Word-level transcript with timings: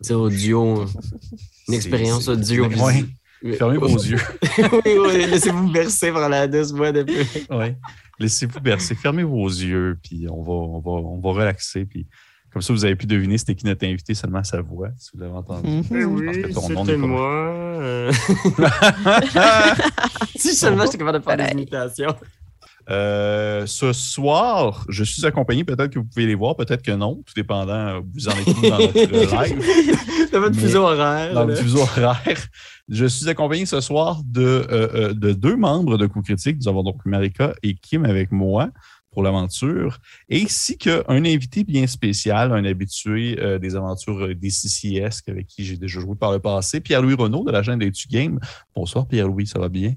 C'est 0.00 0.14
audio. 0.14 0.84
Une 1.68 1.74
expérience 1.74 2.28
audio. 2.28 2.66
Ouais. 2.66 3.04
Fermez 3.56 3.78
vos 3.78 3.86
yeux. 3.88 4.18
oui, 4.58 4.92
oui, 4.98 5.26
laissez-vous 5.26 5.70
bercer 5.70 6.12
par 6.12 6.28
la 6.28 6.46
douce 6.46 6.72
voix 6.72 6.92
de 6.92 7.02
peu. 7.04 7.54
Ouais. 7.54 7.76
Laissez-vous 8.18 8.60
bercer. 8.60 8.94
Fermez 8.94 9.22
vos 9.22 9.48
yeux, 9.48 9.98
puis 10.02 10.26
on 10.30 10.42
va, 10.42 10.52
on 10.52 10.80
va, 10.80 10.90
on 10.90 11.20
va 11.20 11.30
relaxer. 11.30 11.86
Puis 11.86 12.06
comme 12.52 12.60
ça, 12.62 12.72
vous 12.72 12.84
avez 12.84 12.96
pu 12.96 13.06
deviner 13.06 13.38
c'était 13.38 13.54
qui 13.54 13.64
notre 13.64 13.86
invité 13.86 14.12
seulement 14.12 14.42
sa 14.44 14.60
voix, 14.60 14.88
si 14.98 15.10
vous 15.14 15.20
l'avez 15.20 15.32
entendu. 15.34 15.82
Ton 16.52 16.68
nom 16.68 16.84
c'était 16.84 16.96
moi. 16.98 17.30
euh. 17.80 18.12
si 20.36 20.54
seulement 20.54 20.84
j'étais 20.84 20.98
capable 20.98 21.20
de 21.20 21.24
faire 21.24 21.36
des 21.36 21.52
imitations. 21.52 22.14
Euh, 22.88 23.66
ce 23.66 23.92
soir, 23.92 24.84
je 24.88 25.04
suis 25.04 25.24
accompagné. 25.26 25.64
Peut-être 25.64 25.90
que 25.90 25.98
vous 25.98 26.04
pouvez 26.04 26.26
les 26.26 26.34
voir, 26.34 26.56
peut-être 26.56 26.82
que 26.82 26.92
non, 26.92 27.22
tout 27.26 27.34
dépendant. 27.36 27.72
euh, 27.72 28.00
Vous 28.14 28.28
en 28.28 28.32
êtes 28.32 28.46
où 28.48 28.60
dans 28.62 28.78
notre 28.78 28.94
live. 29.42 30.30
Dans 30.32 30.40
votre 30.40 30.56
fuseau 30.56 30.82
horaire. 30.82 31.34
dans 31.34 31.44
le 31.44 31.54
là. 31.54 31.62
fuseau 31.62 31.80
horaire. 31.80 32.46
Je 32.88 33.04
suis 33.06 33.28
accompagné 33.28 33.66
ce 33.66 33.80
soir 33.80 34.20
de, 34.24 34.42
euh, 34.42 34.88
euh, 34.94 35.12
de 35.14 35.32
deux 35.32 35.56
membres 35.56 35.98
de 35.98 36.06
Coup 36.06 36.22
Critique. 36.22 36.56
Nous 36.60 36.68
avons 36.68 36.82
donc 36.82 37.04
Marika 37.04 37.54
et 37.62 37.74
Kim 37.74 38.04
avec 38.04 38.32
moi 38.32 38.70
pour 39.12 39.24
l'aventure, 39.24 39.98
ainsi 40.32 40.78
qu'un 40.78 41.02
invité 41.08 41.64
bien 41.64 41.88
spécial, 41.88 42.52
un 42.52 42.64
habitué 42.64 43.36
euh, 43.40 43.58
des 43.58 43.74
aventures 43.74 44.28
des 44.36 44.50
CCS 44.50 45.22
avec 45.26 45.48
qui 45.48 45.64
j'ai 45.64 45.76
déjà 45.76 45.98
joué 45.98 46.14
par 46.14 46.30
le 46.30 46.38
passé, 46.38 46.80
Pierre-Louis 46.80 47.14
Renaud 47.14 47.42
de 47.44 47.50
la 47.50 47.60
chaîne 47.64 47.80
des 47.80 47.90
Game. 48.08 48.38
Bonsoir 48.72 49.08
Pierre-Louis, 49.08 49.48
ça 49.48 49.58
va 49.58 49.68
bien? 49.68 49.94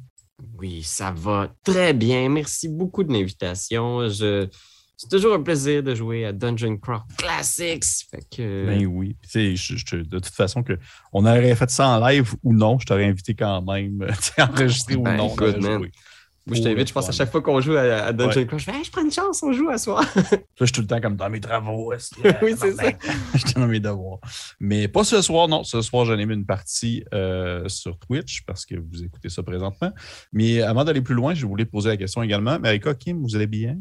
Oui, 0.58 0.82
ça 0.84 1.12
va 1.12 1.54
très 1.64 1.94
bien. 1.94 2.30
Merci 2.30 2.68
beaucoup 2.70 3.04
de 3.04 3.14
l'invitation. 3.14 4.08
Je... 4.10 4.48
C'est 4.96 5.10
toujours 5.10 5.34
un 5.34 5.42
plaisir 5.42 5.84
de 5.84 5.96
jouer 5.96 6.26
à 6.26 6.32
Dungeon 6.32 6.78
Craft 6.78 7.06
Classics. 7.18 7.84
Fait 8.10 8.24
que... 8.32 8.66
Ben 8.68 8.86
oui. 8.86 9.16
Je- 9.34 9.96
de 9.98 10.20
toute 10.20 10.34
façon, 10.34 10.64
que 10.64 10.78
on 11.12 11.26
aurait 11.26 11.56
fait 11.56 11.70
ça 11.70 11.88
en 11.90 12.08
live 12.08 12.34
ou 12.44 12.54
non, 12.54 12.80
je 12.80 12.86
t'aurais 12.86 13.06
invité 13.06 13.34
quand 13.34 13.62
même, 13.64 14.06
enregistré 14.38 14.96
ou 14.96 15.02
Ben, 15.02 15.18
non. 15.18 15.34
écoute. 15.34 15.58
Moi, 16.46 16.58
je 16.58 16.62
Pour 16.62 16.72
t'invite, 16.72 16.88
je 16.90 16.94
pense, 16.94 17.08
à 17.08 17.14
chaque 17.14 17.32
fois 17.32 17.42
qu'on 17.42 17.62
joue 17.62 17.78
à, 17.78 17.82
à 17.82 18.12
Dungeon 18.12 18.42
Ouais. 18.42 18.48
Je 18.58 18.64
fais 18.66 18.72
Hey, 18.72 18.84
je 18.84 18.92
prends 18.92 19.02
une 19.02 19.12
chance, 19.12 19.42
on 19.44 19.54
joue 19.54 19.70
à 19.70 19.78
soir. 19.78 20.02
Là, 20.16 20.38
je 20.60 20.66
suis 20.66 20.74
tout 20.74 20.82
le 20.82 20.88
temps 20.88 21.00
comme 21.00 21.16
dans 21.16 21.30
mes 21.30 21.40
travaux. 21.40 21.94
Oui, 22.42 22.54
c'est 22.58 22.74
ça. 22.74 22.84
J'étais 23.36 23.60
dans 23.60 23.68
mes 23.68 23.80
devoirs. 23.80 24.20
Mais 24.60 24.90
pas 24.90 25.06
ce 25.06 25.22
soir, 25.22 25.48
non. 25.48 25.64
Ce 25.64 25.82
soir, 25.82 26.06
j'anime 26.06 26.32
une 26.32 26.46
partie 26.46 27.06
euh, 27.14 27.70
sur 27.70 27.98
Twitch 27.98 28.42
parce 28.46 28.66
que 28.66 28.76
vous 28.76 29.04
écoutez 29.04 29.30
ça 29.30 29.42
présentement. 29.42 29.92
Mais 30.34 30.62
avant 30.62 30.84
d'aller 30.84 31.02
plus 31.02 31.16
loin, 31.16 31.34
je 31.34 31.46
voulais 31.46 31.66
poser 31.66 31.90
la 31.90 31.98
question 31.98 32.22
également. 32.22 32.60
Marika, 32.60 32.94
Kim, 32.94 33.22
vous 33.22 33.36
allez 33.36 33.48
bien? 33.48 33.78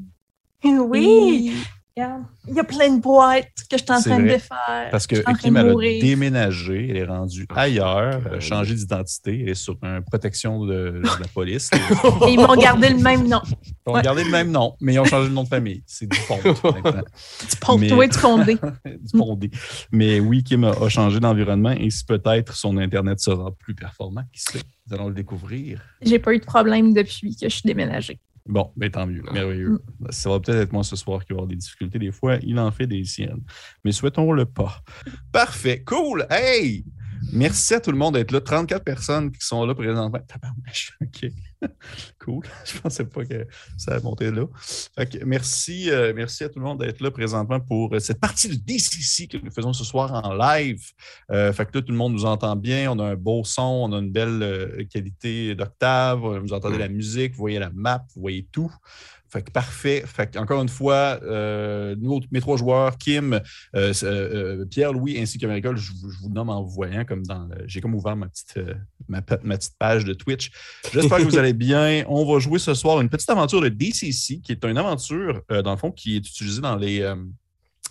Oui. 0.64 1.52
Regarde, 1.94 2.22
Il 2.48 2.54
y 2.54 2.60
a 2.60 2.64
plein 2.64 2.94
de 2.96 3.00
boîtes 3.02 3.48
que 3.70 3.76
je 3.76 3.82
suis 3.82 3.92
en 3.92 4.00
train 4.00 4.18
de 4.18 4.28
défaire. 4.28 4.88
Parce 4.90 5.06
que 5.06 5.16
Kim, 5.40 5.56
elle 5.58 5.68
a 5.68 6.00
déménagé, 6.00 6.88
elle 6.90 6.96
est 6.96 7.04
rendue 7.04 7.46
Ah, 7.50 7.62
ailleurs, 7.62 7.98
elle 7.98 8.26
a 8.26 8.30
God. 8.30 8.40
changé 8.40 8.74
d'identité, 8.74 9.40
elle 9.42 9.50
est 9.50 9.54
sur 9.54 9.76
une 9.82 10.02
protection 10.02 10.64
de, 10.64 11.02
de 11.02 11.20
la 11.20 11.26
police. 11.34 11.70
Et 11.74 11.76
ils 12.32 12.36
m'ont 12.38 12.56
gardé 12.56 12.88
le 12.88 12.96
même 12.98 13.28
nom. 13.28 13.40
Ils 13.44 13.90
ont 13.90 13.94
Ouais. 13.94 14.02
gardé 14.02 14.24
le 14.24 14.30
même 14.30 14.50
nom, 14.50 14.74
mais 14.80 14.94
ils 14.94 15.00
ont 15.00 15.04
changé 15.04 15.28
de 15.28 15.34
nom 15.34 15.42
de 15.42 15.48
famille. 15.48 15.82
C'est 15.86 16.08
du 16.10 16.18
pont 16.26 16.38
maintenant. 16.82 17.02
Tu 17.50 17.56
portes 17.58 17.80
Mais- 17.80 17.88
toi, 17.88 18.08
tu 18.08 18.18
fondé. 18.18 18.54
du 18.54 19.18
pondé. 19.18 19.50
Mais 19.92 20.18
oui, 20.20 20.42
Kim 20.42 20.64
a, 20.64 20.70
a 20.70 20.88
changé 20.88 21.20
d'environnement 21.20 21.72
et 21.72 21.90
si 21.90 22.04
peut-être 22.04 22.54
son 22.56 22.78
Internet 22.78 23.20
sera 23.20 23.50
plus 23.52 23.74
performant, 23.74 24.22
qui 24.32 24.40
sait? 24.40 24.60
Nous 24.88 24.94
allons 24.94 25.08
le 25.08 25.14
découvrir. 25.14 25.80
J'ai 26.00 26.18
pas 26.18 26.32
eu 26.34 26.38
de 26.38 26.44
problème 26.44 26.92
depuis 26.94 27.36
que 27.36 27.48
je 27.48 27.54
suis 27.54 27.66
déménagée. 27.66 28.18
Bon, 28.46 28.72
mais 28.76 28.90
tant 28.90 29.06
mieux, 29.06 29.22
merveilleux. 29.32 29.80
Ça 30.10 30.30
va 30.30 30.40
peut-être 30.40 30.58
être 30.58 30.72
moi 30.72 30.82
ce 30.82 30.96
soir 30.96 31.24
qui 31.24 31.32
va 31.32 31.38
avoir 31.38 31.46
des 31.46 31.56
difficultés. 31.56 31.98
Des 31.98 32.10
fois, 32.10 32.38
il 32.42 32.58
en 32.58 32.70
fait 32.72 32.86
des 32.86 33.04
siennes. 33.04 33.42
Mais 33.84 33.92
souhaitons-le 33.92 34.46
pas. 34.46 34.82
Parfait, 35.30 35.82
cool. 35.84 36.26
Hey! 36.28 36.84
Merci 37.32 37.74
à 37.74 37.80
tout 37.80 37.90
le 37.90 37.96
monde 37.96 38.14
d'être 38.14 38.30
là. 38.30 38.40
34 38.40 38.84
personnes 38.84 39.32
qui 39.32 39.44
sont 39.44 39.64
là 39.64 39.74
présentement. 39.74 40.18
OK. 41.00 41.26
cool. 42.18 42.44
Je 42.64 42.78
pensais 42.78 43.04
pas 43.04 43.24
que 43.24 43.46
ça 43.78 43.92
allait 43.92 44.02
monter 44.02 44.30
là. 44.30 44.44
Merci, 45.24 45.90
euh, 45.90 46.12
merci 46.14 46.44
à 46.44 46.48
tout 46.48 46.58
le 46.58 46.64
monde 46.64 46.80
d'être 46.80 47.00
là 47.00 47.10
présentement 47.10 47.60
pour 47.60 47.94
euh, 47.94 48.00
cette 48.00 48.20
partie 48.20 48.48
de 48.48 48.54
DCC 48.54 49.28
que 49.28 49.38
nous 49.38 49.50
faisons 49.50 49.72
ce 49.72 49.84
soir 49.84 50.12
en 50.12 50.34
live. 50.34 50.82
Euh, 51.30 51.52
fait 51.52 51.64
que 51.66 51.78
là, 51.78 51.82
tout 51.82 51.92
le 51.92 51.98
monde 51.98 52.12
nous 52.12 52.24
entend 52.24 52.56
bien. 52.56 52.90
On 52.90 52.98
a 52.98 53.04
un 53.04 53.16
beau 53.16 53.44
son, 53.44 53.62
on 53.62 53.92
a 53.92 53.98
une 53.98 54.12
belle 54.12 54.42
euh, 54.42 54.84
qualité 54.90 55.54
d'octave. 55.54 56.38
Vous 56.38 56.52
entendez 56.52 56.72
Mm. 56.76 56.80
la 56.80 56.88
musique, 56.88 57.32
vous 57.32 57.38
voyez 57.38 57.58
la 57.58 57.70
map, 57.70 58.04
vous 58.14 58.20
voyez 58.20 58.46
tout. 58.50 58.72
Fait 59.32 59.40
que 59.42 59.50
parfait. 59.50 60.04
Fait 60.06 60.30
que, 60.30 60.38
encore 60.38 60.60
une 60.60 60.68
fois, 60.68 61.18
euh, 61.22 61.96
nous, 61.98 62.20
mes 62.30 62.40
trois 62.42 62.58
joueurs, 62.58 62.98
Kim, 62.98 63.40
euh, 63.74 63.92
euh, 64.02 64.66
Pierre-Louis 64.66 65.18
ainsi 65.18 65.38
que 65.38 65.46
Maricole, 65.46 65.78
je, 65.78 65.90
vous- 65.92 66.10
je 66.10 66.18
vous 66.20 66.28
nomme 66.28 66.50
en 66.50 66.62
vous 66.62 66.70
voyant 66.70 67.04
comme 67.06 67.22
dans 67.24 67.46
le- 67.46 67.64
J'ai 67.66 67.80
comme 67.80 67.94
ouvert 67.94 68.14
ma 68.14 68.26
petite, 68.28 68.54
euh, 68.58 68.74
ma, 69.08 69.22
petite 69.22 69.72
page 69.78 70.04
de 70.04 70.12
Twitch. 70.12 70.50
J'espère 70.92 71.18
que 71.18 71.22
vous 71.22 71.38
allez 71.38 71.54
bien. 71.54 72.04
On 72.08 72.30
va 72.30 72.40
jouer 72.40 72.58
ce 72.58 72.74
soir 72.74 73.00
une 73.00 73.08
petite 73.08 73.30
aventure 73.30 73.62
de 73.62 73.70
DCC, 73.70 74.40
qui 74.42 74.52
est 74.52 74.62
une 74.66 74.76
aventure, 74.76 75.40
euh, 75.50 75.62
dans 75.62 75.70
le 75.72 75.78
fond, 75.78 75.90
qui 75.90 76.16
est 76.16 76.18
utilisée 76.18 76.60
dans 76.60 76.76
les. 76.76 77.00
euh, 77.00 77.16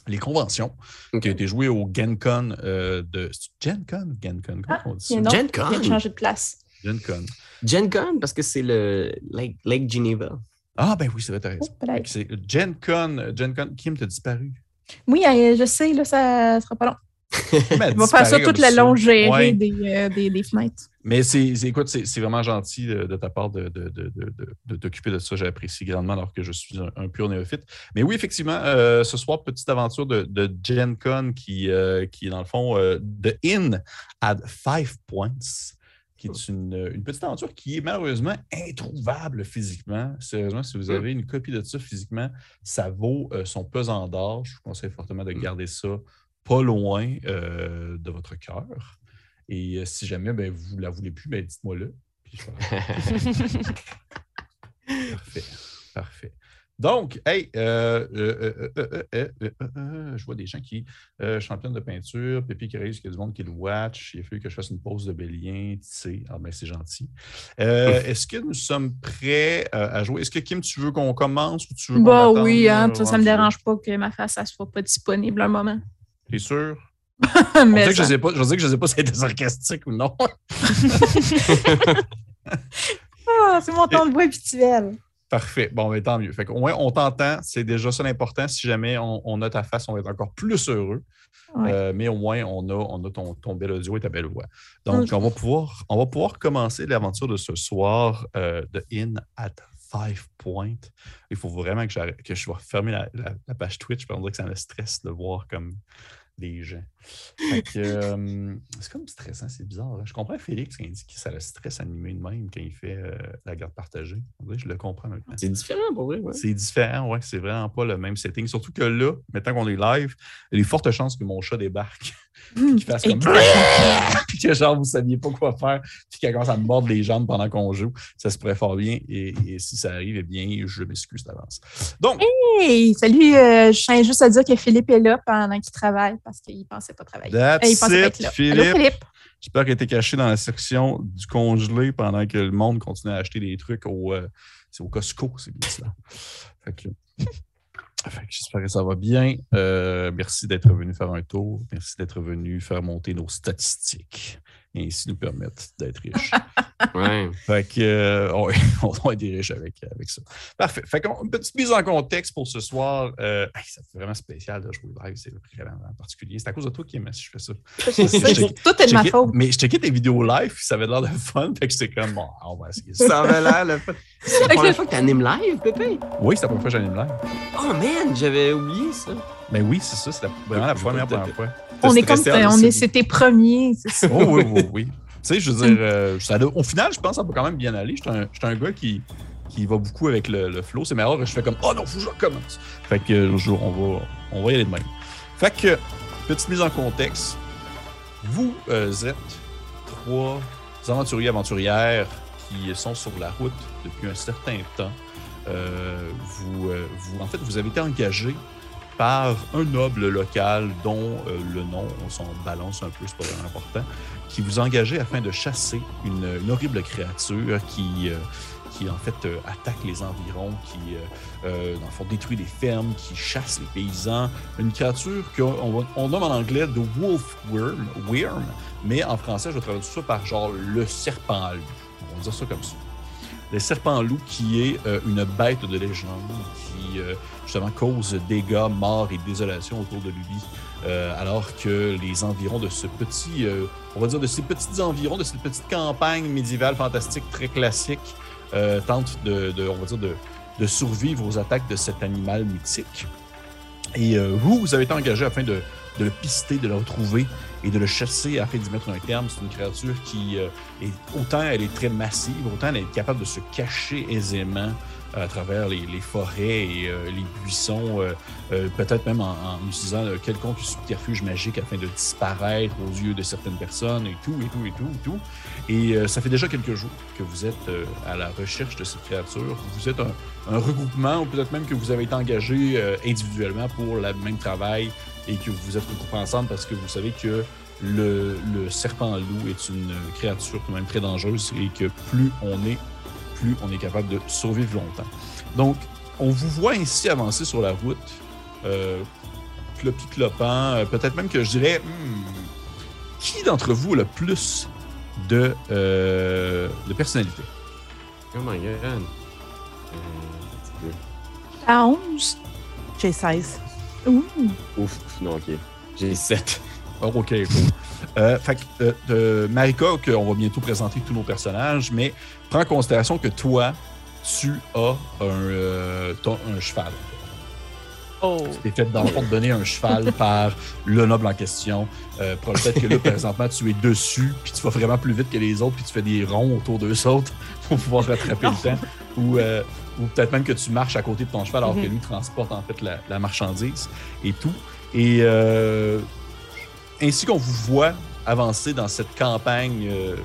les 0.08 0.18
conventions 0.18 0.76
qui 1.22 1.28
a 1.28 1.32
été 1.32 1.46
jouée 1.48 1.68
au 1.68 1.90
GenCon 1.94 2.56
euh, 2.64 3.04
de. 3.12 3.30
GenCon 3.64 4.16
GenCon? 4.22 4.62
Comment 4.64 4.64
Ah, 4.70 4.82
on 4.86 4.96
dit 4.96 5.06
ça? 5.06 5.14
il 5.16 5.24
y 5.24 5.28
a 5.28 5.30
un 5.40 5.46
autre 5.46 5.72
Gen 5.72 5.82
qui 5.82 5.88
vient 5.90 5.98
de 5.98 6.08
place. 6.10 6.58
GenCon. 6.84 7.26
Gen 7.64 7.90
Con, 7.90 8.20
parce 8.20 8.34
que 8.34 8.42
c'est 8.42 8.64
le 8.64 9.12
Lake, 9.32 9.58
Lake 9.66 9.92
Geneva. 9.92 10.40
Ah, 10.78 10.96
ben 10.98 11.10
oui, 11.14 11.22
c'est 11.22 11.32
vrai, 11.32 11.40
t'as 11.40 11.50
raison. 11.50 11.68
Oh. 11.82 11.88
C'est 12.06 12.28
GenCon. 12.48 13.34
GenCon. 13.36 13.74
Kim, 13.76 13.98
t'as 13.98 14.06
disparu. 14.06 14.54
Oui, 15.08 15.24
euh, 15.28 15.56
je 15.58 15.66
sais, 15.66 15.94
là, 15.94 16.04
ça 16.06 16.60
sera 16.62 16.76
pas 16.76 16.86
long. 16.86 16.96
On 17.72 17.96
va 17.96 18.08
faire 18.08 18.26
ça 18.26 18.40
toute 18.40 18.58
la 18.58 18.72
longue, 18.72 18.98
gérer 18.98 19.30
Ouais. 19.30 19.54
des, 19.54 19.72
euh, 19.86 20.10
des, 20.10 20.30
des 20.30 20.44
fenêtres. 20.44 20.90
Mais 21.04 21.24
c'est, 21.24 21.48
écoute, 21.64 21.88
c'est, 21.88 22.20
vraiment 22.20 22.44
gentil 22.44 22.86
de, 22.88 23.06
de 23.06 23.16
ta 23.16 23.30
part 23.30 23.50
de, 23.50 23.70
de, 23.70 23.90
de, 23.90 24.12
de, 24.14 24.34
de- 24.66 24.76
t'occuper 24.76 25.18
ça. 25.18 25.36
J'apprécie 25.36 25.86
grandement 25.86 26.14
alors 26.14 26.34
que 26.34 26.44
je 26.44 26.52
suis 26.52 26.78
un, 26.78 26.90
un 26.98 27.08
pur 27.08 27.30
néophyte. 27.30 27.64
Mais 27.96 28.04
oui, 28.04 28.16
effectivement, 28.16 28.60
euh, 28.64 29.04
ce 29.04 29.16
soir, 29.18 29.44
petite 29.44 29.68
aventure 29.70 30.06
de, 30.06 30.56
Gen 30.64 30.98
Con 30.98 31.32
qui, 31.34 31.70
euh, 31.72 32.06
qui 32.06 32.28
est 32.28 32.30
dans 32.30 32.40
le 32.40 32.46
fond 32.46 32.78
euh, 32.78 33.00
The 33.24 33.38
Inn 33.46 33.82
at 34.20 34.38
Five 34.46 34.98
Points, 35.08 35.74
qui 36.22 36.28
est 36.28 36.48
une, 36.50 36.92
une 36.94 37.04
petite 37.04 37.24
aventure 37.24 37.54
qui 37.56 37.78
est 37.78 37.82
malheureusement 37.82 38.36
introuvable 38.54 39.44
physiquement. 39.44 40.16
Sérieusement, 40.20 40.62
si 40.64 40.78
vous 40.78 40.92
avez 40.92 41.12
une 41.12 41.26
copie 41.26 41.52
de 41.52 41.64
ça 41.64 41.80
physiquement, 41.80 42.30
ça 42.64 42.90
vaut 42.92 43.30
euh, 43.34 43.44
son 43.46 43.64
pesant 43.64 44.08
d'or. 44.08 44.46
Je 44.46 44.54
vous 44.56 44.62
conseille 44.62 44.92
fortement 44.92 45.24
de 45.24 45.34
Mm. 45.34 45.40
garder 45.42 45.68
ça 45.68 45.98
pas 46.44 46.62
loin 46.62 47.16
euh, 47.26 47.98
de 47.98 48.12
votre 48.12 48.36
cœur. 48.36 48.66
Et 49.50 49.78
euh, 49.78 49.86
si 49.86 50.06
jamais 50.06 50.34
ben, 50.34 50.52
vous 50.52 50.76
ne 50.76 50.82
la 50.82 50.90
voulez 50.90 51.12
plus, 51.12 51.28
ben, 51.30 51.44
dites-moi-le. 51.46 51.96
Parfait. 55.12 55.44
Parfait. 55.94 56.34
Donc, 56.82 57.22
hey, 57.28 57.50
je 57.54 58.26
vois 60.26 60.34
des 60.36 60.48
gens 60.48 60.60
qui, 60.62 60.84
championne 61.40 61.74
de 61.74 61.80
peinture, 61.80 62.44
Pépi 62.44 62.68
qui 62.68 62.78
réalise 62.78 63.00
qu'il 63.00 63.12
y 63.12 63.14
a 63.14 63.16
du 63.16 63.20
monde 63.20 63.34
qui 63.34 63.44
le 63.44 63.52
watch, 63.52 64.16
il 64.16 64.22
a 64.22 64.24
fallu 64.24 64.42
que 64.42 64.50
je 64.50 64.56
fasse 64.56 64.72
une 64.72 64.80
pause 64.80 65.06
de 65.06 65.14
Bélien, 65.14 65.76
tu 65.76 65.84
sais, 65.84 66.24
ah 66.30 66.40
ben 66.40 66.52
c'est 66.52 66.66
gentil. 66.66 67.08
Est-ce 67.58 68.26
que 68.26 68.38
nous 68.38 68.56
sommes 68.56 68.96
prêts 68.96 69.70
à 69.72 70.04
jouer? 70.04 70.22
Est-ce 70.22 70.32
que 70.32 70.40
Kim, 70.40 70.60
tu 70.62 70.80
veux 70.80 70.92
qu'on 70.92 71.14
commence 71.14 71.70
ou 71.70 71.76
tu 71.76 71.92
veux 71.94 72.00
Bah 72.00 72.32
oui, 72.32 72.68
hein, 72.68 72.92
ça 72.96 73.04
ne 73.14 73.18
me 73.20 73.24
dérange 73.24 73.64
pas 73.64 73.78
que 73.78 73.96
ma 73.96 74.10
face, 74.10 74.38
ne 74.38 74.46
soit 74.46 74.72
pas 74.72 74.82
disponible 74.82 75.40
un 75.42 75.50
moment. 75.50 75.80
T'es 76.32 76.40
sûr? 76.40 76.78
Mais 77.68 77.86
On 77.86 77.90
que 77.90 77.94
je 77.94 78.02
ne 78.02 78.08
sais 78.08 78.18
pas, 78.18 78.30
je 78.34 78.44
si 78.44 78.96
c'était 78.96 79.14
sarcastique 79.14 79.86
ou 79.86 79.92
non. 79.92 80.18
c'est 83.62 83.72
mon 83.72 83.88
temps 83.88 84.08
de 84.08 84.12
voix 84.12 84.24
habituel. 84.24 84.98
Parfait. 85.32 85.70
Bon, 85.74 85.90
mais 85.90 86.02
tant 86.02 86.20
mieux. 86.20 86.32
Fait 86.34 86.46
qu'au 86.46 86.60
moins, 86.60 86.76
on 86.78 86.92
t'entend. 86.92 87.40
C'est 87.42 87.64
déjà 87.64 87.92
ça 87.92 88.04
l'important. 88.04 88.48
Si 88.50 88.68
jamais 88.68 88.98
on, 88.98 89.22
on 89.24 89.42
a 89.42 89.50
ta 89.50 89.64
face, 89.64 89.88
on 89.88 89.94
va 89.94 90.00
être 90.02 90.10
encore 90.10 90.34
plus 90.34 90.68
heureux. 90.70 91.04
Ouais. 91.56 91.72
Euh, 91.72 91.94
mais 91.96 92.10
au 92.10 92.18
moins, 92.18 92.44
on 92.44 92.68
a, 92.70 92.74
on 92.74 93.04
a 93.06 93.10
ton, 93.10 93.34
ton 93.36 93.56
bel 93.56 93.72
audio 93.72 93.96
et 93.96 94.02
ta 94.02 94.10
belle 94.10 94.26
voix. 94.26 94.46
Donc, 94.86 95.08
on, 95.12 95.20
va 95.20 95.30
pouvoir, 95.32 95.84
on 95.90 95.98
va 95.98 96.06
pouvoir 96.06 96.38
commencer 96.38 96.86
l'aventure 96.86 97.28
de 97.30 97.38
ce 97.38 97.56
soir 97.56 98.28
euh, 98.36 98.64
de 98.72 98.84
In 98.94 99.14
at 99.38 99.56
Five 99.92 100.28
Point. 100.38 100.76
Il 101.30 101.38
faut 101.38 101.50
vraiment 101.50 101.88
que, 101.88 102.12
que 102.24 102.36
je 102.36 102.50
vais 102.50 102.58
fermer 102.60 102.92
la, 102.92 103.10
la- 103.14 103.34
la 103.48 103.56
page 103.56 103.78
Twitch 103.80 104.06
qu'on 104.06 104.20
dirait 104.20 104.32
que 104.32 104.38
ça 104.38 104.44
me 104.46 104.56
stresse 104.56 105.02
de 105.04 105.10
voir 105.10 105.48
comme 105.50 105.74
des 106.42 106.62
gens. 106.64 106.84
Euh, 107.78 108.56
c'est 108.80 108.92
comme 108.92 109.08
stressant, 109.08 109.48
c'est 109.50 109.66
bizarre. 109.68 109.88
hein. 109.88 110.04
Je 110.06 110.14
comprends 110.14 110.38
Félix 110.38 110.76
quand 110.78 110.84
il 110.84 110.92
dit 110.92 111.06
que 111.06 111.20
ça 111.20 111.32
le 111.32 111.40
stresse 111.40 111.80
animé 111.80 112.14
de 112.14 112.20
même 112.22 112.50
quand 112.52 112.60
il 112.60 112.74
fait 112.74 112.98
euh, 112.98 113.16
la 113.46 113.56
garde 113.56 113.74
partagée. 113.74 114.22
Je 114.58 114.68
le 114.68 114.76
comprends 114.76 115.08
maintenant. 115.08 115.34
C'est 115.38 115.50
différent 115.50 115.94
pour 115.94 116.06
vrai, 116.06 116.20
ouais. 116.20 116.34
C'est 116.34 116.54
différent, 116.54 117.10
ouais, 117.10 117.20
c'est 117.22 117.40
vraiment 117.40 117.70
pas 117.70 117.86
le 117.86 117.98
même 117.98 118.18
setting. 118.18 118.48
Surtout 118.48 118.74
que 118.74 118.84
là, 118.84 119.14
maintenant 119.34 119.54
qu'on 119.54 119.68
est 119.68 119.78
live, 119.78 120.16
il 120.52 120.58
y 120.58 120.62
a 120.62 120.64
des 120.64 120.68
fortes 120.68 120.92
chances 120.92 121.16
que 121.16 121.24
mon 121.24 121.40
chat 121.42 121.58
débarque. 121.58 122.14
qu'il 122.56 122.84
fasse 122.84 123.04
comme. 123.04 123.20
puis 124.32 124.40
que 124.40 124.54
genre 124.54 124.78
vous 124.78 124.86
saviez 124.86 125.18
pas 125.18 125.30
quoi 125.30 125.56
faire, 125.58 125.82
puis 126.10 126.20
qu'elle 126.20 126.34
commence 126.34 126.50
à 126.50 126.58
me 126.58 126.66
mordre 126.66 126.88
les 126.88 127.04
jambes 127.04 127.28
pendant 127.28 127.50
qu'on 127.50 127.74
joue, 127.74 127.92
ça 128.18 128.30
se 128.30 128.38
pourrait 128.38 128.56
fort 128.56 128.76
bien. 128.78 129.00
Et, 129.10 129.34
et 129.46 129.60
si 129.60 129.76
ça 129.76 129.94
arrive, 129.94 130.16
eh 130.18 130.24
bien, 130.24 130.64
je 130.66 130.84
m'excuse 130.84 131.24
d'avance. 131.24 131.60
Donc, 132.00 132.22
Hey, 132.60 132.94
salut, 132.94 133.36
euh, 133.36 133.72
je 133.72 133.84
tiens 133.84 134.04
juste 134.04 134.22
à 134.22 134.30
dire 134.30 134.44
que 134.44 134.56
Philippe 134.56 134.90
est 134.90 135.00
là 135.00 135.20
pendant 135.26 135.60
qu'il 135.60 135.72
travaille 135.72 136.16
parce 136.24 136.40
qu'il 136.40 136.66
pensait 136.66 136.94
pas 136.94 137.04
travailler. 137.04 137.32
that's 137.32 137.68
Euh, 137.68 137.72
il 137.72 137.78
pensait 137.78 138.02
pas 138.02 138.08
it, 138.08 138.22
être 138.22 138.38
là. 138.40 138.52
Allô, 138.52 138.78
Philippe? 138.78 139.06
J'espère 139.42 139.64
qu'elle 139.64 139.74
était 139.74 139.88
cachée 139.88 140.16
dans 140.16 140.28
la 140.28 140.38
section 140.38 141.00
du 141.02 141.26
congelé 141.26 141.92
pendant 141.92 142.26
que 142.28 142.38
le 142.38 142.52
monde 142.52 142.80
continuait 142.80 143.16
à 143.16 143.18
acheter 143.18 143.40
des 143.40 143.58
trucs 143.58 143.86
au, 143.86 144.14
euh, 144.14 144.28
c'est 144.70 144.84
au 144.84 144.88
Costco, 144.88 145.34
c'est 145.38 145.58
bien 145.58 145.70
ça. 145.70 145.94
Fait 146.64 146.76
que, 146.76 146.90
fait 147.18 147.26
que 147.26 147.32
j'espère 148.30 148.62
que 148.62 148.68
ça 148.68 148.84
va 148.84 148.96
bien. 148.96 149.36
Euh, 149.54 150.12
merci 150.14 150.48
d'être 150.48 150.74
venu 150.74 150.94
faire 150.94 151.12
un 151.12 151.22
tour. 151.22 151.62
Merci 151.72 151.96
d'être 151.98 152.22
venu 152.22 152.60
faire 152.60 152.82
monter 152.82 153.14
nos 153.14 153.28
statistiques 153.28 154.40
et 154.74 154.86
ainsi 154.88 155.10
nous 155.10 155.16
permettre 155.16 155.64
d'être 155.80 156.00
riches. 156.00 156.32
Ouais. 156.96 157.30
Fait 157.46 157.64
que, 157.64 157.80
euh, 157.80 158.34
on 158.34 158.48
doit 159.04 159.14
être 159.14 159.22
riches 159.22 159.52
avec, 159.52 159.76
avec 159.96 160.10
ça. 160.10 160.24
Parfait. 160.58 160.82
Fait 160.88 161.00
qu'on, 161.00 161.24
une 161.24 161.30
petite 161.30 161.54
mise 161.56 161.72
en 161.72 161.84
contexte 161.84 162.34
pour 162.34 162.48
ce 162.48 162.60
soir. 162.60 163.14
Euh, 163.20 163.46
hey, 163.56 163.64
ça 163.68 163.82
fait 163.84 164.00
vraiment 164.00 164.16
spécial 164.16 164.62
de 164.64 164.72
jouer 164.74 164.90
live. 165.06 165.14
C'est 165.16 165.32
vraiment 165.56 165.78
particulier. 165.96 166.40
C'est 166.40 166.48
à 166.50 166.54
cause 166.54 166.66
de 166.66 166.72
toi 166.72 166.84
qui 166.84 166.98
aimais 166.98 167.14
si 167.14 167.22
je 167.26 167.30
fais 167.30 167.38
ça. 167.38 167.54
Tout 168.64 168.82
est 168.82 168.88
de 168.88 168.94
ma 168.94 169.04
faute. 169.06 169.30
Mais 169.34 169.52
je 169.52 169.60
checkais 169.60 169.78
tes 169.78 169.92
vidéos 169.92 170.24
live, 170.24 170.52
puis 170.54 170.66
ça 170.66 170.74
avait 170.74 170.88
l'air 170.88 171.02
de 171.02 171.08
fun. 171.08 171.54
Fait 171.60 171.68
que 171.68 171.74
c'était 171.74 171.94
comme, 172.02 172.14
bon, 172.14 172.28
on 172.44 172.56
va 172.56 172.70
essayer 172.70 172.96
ça. 172.96 173.08
Ça 173.08 173.22
avait 173.22 173.42
l'air 173.42 173.66
le 173.66 173.78
fun. 173.78 173.94
C'est 174.24 174.40
la 174.48 174.56
première 174.56 174.76
fois 174.76 174.86
que 174.88 174.92
t'animes 174.92 175.22
live, 175.24 175.60
Pépé? 175.64 176.00
Oui, 176.20 176.36
c'est 176.36 176.42
la 176.42 176.48
première 176.48 176.62
fois 176.64 176.72
que 176.72 176.78
j'anime 176.78 176.96
live. 176.96 177.12
Oh 177.60 177.74
man, 177.74 178.16
j'avais 178.16 178.54
oublié 178.54 178.92
ça. 178.92 179.12
Mais 179.52 179.62
oui, 179.62 179.80
c'est 179.82 179.98
ça. 179.98 180.12
C'est 180.12 180.24
la- 180.24 180.34
vraiment 180.48 180.66
la 180.66 180.74
première, 180.76 181.06
première 181.08 181.36
fois. 181.36 181.48
On 181.84 181.96
est 181.96 182.02
comme 182.04 182.20
on 182.50 182.58
est, 182.60 182.72
c'était 182.72 183.04
premier. 183.04 183.74
ça. 183.88 184.08
Oh 184.12 184.24
oui, 184.28 184.44
oui, 184.48 184.66
oui. 184.74 184.86
Tu 184.86 184.92
sais, 185.24 185.40
je 185.40 185.52
veux 185.52 185.68
dire, 185.68 185.78
euh, 185.80 186.20
ça 186.20 186.38
au 186.56 186.64
final, 186.64 186.92
je 186.94 187.00
pense 187.00 187.12
que 187.12 187.16
ça 187.18 187.24
peut 187.24 187.34
quand 187.34 187.44
même 187.44 187.56
bien 187.56 187.74
aller. 187.76 187.96
J'étais 187.96 188.10
un, 188.10 188.28
j'étais 188.34 188.48
un 188.48 188.56
gars 188.56 188.72
qui, 188.72 189.02
qui 189.50 189.66
va 189.68 189.78
beaucoup 189.78 190.08
avec 190.08 190.28
le, 190.28 190.50
le 190.50 190.62
flow. 190.64 190.84
C'est 190.84 190.96
marrant 190.96 191.18
que 191.18 191.26
je 191.26 191.32
fais 191.32 191.44
comme, 191.44 191.58
oh 191.64 191.74
non, 191.76 191.86
faut 191.86 191.98
que 191.98 192.04
je 192.04 192.10
recommence. 192.10 192.60
Fait 192.90 193.00
que 193.00 193.38
je- 193.38 193.52
on, 193.52 193.72
va, 193.72 194.00
on 194.32 194.44
va 194.44 194.52
y 194.52 194.56
aller 194.56 194.66
de 194.66 194.70
même. 194.72 194.82
Fait 195.38 195.54
que, 195.56 195.78
petite 196.28 196.50
mise 196.50 196.62
en 196.62 196.70
contexte. 196.72 197.38
Vous 198.24 198.54
euh, 198.70 198.92
êtes 199.06 199.16
trois 199.86 200.40
aventuriers 200.88 201.30
aventurières 201.30 202.08
qui 202.50 202.74
sont 202.76 202.96
sur 202.96 203.12
la 203.20 203.30
route 203.32 203.52
depuis 203.86 204.10
un 204.10 204.16
certain 204.16 204.58
temps. 204.78 204.92
Euh, 205.48 206.10
vous, 206.20 206.70
vous, 206.70 207.20
en 207.22 207.26
fait, 207.28 207.38
vous 207.42 207.58
avez 207.58 207.70
été 207.70 207.80
engagés 207.80 208.36
par 209.02 209.36
un 209.56 209.64
noble 209.64 210.10
local 210.10 210.70
dont 210.84 211.18
euh, 211.28 211.40
le 211.56 211.64
nom, 211.64 211.88
on 212.06 212.10
s'en 212.12 212.28
balance 212.46 212.84
un 212.84 212.90
peu, 212.90 213.08
c'est 213.08 213.18
pas 213.18 213.24
vraiment 213.24 213.48
important, 213.48 213.84
qui 214.30 214.42
vous 214.42 214.60
engageait 214.60 215.00
afin 215.00 215.22
de 215.22 215.32
chasser 215.32 215.82
une, 216.06 216.52
horrible 216.52 216.84
créature 216.84 217.60
qui, 217.66 218.10
euh, 218.10 218.18
qui 218.70 218.88
en 218.92 218.98
fait 218.98 219.16
euh, 219.26 219.38
attaque 219.48 219.84
les 219.86 220.04
environs, 220.04 220.52
qui 220.66 220.98
dans 221.44 222.04
le 222.04 222.10
détruit 222.12 222.38
les 222.38 222.44
fermes, 222.44 222.94
qui 222.96 223.16
chasse 223.16 223.60
les 223.60 223.82
paysans. 223.82 224.30
Une 224.60 224.72
créature 224.72 225.24
qu'on 225.36 225.84
on 225.96 226.10
nomme 226.10 226.22
en 226.22 226.36
anglais 226.36 226.68
The 226.68 227.00
Wolf 227.00 227.38
Worm, 227.50 227.88
Worm, 228.08 228.44
mais 228.86 229.04
en 229.04 229.18
français, 229.18 229.50
je 229.50 229.56
vais 229.56 229.62
traduire 229.62 229.84
ça 229.84 230.04
par 230.04 230.24
genre 230.28 230.52
le 230.52 230.86
serpent 230.86 231.54
loup. 231.54 231.62
On 232.14 232.18
va 232.18 232.22
dire 232.22 232.34
ça 232.36 232.46
comme 232.46 232.62
ça. 232.62 232.76
Le 233.52 233.60
serpent 233.60 234.02
loup 234.02 234.20
qui 234.28 234.62
est 234.62 234.80
euh, 234.86 235.00
une 235.06 235.24
bête 235.24 235.66
de 235.66 235.78
légende 235.78 236.32
qui 236.56 237.00
euh, 237.00 237.16
justement 237.46 237.70
cause 237.70 238.18
dégâts, 238.30 238.70
morts 238.70 239.10
et 239.12 239.20
désolation 239.26 239.82
autour 239.82 240.00
de 240.00 240.10
lui. 240.10 240.38
euh, 240.88 241.14
alors 241.20 241.56
que 241.58 241.98
les 242.02 242.24
environs 242.24 242.60
de 242.60 242.70
ce 242.70 242.88
petit, 242.88 243.46
on 243.96 244.00
va 244.00 244.08
dire 244.08 244.20
de 244.20 244.28
ces 244.28 244.42
petits 244.42 244.82
environs, 244.82 245.18
de 245.18 245.24
cette 245.24 245.42
petite 245.42 245.68
campagne 245.70 246.26
médiévale 246.26 246.76
fantastique 246.76 247.24
très 247.32 247.48
classique, 247.48 248.16
tentent 248.88 249.20
de, 249.24 249.54
on 249.70 249.76
va 249.76 249.86
dire 249.86 249.98
de, 250.60 250.66
survivre 250.66 251.26
aux 251.26 251.38
attaques 251.38 251.68
de 251.70 251.76
cet 251.76 252.02
animal 252.02 252.46
mythique. 252.46 253.06
Et 253.96 254.18
vous, 254.18 254.60
vous 254.60 254.74
avez 254.74 254.86
été 254.86 254.94
engagé 254.94 255.26
afin 255.26 255.44
de, 255.44 255.62
de 256.00 256.06
le 256.06 256.10
pister, 256.10 256.58
de 256.58 256.68
le 256.68 256.76
retrouver 256.76 257.28
et 257.64 257.70
de 257.70 257.80
le 257.80 257.86
chasser 257.86 258.40
afin 258.40 258.58
d'y 258.58 258.70
mettre 258.70 258.90
un 258.90 259.00
terme. 259.00 259.28
C'est 259.30 259.42
une 259.42 259.50
créature 259.50 259.96
qui 260.04 260.38
euh, 260.38 260.48
est 260.82 260.92
autant 261.20 261.42
elle 261.42 261.62
est 261.62 261.74
très 261.74 261.90
massive, 261.90 262.36
autant 262.54 262.68
elle 262.68 262.78
est 262.78 262.92
capable 262.92 263.20
de 263.20 263.26
se 263.26 263.40
cacher 263.56 264.06
aisément 264.10 264.72
à 265.14 265.28
travers 265.28 265.68
les, 265.68 265.86
forêts 266.00 266.66
et 266.66 266.88
euh, 266.88 267.06
les 267.06 267.26
buissons, 267.44 268.02
euh, 268.02 268.14
euh, 268.52 268.70
peut-être 268.78 269.06
même 269.06 269.22
en, 269.22 269.36
utilisant 269.68 270.06
euh, 270.06 270.18
quelconque 270.18 270.60
subterfuge 270.60 271.22
magique 271.22 271.58
afin 271.58 271.78
de 271.78 271.88
disparaître 271.88 272.76
aux 272.86 272.92
yeux 272.92 273.14
de 273.14 273.22
certaines 273.22 273.58
personnes 273.58 274.08
et 274.08 274.16
tout, 274.24 274.36
et 274.42 274.46
tout, 274.46 274.66
et 274.66 274.72
tout, 274.72 274.90
et 274.94 275.04
tout. 275.04 275.20
Et 275.70 275.96
euh, 275.96 276.08
ça 276.08 276.22
fait 276.22 276.30
déjà 276.30 276.48
quelques 276.48 276.76
jours 276.76 276.90
que 277.18 277.24
vous 277.24 277.46
êtes 277.46 277.68
euh, 277.68 277.86
à 278.08 278.16
la 278.16 278.30
recherche 278.30 278.76
de 278.76 278.84
cette 278.84 279.04
créature. 279.04 279.58
Vous 279.78 279.90
êtes 279.90 280.00
un, 280.00 280.12
un 280.50 280.58
regroupement, 280.58 281.22
ou 281.22 281.26
peut-être 281.26 281.52
même 281.52 281.66
que 281.66 281.74
vous 281.76 281.92
avez 281.92 282.04
été 282.04 282.14
engagé 282.14 282.74
euh, 282.76 282.96
individuellement 283.06 283.68
pour 283.70 283.96
le 283.98 284.14
même 284.14 284.38
travail 284.38 284.92
et 285.28 285.36
que 285.36 285.52
vous 285.52 285.58
vous 285.66 285.78
êtes 285.78 285.88
regroupés 285.88 286.18
ensemble 286.18 286.50
parce 286.50 286.66
que 286.66 286.76
vous 286.76 286.88
savez 286.88 287.12
que 287.12 287.44
le, 287.84 288.38
le 288.54 288.70
serpent 288.70 289.16
loup 289.18 289.50
est 289.50 289.70
une 289.70 289.94
créature 290.16 290.62
quand 290.66 290.74
même 290.74 290.86
très 290.86 291.00
dangereuse 291.00 291.54
et 291.58 291.70
que 291.70 291.90
plus 292.10 292.32
on 292.42 292.64
est, 292.66 292.78
plus 293.36 293.56
on 293.64 293.72
est 293.72 293.78
capable 293.78 294.08
de 294.08 294.20
survivre 294.28 294.76
longtemps. 294.76 295.10
Donc, 295.56 295.78
on 296.20 296.30
vous 296.30 296.50
voit 296.50 296.74
ainsi 296.74 297.10
avancer 297.10 297.46
sur 297.46 297.62
la 297.62 297.72
route, 297.72 297.98
euh, 298.66 299.02
clopi-clopant, 299.80 300.76
euh, 300.76 300.86
peut-être 300.86 301.16
même 301.16 301.30
que 301.30 301.44
je 301.44 301.50
dirais, 301.50 301.80
hmm, 301.80 302.22
qui 303.20 303.44
d'entre 303.44 303.74
vous 303.74 303.94
a 303.94 303.98
le 303.98 304.06
plus 304.06 304.70
de, 305.28 305.56
euh, 305.72 306.68
de 306.88 306.94
personnalité? 306.94 307.42
Oh 308.36 308.40
my 308.40 308.58
god. 308.60 308.66
Euh, 308.84 308.96
un 308.96 309.00
petit 310.64 310.72
peu. 310.82 310.92
À 311.68 311.86
11. 311.86 312.38
J'ai 313.00 313.12
16. 313.12 313.60
Ouh. 314.08 314.24
Ouf, 314.78 315.00
non, 315.22 315.36
ok. 315.36 315.56
J'ai 315.98 316.16
7. 316.16 316.62
Oh, 317.02 317.12
ok, 317.16 317.28
cool. 317.30 317.46
Euh, 318.18 318.38
fait 318.40 318.56
que, 318.56 318.84
euh, 318.84 318.92
euh, 319.10 319.48
Marika, 319.48 319.86
qu'on 320.04 320.26
va 320.26 320.34
bientôt 320.34 320.62
présenter 320.62 321.00
tous 321.06 321.14
nos 321.14 321.24
personnages, 321.24 321.92
mais 321.92 322.14
prends 322.50 322.62
en 322.62 322.66
considération 322.66 323.18
que 323.18 323.28
toi, 323.28 323.74
tu 324.24 324.54
as 324.76 324.96
un, 325.20 325.24
euh, 325.24 326.14
un 326.26 326.60
cheval. 326.60 326.92
Oh. 328.22 328.38
Tu 328.52 328.70
t'es 328.70 328.84
fait 328.84 328.92
dans 328.92 329.04
le 329.04 329.10
fond 329.10 329.22
de 329.24 329.28
donner 329.28 329.50
un 329.50 329.64
cheval 329.64 330.12
par 330.18 330.52
le 330.86 331.06
noble 331.06 331.26
en 331.26 331.34
question. 331.34 331.88
Euh, 332.20 332.36
pour 332.36 332.54
le 332.54 332.60
fait 332.60 332.74
que 332.74 332.86
là, 332.86 333.00
présentement, 333.00 333.50
tu 333.50 333.70
es 333.70 333.74
dessus, 333.74 334.34
puis 334.44 334.52
tu 334.54 334.62
vas 334.62 334.70
vraiment 334.70 334.98
plus 334.98 335.14
vite 335.14 335.30
que 335.32 335.38
les 335.40 335.62
autres, 335.62 335.76
puis 335.76 335.86
tu 335.86 335.94
fais 335.94 336.04
des 336.04 336.24
ronds 336.24 336.58
autour 336.58 336.78
d'eux 336.78 337.08
autres 337.08 337.34
pour 337.68 337.78
pouvoir 337.78 338.06
rattraper 338.06 338.48
le 338.48 338.64
temps. 338.64 338.80
Ou, 339.18 339.38
euh, 339.38 339.62
ou 340.00 340.06
peut-être 340.08 340.32
même 340.32 340.44
que 340.44 340.54
tu 340.54 340.70
marches 340.72 340.96
à 340.96 341.02
côté 341.02 341.26
de 341.26 341.32
ton 341.32 341.44
cheval 341.46 341.64
alors 341.64 341.76
que 341.76 341.82
Mhm. 341.82 341.92
lui 341.92 342.00
transporte 342.00 342.52
en 342.52 342.62
fait 342.62 342.82
la, 342.82 343.00
la 343.10 343.20
marchandise 343.20 343.90
et 344.24 344.34
tout. 344.34 344.54
Et 344.94 345.20
euh, 345.22 346.00
ainsi 347.02 347.26
qu'on 347.26 347.38
vous 347.38 347.74
voit 347.74 347.94
avancer 348.26 348.74
dans 348.74 348.88
cette 348.88 349.16
campagne, 349.18 349.88
euh, 349.92 350.16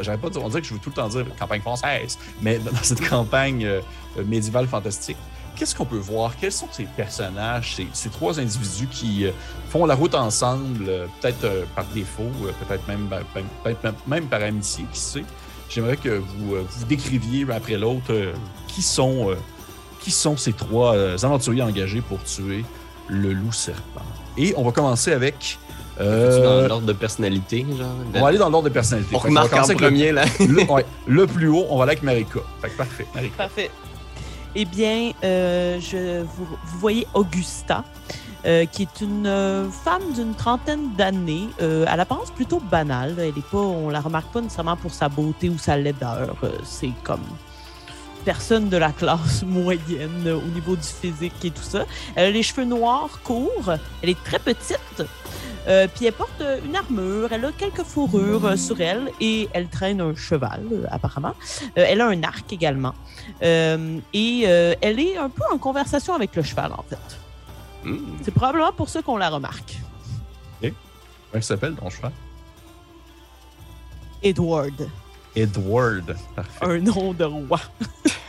j'arrête 0.00 0.20
pas 0.20 0.28
de 0.28 0.32
dire, 0.34 0.42
on 0.44 0.48
dirait 0.48 0.60
que 0.62 0.66
je 0.66 0.74
veux 0.74 0.80
tout 0.80 0.90
le 0.90 0.94
temps 0.94 1.08
dire 1.08 1.24
campagne 1.38 1.60
française, 1.60 2.18
mais 2.40 2.58
dans 2.58 2.72
cette 2.82 3.06
campagne 3.08 3.64
euh, 3.66 3.80
médiévale 4.24 4.66
fantastique, 4.66 5.18
qu'est-ce 5.54 5.74
qu'on 5.74 5.84
peut 5.84 5.98
voir? 5.98 6.32
Quels 6.40 6.50
sont 6.52 6.68
ces 6.72 6.84
personnages, 6.84 7.76
ces, 7.76 7.86
ces 7.92 8.08
trois 8.08 8.40
individus 8.40 8.86
qui 8.86 9.26
euh, 9.26 9.32
font 9.68 9.84
la 9.86 9.94
route 9.94 10.14
ensemble, 10.14 10.86
euh, 10.88 11.06
peut-être 11.20 11.44
euh, 11.44 11.64
par 11.76 11.84
défaut, 11.86 12.30
peut-être 12.66 12.88
même, 12.88 13.06
ben, 13.06 13.20
ben, 13.34 13.44
peut-être 13.62 13.84
même, 13.84 13.94
même 14.06 14.26
par 14.26 14.42
amitié, 14.42 14.84
qui 14.92 14.98
sait? 14.98 15.24
J'aimerais 15.74 15.96
que 15.96 16.10
vous 16.10 16.54
euh, 16.54 16.64
vous 16.68 16.84
décriviez 16.86 17.44
l'un 17.44 17.56
après 17.56 17.76
l'autre 17.76 18.10
euh, 18.10 18.32
qui 18.68 18.82
sont 18.82 19.30
euh, 19.30 19.36
qui 20.00 20.10
sont 20.10 20.36
ces 20.36 20.52
trois 20.52 20.94
euh, 20.94 21.16
aventuriers 21.22 21.62
engagés 21.62 22.00
pour 22.02 22.22
tuer 22.24 22.64
le 23.08 23.32
loup 23.32 23.52
serpent. 23.52 24.02
Et 24.36 24.52
on 24.56 24.64
va 24.64 24.72
commencer 24.72 25.12
avec. 25.12 25.58
euh, 26.00 26.62
dans 26.62 26.68
l'ordre 26.68 26.86
de 26.86 26.92
personnalité, 26.92 27.64
genre? 27.78 27.88
on 28.14 28.20
va 28.20 28.26
aller 28.28 28.38
dans 28.38 28.48
l'ordre 28.50 28.68
de 28.68 28.72
personnalité. 28.74 29.14
On 29.14 29.20
Fait 29.20 29.28
remarque 29.28 29.46
en 29.52 29.56
commencer 29.56 29.70
avec 29.72 29.82
premier, 29.82 30.12
là. 30.12 30.24
le, 30.40 30.46
le- 30.46 30.70
ouais, 30.70 30.86
le 31.06 31.26
plus 31.26 31.48
haut, 31.48 31.66
on 31.70 31.76
va 31.76 31.84
aller 31.84 31.92
avec 31.92 32.02
Marika. 32.02 32.40
Fait 32.60 32.70
que 32.70 32.76
parfait. 32.76 33.06
Marika. 33.14 33.36
Parfait. 33.36 33.70
Eh 34.54 34.64
bien, 34.66 35.12
euh, 35.24 35.78
je, 35.80 36.22
vous, 36.22 36.44
vous 36.46 36.78
voyez 36.78 37.06
Augusta, 37.14 37.84
euh, 38.44 38.66
qui 38.66 38.82
est 38.82 39.00
une 39.00 39.26
euh, 39.26 39.70
femme 39.70 40.12
d'une 40.14 40.34
trentaine 40.34 40.94
d'années, 40.96 41.48
euh, 41.60 41.84
à 41.86 41.96
l'apparence 41.96 42.30
plutôt 42.30 42.58
banale. 42.58 43.14
Elle 43.18 43.38
est 43.38 43.50
pas, 43.50 43.58
on 43.58 43.88
la 43.88 44.00
remarque 44.00 44.32
pas 44.32 44.40
nécessairement 44.40 44.76
pour 44.76 44.92
sa 44.92 45.08
beauté 45.08 45.48
ou 45.48 45.58
sa 45.58 45.76
laideur. 45.76 46.36
Euh, 46.42 46.50
c'est 46.64 46.92
comme 47.04 47.22
personne 48.24 48.68
de 48.68 48.76
la 48.76 48.90
classe 48.90 49.42
moyenne 49.46 50.28
au 50.28 50.48
niveau 50.54 50.74
du 50.74 50.82
physique 50.82 51.44
et 51.44 51.50
tout 51.50 51.62
ça. 51.62 51.84
Elle 52.16 52.26
a 52.26 52.30
les 52.30 52.42
cheveux 52.42 52.64
noirs 52.64 53.20
courts. 53.22 53.74
Elle 54.02 54.10
est 54.10 54.24
très 54.24 54.38
petite. 54.38 55.02
Puis 55.94 56.06
elle 56.06 56.12
porte 56.12 56.42
une 56.64 56.74
armure, 56.74 57.28
elle 57.30 57.44
a 57.44 57.52
quelques 57.52 57.84
fourrures 57.84 58.58
sur 58.58 58.80
elle 58.80 59.12
et 59.20 59.48
elle 59.52 59.68
traîne 59.68 60.00
un 60.00 60.16
cheval, 60.16 60.88
apparemment. 60.90 61.34
Elle 61.76 62.00
a 62.00 62.08
un 62.08 62.22
arc 62.24 62.52
également. 62.52 62.94
Et 63.40 64.42
elle 64.42 64.98
est 64.98 65.16
un 65.16 65.28
peu 65.28 65.44
en 65.52 65.58
conversation 65.58 66.14
avec 66.14 66.34
le 66.34 66.42
cheval, 66.42 66.72
en 66.72 66.82
fait. 66.82 66.98
Hmm. 67.84 68.16
C'est 68.22 68.32
probablement 68.32 68.72
pour 68.72 68.88
ça 68.88 69.02
qu'on 69.02 69.16
la 69.16 69.30
remarque. 69.30 69.78
Comment 71.32 71.40
il 71.40 71.44
s'appelle 71.44 71.74
ton 71.74 71.88
cheval? 71.88 72.12
Edward. 74.22 74.86
Edward. 75.34 76.14
Parfait. 76.36 76.66
Un 76.66 76.78
nom 76.78 77.14
de 77.14 77.24
roi. 77.24 77.58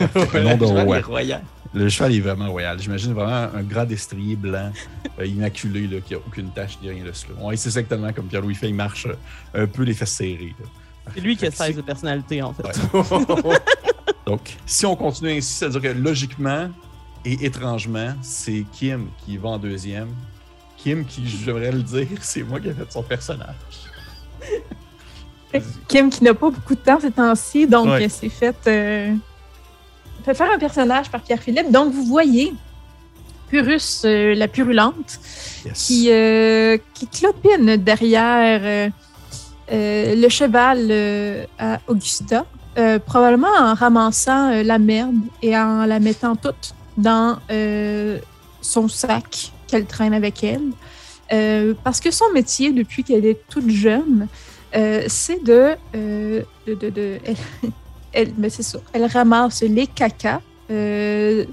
Un 0.00 0.40
nom 0.42 0.56
de 0.56 0.64
roi. 0.64 1.00
royal. 1.00 1.42
Le 1.74 1.90
cheval 1.90 2.14
est 2.14 2.20
vraiment 2.20 2.50
royal. 2.50 2.80
J'imagine 2.80 3.12
vraiment 3.12 3.54
un 3.54 3.62
grand 3.62 3.84
destrier 3.84 4.36
blanc, 4.36 4.72
euh, 5.18 5.26
immaculé, 5.26 5.86
là, 5.86 6.00
qui 6.00 6.14
n'a 6.14 6.20
aucune 6.20 6.48
tache, 6.50 6.78
ni 6.80 6.88
rien 6.88 7.04
de 7.04 7.12
cela. 7.12 7.34
Ouais, 7.38 7.56
c'est 7.58 7.68
exactement 7.68 8.10
comme 8.12 8.26
Pierre-Louis 8.26 8.54
fait, 8.54 8.68
il 8.68 8.74
marche 8.74 9.06
euh, 9.06 9.64
un 9.64 9.66
peu 9.66 9.82
les 9.82 9.92
fesses 9.92 10.12
serrées. 10.12 10.54
là. 10.58 10.66
C'est 11.14 11.20
lui 11.20 11.36
qui 11.36 11.46
a 11.46 11.50
Fait 11.50 11.58
que 11.58 11.64
16 11.64 11.76
de 11.76 11.82
personnalité, 11.82 12.42
en 12.42 12.54
fait. 12.54 12.62
Ouais. 12.94 13.58
Donc, 14.26 14.56
si 14.64 14.86
on 14.86 14.96
continue 14.96 15.32
ainsi, 15.32 15.52
c'est-à-dire 15.52 15.82
que 15.82 15.88
logiquement 15.88 16.70
et 17.24 17.46
étrangement, 17.46 18.14
c'est 18.22 18.64
Kim 18.72 19.08
qui 19.24 19.36
va 19.36 19.50
en 19.50 19.58
deuxième. 19.58 20.08
Kim, 20.76 21.04
qui, 21.04 21.26
j'aimerais 21.26 21.72
le 21.72 21.82
dire, 21.82 22.06
c'est 22.20 22.42
moi 22.42 22.60
qui 22.60 22.68
ai 22.68 22.74
fait 22.74 22.90
son 22.90 23.02
personnage. 23.02 23.54
Kim, 25.88 26.10
qui 26.10 26.24
n'a 26.24 26.34
pas 26.34 26.50
beaucoup 26.50 26.74
de 26.74 26.80
temps 26.80 26.98
ces 27.00 27.10
temps-ci, 27.12 27.66
donc 27.66 27.86
Ouais. 27.86 28.08
fait, 28.08 28.56
euh, 28.66 29.14
fait 30.24 30.34
faire 30.34 30.50
un 30.52 30.58
personnage 30.58 31.08
par 31.10 31.22
Pierre-Philippe. 31.22 31.70
Donc, 31.70 31.92
vous 31.92 32.04
voyez 32.04 32.52
Purus, 33.48 34.02
euh, 34.04 34.34
la 34.34 34.48
purulente, 34.48 35.20
Yes. 35.64 35.86
qui, 35.86 36.10
euh, 36.10 36.76
qui 36.92 37.06
clopine 37.06 37.76
derrière 37.76 38.90
le 39.70 40.28
cheval 40.28 41.46
à 41.58 41.78
Augusta, 41.86 42.44
probablement 43.06 43.54
en 43.58 43.74
ramassant 43.74 44.62
la 44.62 44.78
merde 44.78 45.14
et 45.40 45.56
en 45.56 45.86
la 45.86 46.00
mettant 46.00 46.34
toute 46.34 46.74
dans 46.96 47.38
euh, 47.50 48.18
son 48.60 48.88
sac 48.88 49.52
qu'elle 49.66 49.86
traîne 49.86 50.14
avec 50.14 50.44
elle. 50.44 50.70
Euh, 51.32 51.74
parce 51.82 52.00
que 52.00 52.10
son 52.10 52.30
métier, 52.32 52.72
depuis 52.72 53.02
qu'elle 53.02 53.24
est 53.24 53.40
toute 53.48 53.68
jeune, 53.70 54.28
euh, 54.76 55.04
c'est 55.08 55.42
de, 55.42 55.74
de, 55.94 56.44
de- 56.74 57.18
elle, 58.12 58.32
mais 58.36 58.50
c'est 58.50 58.62
ça, 58.62 58.78
elle 58.92 59.06
ramasse 59.06 59.62
les 59.62 59.86
cacas 59.86 60.40
de 60.68 61.46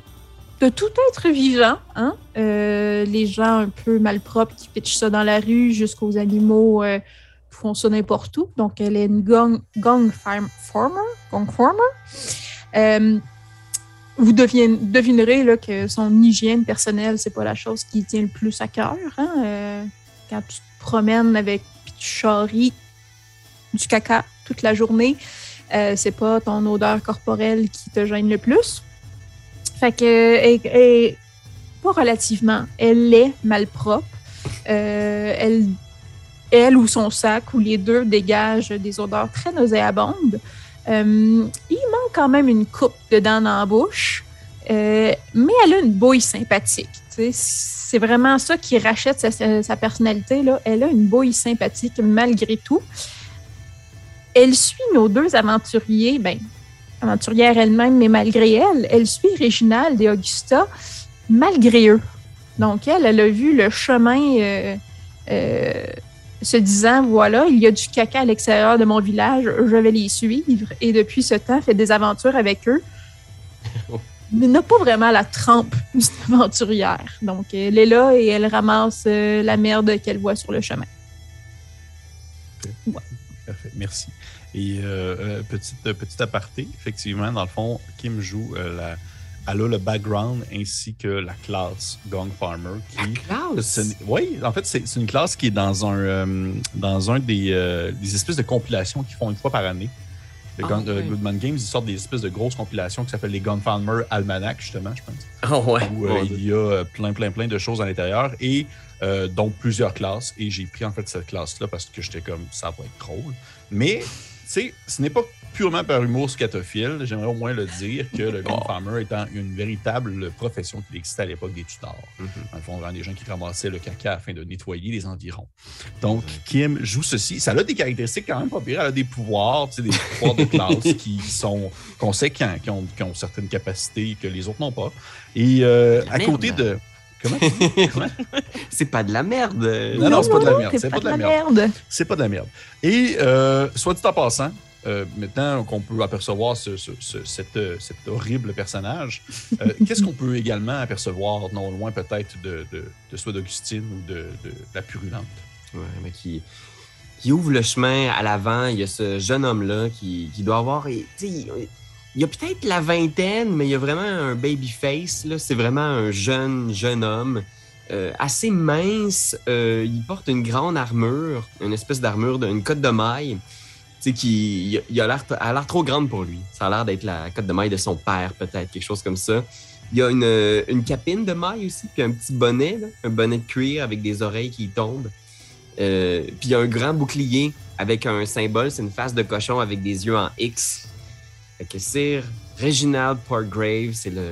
tout 0.69 0.89
être 1.09 1.29
vivant, 1.29 1.77
hein? 1.95 2.15
Les 2.35 3.25
gens 3.25 3.59
un 3.59 3.69
peu 3.69 3.97
malpropres 3.97 4.55
qui 4.55 4.67
pitchent 4.69 4.95
ça 4.97 5.09
dans 5.09 5.23
la 5.23 5.39
rue 5.39 5.71
jusqu'aux 5.73 6.17
animaux 6.17 6.83
font 7.49 7.73
ça 7.73 7.89
n'importe 7.89 8.37
où. 8.37 8.49
Donc, 8.57 8.79
elle 8.79 8.95
est 8.95 9.05
une 9.05 9.21
gong, 9.21 9.59
gong 9.77 10.09
farm, 10.11 10.47
farmer. 10.71 11.01
Gong 11.31 11.47
farmer. 11.51 13.19
Vous 14.21 14.33
devine- 14.33 14.77
devinerez 14.91 15.43
là, 15.43 15.57
que 15.57 15.87
son 15.87 16.21
hygiène 16.21 16.63
personnelle, 16.63 17.17
c'est 17.17 17.33
pas 17.33 17.43
la 17.43 17.55
chose 17.55 17.83
qui 17.83 18.03
tient 18.03 18.21
le 18.21 18.27
plus 18.27 18.61
à 18.61 18.67
cœur. 18.67 18.95
Hein? 19.17 19.29
Euh, 19.43 19.83
quand 20.29 20.41
tu 20.47 20.57
te 20.57 20.61
promènes 20.79 21.35
avec 21.35 21.61
puis 21.85 22.73
du 23.73 23.87
caca 23.87 24.25
toute 24.45 24.61
la 24.61 24.73
journée, 24.73 25.15
euh, 25.73 25.93
c'est 25.95 26.11
pas 26.11 26.39
ton 26.41 26.65
odeur 26.65 27.01
corporelle 27.01 27.69
qui 27.69 27.89
te 27.89 28.05
gêne 28.05 28.29
le 28.29 28.37
plus. 28.37 28.83
Fait 29.79 29.91
que, 29.91 30.35
elle- 30.37 31.15
pas 31.81 31.91
relativement, 31.91 32.65
elle 32.77 33.13
est 33.13 33.33
malpropre. 33.43 34.05
Euh, 34.69 35.35
elle, 35.37 35.65
elle 36.51 36.75
ou 36.77 36.87
son 36.87 37.09
sac, 37.09 37.53
ou 37.53 37.59
les 37.59 37.77
deux, 37.77 38.05
dégagent 38.05 38.69
des 38.69 38.99
odeurs 38.99 39.31
très 39.31 39.51
nauséabondes. 39.51 40.39
Euh, 40.87 41.45
il 41.69 41.77
manque 41.91 42.13
quand 42.13 42.29
même 42.29 42.47
une 42.47 42.65
coupe 42.65 42.95
de 43.11 43.19
dents 43.19 43.41
dans 43.41 43.59
la 43.59 43.65
bouche, 43.65 44.23
euh, 44.69 45.13
mais 45.33 45.53
elle 45.65 45.73
a 45.73 45.79
une 45.79 45.93
bouille 45.93 46.21
sympathique. 46.21 46.89
C'est 47.31 47.99
vraiment 47.99 48.37
ça 48.39 48.57
qui 48.57 48.77
rachète 48.77 49.19
sa, 49.19 49.75
personnalité. 49.75 50.43
Là. 50.43 50.59
Elle 50.63 50.83
a 50.83 50.87
une 50.87 51.07
bouille 51.07 51.33
sympathique 51.33 51.99
malgré 52.01 52.57
tout. 52.57 52.81
Elle 54.33 54.55
suit 54.55 54.79
nos 54.93 55.09
deux 55.09 55.35
aventuriers, 55.35 56.17
ben, 56.17 56.39
aventurière 57.01 57.57
elle-même, 57.57 57.97
mais 57.97 58.07
malgré 58.07 58.53
elle, 58.53 58.87
elle 58.89 59.05
suit 59.05 59.35
Réginald 59.37 60.01
et 60.01 60.09
Augusta 60.09 60.67
malgré 61.29 61.89
eux. 61.89 62.01
Donc, 62.57 62.87
elle, 62.87 63.05
elle 63.05 63.19
a 63.19 63.29
vu 63.29 63.55
le 63.55 63.69
chemin 63.69 64.19
euh, 64.39 65.83
se 66.41 66.57
disant, 66.57 67.03
voilà, 67.03 67.45
il 67.47 67.59
y 67.59 67.67
a 67.67 67.71
du 67.71 67.87
caca 67.87 68.21
à 68.21 68.25
l'extérieur 68.25 68.77
de 68.77 68.85
mon 68.85 68.99
village, 68.99 69.45
je 69.45 69.75
vais 69.75 69.91
les 69.91 70.09
suivre. 70.09 70.67
Et 70.81 70.93
depuis 70.93 71.23
ce 71.23 71.35
temps, 71.35 71.61
fait 71.61 71.73
des 71.73 71.91
aventures 71.91 72.35
avec 72.35 72.67
eux. 72.67 72.81
Mais 74.33 74.47
n'a 74.47 74.61
pas 74.61 74.77
vraiment 74.79 75.11
la 75.11 75.25
trempe 75.25 75.75
d'une 75.93 76.33
aventurière. 76.33 77.13
Donc, 77.21 77.53
elle 77.53 77.77
est 77.77 77.85
là 77.85 78.13
et 78.15 78.27
elle 78.27 78.45
ramasse 78.45 79.03
euh, 79.05 79.43
la 79.43 79.57
merde 79.57 79.99
qu'elle 80.01 80.19
voit 80.19 80.37
sur 80.37 80.53
le 80.53 80.61
chemin. 80.61 80.85
Parfait, 83.45 83.71
merci. 83.75 84.07
Et 84.53 84.79
euh, 84.83 85.15
euh, 85.19 85.43
petite, 85.43 85.85
euh, 85.85 85.93
petit 85.93 86.21
aparté, 86.21 86.67
effectivement, 86.75 87.31
dans 87.31 87.43
le 87.43 87.49
fond, 87.49 87.79
Kim 87.97 88.19
joue 88.19 88.53
euh, 88.55 88.75
la. 88.75 88.97
Elle 89.47 89.61
a 89.61 89.67
le 89.67 89.77
background 89.77 90.45
ainsi 90.53 90.93
que 90.93 91.07
la 91.07 91.33
classe 91.33 91.97
Gong 92.07 92.29
Farmer 92.39 92.79
qui. 92.91 92.97
Ce 93.61 93.81
n'est- 93.81 93.95
Oui, 94.05 94.37
en 94.43 94.51
fait, 94.51 94.65
c'est 94.65 94.83
une 94.95 95.07
classe 95.07 95.35
qui 95.35 95.47
est 95.47 95.51
dans 95.51 95.85
un, 95.85 95.95
euh, 95.97 96.53
dans 96.75 97.09
un 97.11 97.19
des, 97.19 97.49
euh, 97.51 97.91
des 97.91 98.13
espèces 98.15 98.35
de 98.35 98.43
compilations 98.43 99.01
qu'ils 99.03 99.15
font 99.15 99.29
une 99.31 99.35
fois 99.35 99.51
par 99.51 99.65
année. 99.65 99.89
Les 100.57 100.63
Ah, 100.65 100.67
Gun- 100.67 100.83
euh. 100.87 101.01
Goodman 101.01 101.37
Games, 101.39 101.55
ils 101.55 101.59
sortent 101.59 101.85
des 101.85 101.95
espèces 101.95 102.21
de 102.21 102.29
grosses 102.29 102.55
compilations 102.55 103.03
qui 103.03 103.09
s'appellent 103.11 103.31
les 103.31 103.39
Gunfarmer 103.39 104.03
Almanac, 104.09 104.61
justement, 104.61 104.91
je 104.95 105.01
pense. 105.01 105.51
Oh 105.51 105.71
ouais. 105.71 105.89
Où 105.95 106.05
euh, 106.07 106.23
il 106.29 106.45
y 106.45 106.51
a 106.53 106.83
plein, 106.85 107.13
plein, 107.13 107.31
plein 107.31 107.47
de 107.47 107.57
choses 107.57 107.81
à 107.81 107.85
l'intérieur 107.85 108.33
et 108.39 108.67
euh, 109.01 109.27
donc 109.27 109.53
plusieurs 109.55 109.93
classes. 109.93 110.35
Et 110.37 110.51
j'ai 110.51 110.65
pris 110.65 110.85
en 110.85 110.91
fait 110.91 111.07
cette 111.09 111.25
classe-là 111.25 111.67
parce 111.67 111.85
que 111.85 112.01
j'étais 112.01 112.21
comme 112.21 112.45
ça 112.51 112.67
va 112.69 112.83
être 112.83 112.99
drôle. 112.99 113.33
Mais, 113.71 113.99
tu 114.01 114.07
sais, 114.45 114.73
ce 114.85 115.01
n'est 115.01 115.09
pas 115.09 115.21
purement 115.53 115.83
par 115.83 116.03
humour 116.03 116.29
scatophile. 116.29 116.99
J'aimerais 117.03 117.27
au 117.27 117.33
moins 117.33 117.53
le 117.53 117.65
dire 117.65 118.05
que 118.15 118.23
le 118.23 118.43
Oh. 118.51 118.59
Farmer 118.65 119.01
étant 119.01 119.25
une 119.33 119.55
véritable 119.55 120.31
profession 120.31 120.83
qui 120.89 120.97
existait 120.97 121.21
à 121.21 121.25
l'époque 121.25 121.53
des 121.53 121.63
tuteurs. 121.63 121.95
Mhm. 122.19 122.27
Dans 122.51 122.57
le 122.57 122.63
fond, 122.63 122.91
des 122.91 123.03
gens 123.03 123.13
qui 123.13 123.23
ramassaient 123.29 123.69
le 123.69 123.79
caca 123.79 124.13
afin 124.13 124.33
de 124.33 124.43
nettoyer 124.43 124.91
les 124.91 125.05
environs. 125.05 125.47
Donc, 126.01 126.23
Kim 126.45 126.77
joue 126.83 127.03
ceci. 127.03 127.39
Ça 127.39 127.51
a 127.51 127.63
des 127.63 127.73
caractéristiques 127.73 128.25
quand 128.27 128.39
même 128.39 128.49
pas 128.49 128.59
pires. 128.59 128.81
Elle 128.81 128.87
a 128.87 128.91
des 128.91 129.03
pouvoirs, 129.03 129.69
des 129.77 129.89
pouvoirs 129.89 130.35
de 130.35 130.43
classe 130.45 130.93
qui 130.97 131.19
sont 131.19 131.71
conséquents, 131.97 132.55
qui 132.61 132.69
ont, 132.69 132.85
qui 132.95 133.03
ont 133.03 133.13
certaines 133.13 133.47
capacités 133.47 134.17
que 134.21 134.27
les 134.27 134.47
autres 134.47 134.59
n'ont 134.59 134.71
pas. 134.71 134.91
Et 135.35 135.59
euh, 135.61 136.03
à 136.09 136.19
côté 136.19 136.51
de. 136.51 136.77
Comment? 137.21 137.37
C'est 138.69 138.85
pas 138.85 139.03
de 139.03 139.13
la 139.13 139.23
merde. 139.23 139.63
Non, 139.97 140.09
non, 140.09 140.23
c'est 140.23 140.31
pas 140.31 140.39
de 140.39 140.45
la 140.45 140.57
merde, 140.57 140.75
c'est 140.77 140.89
pas 140.89 140.99
de 140.99 141.05
la 141.05 141.17
merde. 141.17 141.69
C'est 141.87 142.05
pas 142.05 142.15
de 142.15 142.21
la 142.21 142.29
merde. 142.29 142.47
Et 142.81 143.17
euh, 143.19 143.69
soit 143.75 143.93
dit 143.93 144.01
en 144.03 144.11
passant, 144.13 144.51
euh, 144.87 145.05
maintenant 145.17 145.63
qu'on 145.63 145.79
peut 145.79 146.01
apercevoir 146.01 146.57
ce, 146.57 146.75
ce- 146.77 146.91
ce- 146.99 147.23
cet, 147.23 147.55
euh, 147.55 147.77
cet 147.79 148.07
horrible 148.07 148.53
personnage, 148.53 149.21
euh, 149.61 149.73
qu'est-ce 149.85 150.01
qu'on 150.03 150.13
peut 150.13 150.35
également 150.35 150.77
apercevoir 150.79 151.51
non 151.53 151.71
loin 151.71 151.91
peut-être 151.91 152.35
de, 152.41 152.65
de, 152.71 152.85
de 153.11 153.17
soit 153.17 153.31
d'Augustine 153.33 153.83
ou 153.83 154.07
de, 154.11 154.27
de 154.43 154.51
la 154.73 154.81
purulente? 154.81 155.25
Ouais, 155.73 155.81
mais 156.03 156.11
qui, 156.11 156.41
qui 157.19 157.31
ouvre 157.31 157.51
le 157.51 157.61
chemin 157.61 158.09
à 158.09 158.23
l'avant. 158.23 158.65
Il 158.67 158.79
y 158.79 158.83
a 158.83 158.87
ce 158.87 159.19
jeune 159.19 159.45
homme-là 159.45 159.89
qui, 159.89 160.29
qui 160.33 160.41
doit 160.43 160.57
avoir. 160.57 160.89
Il, 160.89 161.05
il 162.15 162.19
y 162.21 162.23
a 162.23 162.27
peut-être 162.27 162.65
la 162.65 162.81
vingtaine, 162.81 163.55
mais 163.55 163.67
il 163.67 163.69
y 163.69 163.75
a 163.75 163.77
vraiment 163.77 164.01
un 164.01 164.35
baby 164.35 164.67
face. 164.67 165.23
là. 165.25 165.37
C'est 165.39 165.55
vraiment 165.55 165.79
un 165.81 166.11
jeune, 166.11 166.73
jeune 166.73 167.03
homme. 167.03 167.41
euh, 167.91 168.11
assez 168.19 168.49
mince. 168.49 169.37
Euh, 169.47 169.85
il 169.87 170.03
porte 170.05 170.27
une 170.27 170.43
grande 170.43 170.75
armure, 170.77 171.47
une 171.61 171.71
espèce 171.73 172.01
d'armure, 172.01 172.43
une 172.43 172.63
cotte 172.63 172.81
de 172.81 172.89
maille. 172.89 173.37
Sais, 174.01 174.13
qui 174.13 174.81
il 174.89 174.99
a- 174.99 175.05
l'air 175.07 175.23
a 175.39 175.53
l'air 175.53 175.67
trop 175.67 175.83
grande 175.83 176.09
pour 176.09 176.23
lui. 176.23 176.39
Ça 176.51 176.65
a 176.65 176.69
l'air 176.71 176.85
d'être 176.85 177.03
la 177.03 177.29
cotte 177.29 177.45
de 177.45 177.53
maille 177.53 177.69
de 177.69 177.77
son 177.77 177.95
père, 177.95 178.33
peut-être, 178.33 178.71
quelque 178.71 178.83
chose 178.83 179.03
comme 179.03 179.15
ça. 179.15 179.43
Il 179.91 179.99
y 179.99 180.01
a 180.01 180.09
une, 180.09 180.23
euh, 180.23 180.63
une 180.67 180.83
capine 180.83 181.23
de 181.23 181.33
maille 181.33 181.67
aussi, 181.67 181.85
puis 181.93 182.01
un 182.01 182.09
petit 182.11 182.33
bonnet, 182.33 182.79
un 183.03 183.09
bonnet 183.09 183.37
de 183.37 183.43
cuir 183.45 183.83
avec 183.83 184.01
des 184.01 184.21
oreilles 184.23 184.49
qui 184.49 184.69
tombent. 184.69 185.09
Euh, 185.79 186.23
puis 186.23 186.49
il 186.49 186.49
y 186.49 186.55
a 186.55 186.59
un 186.59 186.65
grand 186.65 186.93
bouclier 186.95 187.53
avec 187.77 188.05
un 188.07 188.25
symbole, 188.25 188.71
c'est 188.71 188.81
une 188.81 188.89
face 188.91 189.13
de 189.13 189.21
cochon 189.21 189.59
avec 189.59 189.81
des 189.83 190.05
yeux 190.05 190.17
en 190.17 190.29
X. 190.39 190.87
Fait 191.59 191.65
que 191.65 191.77
Sir 191.77 192.23
Reginald 192.59 193.19
Portgrave, 193.27 193.91
c'est 193.93 194.09
le, 194.09 194.31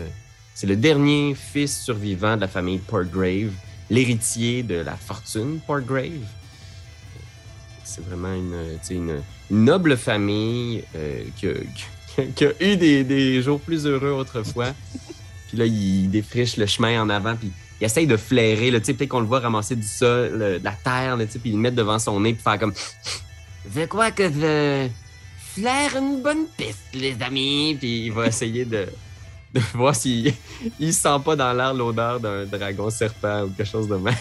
c'est 0.56 0.68
le 0.68 0.76
dernier 0.78 1.36
fils 1.36 1.84
survivant 1.84 2.36
de 2.36 2.42
la 2.42 2.48
famille 2.48 2.80
Portgrave, 2.80 3.52
l'héritier 3.90 4.64
de 4.64 4.76
la 4.76 4.96
fortune 4.96 5.60
Portgrave. 5.68 6.26
C'est 7.90 8.06
vraiment 8.06 8.34
une, 8.34 8.78
une 8.92 9.22
noble 9.50 9.98
famille 9.98 10.84
euh, 10.96 11.24
qui, 11.36 11.48
a, 11.48 12.24
qui 12.36 12.46
eu 12.60 12.78
des, 12.78 13.04
des 13.04 13.42
jours 13.42 13.60
plus 13.60 13.86
heureux 13.86 14.12
autrefois. 14.12 14.68
Puis 15.50 15.58
là, 15.58 15.66
il 15.66 16.10
défriche 16.10 16.58
le 16.58 16.68
chemin 16.68 17.02
en 17.02 17.10
avant, 17.10 17.36
puis 17.36 17.52
il 17.82 17.86
essaye 17.86 18.06
de 18.06 18.18
flairer, 18.18 18.70
peut-être 18.72 19.08
qu'on 19.08 19.20
le 19.20 19.26
voit 19.26 19.40
ramasser 19.40 19.76
du 19.76 19.88
sol, 19.88 20.38
le- 20.38 20.60
de 20.60 20.64
la 20.64 20.74
terre, 20.74 21.18
là, 21.18 21.26
puis 21.26 21.52
le 21.52 21.58
mettre 21.58 21.76
devant 21.76 21.98
son 21.98 22.20
nez, 22.20 22.34
puis 22.34 22.44
faire 22.44 22.60
comme 22.60 22.74
Je 23.76 23.86
crois 23.86 24.12
que 24.12 24.30
je 24.32 24.88
flaire 25.56 25.96
une 25.98 26.22
bonne 26.22 26.46
piste, 26.56 26.84
les 26.94 27.18
amis. 27.24 27.76
Puis 27.80 28.06
il 28.06 28.12
va 28.12 28.28
essayer 28.28 28.64
de, 28.64 28.86
de 29.56 29.60
voir 29.74 29.96
s'il 29.96 30.32
il 30.80 30.94
sent 30.94 31.18
pas 31.26 31.36
dans 31.36 31.52
l'air 31.54 31.74
l'odeur 31.74 32.20
d'un 32.20 32.46
dragon 32.46 32.92
serpent 32.92 33.46
ou 33.46 33.50
quelque 33.50 33.68
chose 33.68 33.88
de 33.88 33.96
même. 33.96 34.14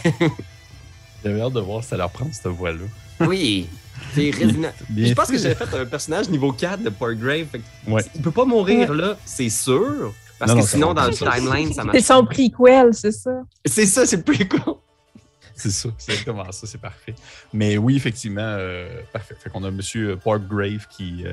J'avais 1.23 1.43
hâte 1.43 1.53
de 1.53 1.61
voir 1.61 1.83
si 1.83 1.91
ça 1.91 1.99
leur 1.99 2.11
prend 2.11 2.29
cette 2.33 2.47
voix-là. 2.47 2.87
Oui, 3.21 3.69
Resident- 4.17 4.73
Bien 4.89 5.07
Je 5.09 5.15
pense 5.15 5.29
que 5.29 5.39
j'avais 5.39 5.55
fait 5.55 5.77
un 5.77 5.87
personnage 5.87 6.29
niveau 6.29 6.53
4 6.53 6.83
de 6.83 6.91
que 6.91 7.91
Ouais. 7.91 8.03
Il 8.15 8.23
peut 8.23 8.31
pas 8.31 8.45
mourir 8.45 8.93
là, 8.95 9.17
c'est 9.25 9.49
sûr. 9.51 10.13
Parce 10.39 10.51
Non, 10.51 10.57
que 10.57 10.61
non, 10.61 10.67
sinon, 10.67 10.95
dans 10.95 11.07
le 11.07 11.13
ça. 11.13 11.33
timeline, 11.33 11.73
ça 11.73 11.83
C'est 11.83 11.87
marche. 11.87 12.01
son 12.03 12.25
prequel, 12.25 12.95
c'est 12.95 13.11
ça? 13.13 13.31
C'est 13.65 13.87
ça, 13.87 14.07
c'est 14.07 14.17
le 14.19 14.23
prequel. 14.23 14.61
C'est 15.55 15.71
ça, 15.71 15.89
c'est 15.99 16.13
exactement 16.13 16.53
ça, 16.53 16.67
c'est 16.69 16.81
parfait. 16.81 17.15
Mais 17.53 17.77
oui, 17.77 17.97
effectivement, 17.97 18.41
euh, 18.45 19.01
parfait. 19.13 19.35
Fait 19.43 19.51
qu'on 19.51 19.65
a 19.65 19.69
M. 19.69 19.81
Parkgrave 20.25 20.87
qui, 20.89 21.25
euh, 21.27 21.33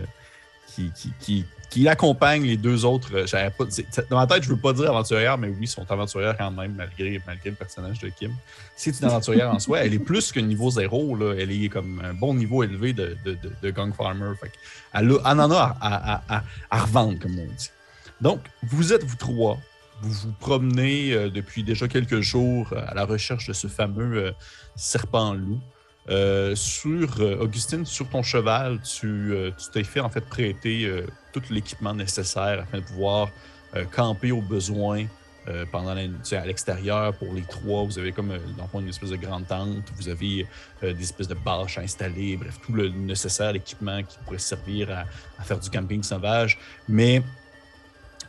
qui, 0.74 0.92
qui, 0.96 1.12
qui, 1.20 1.46
qui 1.70 1.88
accompagne 1.88 2.44
les 2.44 2.58
deux 2.58 2.86
autres. 2.86 3.10
euh, 3.14 3.28
j'avais 3.28 3.50
pas, 3.50 3.66
dans 4.10 4.18
ma 4.18 4.28
tête, 4.28 4.44
je 4.44 4.50
veux 4.50 4.58
pas 4.58 4.74
dire 4.74 4.90
aventurière, 4.90 5.38
mais 5.38 5.48
oui, 5.48 5.58
ils 5.62 5.68
sont 5.68 5.90
aventurières 5.92 6.38
quand 6.38 6.52
même, 6.52 6.74
malgré, 6.76 7.22
malgré 7.26 7.50
le 7.50 7.56
personnage 7.56 8.00
de 8.00 8.10
Kim. 8.10 8.34
C'est 8.76 9.00
une 9.00 9.06
aventurière 9.06 9.52
en 9.52 9.60
soi. 9.60 9.80
Elle 9.80 9.94
est 9.94 10.00
plus 10.00 10.32
que 10.32 10.40
niveau 10.40 10.70
zéro. 10.72 11.16
Là. 11.16 11.34
Elle 11.38 11.52
est 11.52 11.70
comme 11.70 12.02
un 12.04 12.14
bon 12.14 12.34
niveau 12.34 12.64
élevé 12.64 12.94
de, 12.94 13.18
de, 13.26 13.38
de, 13.62 13.72
Gang 13.72 13.94
Farmer. 13.94 14.34
Fait 14.40 14.52
elle, 14.94 15.12
elle 15.12 15.40
en 15.40 15.52
a 15.52 15.78
à, 15.82 16.14
à, 16.14 16.38
à, 16.38 16.44
à 16.70 16.80
revendre, 16.80 17.20
comme 17.20 17.38
on 17.40 17.46
dit. 17.46 17.70
Donc, 18.22 18.40
vous 18.64 18.94
êtes 18.94 19.04
vous 19.04 19.16
trois. 19.18 19.60
Vous 20.02 20.12
vous 20.12 20.34
promenez 20.40 21.14
euh, 21.14 21.30
depuis 21.30 21.64
déjà 21.64 21.88
quelques 21.88 22.20
jours 22.20 22.68
euh, 22.74 22.82
à 22.88 22.94
la 22.94 23.06
recherche 23.06 23.48
de 23.48 23.54
ce 23.54 23.68
fameux 23.68 24.34
serpent-loup. 24.76 25.60
Euh, 26.10 26.56
sur 26.56 27.20
euh, 27.20 27.38
Augustine, 27.40 27.84
sur 27.86 28.08
ton 28.08 28.22
cheval, 28.22 28.80
tu 28.82 29.34
euh, 29.34 29.50
t'es 29.74 29.84
fait 29.84 30.02
en 30.02 30.10
fait 30.10 30.22
prêter 30.22 30.86
euh, 30.86 31.08
tout 31.34 31.42
l'équipement 31.50 31.96
nécessaire 31.96 32.62
afin 32.62 32.78
de 32.80 32.84
pouvoir 32.84 33.30
camper 33.92 34.32
au 34.32 34.40
besoin 34.40 35.06
euh, 35.50 35.66
pendant 35.70 35.94
la, 35.94 36.04
à 36.04 36.46
l'extérieur 36.46 37.14
pour 37.16 37.34
les 37.34 37.42
trois. 37.42 37.84
Vous 37.84 38.00
avez 38.00 38.14
comme 38.14 38.32
dans 38.58 38.80
une 38.80 38.88
espèce 38.88 39.10
de 39.10 39.18
grande 39.18 39.46
tente. 39.46 39.84
Vous 39.98 40.08
avez 40.08 40.48
des 40.82 41.02
espèces 41.02 41.28
de 41.28 41.34
bâches 41.34 41.78
installées. 41.78 42.38
Bref, 42.38 42.58
tout 42.66 42.72
le 42.72 42.88
nécessaire 42.88 43.52
l'équipement 43.52 44.02
qui 44.02 44.18
pourrait 44.24 44.38
servir 44.38 45.06
à, 45.38 45.44
faire 45.44 45.60
du 45.60 45.70
camping 45.70 46.04
sauvage. 46.04 46.58
Mais 46.88 47.22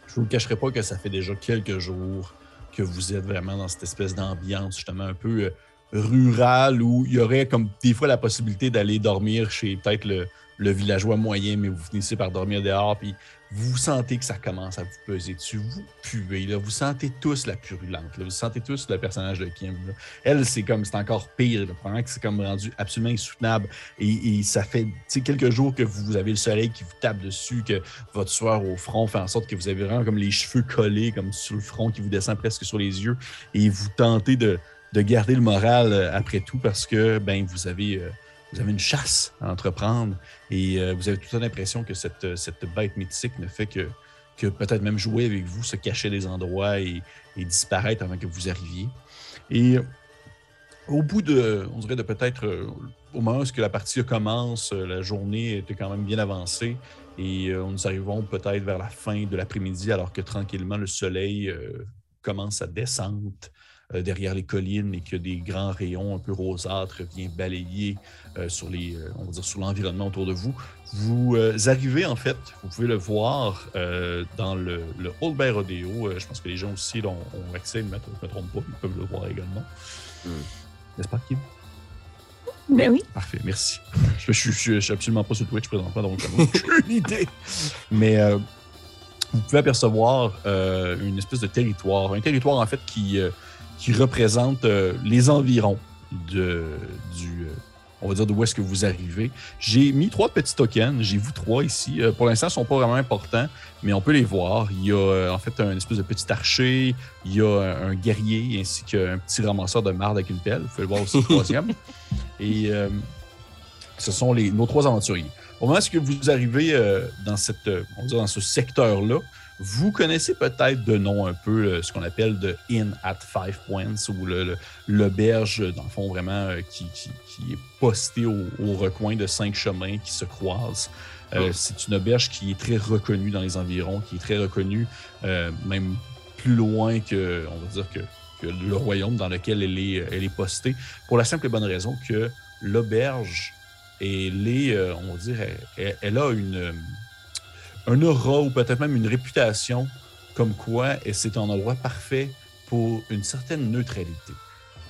je 0.08 0.14
vous 0.16 0.22
le 0.22 0.26
cacherai 0.26 0.56
pas 0.56 0.72
que 0.72 0.82
ça 0.82 0.98
fait 0.98 1.10
déjà 1.10 1.36
quelques 1.36 1.78
jours 1.78 2.34
que 2.76 2.82
vous 2.82 3.14
êtes 3.14 3.24
vraiment 3.24 3.56
dans 3.56 3.68
cette 3.68 3.84
espèce 3.84 4.12
d'ambiance 4.12 4.74
justement 4.74 5.04
un 5.04 5.14
peu 5.14 5.52
rurale 5.96 6.82
où 6.82 7.04
il 7.06 7.14
y 7.14 7.18
aurait 7.18 7.46
comme 7.46 7.68
des 7.82 7.94
fois 7.94 8.08
la 8.08 8.16
possibilité 8.16 8.70
d'aller 8.70 8.98
dormir 8.98 9.50
chez 9.50 9.76
peut-être 9.76 10.04
le, 10.04 10.26
villageois 10.58 11.16
moyen, 11.16 11.56
mais 11.56 11.68
vous 11.68 11.82
finissez 11.90 12.16
par 12.16 12.30
dormir 12.30 12.62
dehors, 12.62 12.96
puis 12.98 13.14
vous 13.52 13.76
sentez 13.76 14.16
que 14.16 14.24
ça 14.24 14.34
commence 14.34 14.78
à 14.78 14.82
vous 14.82 14.90
peser 15.06 15.34
dessus. 15.34 15.58
Vous 15.58 15.82
puez. 16.02 16.46
Vous 16.56 16.70
sentez 16.70 17.12
tous 17.20 17.46
la 17.46 17.54
purulente. 17.56 18.16
là. 18.18 18.24
Vous 18.24 18.30
sentez 18.30 18.60
tous 18.60 18.88
le 18.88 18.98
personnage 18.98 19.38
de 19.38 19.46
Kim. 19.46 19.76
Elle, 20.24 20.44
c'est 20.44 20.62
comme, 20.62 20.84
c'est 20.84 20.96
encore 20.96 21.28
pire. 21.28 21.60
Le 21.60 22.02
que 22.02 22.10
c'est 22.10 22.20
comme 22.20 22.40
rendu 22.40 22.72
absolument 22.76 23.12
insoutenable. 23.12 23.68
Et, 23.98 24.42
ça 24.42 24.64
fait 24.64 24.88
quelques 25.24 25.50
jours 25.50 25.74
que 25.74 25.84
vous 25.84 26.16
avez 26.16 26.30
le 26.30 26.36
soleil 26.36 26.70
qui 26.70 26.82
vous 26.82 26.90
tape 27.00 27.20
dessus, 27.20 27.62
que 27.62 27.80
votre 28.14 28.30
sueur 28.30 28.64
au 28.64 28.76
front 28.76 29.06
fait 29.06 29.18
en 29.18 29.28
sorte 29.28 29.46
que 29.46 29.54
vous 29.54 29.68
avez 29.68 29.84
vraiment 29.84 30.04
comme 30.04 30.18
les 30.18 30.32
cheveux 30.32 30.62
collés, 30.62 31.12
comme 31.12 31.32
sur 31.32 31.54
le 31.54 31.60
front 31.60 31.90
qui 31.90 32.00
vous 32.00 32.08
descend 32.08 32.36
presque 32.36 32.64
sur 32.64 32.78
les 32.78 33.04
yeux. 33.04 33.16
Et 33.54 33.68
vous 33.68 33.88
tentez 33.96 34.36
de, 34.36 34.58
de 34.92 35.02
garder 35.02 35.34
le 35.34 35.40
moral 35.40 35.92
euh, 35.92 36.16
après 36.16 36.40
tout 36.40 36.58
parce 36.58 36.86
que 36.86 37.18
ben, 37.18 37.44
vous, 37.44 37.68
avez, 37.68 37.96
euh, 37.96 38.08
vous 38.52 38.60
avez 38.60 38.70
une 38.70 38.78
chasse 38.78 39.34
à 39.40 39.50
entreprendre 39.50 40.16
et 40.50 40.80
euh, 40.80 40.94
vous 40.94 41.08
avez 41.08 41.18
toute 41.18 41.32
l'impression 41.40 41.84
que 41.84 41.94
cette, 41.94 42.36
cette 42.36 42.64
bête 42.74 42.96
mythique 42.96 43.38
ne 43.38 43.46
fait 43.46 43.66
que, 43.66 43.88
que 44.36 44.46
peut-être 44.46 44.82
même 44.82 44.98
jouer 44.98 45.26
avec 45.26 45.44
vous, 45.44 45.62
se 45.62 45.76
cacher 45.76 46.10
des 46.10 46.26
endroits 46.26 46.80
et, 46.80 47.02
disparaître 47.36 48.02
avant 48.02 48.16
que 48.16 48.26
vous 48.26 48.48
arriviez. 48.48 48.88
Et 49.50 49.76
au 50.88 51.02
bout 51.02 51.20
de, 51.20 51.68
on 51.74 51.80
dirait 51.80 51.94
de 51.94 52.02
peut-être, 52.02 52.46
au 53.12 53.20
moment 53.20 53.40
où 53.40 53.60
la 53.60 53.68
partie 53.68 54.02
commence, 54.06 54.72
la 54.72 55.02
journée 55.02 55.58
était 55.58 55.74
quand 55.74 55.90
même 55.90 56.04
bien 56.04 56.18
avancée 56.18 56.78
et 57.18 57.52
nous 57.52 57.86
arrivons 57.86 58.22
peut-être 58.22 58.64
vers 58.64 58.78
la 58.78 58.88
fin 58.88 59.26
de 59.26 59.36
l'après-midi 59.36 59.92
alors 59.92 60.14
que 60.14 60.22
tranquillement 60.22 60.78
le 60.78 60.86
soleil 60.86 61.54
commence 62.22 62.62
à 62.62 62.66
descendre 62.66 63.32
euh, 63.94 64.02
derrière 64.02 64.34
les 64.34 64.42
collines 64.42 64.94
et 64.94 65.00
que 65.00 65.16
des 65.16 65.36
grands 65.36 65.70
rayons 65.70 66.14
un 66.16 66.18
peu 66.18 66.32
rosâtres 66.32 67.02
viennent 67.14 67.30
balayer 67.30 67.96
euh, 68.38 68.48
sur 68.48 68.68
les, 68.68 68.96
euh, 68.96 69.10
on 69.18 69.24
va 69.24 69.30
dire 69.30 69.44
sur 69.44 69.60
l'environnement 69.60 70.08
autour 70.08 70.26
de 70.26 70.32
vous. 70.32 70.54
Vous 70.94 71.36
arrivez 71.66 72.04
en 72.06 72.14
fait, 72.16 72.36
vous 72.62 72.68
pouvez 72.68 72.86
le 72.86 72.94
voir 72.94 73.66
dans 74.36 74.54
le, 74.54 74.82
le 74.98 75.12
Old 75.20 75.36
Bear 75.36 75.54
Rodeo. 75.54 76.16
Je 76.18 76.24
pense 76.26 76.40
que 76.40 76.48
les 76.48 76.56
gens 76.56 76.72
aussi 76.72 77.00
là, 77.00 77.08
ont, 77.08 77.18
ont 77.34 77.54
accès, 77.54 77.82
mais 77.82 77.98
je 78.22 78.26
ne 78.26 78.28
me 78.28 78.28
trompe 78.28 78.52
pas, 78.52 78.60
ils 78.68 78.74
peuvent 78.80 78.98
le 78.98 79.04
voir 79.04 79.26
également. 79.26 79.64
Hmm. 80.24 80.30
N'est-ce 80.96 81.08
pas, 81.08 81.20
Kim? 81.26 81.38
Ben 82.68 82.90
oui. 82.90 83.02
Parfait, 83.14 83.40
merci. 83.44 83.78
Je, 84.18 84.32
je, 84.32 84.50
je- 84.50 84.72
je 84.74 84.80
suis 84.80 84.92
absolument 84.92 85.22
pas 85.24 85.34
sur 85.34 85.46
Twitch 85.46 85.68
présentement, 85.68 86.02
donc 86.02 86.20
aucune 86.38 86.90
idée. 86.90 87.28
Mais 87.90 88.16
euh, 88.18 88.38
vous 89.32 89.40
pouvez 89.42 89.58
apercevoir 89.58 90.32
euh, 90.46 90.96
une 91.00 91.18
espèce 91.18 91.40
de 91.40 91.46
territoire, 91.48 92.12
un 92.12 92.20
territoire 92.20 92.58
en 92.58 92.66
fait 92.66 92.80
qui, 92.86 93.18
euh, 93.18 93.30
qui 93.78 93.92
représente 93.92 94.64
euh, 94.64 94.94
les 95.04 95.30
environs 95.30 95.78
de, 96.30 96.64
du, 97.16 97.42
euh, 97.42 97.52
on 98.02 98.08
va 98.08 98.14
dire, 98.14 98.26
d'où 98.26 98.42
est-ce 98.42 98.54
que 98.54 98.60
vous 98.60 98.84
arrivez. 98.84 99.30
J'ai 99.58 99.92
mis 99.92 100.08
trois 100.08 100.28
petits 100.28 100.54
tokens, 100.54 101.02
j'ai 101.02 101.18
vous 101.18 101.32
trois 101.32 101.64
ici. 101.64 102.00
Euh, 102.00 102.12
pour 102.12 102.26
l'instant, 102.26 102.46
ils 102.46 102.50
ne 102.50 102.54
sont 102.54 102.64
pas 102.64 102.76
vraiment 102.76 102.94
importants, 102.94 103.48
mais 103.82 103.92
on 103.92 104.00
peut 104.00 104.12
les 104.12 104.24
voir. 104.24 104.68
Il 104.70 104.84
y 104.86 104.92
a 104.92 105.30
en 105.32 105.38
fait 105.38 105.60
un 105.60 105.76
espèce 105.76 105.98
de 105.98 106.02
petit 106.02 106.30
archer, 106.32 106.94
il 107.24 107.34
y 107.34 107.40
a 107.40 107.76
un, 107.86 107.94
guerrier 107.94 108.60
ainsi 108.60 108.84
qu'un 108.84 109.18
petit 109.18 109.42
ramasseur 109.42 109.82
de 109.82 109.92
marde 109.92 110.16
avec 110.16 110.30
une 110.30 110.38
pelle. 110.38 110.62
Vous 110.62 110.68
pouvez 110.68 110.82
le 110.82 110.88
voir 110.88 111.02
aussi, 111.02 111.18
le 111.18 111.24
troisième. 111.28 111.72
Et 112.40 112.70
ce 113.98 114.12
sont 114.12 114.32
les, 114.32 114.50
nos 114.50 114.66
trois 114.66 114.86
aventuriers. 114.86 115.30
Au 115.60 115.66
moment 115.66 115.78
où 115.78 116.00
vous 116.00 116.30
arrivez 116.30 116.78
dans, 117.24 117.36
cette, 117.36 117.66
on 117.66 118.02
va 118.02 118.06
dire 118.06 118.18
dans 118.18 118.26
ce 118.26 118.40
secteur-là, 118.40 119.20
vous 119.58 119.90
connaissez 119.92 120.34
peut-être 120.34 120.84
de 120.84 120.98
nom 120.98 121.26
un 121.26 121.32
peu 121.34 121.64
euh, 121.66 121.82
ce 121.82 121.92
qu'on 121.92 122.02
appelle 122.02 122.38
de 122.38 122.56
Inn 122.70 122.94
at 123.02 123.18
Five 123.20 123.58
Points 123.66 123.94
ou 124.08 124.26
le- 124.26 124.44
le- 124.44 124.58
l'auberge, 124.86 125.60
dans 125.74 125.84
le 125.84 125.88
fond, 125.88 126.08
vraiment 126.08 126.32
euh, 126.48 126.60
qui, 126.70 126.86
qui- 126.94 127.10
qui 127.26 127.52
est 127.54 127.58
postée 127.80 128.26
au, 128.26 128.44
au 128.58 128.74
recoin 128.74 129.16
de 129.16 129.26
cinq 129.26 129.54
chemins 129.54 129.98
qui 129.98 130.12
se 130.12 130.24
croisent. 130.24 130.90
Euh, 131.34 131.48
Oh. 131.48 131.52
C'est 131.52 131.88
une 131.88 131.94
auberge 131.94 132.28
qui 132.30 132.52
est 132.52 132.58
très 132.58 132.76
reconnue 132.76 133.30
dans 133.30 133.40
les 133.40 133.56
environs, 133.56 134.00
qui 134.00 134.16
est 134.16 134.20
très 134.20 134.38
reconnue 134.38 134.86
même 135.64 135.96
plus 136.36 136.54
loin 136.54 137.00
que, 137.00 137.46
on 137.50 137.58
va 137.58 137.66
dire 137.72 137.86
que, 137.92 138.00
que 138.40 138.46
le 138.46 138.76
royaume 138.76 139.16
dans 139.16 139.28
lequel 139.28 139.62
elle 139.62 139.76
est, 139.78 140.06
elle 140.12 140.22
est 140.22 140.28
postée, 140.34 140.76
pour 141.08 141.18
la 141.18 141.24
simple 141.24 141.46
et 141.46 141.48
bonne 141.48 141.64
raison 141.64 141.96
que 142.08 142.30
l'auberge, 142.62 143.54
elle 144.00 144.46
est, 144.46 144.78
on 144.92 145.14
va 145.14 145.18
dire, 145.18 145.36
elle, 146.02 146.18
a 146.18 146.30
une, 146.30 146.72
un 147.86 148.02
aura 148.02 148.40
ou 148.40 148.50
peut-être 148.50 148.80
même 148.80 148.96
une 148.96 149.06
réputation 149.06 149.86
comme 150.34 150.54
quoi 150.54 150.96
c'est 151.12 151.36
un 151.36 151.42
endroit 151.42 151.74
parfait 151.74 152.30
pour 152.66 153.02
une 153.10 153.24
certaine 153.24 153.70
neutralité. 153.70 154.32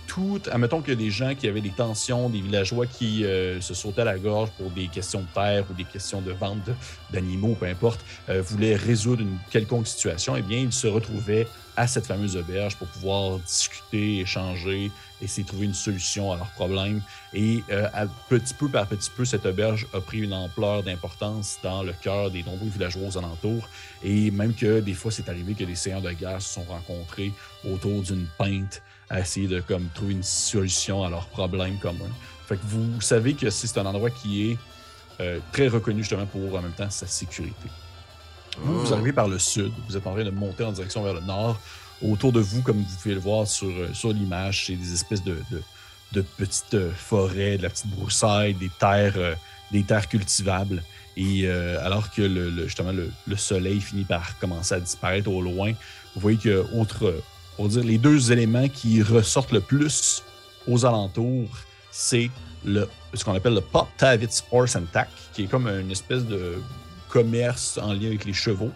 Tout, 0.06 0.40
admettons 0.50 0.80
qu'il 0.80 0.90
y 0.90 0.96
a 0.96 0.98
des 0.98 1.10
gens 1.10 1.34
qui 1.34 1.48
avaient 1.48 1.60
des 1.60 1.70
tensions, 1.70 2.28
des 2.28 2.40
villageois 2.40 2.86
qui 2.86 3.24
euh, 3.24 3.60
se 3.60 3.74
sautaient 3.74 4.02
à 4.02 4.04
la 4.04 4.18
gorge 4.18 4.50
pour 4.52 4.70
des 4.70 4.88
questions 4.88 5.20
de 5.20 5.26
terre 5.34 5.64
ou 5.70 5.74
des 5.74 5.84
questions 5.84 6.20
de 6.20 6.32
vente 6.32 6.70
d'animaux, 7.10 7.56
peu 7.58 7.66
importe, 7.66 8.00
euh, 8.28 8.42
voulaient 8.42 8.76
résoudre 8.76 9.22
une 9.22 9.38
quelconque 9.50 9.86
situation, 9.86 10.36
eh 10.36 10.42
bien, 10.42 10.58
ils 10.58 10.72
se 10.72 10.86
retrouvaient 10.86 11.46
à 11.76 11.86
cette 11.86 12.06
fameuse 12.06 12.36
auberge 12.36 12.76
pour 12.76 12.88
pouvoir 12.88 13.38
discuter, 13.40 14.20
échanger, 14.20 14.90
essayer 15.20 15.42
de 15.42 15.48
trouver 15.48 15.66
une 15.66 15.74
solution 15.74 16.32
à 16.32 16.36
leurs 16.36 16.50
problèmes. 16.52 17.02
Et 17.34 17.62
euh, 17.70 17.88
petit 18.28 18.54
peu 18.54 18.68
par 18.68 18.86
petit 18.86 19.10
peu, 19.14 19.24
cette 19.24 19.44
auberge 19.44 19.86
a 19.92 20.00
pris 20.00 20.20
une 20.20 20.32
ampleur 20.32 20.82
d'importance 20.82 21.58
dans 21.62 21.82
le 21.82 21.92
cœur 21.92 22.30
des 22.30 22.42
nombreux 22.42 22.68
villageois 22.68 23.08
aux 23.08 23.18
alentours. 23.18 23.68
Et 24.02 24.30
même 24.30 24.54
que 24.54 24.80
des 24.80 24.94
fois, 24.94 25.10
c'est 25.10 25.28
arrivé 25.28 25.54
que 25.54 25.64
des 25.64 25.74
seigneurs 25.74 26.00
de 26.00 26.12
guerre 26.12 26.40
se 26.40 26.54
sont 26.54 26.64
rencontrés 26.64 27.32
autour 27.64 28.02
d'une 28.02 28.26
pinte 28.38 28.82
à 29.10 29.20
essayer 29.20 29.48
de 29.48 29.60
comme, 29.60 29.88
trouver 29.94 30.14
une 30.14 30.22
solution 30.22 31.04
à 31.04 31.10
leurs 31.10 31.26
problèmes 31.26 31.78
communs. 31.78 32.10
Fait 32.46 32.56
que 32.56 32.64
vous 32.66 33.00
savez 33.00 33.34
que 33.34 33.50
c'est 33.50 33.78
un 33.78 33.86
endroit 33.86 34.10
qui 34.10 34.50
est 34.50 34.58
euh, 35.20 35.38
très 35.52 35.68
reconnu 35.68 36.02
justement 36.02 36.26
pour 36.26 36.54
en 36.56 36.62
même 36.62 36.72
temps 36.72 36.90
sa 36.90 37.06
sécurité. 37.06 37.68
Vous, 38.58 38.80
vous 38.86 38.92
arrivez 38.92 39.12
par 39.12 39.28
le 39.28 39.38
sud, 39.38 39.72
vous 39.88 39.96
êtes 39.96 40.06
en 40.06 40.12
train 40.14 40.24
de 40.24 40.30
monter 40.30 40.64
en 40.64 40.72
direction 40.72 41.02
vers 41.02 41.14
le 41.14 41.20
nord. 41.20 41.60
Autour 42.02 42.32
de 42.32 42.40
vous, 42.40 42.62
comme 42.62 42.78
vous 42.78 42.96
pouvez 43.02 43.14
le 43.14 43.20
voir 43.20 43.46
sur, 43.46 43.68
euh, 43.68 43.88
sur 43.94 44.12
l'image, 44.12 44.66
c'est 44.66 44.76
des 44.76 44.92
espèces 44.92 45.22
de, 45.24 45.38
de- 45.50 45.62
de 46.12 46.20
petites 46.22 46.74
euh, 46.74 46.92
forêts, 46.94 47.56
de 47.58 47.62
la 47.64 47.70
petite 47.70 47.88
broussaille, 47.90 48.54
des 48.54 48.70
terres, 48.78 49.14
euh, 49.16 49.34
des 49.72 49.82
terres 49.82 50.08
cultivables. 50.08 50.82
Et 51.18 51.48
alors 51.48 52.10
que 52.10 52.20
le, 52.20 52.50
le- 52.50 52.64
justement 52.66 52.92
le, 52.92 53.10
le 53.26 53.36
soleil 53.36 53.80
finit 53.80 54.04
par 54.04 54.38
commencer 54.38 54.74
à 54.74 54.80
disparaître 54.80 55.30
au 55.30 55.40
loin, 55.40 55.72
vous 56.14 56.20
voyez 56.20 56.36
que 56.36 56.66
autre, 56.74 57.22
euh, 57.58 57.62
va 57.62 57.68
dire, 57.68 57.84
les 57.84 57.98
deux 57.98 58.32
éléments 58.32 58.68
qui 58.68 59.02
ressortent 59.02 59.52
le 59.52 59.60
plus 59.60 60.22
aux 60.68 60.84
alentours, 60.84 61.48
c'est 61.90 62.30
le, 62.64 62.88
ce 63.14 63.24
qu'on 63.24 63.34
appelle 63.34 63.54
le 63.54 63.60
Pop 63.60 63.88
Tavitz 63.96 64.44
Horse 64.50 64.76
and 64.76 64.86
Tack, 64.92 65.08
qui 65.32 65.44
est 65.44 65.46
comme 65.46 65.68
une 65.68 65.90
espèce 65.90 66.24
de 66.24 66.60
commerce 67.08 67.78
en 67.78 67.92
lien 67.92 68.08
avec 68.08 68.24
les 68.24 68.32
chevaux, 68.32 68.72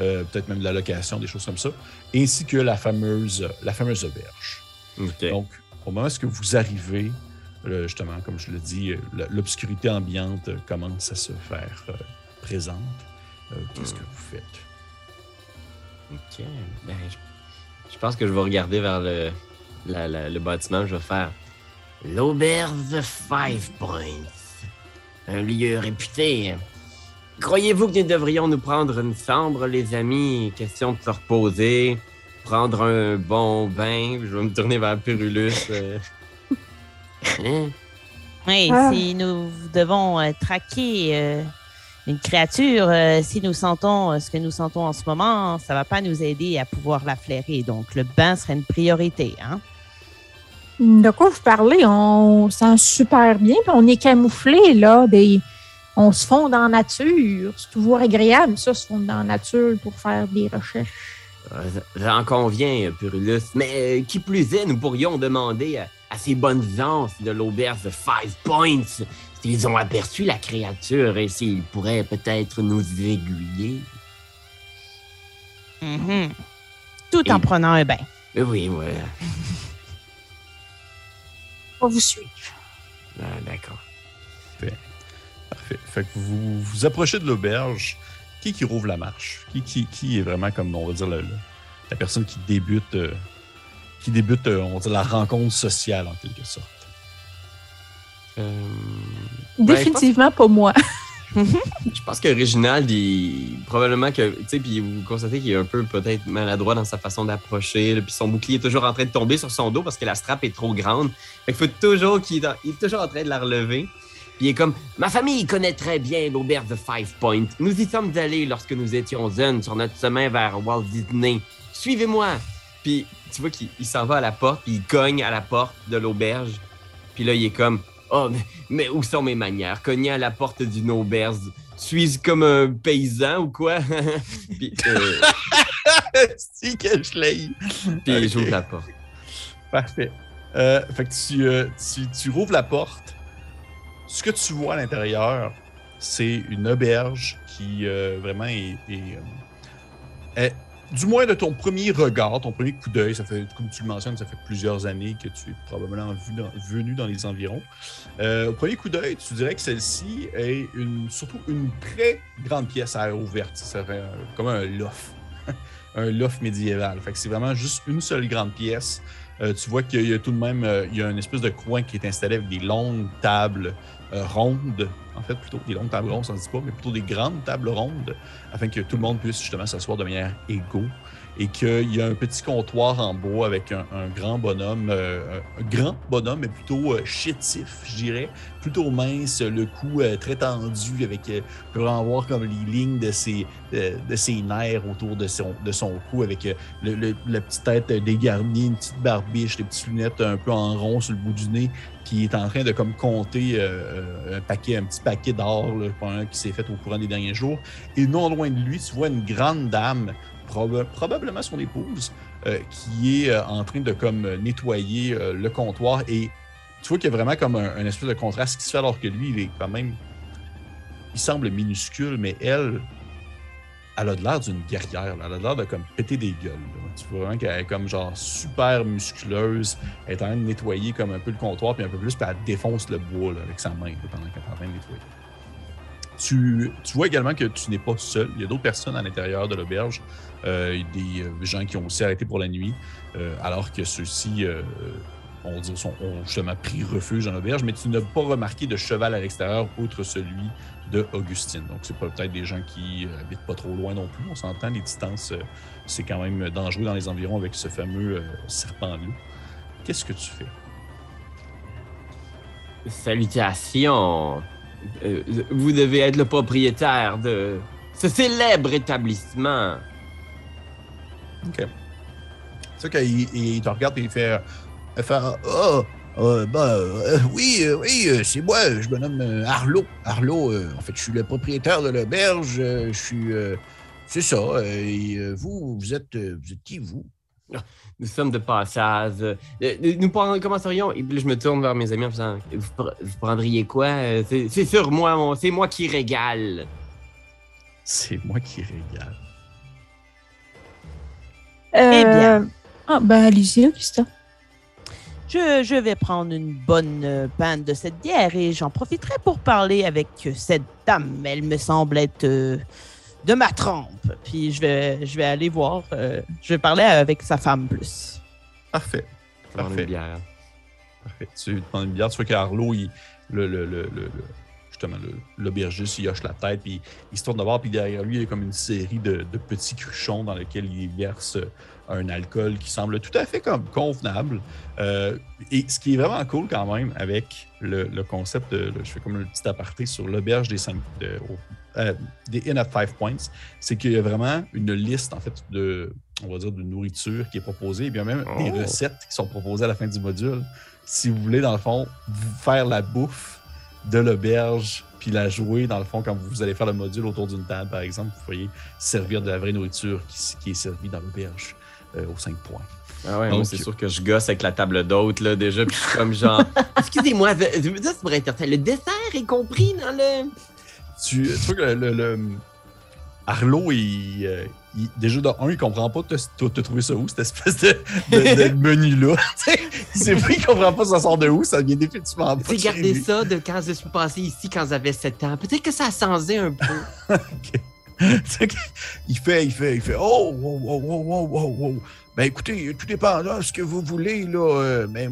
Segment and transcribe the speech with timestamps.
[0.00, 1.70] euh, peut-être même de la location, des choses comme ça,
[2.14, 4.62] ainsi que la fameuse, la fameuse auberge.
[5.30, 5.48] Donc,
[5.86, 7.10] au moment où vous arrivez,
[7.64, 8.98] le- justement, comme je le dis, euh,
[9.30, 11.92] l'obscurité ambiante euh, commence à se faire euh,
[12.42, 12.76] présente.
[13.52, 14.42] Euh, Qu'est-ce que vous faites?
[16.12, 16.44] Ok.
[16.86, 17.16] Ben, je,
[17.92, 19.30] je pense que je vais regarder vers le,
[19.86, 20.86] la- la- le bâtiment.
[20.86, 21.30] Je vais faire
[22.04, 24.24] l'auberge de Five Points.
[25.26, 26.54] Un lieu réputé.
[27.40, 30.52] Croyez-vous que nous devrions nous prendre une chambre, les amis?
[30.56, 31.98] Question de se reposer,
[32.44, 34.18] prendre un bon bain.
[34.22, 35.52] Je vais me tourner vers Pyrulus.
[35.70, 35.98] euh.
[37.44, 37.68] Hein?
[38.46, 38.90] Oui, Ah.
[38.92, 41.42] si nous devons euh, traquer euh,
[42.08, 45.74] une créature, euh, si nous sentons euh, ce que nous sentons en ce moment, ça
[45.74, 47.62] va pas nous aider à pouvoir la flairer.
[47.62, 49.34] Donc, le bain serait une priorité.
[49.42, 49.60] Hein?
[50.80, 51.84] De quoi vous parlez?
[51.84, 55.06] On sent super bien, puis on est camouflé, là.
[55.06, 55.40] Des...
[55.96, 57.52] On se fond dans la nature.
[57.56, 60.88] C'est toujours agréable, ça, se fondre dans la nature pour faire des recherches.
[61.52, 61.62] Euh,
[61.94, 63.42] J'en conviens, Pyrulus.
[63.54, 67.82] Mais euh, qui plus est, nous pourrions demander à, à ces bonnes gens de l'auberge
[67.82, 69.04] de Five Points
[69.42, 73.80] s'ils ont aperçu la créature et s'ils pourraient peut-être nous aiguiller.
[75.82, 76.32] Mhm.
[77.10, 77.98] Tout en prenant un bain.
[78.34, 78.94] Oui, ouais.
[81.80, 82.28] On va vous suivre.
[83.20, 83.78] Ah, D'accord.
[85.50, 85.78] Parfait.
[85.86, 87.96] Fait que vous vous approchez de l'auberge.
[88.42, 89.40] Qui qui rouvre la marche?
[89.52, 91.38] Qui, qui, qui est vraiment comme, on va dire, le- le-
[91.90, 93.12] la personne qui débute, euh,
[94.00, 96.68] qui débute, euh, on va dire, la rencontre sociale en quelque sorte?
[98.38, 98.50] Euh,
[99.58, 100.72] Ouais, Définitivement pas moi.
[101.36, 105.64] je pense que Reginald, il, probablement que, tu sais, puis vous constatez qu'il est un
[105.64, 109.10] peu peut-être maladroit dans sa façon d'approcher, puis son bouclier est toujours en train de
[109.10, 111.10] tomber sur son dos parce que la strap est trop grande.
[111.44, 113.88] Fait qu'il faut toujours qu'il est, il est toujours en train de la relever.
[114.38, 117.44] Puis il est comme, ma famille connaît très bien l'auberge de Five Point.
[117.60, 121.40] Nous y sommes allés lorsque nous étions jeunes sur notre chemin vers Walt Disney.
[121.72, 122.28] Suivez-moi.
[122.82, 125.42] Puis tu vois qu'il il s'en va à la porte, puis il cogne à la
[125.42, 126.52] porte de l'auberge.
[127.14, 128.38] Puis là, il est comme, oh, mais,
[128.70, 129.82] mais où sont mes manières?
[129.82, 131.36] Cogner à la porte d'une auberge.
[131.76, 133.78] Suis-je comme un paysan ou quoi?
[134.58, 135.12] puis euh,
[136.36, 137.48] si que je l'ai.
[138.04, 138.88] puis j'ouvre la porte.
[139.70, 140.10] Parfait.
[140.56, 143.14] Euh, fait que tu, euh, tu, tu rouvres la porte.
[144.08, 145.52] Ce que tu vois à l'intérieur,
[145.98, 149.18] c'est une auberge qui euh, vraiment est, est,
[150.36, 150.54] est-
[150.92, 153.88] du moins de ton premier regard, ton premier coup d'œil, ça fait, comme tu le
[153.88, 156.14] mentionnes, ça fait plusieurs années que tu es probablement
[156.70, 157.62] venu dans les environs.
[158.20, 162.68] Euh, au premier coup d'œil, tu dirais que celle-ci est une, surtout une très grande
[162.68, 163.56] pièce à air ouverte.
[163.56, 164.02] Ça fait
[164.36, 165.14] comme un loft.
[165.94, 167.00] un loft médiéval.
[167.00, 169.02] Fait que c'est vraiment juste une seule grande pièce.
[169.40, 171.40] Euh, tu vois qu'il y a tout de même euh, il y a une espèce
[171.40, 173.74] de coin qui est installé avec des longues tables
[174.12, 174.88] rondes.
[175.14, 177.44] En fait, plutôt des longues tables rondes, ça ne dit pas, mais plutôt des grandes
[177.44, 178.16] tables rondes,
[178.52, 180.88] afin que tout le monde puisse justement s'asseoir de manière égaux.
[181.40, 185.62] Et qu'il y a un petit comptoir en bois avec un, grand bonhomme, euh, un
[185.62, 188.28] grand bonhomme, mais plutôt euh, chétif, je dirais.
[188.60, 192.98] Plutôt mince, le cou euh, très tendu, avec, on peut vraiment voir comme les lignes
[192.98, 196.48] de ses, de ses nerfs autour de son, de son cou, avec
[196.82, 201.12] la petite tête dégarnie, une petite barbiche, des petites lunettes un peu en rond sur
[201.12, 201.70] le bout du nez,
[202.04, 205.66] qui est en train de comme compter un paquet, un petit paquet d'or
[206.30, 207.58] qui s'est fait au courant des derniers jours.
[207.96, 210.12] Et non loin de lui, tu vois une grande dame,
[210.48, 212.12] proba- probablement son épouse,
[212.46, 216.30] euh, qui est euh, en train de comme euh, nettoyer le comptoir et
[216.82, 219.00] tu vois qu'il y a vraiment comme un, espèce de contraste qui se fait alors
[219.00, 219.94] que lui, il est quand même.
[221.14, 222.80] Il semble minuscule, mais elle,
[223.96, 225.16] elle a de l'air d'une guerrière.
[225.24, 226.52] Elle a de l'air de comme péter des gueules.
[226.96, 229.76] Tu vois vraiment qu'elle est comme genre super musculeuse.
[230.06, 232.14] Elle est en train de nettoyer comme un peu le comptoir, puis un peu plus,
[232.14, 235.00] puis elle défonce le bois avec sa main pendant qu'elle est en train de nettoyer.
[236.18, 238.30] Tu, tu vois également que tu n'es pas seul.
[238.36, 240.02] Il y a d'autres personnes à l'intérieur de l'auberge.
[240.44, 242.72] Euh, des euh, gens qui ont aussi arrêté pour la nuit,
[243.16, 244.46] euh, alors que ceux-ci
[245.44, 249.20] on ont justement pris refuge dans l'auberge, mais tu n'as pas remarqué de cheval à
[249.20, 250.48] l'extérieur outre celui
[250.92, 251.64] de Augustine.
[251.66, 254.24] Donc, c'est peut-être des gens qui habitent pas trop loin non plus.
[254.30, 255.32] On s'entend, les distances,
[255.86, 259.14] c'est quand même dangereux dans les environs avec ce fameux serpent-loup.
[259.84, 260.46] Qu'est-ce que tu fais?
[262.86, 264.42] Salutations.
[265.50, 267.58] Vous devez être le propriétaire de
[267.94, 269.78] ce célèbre établissement.
[271.46, 271.66] OK.
[272.78, 274.38] C'est qu'il il, il te regarde et il fait,
[274.96, 275.82] il fait Ah,
[276.18, 279.84] euh, ben, euh, oui, euh, oui, euh, c'est moi, je me nomme euh, Arlo.
[280.04, 282.56] Arlo, euh, en fait, je suis le propriétaire de l'auberge.
[282.58, 283.32] euh, je suis.
[283.32, 283.56] euh,
[284.06, 284.36] c'est ça.
[284.36, 287.04] euh, et euh, vous, vous êtes, euh, vous êtes qui, vous?
[288.00, 289.22] Nous sommes de passage.
[289.22, 289.36] Euh,
[289.98, 290.92] nous commencerions.
[290.92, 293.88] Et puis je me tourne vers mes amis en faisant Vous, pr- vous prendriez quoi?
[294.28, 296.66] C'est sur moi, c'est moi qui régale.
[297.84, 299.16] C'est moi qui régale.
[301.78, 302.48] Euh, Eh bien.
[302.86, 304.02] Ah, ben, allez-y, Augusta.
[305.28, 309.38] Je, je vais prendre une bonne euh, pinte de cette bière et j'en profiterai pour
[309.38, 311.22] parler avec euh, cette dame.
[311.26, 312.56] Elle me semble être euh,
[313.26, 313.90] de ma trempe.
[314.24, 315.82] Puis je vais, je vais aller voir.
[315.92, 318.22] euh, je vais parler avec sa femme plus.
[318.72, 319.04] Parfait.
[319.54, 319.80] Parfait.
[319.82, 320.18] une bière.
[321.04, 321.28] Parfait.
[321.36, 322.08] Tu demandes une bière?
[322.08, 322.90] Tu vois qu'Arlo, il,
[323.30, 324.10] le, le, le, le- le-
[324.80, 324.96] justement,
[325.36, 326.80] l'aubergiste, il hoche la tête, puis
[327.12, 329.26] il se tourne de voir, puis derrière lui, il y a comme une série de,
[329.30, 331.36] de petits cruchons dans lesquels il verse
[331.88, 334.40] un alcool qui semble tout à fait comme convenable.
[334.78, 335.18] Euh,
[335.50, 339.00] et ce qui est vraiment cool quand même avec le, le concept de, je fais
[339.00, 341.18] comme un petit aparté sur l'auberge des cinq, de-
[341.78, 341.94] euh,
[342.30, 343.16] des Inn at Five Points,
[343.58, 345.92] c'est qu'il y a vraiment une liste en fait de,
[346.24, 348.58] on va dire, de nourriture qui est proposée, et bien même des Oh.
[348.62, 350.42] recettes qui sont proposées à la fin du module.
[350.84, 353.37] Si vous voulez, dans le fond, vous faire la bouffe
[353.90, 357.26] de l'auberge, puis la jouer, dans le fond, quand vous allez faire le module autour
[357.26, 360.88] d'une table, par exemple, vous pourriez servir de la vraie nourriture qui, qui est servie
[360.88, 361.54] dans l'auberge
[361.96, 362.60] euh, aux 5 points.
[363.06, 365.64] Ah ouais, Donc- moi, c'est sûr que je gosse avec la table d'hôte, là, déjà.
[365.64, 366.42] Puis je suis comme genre.
[366.76, 367.44] Excusez-moi, ça
[367.82, 368.50] ça pourrait être intéressant.
[368.50, 370.28] Le dessert est compris dans le.
[371.06, 372.18] Tu, tu vois que le, le- le-
[373.26, 374.44] Arlo, il, euh,
[374.76, 377.68] il- déjà, de un, il comprend pas, t'as trouvé ça où, cette espèce de,
[378.10, 379.16] de- de menu-là?
[379.94, 382.42] C'est vrai qu'il comprend pas ça sort de où, ça vient définitivement pas.
[382.92, 383.02] Lui.
[383.02, 385.36] ça de quand je suis passé ici quand j'avais 7 ans.
[385.36, 386.66] Peut-être que ça a changé un peu.
[387.52, 387.58] Que-
[389.08, 391.82] il fait, il fait, il fait, oh, wow, wow, wow, wow, wow.
[392.16, 394.38] Ben écoutez, tout dépend de ce que vous voulez, là.
[394.38, 395.08] euh, mais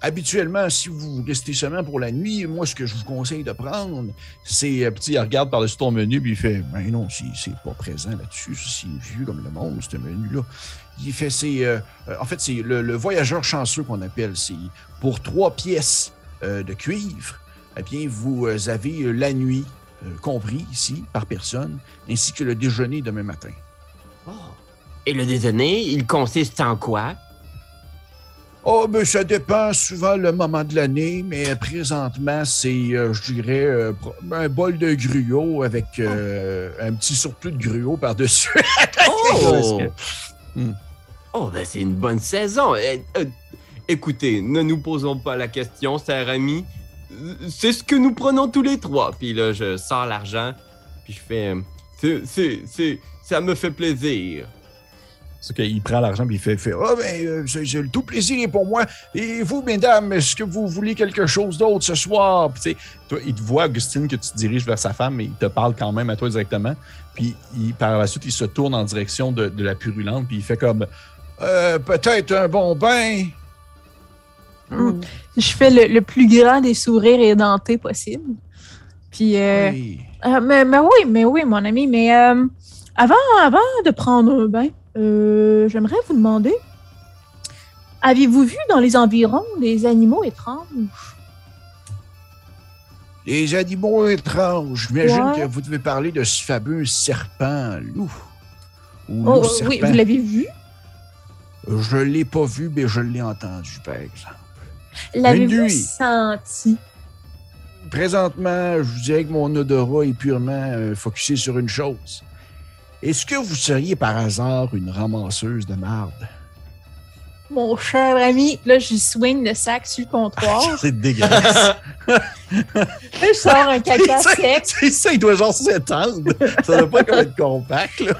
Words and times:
habituellement, 0.00 0.68
si 0.68 0.88
vous 0.88 1.22
restez 1.24 1.54
seulement 1.54 1.84
pour 1.84 2.00
la 2.00 2.10
nuit, 2.10 2.46
moi, 2.46 2.66
ce 2.66 2.74
que 2.74 2.86
je 2.86 2.94
vous 2.94 3.04
conseille 3.04 3.44
de 3.44 3.52
prendre, 3.52 4.04
c'est, 4.44 4.84
euh, 4.84 4.90
petit, 4.90 5.12
il 5.12 5.18
regarde 5.18 5.50
par-dessus 5.50 5.76
ton 5.76 5.90
menu, 5.90 6.20
puis 6.20 6.32
il 6.32 6.36
fait, 6.36 6.62
ben 6.72 6.90
non, 6.90 7.06
c'est 7.10 7.54
pas 7.64 7.74
présent 7.74 8.10
là-dessus, 8.10 8.56
c'est 8.56 8.88
vieux 9.14 9.24
comme 9.24 9.44
le 9.44 9.50
monde, 9.50 9.80
ce 9.88 9.96
menu-là. 9.96 10.42
Il 11.04 11.12
fait, 11.12 11.30
c'est, 11.30 11.64
euh, 11.64 11.78
euh, 12.08 12.16
en 12.20 12.24
fait, 12.24 12.40
c'est 12.40 12.62
le, 12.62 12.82
le 12.82 12.94
voyageur 12.94 13.42
chanceux 13.44 13.82
qu'on 13.82 14.02
appelle, 14.02 14.36
c'est 14.36 14.54
pour 15.00 15.20
trois 15.20 15.54
pièces 15.54 16.12
euh, 16.42 16.62
de 16.62 16.74
cuivre, 16.74 17.36
eh 17.76 17.82
bien, 17.82 18.06
vous 18.08 18.46
avez 18.68 19.12
la 19.12 19.32
nuit 19.32 19.64
euh, 20.04 20.16
compris 20.20 20.66
ici 20.72 21.04
par 21.12 21.26
personne, 21.26 21.78
ainsi 22.08 22.32
que 22.32 22.44
le 22.44 22.54
déjeuner 22.54 23.02
demain 23.02 23.22
matin. 23.22 23.50
Oh. 24.26 24.32
Et 25.06 25.12
le 25.12 25.24
déjeuner, 25.24 25.80
il 25.82 26.06
consiste 26.06 26.60
en 26.60 26.76
quoi? 26.76 27.14
Oh, 28.62 28.86
ben 28.86 29.06
ça 29.06 29.24
dépend 29.24 29.72
souvent 29.72 30.16
le 30.16 30.32
moment 30.32 30.62
de 30.64 30.74
l'année, 30.74 31.24
mais 31.26 31.56
présentement, 31.56 32.44
c'est, 32.44 32.90
euh, 32.92 33.14
je 33.14 33.32
dirais, 33.32 33.64
euh, 33.64 33.92
un 34.32 34.50
bol 34.50 34.76
de 34.76 34.94
gruau 34.94 35.62
avec 35.62 35.86
euh, 35.98 36.70
un 36.78 36.92
petit 36.92 37.16
surplus 37.16 37.52
de 37.52 37.58
gruau 37.58 37.96
par-dessus. 37.96 38.50
Oh! 39.32 39.80
Hmm. 40.56 40.72
Oh, 41.32 41.50
ben 41.52 41.64
c'est 41.64 41.80
une 41.80 41.94
bonne 41.94 42.18
saison. 42.18 42.74
Euh, 42.74 42.96
euh, 43.16 43.24
écoutez, 43.86 44.42
ne 44.42 44.62
nous 44.62 44.78
posons 44.78 45.18
pas 45.18 45.36
la 45.36 45.46
question, 45.46 45.96
cher 45.98 46.28
ami. 46.28 46.64
C'est 47.48 47.72
ce 47.72 47.82
que 47.82 47.96
nous 47.96 48.12
prenons 48.14 48.48
tous 48.48 48.62
les 48.62 48.78
trois. 48.78 49.12
Puis 49.18 49.32
là, 49.34 49.52
je 49.52 49.76
sors 49.76 50.06
l'argent, 50.06 50.52
puis 51.04 51.12
je 51.14 51.20
fais... 51.20 51.54
C'est, 52.24 52.62
c'est, 52.66 52.98
ça 53.22 53.40
me 53.40 53.54
fait 53.54 53.70
plaisir. 53.70 54.46
C'est 55.42 55.54
qu'il 55.56 55.80
prend 55.82 56.00
l'argent 56.00 56.26
puis 56.26 56.36
il 56.36 56.38
fait, 56.38 56.56
fait 56.56 56.72
Ah, 56.72 56.94
ben, 56.96 57.26
euh, 57.26 57.44
c'est- 57.46 57.90
tout 57.90 58.02
plaisir 58.02 58.50
pour 58.50 58.66
moi. 58.66 58.84
Et 59.14 59.42
vous, 59.42 59.62
mesdames, 59.62 60.12
est-ce 60.12 60.36
que 60.36 60.44
vous 60.44 60.66
voulez 60.68 60.94
quelque 60.94 61.26
chose 61.26 61.56
d'autre 61.58 61.84
ce 61.84 61.94
soir? 61.94 62.50
Puis, 62.52 62.76
toi, 63.08 63.18
il 63.26 63.34
te 63.34 63.40
voit, 63.42 63.64
Augustine, 63.66 64.06
que 64.06 64.16
tu 64.16 64.30
te 64.30 64.36
diriges 64.36 64.64
vers 64.66 64.78
sa 64.78 64.92
femme, 64.92 65.14
mais 65.16 65.24
il 65.24 65.32
te 65.32 65.46
parle 65.46 65.74
quand 65.74 65.92
même 65.92 66.10
à 66.10 66.16
toi 66.16 66.28
directement. 66.28 66.74
Puis, 67.14 67.34
par 67.78 67.98
la 67.98 68.06
suite, 68.06 68.24
il 68.26 68.32
se 68.32 68.44
tourne 68.44 68.74
en 68.74 68.84
direction 68.84 69.32
de, 69.32 69.48
de 69.48 69.64
la 69.64 69.74
purulente, 69.74 70.26
puis 70.28 70.36
il 70.38 70.42
fait 70.42 70.56
comme 70.58 70.86
Euh, 71.42 71.78
Peut-être 71.78 72.32
un 72.32 72.48
bon 72.48 72.74
bain? 72.76 73.24
Mm. 74.70 75.00
Je 75.36 75.50
fais 75.52 75.70
le, 75.70 75.92
le 75.92 76.00
plus 76.00 76.26
grand 76.28 76.60
des 76.60 76.74
sourires 76.74 77.20
édentés 77.20 77.78
possible. 77.78 78.34
Puis, 79.10 79.36
euh, 79.36 79.70
Oui. 79.72 80.00
euh, 80.26 80.40
mais, 80.40 80.64
mais 80.64 80.78
oui, 80.78 81.04
mais 81.08 81.24
oui, 81.24 81.42
mon 81.44 81.64
ami, 81.64 81.86
mais 81.86 82.14
euh, 82.14 82.44
avant, 82.96 83.14
avant 83.42 83.58
de 83.84 83.90
prendre 83.90 84.32
un 84.32 84.46
bain, 84.46 84.68
j'aimerais 85.68 85.96
vous 86.08 86.14
demander, 86.14 86.54
avez-vous 88.02 88.44
vu 88.44 88.56
dans 88.68 88.78
les 88.78 88.96
environs 88.96 89.44
des 89.60 89.86
animaux 89.86 90.22
étranges? 90.24 90.66
Les 93.26 93.54
animaux 93.54 94.06
étranges. 94.08 94.88
J'imagine 94.88 95.24
Ouais. 95.24 95.40
que 95.42 95.46
vous 95.46 95.60
devez 95.60 95.78
parler 95.78 96.10
de 96.12 96.24
ce 96.24 96.42
fameux 96.42 96.84
serpent 96.84 97.78
loup. 97.94 98.10
Ou 99.08 99.24
Oh, 99.28 99.42
loup 99.42 99.48
oui, 99.68 99.80
vous 99.84 99.92
l'avez 99.92 100.18
vu? 100.18 100.46
Je 101.68 101.96
ne 101.98 102.02
l'ai 102.04 102.24
pas 102.24 102.44
vu, 102.46 102.70
mais 102.74 102.88
je 102.88 103.00
l'ai 103.00 103.20
entendu, 103.22 103.78
par 103.84 103.96
exemple. 103.96 104.36
L'avez-vous 105.14 105.62
nuit. 105.62 105.70
senti? 105.70 106.76
Présentement, 107.90 108.76
je 108.78 108.82
vous 108.82 109.00
dirais 109.00 109.24
que 109.24 109.32
mon 109.32 109.54
odorat 109.56 110.04
est 110.06 110.12
purement 110.12 110.52
euh, 110.72 110.94
focusé 110.94 111.36
sur 111.36 111.58
une 111.58 111.68
chose. 111.68 112.22
Est-ce 113.02 113.24
que 113.24 113.34
vous 113.34 113.54
seriez 113.54 113.96
par 113.96 114.16
hasard 114.16 114.74
une 114.74 114.90
ramasseuse 114.90 115.66
de 115.66 115.74
marde? 115.74 116.28
Mon 117.50 117.76
cher 117.76 118.16
ami, 118.16 118.60
là, 118.64 118.78
je 118.78 118.94
swing 118.94 119.44
le 119.44 119.54
sac 119.54 119.86
sur 119.86 120.04
le 120.04 120.10
comptoir. 120.10 120.62
C'est 120.80 121.00
dégueulasse. 121.00 121.74
Là, 122.06 122.20
je 123.22 123.32
sors 123.34 123.68
un 123.68 123.80
caca 123.80 124.18
sec. 124.18 124.92
Ça, 124.92 125.12
il 125.12 125.18
doit 125.18 125.34
genre 125.34 125.52
s'étendre. 125.52 126.30
Ça 126.62 126.76
doit 126.78 126.90
pas 126.90 127.02
comme 127.02 127.18
être 127.18 127.34
compact, 127.34 128.00
là. 128.00 128.12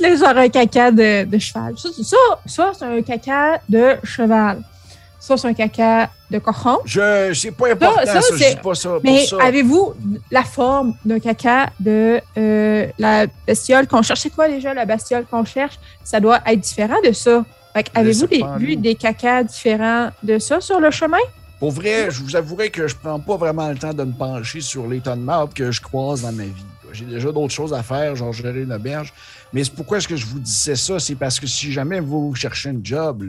Là, 0.00 0.10
je 0.12 0.16
sors 0.16 0.28
un 0.36 0.48
caca 0.48 0.90
de, 0.90 1.24
de 1.24 1.38
cheval. 1.38 1.74
Ça, 1.76 1.90
ça, 2.02 2.16
ça, 2.46 2.72
c'est 2.78 2.84
un 2.86 3.02
caca 3.02 3.60
de 3.68 3.96
cheval. 4.02 4.62
Ça, 5.24 5.38
c'est 5.38 5.48
un 5.48 5.54
caca 5.54 6.10
de 6.30 6.38
cochon. 6.38 6.80
Je, 6.84 7.32
c'est 7.32 7.50
pas 7.50 7.72
important, 7.72 8.04
ça, 8.04 8.20
ça, 8.20 8.36
je 8.36 8.50
dis 8.50 8.56
pas 8.62 8.74
ça 8.74 8.90
pour 8.90 9.00
Mais 9.02 9.24
avez-vous 9.40 9.94
la 10.30 10.42
forme 10.42 10.94
d'un 11.02 11.18
caca 11.18 11.70
de 11.80 12.20
euh, 12.36 12.86
la 12.98 13.26
bestiole 13.46 13.86
qu'on 13.86 14.02
cherche? 14.02 14.20
C'est 14.20 14.34
quoi 14.34 14.48
déjà 14.48 14.74
la 14.74 14.84
bestiole 14.84 15.24
qu'on 15.24 15.46
cherche? 15.46 15.80
Ça 16.04 16.20
doit 16.20 16.40
être 16.46 16.60
différent 16.60 17.00
de 17.02 17.12
ça. 17.12 17.42
Fait 17.72 17.86
avez-vous 17.94 18.26
vu 18.58 18.76
des 18.76 18.96
cacas 18.96 19.44
différents 19.44 20.10
de 20.22 20.38
ça 20.38 20.60
sur 20.60 20.78
le 20.78 20.90
chemin? 20.90 21.24
Pour 21.58 21.70
vrai, 21.70 22.10
je 22.10 22.22
vous 22.22 22.36
avouerai 22.36 22.68
que 22.68 22.86
je 22.86 22.94
prends 22.94 23.18
pas 23.18 23.38
vraiment 23.38 23.70
le 23.70 23.78
temps 23.78 23.94
de 23.94 24.04
me 24.04 24.12
pencher 24.12 24.60
sur 24.60 24.86
les 24.86 25.00
tonnes 25.00 25.24
de 25.24 25.54
que 25.54 25.70
je 25.70 25.80
croise 25.80 26.20
dans 26.20 26.32
ma 26.32 26.42
vie. 26.42 26.66
J'ai 26.94 27.04
déjà 27.04 27.32
d'autres 27.32 27.52
choses 27.52 27.74
à 27.74 27.82
faire, 27.82 28.16
genre 28.16 28.32
gérer 28.32 28.62
une 28.62 28.72
auberge. 28.72 29.12
Mais 29.52 29.64
c'est 29.64 29.74
pourquoi 29.74 29.98
est-ce 29.98 30.08
que 30.08 30.16
je 30.16 30.26
vous 30.26 30.40
disais 30.40 30.76
ça? 30.76 30.98
C'est 30.98 31.14
parce 31.14 31.38
que 31.38 31.46
si 31.46 31.72
jamais 31.72 32.00
vous 32.00 32.34
cherchez 32.34 32.70
un 32.70 32.80
job, 32.82 33.24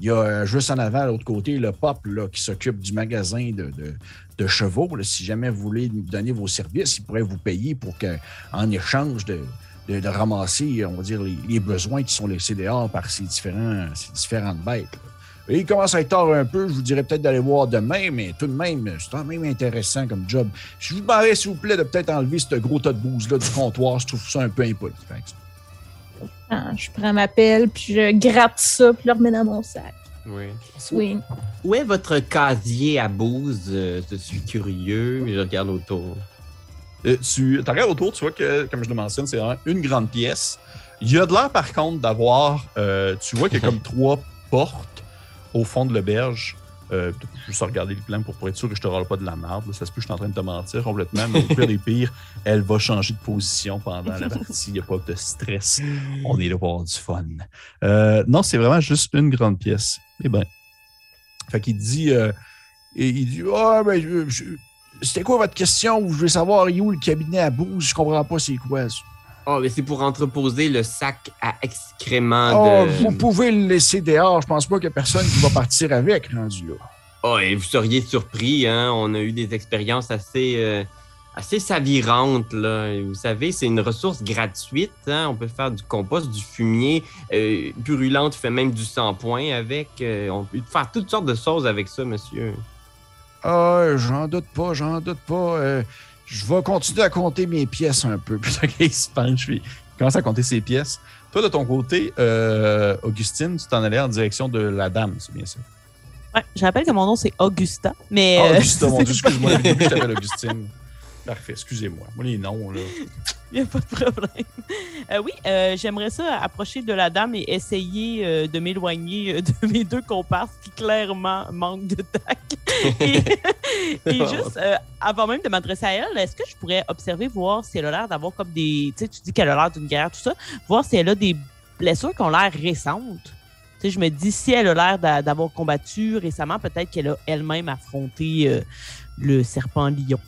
il 0.00 0.06
y 0.06 0.10
a 0.10 0.14
euh, 0.14 0.46
juste 0.46 0.70
en 0.70 0.78
avant, 0.78 1.00
à 1.00 1.06
l'autre 1.06 1.24
côté, 1.24 1.58
le 1.58 1.72
pop 1.72 1.98
là, 2.06 2.28
qui 2.28 2.40
s'occupe 2.40 2.78
du 2.78 2.92
magasin 2.92 3.50
de, 3.52 3.70
de- 3.76 4.46
chevaux. 4.46 4.88
Si 5.02 5.22
jamais 5.22 5.50
vous 5.50 5.60
voulez 5.60 5.90
nous 5.92 6.00
donner 6.00 6.32
vos 6.32 6.46
services, 6.46 6.96
il 6.96 7.04
pourrait 7.04 7.20
vous 7.20 7.36
payer 7.36 7.74
pour 7.74 7.98
que, 7.98 8.16
en 8.54 8.70
échange 8.70 9.26
de, 9.26 9.40
de, 9.86 10.08
ramasser, 10.08 10.82
on 10.86 10.94
va 10.94 11.02
dire, 11.02 11.20
les, 11.22 11.60
besoins 11.60 12.02
qui 12.02 12.14
sont 12.14 12.26
laissés 12.26 12.54
dehors 12.54 12.88
par 12.88 13.10
ces, 13.10 13.24
différents, 13.24 13.88
ces 13.94 14.12
différentes 14.12 14.64
bêtes. 14.64 14.98
Et 15.48 15.58
il 15.58 15.66
commence 15.66 15.94
à 15.94 16.00
être 16.00 16.10
tard 16.10 16.30
un 16.32 16.44
peu. 16.44 16.68
Je 16.68 16.74
vous 16.74 16.82
dirais 16.82 17.02
peut-être 17.02 17.22
d'aller 17.22 17.38
voir 17.40 17.66
demain, 17.66 18.10
mais 18.12 18.32
tout 18.38 18.46
de 18.46 18.52
même, 18.52 18.88
c'est 19.00 19.10
quand 19.10 19.24
même 19.24 19.44
intéressant 19.44 20.06
comme 20.06 20.24
job. 20.28 20.48
Je 20.78 20.94
vous 20.94 21.00
demanderais, 21.00 21.34
s'il 21.34 21.50
vous 21.52 21.56
plaît, 21.56 21.76
de 21.76 21.82
peut-être 21.82 22.10
enlever 22.10 22.38
ce 22.38 22.54
gros 22.56 22.78
tas 22.78 22.92
de 22.92 22.98
bouse-là 22.98 23.38
du 23.38 23.50
comptoir. 23.50 23.98
Je 23.98 24.06
trouve 24.06 24.28
ça 24.28 24.42
un 24.42 24.48
peu 24.48 24.62
impoli. 24.62 24.94
Ah, 26.50 26.70
je 26.76 26.90
prends 26.92 27.12
ma 27.12 27.28
pelle, 27.28 27.68
puis 27.68 27.94
je 27.94 28.12
gratte 28.12 28.58
ça, 28.58 28.92
puis 28.92 29.02
je 29.04 29.08
le 29.08 29.16
remets 29.16 29.30
dans 29.30 29.44
mon 29.44 29.62
sac. 29.62 29.94
Oui. 30.26 30.44
Swing. 30.78 31.20
Où 31.64 31.74
est 31.74 31.84
votre 31.84 32.18
casier 32.18 32.98
à 32.98 33.08
bouse? 33.08 33.62
Euh, 33.70 34.02
Je 34.10 34.16
suis 34.16 34.40
curieux, 34.42 35.22
mais 35.24 35.34
je 35.34 35.40
regarde 35.40 35.68
autour. 35.68 36.16
Euh, 37.06 37.16
tu 37.22 37.58
regardes 37.66 37.90
autour, 37.90 38.12
tu 38.12 38.20
vois 38.24 38.32
que, 38.32 38.64
comme 38.70 38.84
je 38.84 38.88
le 38.88 38.94
mentionne, 38.94 39.26
c'est 39.26 39.38
vraiment 39.38 39.56
une 39.64 39.80
grande 39.80 40.10
pièce. 40.10 40.58
Il 41.00 41.10
y 41.10 41.18
a 41.18 41.24
de 41.24 41.32
l'air, 41.32 41.50
par 41.50 41.72
contre, 41.72 42.00
d'avoir. 42.00 42.66
euh, 42.76 43.16
tu 43.20 43.36
vois 43.36 43.48
qu'il 43.48 43.60
y 43.60 43.64
a 43.64 43.66
comme 43.70 43.80
trois 43.80 44.18
portes 44.50 45.02
au 45.54 45.64
fond 45.64 45.84
de 45.84 45.94
l'auberge. 45.94 46.56
Euh, 46.92 47.12
juste 47.46 47.60
regarder 47.60 47.94
le 47.94 48.00
plan 48.00 48.20
pour, 48.20 48.48
être 48.48 48.56
sûr 48.56 48.68
que 48.68 48.74
je 48.74 48.80
te 48.80 48.88
râle 48.88 49.06
pas 49.06 49.16
de 49.16 49.24
la 49.24 49.36
merde. 49.36 49.62
Ça 49.72 49.86
se 49.86 49.92
peut 49.92 49.96
que 49.96 50.00
je 50.00 50.06
suis 50.06 50.12
en 50.12 50.16
train 50.16 50.28
de 50.28 50.34
te 50.34 50.40
mentir 50.40 50.82
complètement, 50.82 51.28
mais 51.28 51.38
au 51.38 51.42
pire 51.42 51.66
des 51.68 51.78
pires, 51.78 52.12
elle 52.44 52.62
va 52.62 52.78
changer 52.78 53.14
de 53.14 53.18
position 53.18 53.78
pendant 53.78 54.16
la 54.16 54.28
partie. 54.28 54.70
Il 54.70 54.72
n'y 54.72 54.80
a 54.80 54.82
pas 54.82 54.98
de 54.98 55.14
stress. 55.14 55.80
On 56.24 56.38
est 56.40 56.48
là 56.48 56.58
pour 56.58 56.68
avoir 56.68 56.84
du 56.84 56.94
fun. 56.94 57.24
Euh, 57.84 58.24
non, 58.26 58.42
c'est 58.42 58.58
vraiment 58.58 58.80
juste 58.80 59.14
une 59.14 59.30
grande 59.30 59.58
pièce. 59.58 60.00
Eh 60.24 60.28
ben. 60.28 60.44
Fait 61.48 61.60
qu'il 61.60 61.78
dit. 61.78 62.10
euh, 62.10 62.32
et 62.96 63.08
il 63.08 63.26
dit 63.26 63.42
Ah, 63.54 63.82
ben, 63.84 64.28
c'était 65.00 65.22
quoi 65.22 65.38
votre 65.38 65.54
question? 65.54 66.08
Je 66.08 66.14
veux 66.14 66.28
savoir, 66.28 66.66
où 66.66 66.90
le 66.90 66.98
cabinet 66.98 67.38
à 67.38 67.50
bouse? 67.50 67.84
Je 67.84 67.94
comprends 67.94 68.24
pas 68.24 68.38
c'est 68.40 68.56
quoi 68.56 68.88
ça. 68.88 68.96
Oh, 69.52 69.58
mais 69.60 69.68
c'est 69.68 69.82
pour 69.82 70.00
entreposer 70.02 70.68
le 70.68 70.84
sac 70.84 71.30
à 71.42 71.54
excréments 71.62 72.52
Oh, 72.54 72.86
de. 72.86 72.90
vous 73.02 73.10
pouvez 73.10 73.50
le 73.50 73.66
laisser 73.66 74.00
dehors. 74.00 74.40
Je 74.42 74.46
pense 74.46 74.66
pas 74.66 74.76
qu'il 74.76 74.84
y 74.84 74.86
a 74.86 74.90
personne 74.92 75.26
qui 75.26 75.40
va 75.40 75.50
partir 75.50 75.92
avec, 75.92 76.28
rendu 76.32 76.68
là. 76.68 76.74
Oh, 77.24 77.36
et 77.38 77.56
vous 77.56 77.64
seriez 77.64 78.00
surpris, 78.00 78.66
hein? 78.68 78.92
On 78.94 79.12
a 79.14 79.18
eu 79.18 79.32
des 79.32 79.52
expériences 79.52 80.10
assez, 80.12 80.54
euh, 80.58 80.84
assez 81.34 81.58
savirantes, 81.58 82.52
là. 82.52 82.94
Vous 83.02 83.14
savez, 83.14 83.50
c'est 83.50 83.66
une 83.66 83.80
ressource 83.80 84.22
gratuite, 84.22 84.92
hein? 85.08 85.26
On 85.30 85.34
peut 85.34 85.48
faire 85.48 85.72
du 85.72 85.82
compost, 85.82 86.30
du 86.30 86.40
fumier. 86.42 87.02
Euh, 87.32 87.72
Purulente 87.84 88.36
fait 88.36 88.50
même 88.50 88.70
du 88.70 88.84
sang-point 88.84 89.52
avec. 89.52 89.88
Euh, 90.00 90.28
on 90.30 90.44
peut 90.44 90.60
faire 90.70 90.90
toutes 90.92 91.10
sortes 91.10 91.26
de 91.26 91.34
choses 91.34 91.66
avec 91.66 91.88
ça, 91.88 92.04
monsieur. 92.04 92.54
Ah, 93.42 93.96
j'en 93.96 94.28
doute 94.28 94.46
pas, 94.54 94.74
j'en 94.74 95.00
doute 95.00 95.18
pas. 95.26 95.82
Je 96.30 96.46
vais 96.46 96.62
continuer 96.62 97.02
à 97.02 97.10
compter 97.10 97.46
mes 97.46 97.66
pièces 97.66 98.04
un 98.04 98.18
peu. 98.18 98.38
Puis 98.42 98.52
là, 98.62 98.68
il 98.78 98.92
se 98.92 99.08
penche, 99.08 99.46
puis 99.46 99.56
il 99.64 99.98
commence 99.98 100.14
à 100.16 100.22
compter 100.22 100.42
ses 100.44 100.60
pièces. 100.60 101.00
Toi, 101.32 101.42
de 101.42 101.48
ton 101.48 101.64
côté, 101.64 102.12
euh, 102.18 102.96
Augustine, 103.02 103.56
tu 103.56 103.66
t'en 103.66 103.82
allais 103.82 103.98
en 104.00 104.08
direction 104.08 104.48
de 104.48 104.60
la 104.60 104.88
dame, 104.90 105.14
c'est 105.18 105.34
bien 105.34 105.44
ça? 105.46 105.58
Ouais, 106.34 106.44
je 106.54 106.64
rappelle 106.64 106.84
que 106.84 106.90
mon 106.92 107.06
nom, 107.06 107.16
c'est 107.16 107.32
Augusta. 107.38 107.92
Mais, 108.10 108.38
Ah, 108.40 108.44
euh, 108.46 108.56
Augusta, 108.58 108.86
mon 108.88 109.02
Dieu, 109.02 109.12
excuse-moi, 109.12 109.50
je 109.64 109.88
t'appelle 109.88 110.12
Augustine. 110.12 110.66
Parfait, 111.30 111.52
excusez-moi. 111.52 112.08
Moi, 112.16 112.24
les 112.24 112.36
noms, 112.38 112.72
là. 112.72 112.80
Il 113.52 113.60
n'y 113.60 113.60
a 113.60 113.66
pas 113.66 113.78
de 113.78 113.84
problème. 113.84 114.44
Euh, 115.12 115.22
oui, 115.24 115.30
euh, 115.46 115.76
j'aimerais 115.76 116.10
ça 116.10 116.40
approcher 116.40 116.82
de 116.82 116.92
la 116.92 117.08
dame 117.08 117.36
et 117.36 117.44
essayer 117.46 118.26
euh, 118.26 118.48
de 118.48 118.58
m'éloigner 118.58 119.40
de 119.40 119.66
mes 119.68 119.84
deux 119.84 120.02
comparses 120.02 120.50
qui 120.60 120.70
clairement 120.70 121.46
manquent 121.52 121.86
de 121.86 122.02
tact. 122.02 122.56
et, 123.00 123.22
et 124.06 124.18
juste, 124.26 124.56
euh, 124.56 124.74
avant 125.00 125.28
même 125.28 125.40
de 125.40 125.48
m'adresser 125.48 125.86
à 125.86 125.92
elle, 125.92 126.18
est-ce 126.18 126.34
que 126.34 126.42
je 126.48 126.56
pourrais 126.56 126.84
observer, 126.88 127.28
voir 127.28 127.64
si 127.64 127.78
elle 127.78 127.86
a 127.86 127.92
l'air 127.92 128.08
d'avoir 128.08 128.32
comme 128.34 128.50
des. 128.50 128.92
Tu 128.96 129.04
sais, 129.04 129.08
tu 129.08 129.20
dis 129.20 129.32
qu'elle 129.32 129.50
a 129.50 129.54
l'air 129.54 129.70
d'une 129.70 129.86
guerre, 129.86 130.10
tout 130.10 130.18
ça. 130.18 130.34
Voir 130.66 130.84
si 130.84 130.96
elle 130.96 131.10
a 131.10 131.14
des 131.14 131.36
blessures 131.78 132.12
qui 132.12 132.22
ont 132.22 132.30
l'air 132.30 132.50
récentes? 132.52 133.22
Tu 133.80 133.82
sais, 133.82 133.90
je 133.90 134.00
me 134.00 134.08
dis, 134.08 134.32
si 134.32 134.50
elle 134.52 134.66
a 134.66 134.74
l'air 134.74 134.98
d'a- 134.98 135.22
d'avoir 135.22 135.52
combattu 135.52 136.16
récemment, 136.16 136.58
peut-être 136.58 136.90
qu'elle 136.90 137.06
a 137.08 137.16
elle-même 137.24 137.68
affronté 137.68 138.62
le 139.16 139.44
serpent 139.44 139.90
lion. 139.90 140.18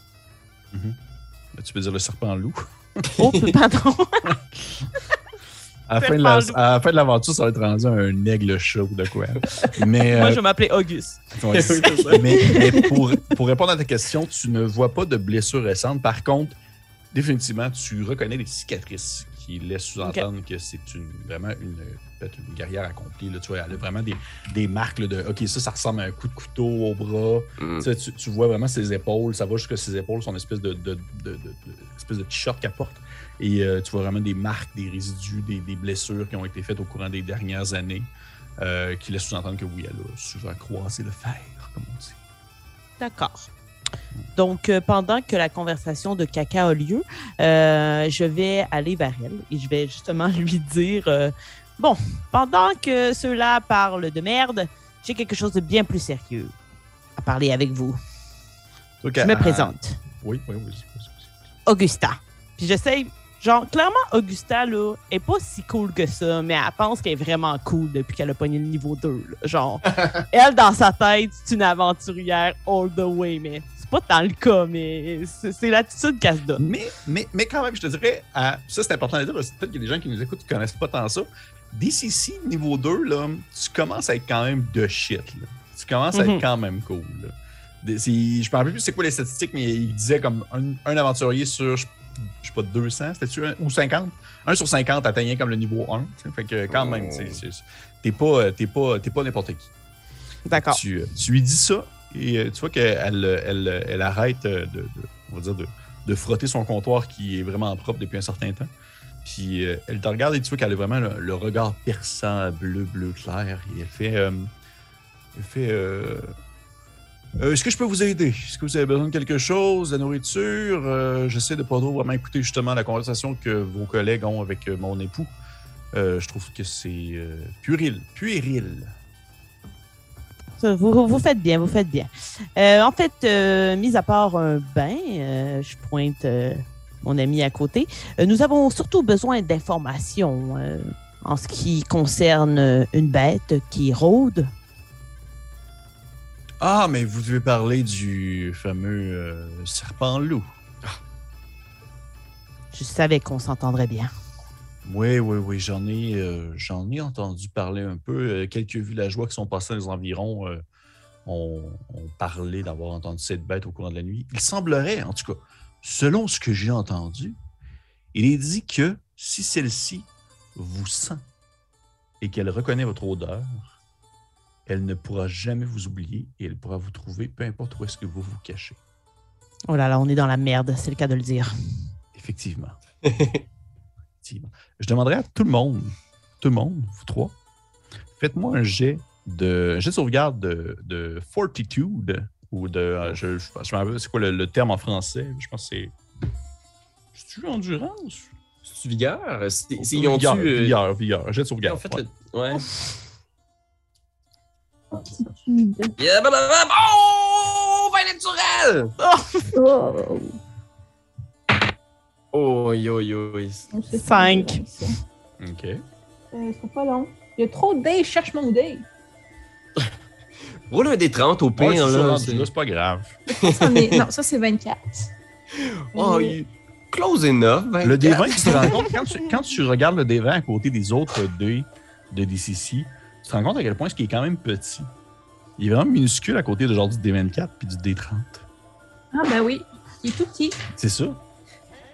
Tu 1.64 1.72
peux 1.72 1.80
dire 1.80 1.92
le 1.92 1.98
serpent 1.98 2.35
loup. 2.35 2.54
Oh, 3.18 3.32
pardon. 3.52 3.96
À 5.88 5.94
la, 5.94 6.00
fin 6.00 6.16
de 6.16 6.22
la, 6.22 6.40
Serpent 6.40 6.58
loup. 6.58 6.64
à 6.64 6.72
la 6.72 6.80
fin 6.80 6.90
de 6.90 6.96
l'aventure, 6.96 7.35
ça 7.35 7.42
va 7.44 7.48
être 7.50 7.61
rendu 7.61 7.87
un 7.87 8.24
aigle 8.26 8.58
chat 8.58 8.80
ou 8.80 8.94
de 8.94 9.06
quoi. 9.06 9.26
Mais, 9.87 10.16
Moi, 10.16 10.26
euh, 10.26 10.30
je 10.30 10.37
vais 10.37 10.42
m'appeler 10.42 10.70
Auguste. 10.70 11.20
Ouais, 11.42 11.61
mais 12.22 12.38
mais 12.58 12.82
pour, 12.82 13.11
pour 13.37 13.46
répondre 13.46 13.72
à 13.72 13.76
ta 13.76 13.85
question, 13.85 14.26
tu 14.26 14.48
ne 14.50 14.62
vois 14.62 14.92
pas 14.92 15.04
de 15.04 15.16
blessures 15.16 15.62
récentes. 15.62 16.00
Par 16.00 16.22
contre, 16.24 16.56
définitivement, 17.14 17.70
tu 17.70 18.02
reconnais 18.02 18.37
les 18.37 18.46
cicatrices 18.46 19.26
qui 19.44 19.58
laissent 19.58 19.85
sous-entendre 19.85 20.42
que 20.48 20.58
c'est 20.58 20.94
une, 20.94 21.08
vraiment 21.26 21.50
une, 21.61 21.76
une 22.48 22.54
guerrière 22.54 22.85
accomplie. 22.85 23.30
Là, 23.30 23.38
tu 23.40 23.48
vois, 23.48 23.58
elle 23.58 23.72
a 23.72 23.76
vraiment 23.76 24.02
des, 24.02 24.14
des 24.54 24.68
marques 24.68 24.98
là, 24.98 25.06
de 25.06 25.24
OK, 25.28 25.46
ça, 25.46 25.61
ça 25.61 25.70
ressemble 25.70 26.00
à 26.00 26.04
un 26.04 26.11
coup 26.11 26.28
de 26.28 26.35
couteau 26.35 26.66
au 26.66 26.94
bras. 26.94 27.40
Mm. 27.61 27.78
Tu, 27.78 27.82
sais, 27.85 27.96
tu- 27.96 28.12
tu 28.12 28.30
vois 28.30 28.46
vraiment 28.48 28.68
ses 28.68 28.92
épaules, 28.92 29.35
ça 29.35 29.46
va 29.46 29.56
jusqu'à 29.56 29.76
ses 29.76 29.96
épaules, 29.96 30.22
son 30.22 30.35
espèce 30.37 30.61
de, 30.61 30.72
de, 30.72 30.94
de, 30.94 30.98
de- 31.24 31.32
de- 31.35 31.54
espèce 31.96 32.18
de 32.18 32.24
t-shirt 32.24 32.61
qu'elle 32.61 32.72
porte. 32.72 32.96
Et 33.40 33.62
euh, 33.62 33.80
tu 33.80 33.90
vois 33.90 34.02
vraiment 34.02 34.20
des 34.20 34.35
marques, 34.35 34.70
des 34.76 34.88
résidus, 34.88 35.42
des, 35.42 35.58
des 35.61 35.74
blessures 35.76 36.28
qui 36.28 36.37
ont 36.37 36.44
été 36.44 36.62
faites 36.62 36.78
au 36.80 36.85
courant 36.85 37.08
des 37.11 37.22
dernières 37.22 37.74
années, 37.74 38.02
euh, 38.61 38.94
qui 38.96 39.11
laissent 39.12 39.24
sous-entendre 39.24 39.56
que 39.56 39.64
oui, 39.64 39.85
elle 39.85 39.90
a 39.96 40.16
souvent 40.16 40.54
croisé 40.54 41.02
le 41.02 41.11
fer, 41.11 41.35
comme 41.74 41.82
on 41.92 41.98
dit. 41.98 42.12
D'accord. 43.00 43.48
Donc, 44.37 44.68
euh, 44.68 44.80
pendant 44.80 45.20
que 45.20 45.37
la 45.37 45.48
conversation 45.48 46.14
de 46.14 46.24
caca 46.24 46.68
a 46.68 46.72
lieu, 46.74 47.02
euh, 47.40 48.08
je 48.08 48.24
vais 48.24 48.66
aller 48.70 48.96
vers 48.96 49.12
elle 49.22 49.38
et 49.50 49.58
je 49.58 49.68
vais 49.68 49.87
justement 49.87 50.26
lui 50.38 50.58
dire 50.61 51.04
euh, 51.08 51.30
Bon, 51.83 51.97
pendant 52.31 52.71
que 52.81 53.12
ceux-là 53.12 53.61
parlent 53.61 54.09
de 54.11 54.21
merde, 54.21 54.68
j'ai 55.05 55.14
quelque 55.14 55.35
chose 55.35 55.53
de 55.53 55.59
bien 55.61 55.83
plus 55.83 55.99
sérieux 55.99 56.49
à 57.16 57.23
parler 57.23 57.51
avec 57.51 57.73
vous. 57.73 57.92
Je 59.03 59.09
me 59.27 59.35
présente. 59.40 59.97
Oui, 60.23 60.40
oui, 60.49 60.55
oui. 60.64 60.73
Augusta. 61.66 62.11
Puis 62.57 62.66
j'essaye, 62.68 63.09
genre, 63.40 63.68
clairement, 63.68 63.97
Augusta, 64.12 64.64
là, 64.64 64.95
est 65.11 65.18
pas 65.18 65.40
si 65.40 65.64
cool 65.64 65.92
que 65.92 66.07
ça, 66.07 66.40
mais 66.42 66.55
elle 66.55 66.71
pense 66.79 67.03
qu'elle 67.03 67.14
est 67.14 67.25
vraiment 67.25 67.59
cool 67.64 67.90
depuis 67.90 68.14
qu'elle 68.16 68.31
a 68.31 68.35
pogné 68.35 68.61
le 68.61 68.66
niveau 68.66 68.95
2. 68.95 69.25
là. 69.31 69.37
Genre, 69.49 69.81
elle, 70.33 70.55
dans 70.55 70.73
sa 70.73 70.92
tête, 70.92 71.31
c'est 71.45 71.57
une 71.57 71.62
aventurière 71.62 72.55
all 72.64 72.88
the 72.97 73.01
way, 73.01 73.40
mais 73.40 73.61
c'est 73.77 73.90
pas 73.90 74.01
tant 74.01 74.23
le 74.23 74.29
cas, 74.31 74.66
mais 74.66 75.23
c'est 75.27 75.68
l'attitude 75.71 76.21
qu'elle 76.21 76.37
se 76.37 76.42
donne. 76.42 76.64
Mais, 76.64 76.88
mais, 77.09 77.27
mais 77.33 77.47
quand 77.47 77.64
même, 77.64 77.75
je 77.75 77.81
te 77.81 77.88
dirais, 77.88 78.23
à- 78.33 78.59
ça 78.68 78.85
c'est 78.85 78.92
important 78.92 79.16
à 79.16 79.25
dire, 79.25 79.35
parce 79.35 79.51
que 79.51 79.59
peut-être 79.59 79.73
qu'il 79.73 79.83
y 79.83 79.85
a 79.85 79.88
des 79.88 79.95
gens 79.97 80.01
qui 80.01 80.09
nous 80.09 80.23
écoutent 80.23 80.38
qui 80.38 80.47
connaissent 80.47 80.73
pas 80.73 80.87
tant 80.87 81.09
ça. 81.09 81.23
DCC 81.72 82.40
niveau 82.48 82.76
2, 82.76 83.04
là, 83.04 83.26
tu 83.28 83.70
commences 83.70 84.11
à 84.11 84.16
être 84.16 84.26
quand 84.28 84.44
même 84.44 84.66
de 84.72 84.87
shit. 84.87 85.18
là. 85.40 85.46
Tu 85.78 85.87
commences 85.87 86.18
à 86.18 86.24
Mhm. 86.24 86.30
être 86.30 86.40
quand 86.40 86.56
même 86.56 86.80
cool. 86.82 87.02
là. 87.22 87.28
Je 87.85 87.90
me 88.11 88.56
rappelle 88.56 88.72
plus 88.72 88.80
c'est 88.80 88.92
quoi 88.92 89.02
les 89.04 89.11
statistiques, 89.11 89.50
mais 89.52 89.64
il 89.64 89.94
disait 89.94 90.20
comme 90.20 90.44
un, 90.52 90.74
un 90.85 90.96
aventurier 90.96 91.44
sur, 91.44 91.76
je, 91.76 91.87
je 92.42 92.46
sais 92.48 92.52
pas, 92.54 92.62
200, 92.62 93.14
c'était-tu, 93.14 93.42
ou 93.58 93.70
50? 93.70 94.08
Un 94.46 94.54
sur 94.54 94.68
50 94.68 95.04
atteignait 95.06 95.37
comme 95.37 95.48
le 95.50 95.56
niveau 95.56 95.85
1. 95.92 96.00
tu 96.00 96.06
sais. 96.22 96.30
Fait 96.35 96.44
que 96.44 96.66
quand 96.66 96.87
même, 96.87 97.08
Oh. 97.11 97.22
t'es 98.02 98.12
pas, 98.12 98.52
t'es 98.52 98.66
pas, 98.66 98.98
pas 99.00 99.22
n'importe 99.24 99.48
qui. 99.48 99.68
D'accord. 100.46 100.76
Tu, 100.76 101.02
tu 101.16 101.32
lui 101.32 101.42
dis 101.42 101.56
ça 101.56 101.85
et 102.14 102.38
euh, 102.38 102.50
tu 102.50 102.61
vois 102.61 102.70
qu'elle 102.70 103.24
elle, 103.24 103.85
elle 103.88 104.02
arrête 104.02 104.44
euh, 104.44 104.66
de, 104.66 104.80
de- 104.82 104.87
on 105.32 105.37
va 105.37 105.40
dire 105.40 105.54
de, 105.54 105.66
de 106.06 106.14
frotter 106.16 106.46
son 106.48 106.64
comptoir 106.64 107.06
qui 107.08 107.38
est 107.40 107.42
vraiment 107.42 107.74
propre 107.76 107.98
depuis 108.00 108.18
un 108.18 108.22
certain 108.22 108.52
temps. 108.52 108.66
Puis 109.24 109.64
euh, 109.64 109.76
elle 109.87 110.00
te 110.00 110.08
regarde 110.08 110.35
et 110.35 110.40
tu 110.40 110.48
vois 110.48 110.58
qu'elle 110.58 110.72
a 110.72 110.74
vraiment 110.74 110.98
le, 110.98 111.35
regard 111.35 111.74
perçant, 111.85 112.50
bleu, 112.50 112.85
bleu 112.85 113.12
clair. 113.12 113.61
Et 113.76 113.80
elle 113.80 113.87
fait. 113.87 114.16
euh, 114.16 114.30
elle 115.37 115.42
fait. 115.44 115.70
euh, 115.70 116.20
Est-ce 117.40 117.62
que 117.64 117.70
je 117.70 117.76
peux 117.76 117.85
vous 117.85 118.02
aider? 118.02 118.28
Est-ce 118.28 118.58
que 118.58 118.66
vous 118.66 118.76
avez 118.76 118.87
besoin 118.87 119.06
de 119.06 119.11
quelque 119.11 119.38
chose, 119.38 119.90
de 119.90 119.96
la 119.96 120.02
nourriture? 120.04 121.28
J'essaie 121.28 121.56
de 121.56 121.62
pas 121.62 121.78
trop 121.78 121.92
vraiment 121.92 122.12
écouter 122.12 122.42
justement 122.42 122.74
la 122.74 122.85
conversation 122.85 123.35
que 123.35 123.50
vos 123.50 123.85
collègues 123.87 124.24
ont 124.24 124.42
avec 124.42 124.68
mon 124.68 124.98
époux. 125.00 125.26
Je 125.94 126.26
trouve 126.26 126.52
que 126.52 126.64
c'est 126.64 127.18
puéril. 127.62 128.02
Puéril. 128.14 128.87
Vous, 130.62 131.08
vous 131.08 131.18
faites 131.18 131.40
bien, 131.40 131.58
vous 131.58 131.66
faites 131.66 131.88
bien. 131.88 132.06
En 132.56 132.92
fait, 132.92 133.76
mis 133.78 133.96
à 133.96 134.02
part 134.02 134.37
un 134.37 134.58
bain, 134.74 134.96
je 135.62 135.74
pointe 135.88 136.26
mon 137.05 137.19
ami 137.19 137.43
à 137.43 137.51
côté, 137.51 137.87
euh, 138.19 138.27
nous 138.27 138.43
avons 138.43 138.71
surtout 138.71 139.03
besoin 139.03 139.43
d'informations 139.43 140.57
euh, 140.57 140.79
en 141.25 141.37
ce 141.37 141.49
qui 141.49 141.83
concerne 141.83 142.59
euh, 142.59 142.85
une 142.93 143.11
bête 143.11 143.55
qui 143.71 143.93
rôde. 143.93 144.47
Ah, 146.61 146.87
mais 146.88 147.05
vous 147.05 147.21
devez 147.23 147.41
parler 147.41 147.83
du 147.83 148.53
fameux 148.55 149.15
euh, 149.15 149.67
serpent 149.67 150.19
loup. 150.19 150.45
Je 152.73 152.85
savais 152.85 153.21
qu'on 153.21 153.38
s'entendrait 153.38 153.87
bien. 153.88 154.09
Oui, 154.95 155.19
oui, 155.19 155.38
oui, 155.38 155.61
j'en 155.61 155.87
ai, 155.87 156.15
euh, 156.15 156.53
j'en 156.57 156.91
ai 156.91 157.01
entendu 157.01 157.49
parler 157.49 157.83
un 157.83 157.97
peu. 157.97 158.17
Euh, 158.17 158.47
quelques 158.47 158.77
villageois 158.77 159.27
qui 159.27 159.35
sont 159.35 159.47
passés 159.47 159.75
dans 159.75 159.81
les 159.81 159.88
environs 159.88 160.47
ont, 161.27 161.65
ont 161.95 162.09
parlé 162.19 162.62
d'avoir 162.62 162.93
entendu 162.93 163.23
cette 163.23 163.45
bête 163.47 163.67
au 163.67 163.73
courant 163.73 163.91
de 163.91 163.97
la 163.97 164.03
nuit. 164.03 164.27
Il 164.33 164.41
semblerait, 164.41 165.03
en 165.03 165.12
tout 165.12 165.35
cas, 165.35 165.38
selon 165.83 166.29
ce 166.29 166.40
que 166.40 166.53
j'ai 166.53 166.71
entendu, 166.71 167.35
il 168.14 168.25
est 168.25 168.38
dit 168.38 168.64
que 168.64 168.97
si 169.16 169.42
celle-ci 169.42 170.03
vous 170.57 170.87
sent 170.87 171.18
et 172.23 172.29
qu'elle 172.29 172.49
reconnaît 172.49 172.85
votre 172.85 173.05
odeur, 173.05 173.42
elle 174.67 174.85
ne 174.85 174.94
pourra 174.94 175.27
jamais 175.27 175.67
vous 175.67 175.87
oublier 175.88 176.27
et 176.38 176.46
elle 176.46 176.56
pourra 176.56 176.77
vous 176.79 176.90
trouver 176.90 177.29
peu 177.29 177.44
importe 177.44 177.79
où 177.79 177.85
est-ce 177.85 177.98
que 177.98 178.06
vous 178.06 178.23
vous 178.23 178.38
cachez. 178.44 178.77
Oh 179.69 179.77
là 179.77 179.88
là, 179.88 179.98
on 179.98 180.09
est 180.09 180.15
dans 180.15 180.27
la 180.27 180.37
merde, 180.37 180.75
c'est 180.77 180.90
le 180.90 180.96
cas 180.96 181.09
de 181.09 181.15
le 181.15 181.21
dire. 181.21 181.52
Effectivement. 182.17 182.69
Effectivement. 183.02 184.50
Je 184.79 184.87
demanderais 184.87 185.17
à 185.17 185.23
tout 185.23 185.44
le 185.44 185.50
monde, 185.50 185.83
tout 186.40 186.48
le 186.48 186.54
monde, 186.54 186.83
vous 186.87 187.04
trois, 187.04 187.31
faites-moi 188.19 188.56
un 188.59 188.63
jet 188.63 188.98
de, 189.27 189.75
un 189.77 189.81
jet 189.81 189.90
de 189.90 189.94
sauvegarde 189.94 190.38
de, 190.38 190.79
de 190.85 191.21
fortitude 191.29 192.27
ou 192.53 192.69
de, 192.69 192.79
euh, 192.79 193.15
je, 193.15 193.38
je, 193.38 193.46
je 193.63 193.75
me 193.75 193.81
rappelle, 193.81 193.98
c'est 193.98 194.11
quoi 194.11 194.21
le, 194.21 194.31
le 194.31 194.46
terme 194.46 194.71
en 194.71 194.77
français? 194.77 195.27
Je 195.38 195.48
pense 195.48 195.69
que 195.71 195.77
c'est, 195.77 195.90
c'est-tu 197.15 197.46
endurance? 197.46 198.21
C'est 198.63 198.88
vigueur? 198.88 199.21
C'est- 199.50 199.83
c'est- 199.83 199.96
Ils 199.96 200.09
Vigueur, 200.09 200.35
ont-tu. 200.35 200.46
euh, 200.48 200.61
vigueur, 200.61 200.94
vigueur, 200.94 201.33
jet 201.33 201.42
de 201.42 201.46
sauvegarde. 201.48 201.77
ont 201.77 201.81
fait 201.81 201.94
ouais. 201.94 202.03
le- 202.35 202.38
Ouais. 202.38 202.57
Yeah, 205.98 206.21
bah, 206.21 206.31
bah, 206.31 206.48
bah, 206.50 206.75
oh! 206.94 207.90
Vin 207.92 208.05
naturel! 208.13 208.90
Oh, 209.57 210.19
Oh, 212.35 212.73
yo, 212.73 213.00
yo. 213.00 213.33
c'est 213.83 213.98
Cinq. 213.98 214.63
OK. 215.42 215.65
Euh, 216.35 216.53
c'est 216.61 216.73
pas 216.73 216.85
long. 216.85 217.07
Il 217.37 217.42
y 217.42 217.44
a 217.44 217.48
trop 217.48 217.75
de 217.75 217.83
dés, 217.83 217.98
je 218.05 218.09
cherche 218.11 218.33
mon 218.35 218.50
dé. 218.53 218.79
Roule 220.73 220.88
un 220.88 220.96
des 220.96 221.10
30 221.10 221.42
au 221.42 221.50
pire, 221.50 221.68
Ouais, 221.68 221.77
c'est 221.77 221.83
ça, 221.83 221.98
là. 222.06 222.16
c'est- 222.18 222.33
là, 222.35 222.44
c'est 222.46 222.54
pas 222.54 222.64
grave. 222.64 223.00
Est- 223.77 223.98
Non, 223.98 224.06
ça 224.10 224.23
c'est 224.23 224.38
24. 224.38 224.79
Oh, 225.94 226.14
Euh, 226.16 226.23
il- 226.23 226.46
close 226.90 227.25
enough. 227.25 227.64
Le 227.73 227.96
24. 227.96 227.98
D20, 227.98 228.35
tu 228.35 228.40
te 228.42 228.50
rends 228.56 228.70
compte, 228.70 228.87
quand 228.92 229.04
tu, 229.04 229.20
quand 229.31 229.42
tu 229.42 229.62
regardes 229.62 229.96
le 229.96 230.04
D20 230.04 230.29
à 230.31 230.40
côté 230.40 230.70
des 230.70 230.92
autres 230.92 231.20
dés 231.38 231.62
de 232.12 232.25
DCC, 232.25 232.85
tu 233.23 233.31
te 233.31 233.33
rends 233.37 233.42
compte 233.42 233.58
à 233.58 233.62
quel 233.62 233.75
point 233.75 233.88
ce 233.88 233.94
qui 233.94 234.04
est 234.04 234.08
quand 234.08 234.23
même 234.23 234.37
petit. 234.37 234.81
Il 235.58 235.68
est 235.68 235.75
vraiment 235.75 235.90
minuscule 235.90 236.37
à 236.37 236.42
côté 236.42 236.66
de 236.66 236.73
genre 236.75 236.88
du 236.88 236.96
D24 236.96 237.48
puis 237.58 237.68
du 237.68 237.77
D30. 237.77 238.14
Ah, 239.14 239.18
ben 239.29 239.40
oui, 239.42 239.60
il 240.02 240.10
est 240.10 240.16
tout 240.16 240.25
petit. 240.25 240.50
C'est 240.77 240.88
ça? 240.88 241.04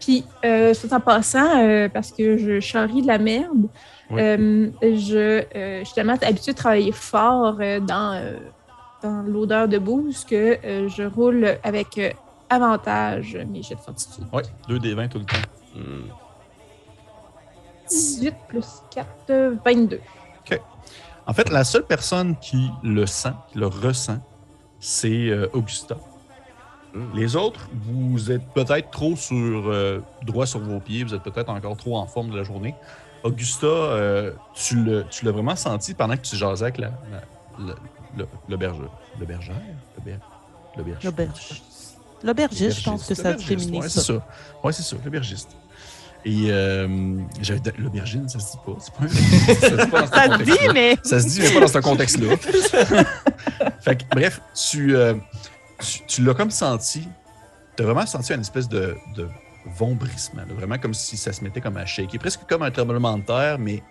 Puis, 0.01 0.25
euh, 0.45 0.73
tout 0.81 0.93
en 0.95 1.01
passant, 1.01 1.59
euh, 1.61 1.89
parce 1.89 2.13
que 2.13 2.39
je 2.39 2.61
charrie 2.61 3.03
de 3.03 3.09
la 3.09 3.19
merde, 3.19 3.67
Oui. 4.11 4.21
euh, 4.23 4.71
je, 4.81 5.43
euh, 5.57 5.81
je 5.81 5.85
suis 5.85 5.95
tellement 5.95 6.15
habituée 6.23 6.53
de 6.53 6.57
travailler 6.57 6.93
fort 6.93 7.57
euh, 7.61 7.81
dans, 7.81 8.15
euh, 8.15 8.37
dans 9.03 9.23
l'odeur 9.23 9.69
de 9.69 9.79
bouse 9.79 10.25
que 10.25 10.59
euh, 10.65 10.89
je 10.89 11.03
roule 11.03 11.59
avec 11.63 11.99
euh, 11.99 12.11
avantage 12.51 13.37
mes 13.49 13.63
jets 13.63 13.77
de 13.77 13.81
fortitude. 13.81 14.25
Oui, 14.33 14.43
2 14.69 14.79
D20 14.79 15.09
tout 15.09 15.19
le 15.19 15.25
temps. 15.25 15.39
Hmm. 15.75 16.09
18 17.89 18.35
plus 18.49 18.83
4, 18.91 19.09
euh, 19.31 19.55
22. 19.65 20.01
En 21.29 21.35
fait, 21.35 21.51
la 21.51 21.63
seule 21.63 21.85
personne 21.85 22.37
qui 22.37 22.71
le 22.83 23.05
sent, 23.05 23.35
qui 23.53 23.59
le 23.59 23.67
ressent, 23.67 24.19
c'est 24.81 25.29
euh, 25.29 25.47
Augusta. 25.53 25.99
Mm. 26.95 27.05
Les 27.15 27.37
autres, 27.37 27.69
vous 27.85 28.33
êtes 28.33 28.47
peut-être 28.55 28.91
trop 28.91 29.15
sur 29.15 29.37
euh, 29.37 30.01
droit 30.23 30.47
sur 30.47 30.61
vos 30.61 30.81
pieds, 30.81 31.05
vous 31.05 31.15
êtes 31.15 31.23
peut-être 31.23 31.51
encore 31.51 31.77
trop 31.77 31.99
en 31.99 32.07
forme 32.07 32.31
de 32.31 32.37
la 32.37 32.45
journée. 32.45 32.75
Augusta, 33.25 33.67
euh, 33.67 34.33
tu 34.55 34.83
l'as 34.87 35.31
vraiment 35.31 35.55
senti 35.55 35.93
pendant 35.93 36.17
que 36.17 36.23
tu 36.23 36.35
jasais 36.35 36.65
avec 36.65 36.79
la, 36.79 36.93
le 38.17 38.57
berger. 38.57 38.83
L'aubergiste. 39.19 39.53
L'aubergiste, 42.23 42.79
je 42.81 42.85
pense 42.85 43.07
que 43.07 43.15
ça 43.15 43.23
se 43.23 43.29
L'aubergiste, 43.29 43.49
féminise. 43.61 43.83
ouais, 43.83 43.89
c'est 43.89 44.01
ça. 44.01 44.27
Ouais, 44.65 44.73
c'est 44.73 44.83
ça, 44.83 44.97
l'aubergiste. 45.05 45.51
Et 46.25 46.47
euh, 46.51 47.19
j'avais 47.41 47.61
l'aubergine, 47.79 48.29
ça 48.29 48.41
se 48.41 48.53
dit 48.53 48.59
pas. 48.67 48.73
C'est 48.81 48.93
pas 48.93 49.05
un- 49.05 49.09
ça 49.09 49.71
se 49.71 49.85
dit 49.85 49.91
pas 49.91 50.01
dans 50.03 50.09
Ça 50.13 50.39
se 50.39 50.43
dit, 50.43 50.69
mais. 50.75 50.97
Ça 51.05 51.21
se 51.21 51.29
dit, 51.29 51.41
mais 51.41 51.53
pas 51.55 51.61
dans 51.61 51.69
ce 51.69 51.79
contexte-là. 51.79 52.37
fait 53.81 53.97
que, 53.97 54.05
bref, 54.15 54.41
tu, 54.71 54.97
euh, 54.97 55.15
tu, 55.81 56.01
tu 56.07 56.25
l'as 56.25 56.35
comme 56.35 56.51
senti. 56.51 57.07
Tu 57.77 57.83
as 57.83 57.87
vraiment 57.87 58.05
senti 58.05 58.33
une 58.33 58.41
espèce 58.41 58.69
de, 58.69 58.97
de 59.15 59.29
vombrissement. 59.77 60.43
là, 60.43 60.53
vraiment 60.55 60.79
comme 60.79 60.95
si 60.95 61.17
ça 61.17 61.33
se 61.33 61.43
mettait 61.45 61.61
comme 61.61 61.77
à 61.77 61.87
shaker. 61.87 62.19
Presque 62.19 62.41
comme 62.49 62.63
un 62.63 62.71
tremblement 62.73 63.17
de 63.17 63.23
terre, 63.23 63.59
mais 63.61 63.83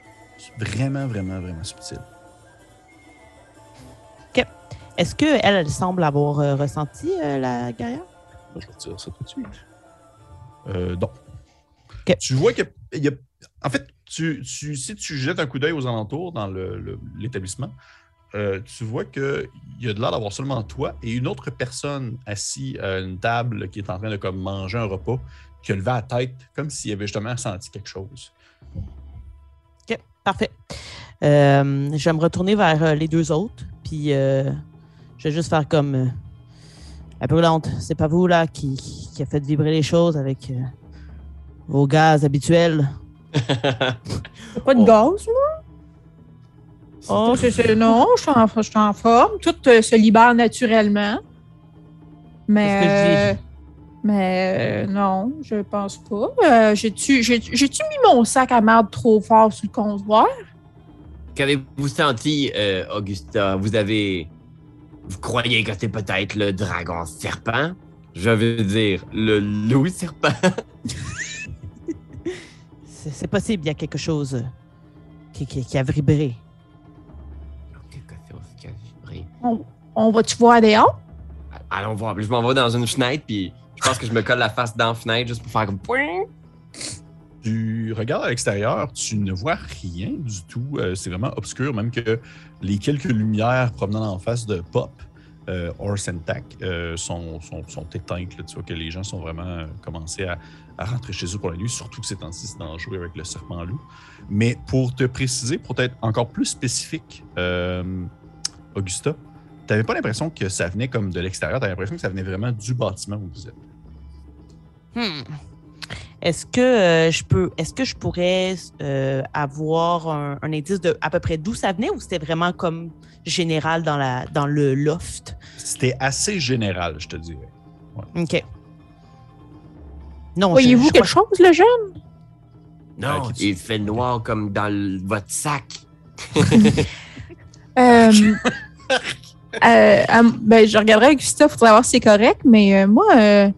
vraiment, 0.59 1.07
vraiment, 1.07 1.39
vraiment 1.39 1.63
subtil. 1.63 1.99
Est-ce 4.97 5.15
qu'elle, 5.15 5.39
elle 5.43 5.69
semble 5.69 6.03
avoir 6.03 6.39
euh, 6.39 6.55
ressenti 6.55 7.11
euh, 7.23 7.37
la 7.37 7.71
guerrière? 7.71 8.01
Je 8.55 8.65
vais 8.67 8.73
dire 8.77 8.99
ça 8.99 9.11
tout 9.11 9.23
de 9.23 9.29
suite. 9.29 9.45
Euh, 10.67 10.95
non. 10.95 11.09
Tu 12.19 12.33
vois 12.33 12.53
que. 12.53 12.63
il 12.93 13.03
y 13.03 13.07
a- 13.07 13.11
en 13.63 13.69
fait, 13.69 13.87
tu, 14.05 14.41
tu- 14.41 14.75
si 14.75 14.95
tu 14.95 15.17
jettes 15.17 15.39
un 15.39 15.45
coup 15.45 15.59
d'œil 15.59 15.73
aux 15.73 15.85
alentours 15.85 16.31
dans 16.31 16.47
l'établissement, 17.19 17.71
euh, 18.35 18.59
tu 18.61 18.83
vois 18.83 19.05
qu'il 19.05 19.49
y 19.79 19.87
a 19.87 19.93
de 19.93 19.99
l'air 20.01 20.11
d'avoir 20.11 20.33
seulement 20.33 20.63
toi 20.63 20.95
et 21.03 21.13
une 21.13 21.27
autre 21.27 21.49
personne 21.49 22.17
assise 22.25 22.77
à 22.79 22.99
une 22.99 23.19
table 23.19 23.69
qui 23.69 23.79
est 23.79 23.89
en 23.89 23.97
train 23.99 24.09
de 24.09 24.17
comme, 24.17 24.37
manger 24.39 24.77
un 24.77 24.85
repas, 24.85 25.19
qui 25.63 25.71
a 25.73 25.75
levé 25.75 25.91
la 25.91 26.01
tête 26.01 26.35
comme 26.55 26.69
s'il 26.69 26.91
avait 26.91 27.05
justement 27.07 27.35
senti 27.37 27.69
quelque 27.69 27.87
chose. 27.87 28.33
OK, 29.89 29.97
parfait. 30.23 30.51
Euh, 31.23 31.89
je 31.95 32.03
vais 32.03 32.13
me 32.13 32.19
retourner 32.21 32.55
vers 32.55 32.95
les 32.95 33.07
deux 33.07 33.31
autres, 33.31 33.63
puis 33.83 34.13
euh, 34.13 34.51
je 35.17 35.27
vais 35.27 35.33
juste 35.33 35.49
faire 35.49 35.67
comme 35.67 35.95
euh, 35.95 36.05
la 37.19 37.27
brûlante. 37.27 37.69
C'est 37.79 37.95
pas 37.95 38.07
vous, 38.07 38.27
là, 38.27 38.47
qui, 38.47 38.75
qui 39.15 39.21
a 39.21 39.25
fait 39.25 39.39
vibrer 39.43 39.71
les 39.71 39.81
choses 39.83 40.17
avec 40.17 40.49
euh, 40.51 40.55
vos 41.67 41.87
gaz 41.87 42.23
habituels. 42.25 42.87
T'as 43.33 43.93
pas 44.65 44.73
de 44.73 44.81
Oh. 44.81 44.85
gaz, 44.85 45.25
moi? 45.27 45.63
Oh, 47.09 47.35
C'est- 47.37 47.51
c'est- 47.51 47.75
non, 47.75 48.05
je 48.17 48.21
suis, 48.23 48.31
en, 48.31 48.47
je 48.47 48.61
suis 48.61 48.77
en 48.77 48.91
forme. 48.93 49.31
Tout 49.41 49.55
euh, 49.67 49.81
se 49.81 49.95
libère 49.95 50.33
naturellement. 50.35 51.19
Mais. 52.47 52.69
Ce 52.69 52.73
que 52.83 52.89
je 52.89 53.33
dis? 53.33 53.39
euh, 53.39 53.43
mais 54.03 54.85
euh, 54.87 54.91
non, 54.91 55.33
je 55.41 55.55
pense 55.61 55.97
pas. 55.97 56.29
Euh, 56.45 56.75
J'ai-tu 56.75 57.23
j'ai- 57.23 57.41
j'ai-tu 57.41 57.81
mis 57.83 57.97
mon 58.13 58.23
sac 58.23 58.51
à 58.51 58.61
merde 58.61 58.89
trop 58.91 59.19
fort 59.21 59.51
sur 59.51 59.65
le 59.67 59.71
comptoir? 59.73 60.27
Qu'avez-vous 61.35 61.87
senti, 61.87 62.51
euh, 62.55 62.85
Augusta? 62.95 63.55
Vous 63.57 63.75
avez. 63.75 64.27
Vous 65.07 65.19
croyez 65.19 65.63
que 65.63 65.71
c'est 65.77 65.87
peut-être 65.89 66.35
le 66.35 66.51
dragon 66.53 67.05
serpent? 67.05 67.71
Je 68.13 68.29
veux 68.29 68.63
dire, 68.63 69.03
le 69.13 69.39
loup 69.39 69.87
serpent. 69.87 70.29
c'est 72.85 73.27
possible, 73.27 73.63
il 73.63 73.67
y 73.67 73.69
a 73.69 73.73
quelque 73.73 73.97
chose 73.97 74.43
qui, 75.33 75.45
qui- 75.45 75.65
qui 75.65 75.77
a 75.77 75.83
vibré. 75.83 76.35
Quelque 77.89 78.15
chose 78.29 78.41
qui 78.59 78.67
a 78.67 78.71
vibré. 78.71 79.25
On 79.95 80.11
va-tu 80.11 80.35
voir 80.37 80.61
dehors? 80.61 80.99
Allons 81.69 81.95
voir. 81.95 82.19
Je 82.19 82.29
m'en 82.29 82.45
vais 82.47 82.53
dans 82.53 82.69
une 82.69 82.87
fenêtre, 82.87 83.23
puis 83.25 83.51
je 83.75 83.83
pense 83.87 83.97
que 83.97 84.05
je 84.05 84.11
me 84.13 84.21
colle 84.21 84.39
la 84.39 84.49
face 84.49 84.75
dans 84.75 84.87
la 84.89 84.93
fenêtre 84.93 85.27
juste 85.29 85.41
pour 85.43 85.51
faire 85.51 85.65
comme. 85.65 85.79
Tu 87.47 87.93
regardes 87.93 88.25
à 88.25 88.29
l'extérieur, 88.29 88.91
tu 88.91 89.17
ne 89.17 89.31
vois 89.31 89.55
rien 89.55 90.11
du 90.17 90.43
tout. 90.49 90.67
Euh, 90.75 90.95
c'est 90.95 91.09
vraiment 91.09 91.31
obscur, 91.37 91.73
même 91.73 91.91
que 91.91 92.19
les 92.61 92.77
quelques 92.77 93.05
lumières 93.05 93.71
promenant 93.71 94.11
en 94.11 94.19
face 94.19 94.45
de 94.45 94.59
Pop, 94.59 94.91
euh, 95.47 95.71
Tack, 96.25 96.43
euh, 96.61 96.97
sont, 96.97 97.39
sont, 97.39 97.87
éteintes. 97.93 98.45
Tu 98.45 98.53
vois 98.53 98.63
que 98.63 98.73
les 98.73 98.91
gens 98.91 99.03
sont 99.03 99.21
vraiment 99.21 99.45
euh, 99.45 99.65
commencés 99.81 100.25
à, 100.25 100.37
rentrer 100.77 101.13
chez 101.13 101.25
eux 101.33 101.39
pour 101.39 101.51
la 101.51 101.57
nuit, 101.57 101.69
surtout 101.69 102.01
que 102.01 102.07
ces 102.07 102.17
temps-ci, 102.17 102.47
c'est 102.47 102.59
dangereux 102.59 102.97
avec 102.97 103.15
le 103.15 103.23
serpent 103.23 103.63
loup. 103.63 103.79
Mais 104.29 104.57
pour 104.67 104.93
te 104.93 105.05
préciser, 105.05 105.57
pour 105.57 105.79
être 105.79 105.95
encore 106.01 106.27
plus 106.27 106.45
spécifique, 106.45 107.23
euh, 107.37 108.03
Augusta, 108.75 109.13
tu 109.67 109.73
n'avais 109.73 109.85
pas 109.85 109.93
l'impression 109.93 110.29
que 110.29 110.49
ça 110.49 110.67
venait 110.67 110.89
comme 110.89 111.11
de 111.11 111.19
l'extérieur, 111.21 111.61
tu 111.61 111.67
l'impression 111.67 111.95
que 111.95 112.01
ça 112.01 112.09
venait 112.09 112.23
vraiment 112.23 112.51
du 112.51 112.73
bâtiment 112.73 113.15
où 113.15 113.29
vous 113.33 113.47
êtes? 113.47 113.55
Hmm. 114.95 115.23
Est-ce 116.21 116.45
que 116.45 116.59
euh, 116.61 117.11
je 117.11 117.23
peux, 117.23 117.51
est-ce 117.57 117.73
que 117.73 117.85
je 117.85 117.95
pourrais 117.95 118.55
euh, 118.81 119.21
avoir 119.33 120.07
un, 120.09 120.37
un 120.41 120.53
indice 120.53 120.81
de 120.81 120.97
à 121.01 121.09
peu 121.09 121.19
près 121.19 121.37
d'où 121.37 121.53
ça 121.53 121.71
venait 121.73 121.89
ou 121.89 121.99
c'était 121.99 122.17
vraiment 122.17 122.51
comme 122.53 122.89
général 123.25 123.83
dans 123.83 123.97
la 123.97 124.25
dans 124.27 124.47
le 124.47 124.73
loft? 124.75 125.37
C'était 125.57 125.95
assez 125.99 126.39
général, 126.39 126.95
je 126.97 127.07
te 127.07 127.15
dirais. 127.17 127.47
Ok. 128.15 128.43
Non, 130.35 130.51
Voyez-vous 130.51 130.87
je 130.87 130.91
quelque 130.91 131.07
crois- 131.07 131.25
chose, 131.29 131.39
le 131.39 131.53
jeune? 131.53 132.01
Non, 132.99 133.31
tu- 133.31 133.43
il 133.43 133.55
fait 133.55 133.79
noir 133.79 134.23
comme 134.23 134.51
dans 134.51 134.71
le- 134.73 134.99
votre 135.03 135.29
sac. 135.29 135.63
Euh, 137.77 138.11
euh, 138.91 138.97
euh, 139.63 140.31
ben, 140.41 140.67
je 140.67 140.77
regarderai 140.79 141.15
Gustave, 141.15 141.51
faudrait 141.51 141.69
voir 141.69 141.85
si 141.85 141.91
c'est 141.91 141.99
correct, 141.99 142.41
mais 142.43 142.73
euh, 142.81 142.87
moi, 142.87 143.05
euh, 143.15 143.49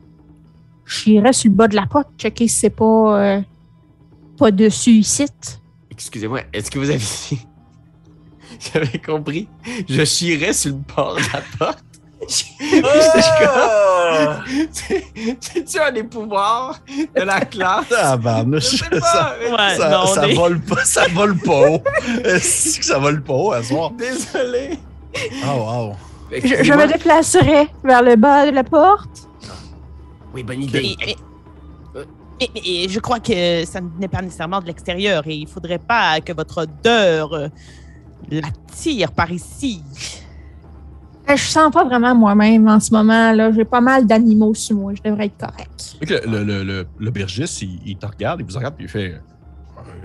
j'irais 0.89 1.33
sur 1.33 1.49
le 1.49 1.55
bas 1.55 1.67
de 1.67 1.75
la 1.75 1.85
porte, 1.85 2.07
checker 2.17 2.47
si 2.47 2.55
c'est 2.55 2.69
pas, 2.69 3.19
euh, 3.21 3.41
pas 4.37 4.51
dessus 4.51 4.91
ici. 4.91 5.25
Excusez-moi, 5.91 6.41
est-ce 6.53 6.71
que 6.71 6.79
vous 6.79 6.89
avez. 6.89 6.99
J'avais 8.73 8.97
compris? 8.99 9.47
Je 9.87 10.03
chierais 10.05 10.53
sur 10.53 10.71
le 10.71 10.77
bord 10.95 11.15
de 11.15 11.21
la 11.33 11.41
porte. 11.57 11.83
Ah! 13.43 14.41
C'est-tu 15.39 15.79
un 15.79 15.91
des 15.91 16.03
pouvoirs 16.03 16.79
de 17.15 17.21
la 17.21 17.41
classe? 17.41 17.85
Ah, 17.97 18.17
bah, 18.17 18.43
Je 18.51 18.59
sais 18.59 18.89
pas. 18.89 19.35
Ouais, 19.41 19.77
ça, 19.77 19.89
non, 19.89 20.05
ça 20.05 20.27
est- 20.27 20.33
vole 20.33 20.59
pas, 20.59 20.83
ça 20.85 21.07
vole 21.07 21.37
pas 21.37 21.69
haut. 21.71 21.81
Est-ce 22.23 22.79
que 22.79 22.85
ça 22.85 22.97
vole 22.99 23.21
pas 23.23 23.33
haut 23.33 23.51
à 23.53 23.63
soir? 23.63 23.91
Désolé. 23.91 24.77
Ah, 25.43 25.55
wow. 25.55 25.93
Je, 26.31 26.63
je 26.63 26.73
me 26.73 26.87
déplacerai 26.87 27.67
vers 27.83 28.01
le 28.03 28.15
bas 28.15 28.45
de 28.45 28.51
la 28.51 28.63
porte. 28.63 29.28
Oui, 30.33 30.43
bonne 30.43 30.59
Mais, 30.59 30.65
idée. 30.65 30.95
mais- 30.99 31.15
mais- 31.95 32.05
mais 32.55 32.89
je 32.89 32.99
crois 32.99 33.19
que 33.19 33.65
ça 33.65 33.81
n'est 33.99 34.07
pas 34.07 34.21
nécessairement 34.21 34.61
de 34.61 34.65
l'extérieur 34.67 35.23
et 35.27 35.35
il 35.35 35.47
faudrait 35.47 35.79
pas 35.79 36.21
que 36.21 36.31
votre 36.33 36.63
odeur 36.63 37.33
euh, 37.33 37.47
l'attire 38.31 39.11
par 39.11 39.31
ici. 39.31 39.81
Euh, 41.29 41.35
Je 41.35 41.43
sens 41.43 41.71
pas 41.71 41.83
vraiment 41.83 42.15
moi-même 42.15 42.67
en 42.67 42.79
ce 42.79 42.91
moment. 42.93 43.31
là. 43.33 43.51
J'ai 43.51 43.65
pas 43.65 43.81
mal 43.81 44.07
d'animaux 44.07 44.53
sur 44.53 44.77
moi. 44.77 44.93
Je 44.95 45.01
devrais 45.09 45.25
être 45.25 45.37
correct. 45.37 45.97
Le, 46.01 46.43
le, 46.43 46.63
le, 46.63 46.87
le 46.97 47.11
bergiste, 47.11 47.61
il, 47.61 47.79
il 47.85 47.97
te 47.97 48.05
regarde, 48.05 48.39
il 48.39 48.45
vous 48.45 48.55
regarde, 48.57 48.75
puis 48.75 48.85
il 48.85 48.89
fait 48.89 49.19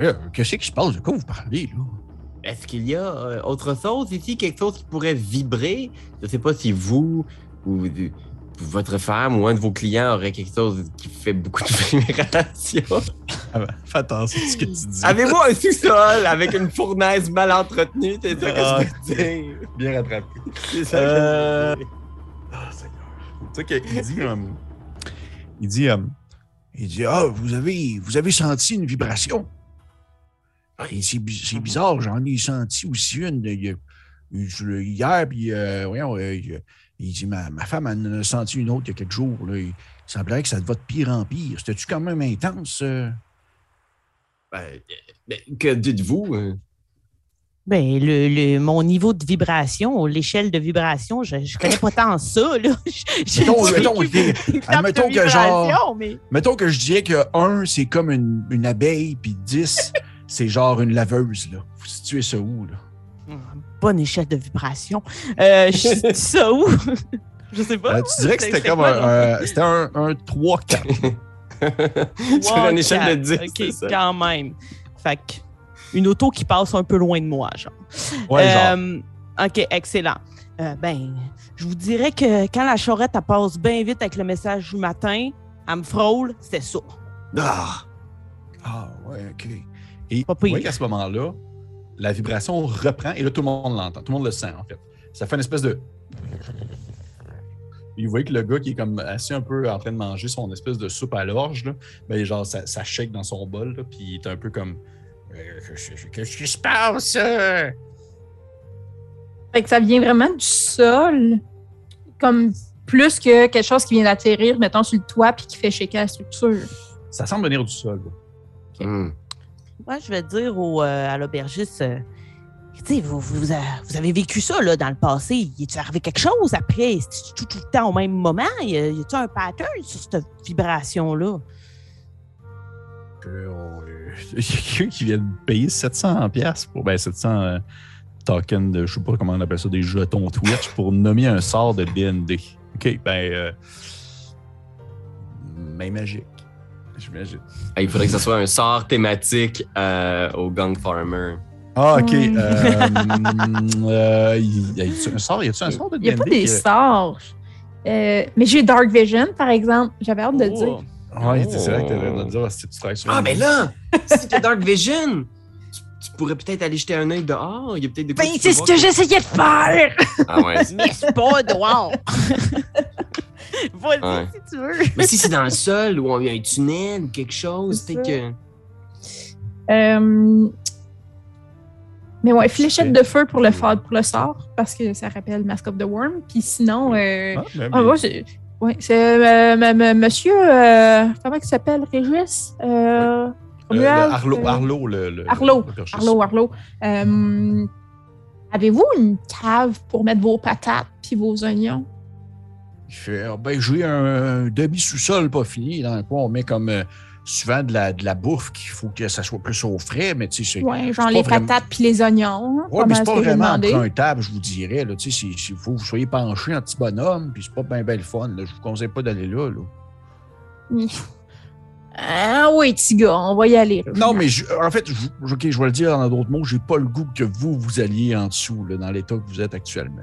euh, 0.01 0.12
Qu'est-ce 0.33 0.57
qui 0.57 0.66
se 0.66 0.72
passe? 0.72 0.95
De 0.97 1.01
quoi 1.01 1.16
vous 1.16 1.25
parlez, 1.25 1.66
là? 1.77 1.83
est-ce 2.43 2.66
qu'il 2.66 2.87
y 2.87 2.95
a 2.95 3.01
euh, 3.07 3.43
autre 3.43 3.75
chose 3.81 4.12
ici, 4.12 4.37
quelque 4.37 4.59
chose 4.59 4.77
qui 4.77 4.85
pourrait 4.85 5.14
vibrer? 5.14 5.91
Je 6.20 6.27
ne 6.27 6.31
sais 6.31 6.39
pas 6.39 6.53
si 6.53 6.72
vous 6.72 7.25
ou 7.64 7.85
votre 8.59 8.99
femme 8.99 9.41
ou 9.41 9.47
un 9.47 9.55
de 9.55 9.59
vos 9.61 9.73
clients 9.73 10.15
aurait 10.15 10.33
quelque 10.33 10.55
chose 10.55 10.85
qui 10.97 11.09
fait 11.09 11.33
beaucoup 11.33 11.63
de 11.65 11.69
vibration. 11.99 12.83
Ah 13.53 13.59
ben, 13.61 13.67
fais 13.85 13.99
attention 13.99 14.41
à 14.45 14.49
ce 14.51 14.57
que 14.57 14.65
tu 14.65 14.71
dis. 14.87 15.05
Avez-vous 15.05 15.37
un 15.37 15.55
sous-sol 15.55 16.27
avec 16.27 16.55
une 16.55 16.71
fournaise 16.71 17.31
mal 17.31 17.51
entretenue? 17.53 18.17
C'est 18.23 18.39
ça 18.41 18.51
que 18.53 18.59
Ah. 18.61 18.81
je 18.83 19.15
veux 19.15 19.17
dire. 19.17 19.59
Bien 19.77 19.93
rattrapé. 19.97 20.27
C'est 20.71 20.85
ça 20.85 20.99
que 21.01 21.05
je 21.07 21.11
veux 21.11 21.17
Euh, 21.19 21.77
dire. 21.77 21.87
Ah, 22.53 22.71
Seigneur. 22.73 22.95
Tu 23.55 23.61
sais 23.61 23.65
qu'il 23.81 24.03
dit. 24.03 24.21
euh, 24.23 24.37
il 25.61 25.69
dit. 25.69 25.89
euh, 25.89 25.97
il 26.77 26.89
dit 26.89 27.05
Ah, 27.05 27.25
vous 27.27 27.55
avez, 27.55 27.99
vous 28.03 28.17
avez 28.17 28.31
senti 28.31 28.75
une 28.75 28.87
vibration? 28.87 29.47
Ah, 30.79 30.85
c'est 31.03 31.19
bi- 31.21 31.41
c'est 31.45 31.61
bizarre, 31.61 32.01
j'en 32.01 32.25
ai 32.25 32.37
senti 32.37 32.87
aussi 32.87 33.19
une. 33.19 33.41
de- 33.43 33.79
hier, 34.33 35.27
puis, 35.29 35.53
euh, 35.53 35.85
voyons, 35.87 36.17
il, 36.99 37.13
dit 37.13 37.27
ma, 37.27 37.51
ma 37.51 37.65
femme 37.67 37.87
elle 37.87 38.07
en 38.15 38.21
a 38.21 38.23
senti 38.25 38.59
une 38.59 38.71
autre 38.71 38.85
il 38.87 38.89
y 38.89 38.91
a 38.93 38.95
quelques 38.95 39.13
jours. 39.13 39.39
Là. 39.47 39.59
Il 39.59 39.73
semblerait 40.07 40.43
que 40.43 40.49
ça 40.49 40.61
va 40.61 40.75
de 40.75 40.81
pire 40.87 41.09
en 41.09 41.25
pire. 41.25 41.59
C'était-tu 41.59 41.87
quand 41.87 42.01
même 42.01 42.21
intense? 42.23 42.81
euh? 42.83 43.11
Ben, 44.53 44.81
ben, 45.27 45.39
que 45.59 45.75
dites-vous? 45.75 46.35
euh? 46.35 46.55
Ben, 47.67 47.99
le, 47.99 48.29
le- 48.29 48.59
mon 48.61 48.83
niveau 48.83 49.15
de 49.15 49.25
vibration, 49.25 50.05
l'échelle 50.05 50.51
de 50.51 50.59
vibration, 50.59 51.23
je, 51.25 51.43
je 51.45 51.57
connais 51.57 51.79
pas 51.79 51.91
tant 51.91 52.19
ça, 52.19 52.59
là. 52.59 52.77
Je- 52.87 53.41
Mettons, 54.83 55.09
que 55.09 55.15
genre- 55.31 55.71
mais- 55.97 56.19
Mettons 56.31 56.57
que 56.57 56.69
je 56.69 56.79
dirais 56.79 57.03
que 57.03 57.25
1, 57.33 57.65
c'est 57.65 57.87
comme 57.87 58.11
une, 58.11 58.45
une 58.51 58.67
abeille, 58.67 59.17
puis 59.17 59.35
10, 59.47 59.93
c'est 60.27 60.49
genre 60.49 60.83
une 60.83 60.93
laveuse. 60.93 61.49
Là. 61.51 61.65
Vous 61.79 61.87
situez 61.87 62.21
ça 62.21 62.37
où? 62.39 62.67
Là? 62.67 62.77
Bonne 63.85 64.01
échelle 64.01 64.26
de 64.28 64.37
vibration. 64.37 65.03
Euh, 65.41 65.70
je 65.72 66.11
ça 66.14 66.53
où? 66.53 66.64
je 67.53 67.62
sais 67.62 67.78
pas. 67.78 67.97
Euh, 67.99 68.03
tu 68.03 68.22
dirais 68.22 68.37
que 68.37 68.43
C'est- 68.43 68.51
c'était 68.51 68.62
c'est 68.62 68.68
comme 68.68 68.78
quoi, 68.78 68.97
un, 68.97 69.35
un- 69.35 69.47
c'était 69.47 69.61
un, 69.61 69.91
un 69.95 70.12
3-4. 70.12 71.14
Sur 72.43 72.57
une 72.70 72.78
échelle 72.78 73.22
de 73.22 73.37
quatre. 73.37 73.43
10. 73.43 73.49
OK, 73.49 73.57
c'est 73.57 73.72
ça? 73.72 73.87
quand 73.89 74.12
même. 74.14 74.55
Fait 74.97 75.16
que, 75.16 75.35
une 75.99 76.07
auto 76.09 76.30
qui 76.30 76.45
passe 76.45 76.74
un 76.74 76.82
peu 76.82 76.97
loin 76.97 77.20
de 77.20 77.26
moi, 77.26 77.51
genre. 77.57 77.72
Ouais, 78.30 78.51
genre. 78.51 78.76
Euh, 78.76 79.01
OK, 79.45 79.66
excellent. 79.70 80.16
Euh, 80.61 80.74
ben, 80.76 81.14
je 81.57 81.64
vous 81.66 81.74
dirais 81.74 82.11
que 82.12 82.45
quand 82.47 82.64
la 82.64 82.76
charrette, 82.76 83.11
elle 83.14 83.22
passe 83.22 83.59
bien 83.59 83.82
vite 83.82 84.01
avec 84.01 84.16
le 84.16 84.24
message 84.24 84.70
du 84.70 84.76
matin, 84.76 85.30
elle 85.68 85.76
me 85.76 85.82
frôle, 85.82 86.35
c'était 86.41 86.61
ça. 86.61 86.78
Ah! 87.39 87.82
Ah, 88.64 88.89
ouais, 89.09 89.26
OK. 89.32 89.49
Et 90.11 90.24
vous 90.26 90.35
voyez 90.41 90.61
qu'à 90.62 90.72
ce 90.72 90.82
moment-là, 90.85 91.32
la 91.99 92.13
vibration 92.13 92.67
reprend 92.67 93.13
et 93.13 93.23
là, 93.23 93.31
tout 93.31 93.41
le 93.41 93.47
monde 93.47 93.77
l'entend. 93.77 94.01
Tout 94.03 94.13
le 94.13 94.19
monde 94.19 94.27
le 94.27 94.31
sent, 94.33 94.53
en 94.59 94.65
fait. 94.65 94.79
Ça 95.13 95.27
fait 95.27 95.37
une 95.37 95.41
espèce 95.41 95.63
de. 95.63 95.79
Et 97.97 98.05
vous 98.05 98.11
voyez 98.11 98.25
que 98.25 98.33
le 98.33 98.43
gars 98.43 98.59
qui 98.59 98.71
est 98.71 98.75
comme 98.75 98.99
assis 98.99 99.33
un 99.33 99.41
peu 99.41 99.71
en 99.71 99.79
train 99.79 99.93
de 99.93 99.97
manger 99.97 100.27
son 100.27 100.53
espèce 100.53 100.79
de 100.79 100.89
soupe 100.89 101.15
à 101.15 101.25
l'orge, 101.25 101.65
là, 101.65 101.75
ben, 102.09 102.25
genre, 102.25 102.45
ça, 102.45 102.67
ça 102.67 102.83
shake 102.83 103.13
dans 103.13 103.23
son 103.23 103.47
bol, 103.47 103.77
là, 103.77 103.85
puis 103.85 103.99
il 104.01 104.15
est 104.17 104.27
un 104.27 104.37
peu 104.37 104.51
comme. 104.51 104.77
Euh, 105.35 105.61
Qu'est-ce 106.13 106.37
qui 106.37 106.47
se 106.47 106.59
passe? 106.59 107.13
Fait 109.53 109.63
que 109.63 109.69
ça 109.69 109.79
vient 109.79 110.01
vraiment 110.01 110.31
du 110.31 110.45
sol, 110.45 111.39
comme 112.21 112.53
plus 112.87 113.21
que 113.21 113.47
quelque 113.47 113.63
chose 113.65 113.85
qui 113.85 113.95
vient 113.95 114.05
d'atterrir, 114.05 114.59
mettons, 114.59 114.83
sur 114.83 114.99
le 114.99 115.05
toit 115.07 115.33
puis 115.33 115.47
qui 115.47 115.57
fait 115.57 115.71
shaker 115.71 116.03
la 116.03 116.09
structure. 116.09 116.67
Ça 117.11 117.27
semble 117.27 117.45
venir 117.45 117.65
du 117.65 117.73
sol. 117.73 118.03
là. 118.05 118.87
Hmm. 118.87 119.13
Moi, 119.87 119.99
je 119.99 120.09
vais 120.09 120.22
dire 120.22 120.57
au, 120.59 120.83
euh, 120.83 121.09
à 121.09 121.18
l'aubergiste, 121.18 121.83
euh, 121.83 121.99
tu 122.75 122.95
sais, 122.97 123.01
vous, 123.01 123.53
a- 123.53 123.83
vous 123.89 123.97
avez 123.97 124.12
vécu 124.12 124.41
ça 124.41 124.61
là, 124.62 124.77
dans 124.77 124.89
le 124.89 124.95
passé. 124.95 125.35
Y 125.59 125.62
est 125.62 125.77
arrivé 125.77 126.01
quelque 126.01 126.18
chose 126.18 126.55
après? 126.55 126.99
C'est 127.01 127.35
tout, 127.35 127.45
tout 127.45 127.59
le 127.59 127.70
temps 127.70 127.89
au 127.91 127.93
même 127.93 128.12
moment? 128.12 128.43
Y 128.62 128.77
a-t-il 128.79 129.16
un 129.16 129.29
pattern 129.29 129.68
sur 129.83 130.01
cette 130.01 130.25
vibration-là? 130.47 131.39
euh, 133.27 133.51
Il 134.33 134.39
y 134.39 134.41
a 134.41 134.43
quelqu'un 134.43 134.89
qui 134.91 135.05
vient 135.05 135.18
de 135.18 135.25
payer 135.47 135.68
700 135.68 136.29
pièces 136.31 136.66
pour 136.66 136.85
ben 136.85 136.97
700 136.97 137.29
euh, 137.41 137.59
tokens 138.25 138.72
de 138.72 138.87
je 138.87 138.95
sais 138.95 139.01
pas 139.01 139.16
comment 139.16 139.33
on 139.35 139.41
appelle 139.41 139.59
ça 139.59 139.68
des 139.68 139.83
jetons 139.83 140.31
Twitch 140.31 140.68
pour 140.70 140.93
nommer 140.93 141.27
un 141.27 141.41
sort 141.41 141.75
de 141.75 141.85
D&D. 141.85 142.39
OK, 142.77 143.01
ben 143.05 143.33
euh, 143.33 143.53
main 145.77 145.91
magique. 145.91 146.25
J'imagine. 146.99 147.39
Ah, 147.77 147.83
Il 147.83 147.89
faudrait 147.89 148.07
que 148.07 148.13
ce 148.13 148.19
soit 148.19 148.37
un 148.37 148.47
sort 148.47 148.87
thématique 148.87 149.65
euh, 149.77 150.31
au 150.33 150.51
Gang 150.51 150.79
Farmer. 150.79 151.35
Ah, 151.77 151.97
OK. 152.01 152.11
Ouais. 152.13 152.33
euh, 152.37 152.89
euh, 153.85 154.39
y 154.41 154.81
a- 154.81 154.85
a-tu 154.85 155.15
un 155.15 155.19
sort, 155.19 155.43
y 155.45 155.49
a-tu 155.49 155.65
un 155.65 155.71
sort 155.71 155.91
de 155.91 155.97
Il 155.97 156.03
n'y 156.03 156.11
a 156.11 156.17
pas 156.17 156.25
des 156.25 156.47
sorts. 156.47 157.19
Euh, 157.87 158.25
mais 158.37 158.47
j'ai 158.47 158.63
Dark 158.63 158.89
Vision, 158.91 159.27
par 159.37 159.49
exemple. 159.51 159.93
J'avais 160.01 160.23
hâte 160.23 160.37
de 160.39 160.45
le 160.45 160.51
dire. 160.51 160.69
Oh. 161.17 161.29
Ouais, 161.31 161.47
c'est 161.49 161.71
vrai 161.71 161.83
que 161.85 161.89
t'avais 161.89 162.25
de 162.25 162.31
dire 162.31 162.51
si 162.51 162.67
tu 162.69 162.79
travailles 162.79 162.97
sur 162.97 163.11
Ah, 163.13 163.23
mais 163.23 163.35
là, 163.35 163.73
si 164.07 164.27
t'as 164.29 164.41
Dark 164.41 164.59
Vision, 164.61 165.25
tu, 165.73 165.81
tu 166.11 166.17
pourrais 166.17 166.35
peut-être 166.35 166.63
aller 166.63 166.77
jeter 166.77 166.95
un 166.95 167.11
œil 167.11 167.23
dehors. 167.25 167.75
Il 167.77 167.85
y 167.85 167.87
a 167.87 167.91
peut-être 167.91 168.07
des 168.09 168.15
Ben, 168.15 168.27
c'est 168.41 168.53
ce 168.53 168.63
que 168.63 168.77
j'essayais 168.77 169.19
de 169.21 169.25
faire! 169.25 169.97
Ah 170.27 170.41
ouais. 170.41 170.55
Mais 170.77 170.91
c'est 170.93 171.15
pas 171.15 171.43
Ouais. 173.85 174.27
si 174.33 174.41
tu 174.51 174.57
veux. 174.61 174.73
Mais 174.97 175.07
si 175.07 175.17
c'est 175.17 175.29
dans 175.29 175.45
le 175.45 175.51
sol 175.67 175.99
ou 176.01 176.21
il 176.21 176.27
y 176.27 176.31
a 176.31 176.33
un 176.33 176.41
tunnel 176.41 177.05
ou 177.05 177.09
quelque 177.09 177.33
chose, 177.33 177.83
C'est 177.87 177.95
peut-être 177.95 178.07
que. 178.09 179.73
Euh, 179.73 180.49
Mais 182.23 182.33
ouais, 182.33 182.49
fléchette 182.49 182.93
de 182.93 183.03
feu 183.03 183.27
pour 183.27 183.41
le, 183.41 183.51
fa- 183.51 183.77
pour 183.77 183.93
le 183.95 184.03
sort, 184.03 184.49
parce 184.57 184.75
que 184.75 184.95
ça 184.95 185.09
rappelle 185.09 185.45
Mask 185.45 185.67
of 185.67 185.77
the 185.79 185.83
Worm. 185.85 186.23
Puis 186.29 186.41
sinon, 186.43 186.95
euh, 186.95 187.35
Ah, 187.39 187.45
ben, 187.55 187.71
ah, 187.73 187.95
c'est 187.97 188.25
ouais, 188.61 188.77
c'est, 188.79 189.57
euh, 189.57 189.95
monsieur, 189.95 190.33
euh, 190.35 191.07
comment 191.23 191.37
il 191.37 191.45
s'appelle, 191.45 191.85
Régis? 191.93 192.55
Euh, 192.63 192.67
euh, 192.67 193.31
le? 193.71 193.87
Arlo, 193.87 194.39
Euh, 194.39 194.47
Arlo, 194.47 194.87
le, 194.87 195.11
le- 195.11 195.31
Arlo, 195.31 195.47
l'aubergiste. 195.67 195.95
Arlo, 195.99 196.23
Arlo. 196.23 196.51
Euh, 196.83 197.67
Avez-vous 198.53 198.85
une 198.97 199.17
cave 199.29 199.79
pour 199.89 200.05
mettre 200.05 200.21
vos 200.21 200.39
patates 200.39 200.87
puis 201.03 201.17
vos 201.17 201.35
oignons? 201.45 201.85
Il 202.89 202.95
fait 202.95 203.24
Ah, 203.24 203.37
ben, 203.37 203.61
j'ai 203.61 203.82
un, 203.85 204.45
un 204.45 204.49
demi-sous-sol 204.51 205.30
pas 205.30 205.45
fini 205.45 205.82
dans 205.82 205.97
le 205.97 206.03
coin. 206.03 206.22
On 206.22 206.28
met 206.28 206.43
comme 206.43 206.68
euh, 206.68 206.85
souvent 207.24 207.62
de 207.62 207.72
la, 207.72 207.93
de 207.95 208.05
la 208.05 208.14
bouffe 208.14 208.53
qu'il 208.53 208.68
faut 208.70 208.89
que 208.89 209.09
ça 209.09 209.22
soit 209.22 209.39
plus 209.39 209.64
au 209.64 209.78
frais, 209.78 210.14
mais 210.14 210.28
tu 210.28 210.45
sais, 210.45 210.59
c'est. 210.61 210.64
Ouais, 210.64 210.93
genre 210.93 211.09
les 211.11 211.22
vraiment- 211.22 211.47
patates 211.47 211.64
puis 211.70 211.82
les 211.85 212.03
oignons. 212.03 212.61
hein, 212.61 212.66
Ouais, 212.70 212.85
mais 212.87 212.95
c'est 212.95 213.05
pas 213.05 213.14
vraiment 213.20 213.57
empruntable, 213.74 214.22
je 214.22 214.30
vous 214.30 214.41
dirais. 214.41 214.85
Tu 214.99 215.11
sais, 215.11 215.26
il 215.26 215.57
faut 215.57 215.72
que 215.72 215.78
vous 215.78 215.85
soyez 215.85 216.07
penché 216.07 216.55
en 216.55 216.61
petit 216.61 216.76
bonhomme, 216.76 217.30
puis 217.32 217.43
c'est 217.43 217.55
pas 217.55 217.62
bien 217.62 217.82
belle 217.82 218.03
fun. 218.03 218.28
Là. 218.28 218.45
Je 218.45 218.55
vous 218.55 218.61
conseille 218.61 218.89
pas 218.89 219.03
d'aller 219.03 219.26
là. 219.26 219.51
là. 219.51 219.62
Ah 221.97 222.51
oui, 222.53 222.74
petit 222.74 222.97
gars, 222.97 223.16
on 223.16 223.37
va 223.37 223.47
y 223.47 223.57
aller. 223.57 223.82
là, 223.87 223.93
Non, 223.95 224.12
mais 224.14 224.26
je- 224.28 224.45
en 224.61 224.70
fait, 224.70 224.85
je, 224.89 224.95
je 225.51 225.59
vais 225.59 225.64
le 225.66 225.70
dire 225.70 225.91
dans 225.97 226.09
d'autres 226.09 226.30
mots, 226.30 226.43
j'ai 226.45 226.59
pas 226.59 226.76
le 226.76 226.87
goût 226.89 227.07
que 227.14 227.22
vous, 227.22 227.57
vous 227.59 227.78
alliez 227.80 228.16
en 228.16 228.26
dessous, 228.26 228.64
là, 228.64 228.76
dans 228.76 228.91
l'état 228.91 229.14
que 229.16 229.22
vous 229.28 229.41
êtes 229.41 229.55
actuellement. 229.55 230.03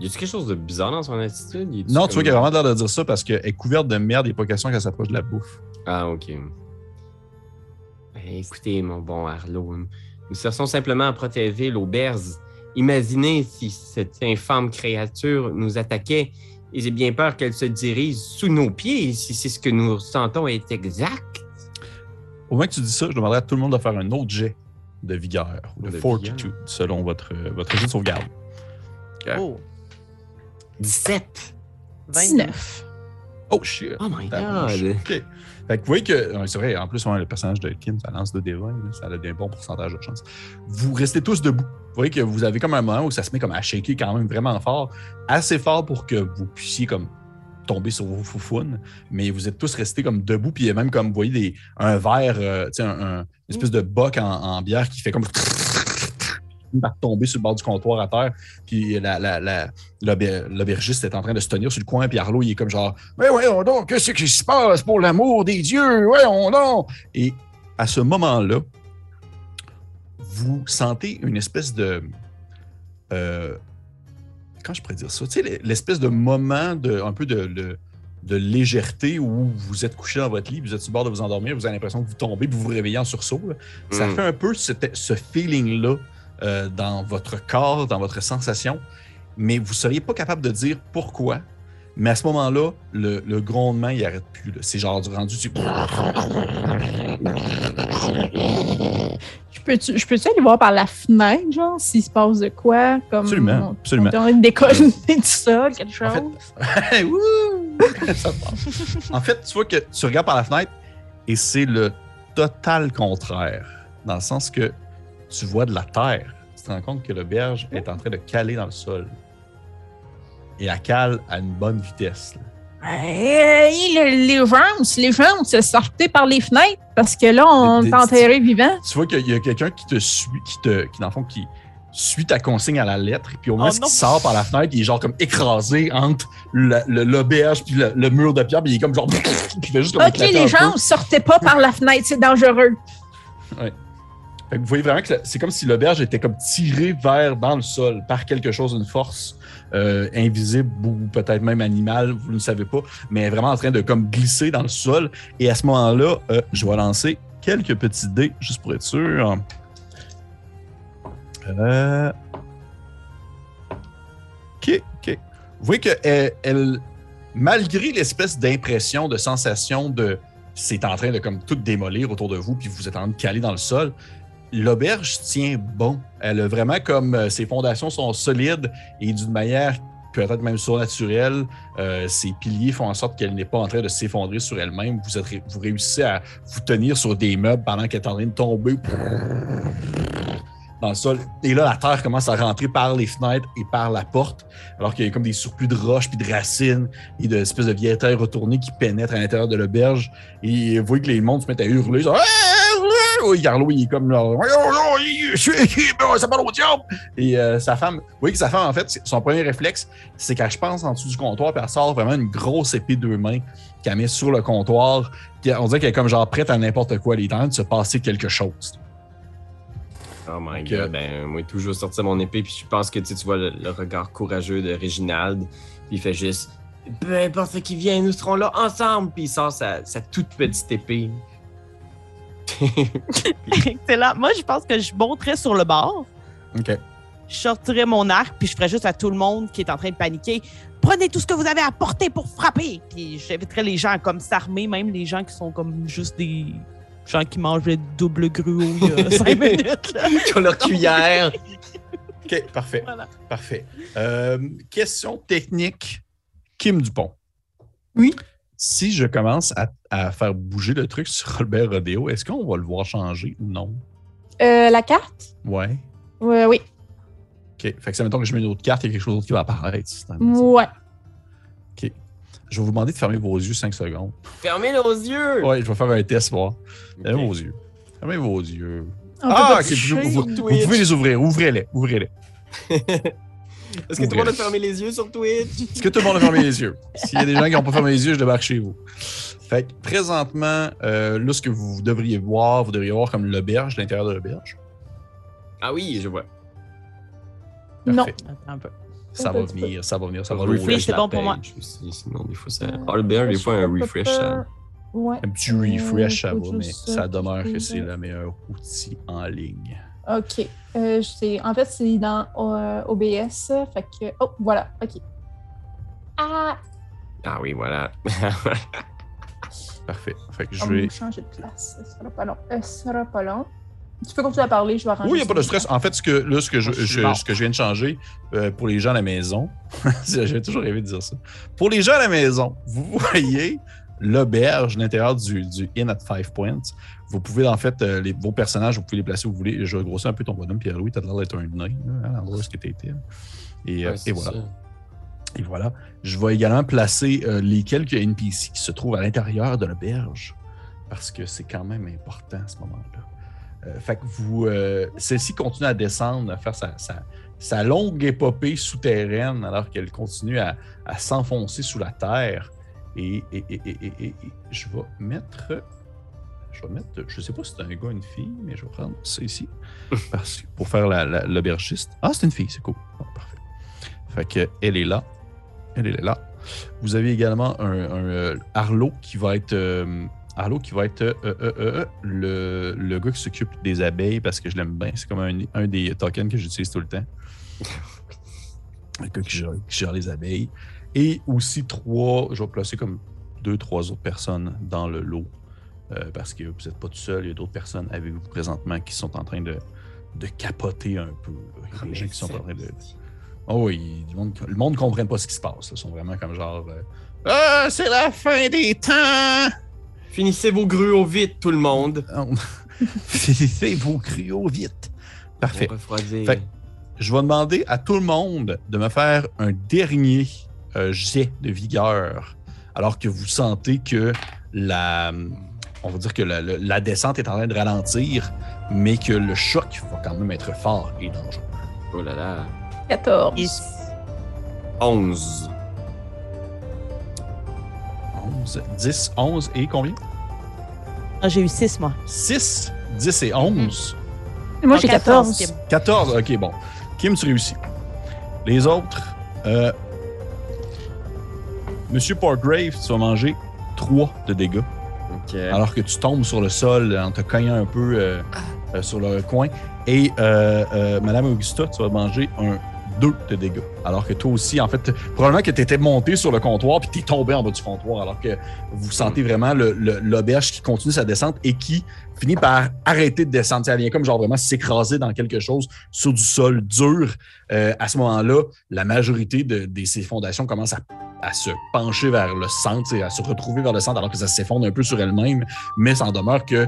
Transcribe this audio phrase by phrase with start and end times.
[0.00, 1.74] Y a-tu quelque chose de bizarre dans son attitude?
[1.74, 3.88] Y Non, tu vois qu'elle a vraiment l'air de dire ça parce qu'elle est couverte
[3.88, 5.60] de merde, il n'est pas question qu'elle s'approche de la bouffe.
[5.86, 6.26] Ah, ok.
[8.14, 12.36] Ben, écoutez, mon bon Arlo, nous cherchons simplement à protéger l'auberge.
[12.76, 16.32] Imaginez si cette infâme créature nous attaquait
[16.72, 19.98] et j'ai bien peur qu'elle se dirige sous nos pieds si c'est ce que nous
[19.98, 21.44] sentons est exact.
[22.50, 24.10] Au moins que tu dis ça, je demanderais à tout le monde de faire un
[24.10, 24.56] autre jet
[25.02, 28.24] de vigueur ou de, De fortitude selon votre, votre jet de sauvegarde.
[29.38, 29.58] Oh,
[30.80, 31.54] 17.
[32.08, 32.84] 19.
[33.50, 33.92] Oh shit!
[34.00, 34.70] Oh my god.
[34.70, 35.22] OK.
[35.68, 38.32] Fait que vous voyez que, c'est vrai, en plus, le personnage de Kim, ça lance
[38.32, 40.22] de D20, là, ça a un bon pourcentage de chance.
[40.66, 41.64] Vous restez tous debout.
[41.64, 43.96] Vous voyez que vous avez comme un moment où ça se met comme à shaker
[43.98, 44.90] quand même vraiment fort,
[45.28, 47.08] assez fort pour que vous puissiez comme
[47.66, 50.74] tomber sur vos foufounes, mais vous êtes tous restés comme debout, puis il y a
[50.74, 53.82] même comme, vous voyez, des, un verre, euh, tu sais, un, un- une espèce de
[53.82, 55.24] boc en, en bière qui fait comme
[56.80, 58.32] par tomber sur le bord du comptoir à terre,
[58.66, 59.70] puis la, la, la,
[60.02, 62.54] l'auber- l'aubergiste est en train de se tenir sur le coin, puis Arlo, il est
[62.54, 66.04] comme genre mais voyons donc, qu'est-ce qui se passe pour l'amour des dieux?
[66.06, 66.88] Voyons donc!
[67.14, 67.32] Et
[67.78, 68.60] à ce moment-là,
[70.18, 72.02] vous sentez une espèce de.
[73.12, 73.56] euh,
[74.62, 75.26] comment je pourrais dire ça?
[75.26, 77.78] Tu sais, l'espèce de moment de, un peu de, de-
[78.24, 81.08] de légèreté où vous êtes couché dans votre lit, vous êtes sur le bord de
[81.08, 83.40] vous endormir, vous avez l'impression que vous tombez, puis vous vous réveillez en sursaut.
[83.48, 83.54] là.
[83.90, 84.14] Ça Mm.
[84.16, 85.96] fait un peu ce feeling-là
[86.42, 88.78] euh, dans votre corps, dans votre sensation,
[89.36, 91.40] mais vous ne seriez pas capable de dire pourquoi.
[91.96, 94.52] Mais à ce moment-là, le, le grondement, il n'arrête plus.
[94.60, 95.36] C'est genre du rendu.
[95.36, 95.50] du-
[99.50, 103.00] Je peux-tu je peux-tu aller voir par la fenêtre, genre, s'il se passe de quoi?
[103.10, 104.10] Comme Absolument, on- absolument.
[104.14, 106.06] On décoller du sol, quelque chose?
[106.56, 107.06] En fait-!
[108.14, 108.30] Ça
[109.12, 110.72] en fait, tu vois que tu regardes par la fenêtre
[111.28, 111.92] et c'est le
[112.34, 113.66] total contraire.
[114.04, 114.72] Dans le sens que
[115.30, 116.34] tu vois de la terre.
[116.56, 119.06] Tu te rends compte que l'auberge est en train de caler dans le sol.
[120.60, 122.34] Et elle cale à une bonne vitesse.
[122.34, 122.42] là.
[122.90, 127.44] Hey, le- les gens, si les gens se sortaient par les fenêtres parce que là,
[127.46, 128.70] on est enterré vivant.
[128.88, 131.24] Tu vois qu'il y a quelqu'un qui te suit, qui te, qui dans le fond,
[131.24, 131.44] qui
[131.90, 133.30] suit ta consigne à la lettre.
[133.34, 135.14] Et puis au moment Oh où il sort par la fenêtre, il est genre comme
[135.18, 138.62] écrasé entre l'auberge puis le, le mur de pierre.
[138.62, 139.06] Puis il est comme genre.
[139.60, 142.76] Puis il fait juste comme Ok, les gens, sortez pas par la fenêtre, c'est dangereux.
[144.50, 148.02] Vous voyez vraiment que c'est comme si l'auberge était comme tirée vers dans le sol
[148.08, 149.38] par quelque chose, une force
[149.74, 152.80] euh, invisible ou peut-être même animale, vous ne savez pas,
[153.10, 155.10] mais vraiment en train de comme glisser dans le sol.
[155.38, 159.36] Et à ce moment-là, euh, je vais lancer quelques petits dés juste pour être sûr.
[161.46, 162.12] Euh...
[164.56, 165.18] Ok, ok.
[165.60, 166.78] Vous voyez que
[167.34, 170.18] malgré l'espèce d'impression, de sensation de
[170.58, 173.08] c'est en train de comme tout démolir autour de vous, puis vous êtes en train
[173.08, 173.92] de caler dans le sol,
[174.52, 176.00] l'auberge tient bon.
[176.20, 178.70] Elle a vraiment comme euh, ses fondations sont solides
[179.00, 179.76] et d'une manière
[180.12, 181.44] peut-être même surnaturelle.
[181.78, 185.00] euh, ses piliers font en sorte qu'elle n'est pas en train de s'effondrer sur elle-même.
[185.04, 188.26] Vous, êtes, vous réussissez à vous tenir sur des meubles pendant qu'elle est en train
[188.26, 188.76] de tomber
[190.80, 191.18] dans le sol.
[191.42, 194.46] Et là, la terre commence à rentrer par les fenêtres et par la porte,
[194.78, 196.88] alors qu'il y a comme des surplus de roches, puis de racines,
[197.20, 200.10] et d'espèces de vieille terre retournée qui pénètrent à l'intérieur de l'auberge.
[200.42, 202.02] Et vous voyez que les mondes se mettent à hurler.
[202.02, 202.16] Genre,
[203.24, 204.24] oui, Carlo, il est comme là.
[205.34, 205.52] Je suis
[206.18, 206.82] ça parle au diable.
[207.16, 210.34] Et euh, sa femme, vous voyez que sa femme, en fait, son premier réflexe, c'est
[210.34, 213.02] qu'elle, je pense, en dessous du comptoir, puis elle sort vraiment une grosse épée de
[213.02, 213.38] deux mains
[213.82, 215.10] qu'elle met sur le comptoir.
[215.46, 217.16] On dirait qu'elle est comme genre prête à n'importe quoi.
[217.16, 218.78] Il est en train de se passer quelque chose.
[220.30, 223.38] Oh my god, ben, moi, toujours sortir mon épée, puis je pense que tu vois
[223.38, 225.40] le, le regard courageux de Réginald,
[225.86, 226.50] puis il fait juste
[227.00, 230.28] Peu importe ce qui vient, nous serons là ensemble, puis il sort sa, sa toute
[230.28, 231.10] petite épée.
[233.66, 234.14] Excellent.
[234.16, 236.06] Moi, je pense que je monterais sur le bord.
[236.58, 236.70] OK.
[237.28, 239.76] Je sortirais mon arc, puis je ferais juste à tout le monde qui est en
[239.76, 240.40] train de paniquer.
[240.80, 242.80] Prenez tout ce que vous avez à porter pour frapper.
[242.90, 246.46] Puis j'inviterais les gens à comme s'armer, même les gens qui sont comme juste des
[247.06, 249.92] gens qui mangeaient double gruau il y a cinq minutes.
[249.94, 250.08] là.
[250.26, 251.32] Sur leur cuillère.
[252.24, 252.82] OK, parfait.
[252.84, 253.08] Voilà.
[253.28, 253.64] Parfait.
[253.96, 254.38] Euh,
[254.70, 256.00] question technique.
[256.56, 257.12] Kim Dupont.
[257.94, 258.14] Oui.
[258.60, 262.56] Si je commence à, à faire bouger le truc sur Robert Rodeo, est-ce qu'on va
[262.56, 263.72] le voir changer ou non?
[264.42, 265.36] Euh, la carte?
[265.44, 265.78] Ouais.
[266.20, 266.60] Ouais, oui.
[267.54, 267.74] OK.
[267.78, 269.14] Fait que ça, mettons que je mets une autre carte, il y a quelque chose
[269.14, 269.88] d'autre qui va apparaître.
[270.20, 270.66] Ouais.
[272.50, 274.10] Je vais vous demander de fermer vos yeux 5 secondes.
[274.40, 275.44] Fermez nos yeux!
[275.44, 276.52] Ouais, je vais faire un test, voir.
[276.52, 277.04] Ok.
[277.04, 277.54] Fermez vos yeux.
[278.00, 278.86] Fermez vos yeux.
[279.22, 279.72] On ah, ok.
[280.04, 281.20] Vous, vous- pouvez les ouvrir.
[281.20, 281.68] Ouvrez-les.
[281.74, 282.08] Ouvrez-les.
[283.88, 285.62] Est-ce que tout le monde a fermé les yeux sur Twitch?
[285.74, 286.76] Est-ce que tout le monde a fermé les yeux?
[286.94, 288.74] S'il y a des gens qui n'ont pas fermé les yeux, je débarque chez vous.
[288.96, 293.76] Fait que présentement, euh, là, ce que vous devriez voir, vous devriez voir comme l'auberge,
[293.76, 294.58] l'intérieur de l'auberge.
[295.60, 296.24] Ah oui, je vois.
[297.86, 297.96] Non.
[298.04, 298.14] Parfait.
[298.28, 298.68] Attends un peu.
[299.12, 300.80] Ça va venir, ça va venir, ça va Refresh l'ouvrir.
[300.80, 301.38] c'est bon pour moi.
[301.58, 302.66] aussi, sinon, des fois, ça.
[302.86, 304.46] Ah, le bien, des fois, un refresh, ça.
[304.94, 305.16] Ouais.
[305.24, 309.76] Un petit refresh, ça va, mais ça demeure que c'est le meilleur outil en ligne.
[310.08, 310.48] OK.
[310.76, 313.52] Euh, c'est- en fait, c'est dans euh, OBS.
[313.72, 314.12] Fait que.
[314.20, 314.68] Oh, voilà.
[314.82, 315.00] OK.
[316.16, 316.56] Ah!
[317.24, 317.90] Ah oui, voilà.
[319.86, 320.14] Parfait.
[320.32, 320.82] Fait que je On vais.
[320.82, 321.78] va changer de place.
[321.82, 322.36] Ce sera pas long.
[322.52, 323.44] Euh, Ce sera pas long.
[324.06, 325.10] Tu peux continuer à parler, je vais arranger.
[325.10, 325.66] Oui, il n'y a pas de stress.
[325.68, 327.98] En fait, ce que, là, ce que je, ce que je viens de changer
[328.32, 329.48] euh, pour les gens à la maison,
[330.06, 331.16] j'ai toujours rêvé de dire ça.
[331.56, 333.58] Pour les gens à la maison, vous voyez
[333.98, 336.60] l'auberge, l'intérieur du, du Inn at Five Points.
[337.10, 339.64] Vous pouvez, en fait, euh, les, vos personnages, vous pouvez les placer où vous voulez.
[339.64, 340.90] Je vais grossir un peu ton bonhomme, Pierre-Louis.
[340.92, 341.68] Tu as l'air d'être un nain
[342.04, 342.94] à l'endroit où tu étais.
[343.66, 344.32] Et, euh, Ouais, et voilà.
[344.32, 344.38] ça.
[345.36, 345.72] Et voilà.
[346.02, 350.34] Je vais également placer euh, les quelques NPC qui se trouvent à l'intérieur de l'auberge
[350.90, 353.02] parce que c'est quand même important à ce moment-là.
[353.66, 357.02] Euh, fait que vous, euh, celle-ci continue à descendre, à faire sa, sa-
[357.38, 360.56] sa longue épopée souterraine alors qu'elle continue à,
[360.86, 362.50] à s'enfoncer sous la terre.
[362.96, 363.22] Et
[364.50, 365.62] je vais mettre
[366.52, 366.86] je vais mettre.
[367.06, 369.22] Je sais pas si c'est un gars ou une fille, mais je vais prendre ça
[369.22, 369.48] ici
[370.10, 371.90] parce, pour faire la- la- l'aubergiste.
[372.02, 372.74] Ah, c'est une fille, c'est cool.
[372.98, 373.36] Bon, parfait.
[374.10, 375.04] Fait que elle est là.
[375.76, 376.18] Elle est là.
[376.82, 379.52] Vous avez également un, un, euh, Arlo qui va être.
[379.52, 384.48] euh, Arlo qui va être euh, le, le gars qui s'occupe des abeilles parce que
[384.48, 384.92] je l'aime bien.
[384.94, 387.04] C'est comme un, un des tokens que j'utilise tout le temps.
[389.00, 390.48] Le gars qui gère, qui gère les abeilles.
[390.94, 392.98] Et aussi trois, je vais placer comme
[393.42, 395.26] deux, trois autres personnes dans le lot.
[395.92, 398.20] Euh, parce que vous n'êtes pas tout seul, il y a d'autres personnes avec vous
[398.20, 399.56] présentement qui sont en train de,
[400.16, 401.32] de capoter un peu.
[401.62, 401.68] là.
[401.72, 402.68] Il y a des gens qui sont en train de.
[403.46, 405.54] Oh oui, le monde, ne comprend pas ce qui se passe.
[405.70, 405.72] là.
[405.72, 406.66] Ils sont vraiment comme genre.
[406.68, 406.82] euh,
[407.24, 409.48] Ah, c'est la fin des temps!
[410.10, 412.04] Finissez vos gruaux vite, tout le monde.
[413.06, 414.90] Faites vos cryos vite!
[415.40, 415.66] Parfait.
[416.26, 416.42] Fait-
[416.98, 420.26] Je vais demander à tout le monde de me faire un dernier
[420.76, 422.36] euh, jet de vigueur,
[422.74, 424.12] alors que vous sentez que
[424.52, 425.12] la,
[425.82, 428.32] on va dire que la, la- la descente est en train de ralentir,
[428.70, 431.42] mais que le choc va quand même être fort et dangereux.
[431.94, 432.36] Oh là là.
[432.88, 433.38] 14.
[433.38, 433.62] Yes.
[434.80, 435.50] 11.
[438.42, 439.94] 11, 10, 11 et combien?
[441.22, 441.92] Ah, J'ai eu 6, moi.
[442.06, 443.96] 6, 10 et 11.
[444.62, 445.38] Moi, j'ai Donc, 14, 14.
[445.38, 445.56] Kim.
[445.68, 446.50] 14, ok, bon.
[446.98, 447.54] Kim, tu réussis.
[448.46, 449.02] Les autres,
[449.46, 449.72] euh,
[451.90, 453.34] Monsieur Portgrave, tu vas manger
[453.76, 454.60] 3 de dégâts.
[455.34, 458.20] Alors que tu tombes sur le sol en te cognant un peu euh,
[458.74, 459.48] euh, sur le coin.
[459.86, 462.58] Et euh, euh, Madame Augusta, tu vas manger un
[463.00, 463.60] 2 de dégâts.
[463.84, 466.90] Alors que toi aussi, en fait, probablement que tu étais monté sur le comptoir puis
[466.92, 468.02] tu es tombé en bas du comptoir.
[468.02, 468.36] Alors que
[468.72, 471.84] vous sentez vraiment le- le- l'auberge qui continue sa descente et qui
[472.20, 473.68] finit par arrêter de descendre.
[473.68, 477.14] Elle vient comme genre vraiment s'écraser dans quelque chose sur du sol dur.
[477.52, 480.78] Euh, à ce moment-là, la majorité de, de ces fondations commence à
[481.22, 484.28] à se pencher vers le centre, à se retrouver vers le centre alors que ça
[484.28, 485.44] s'effondre un peu sur elle-même,
[485.76, 486.66] mais ça en demeure que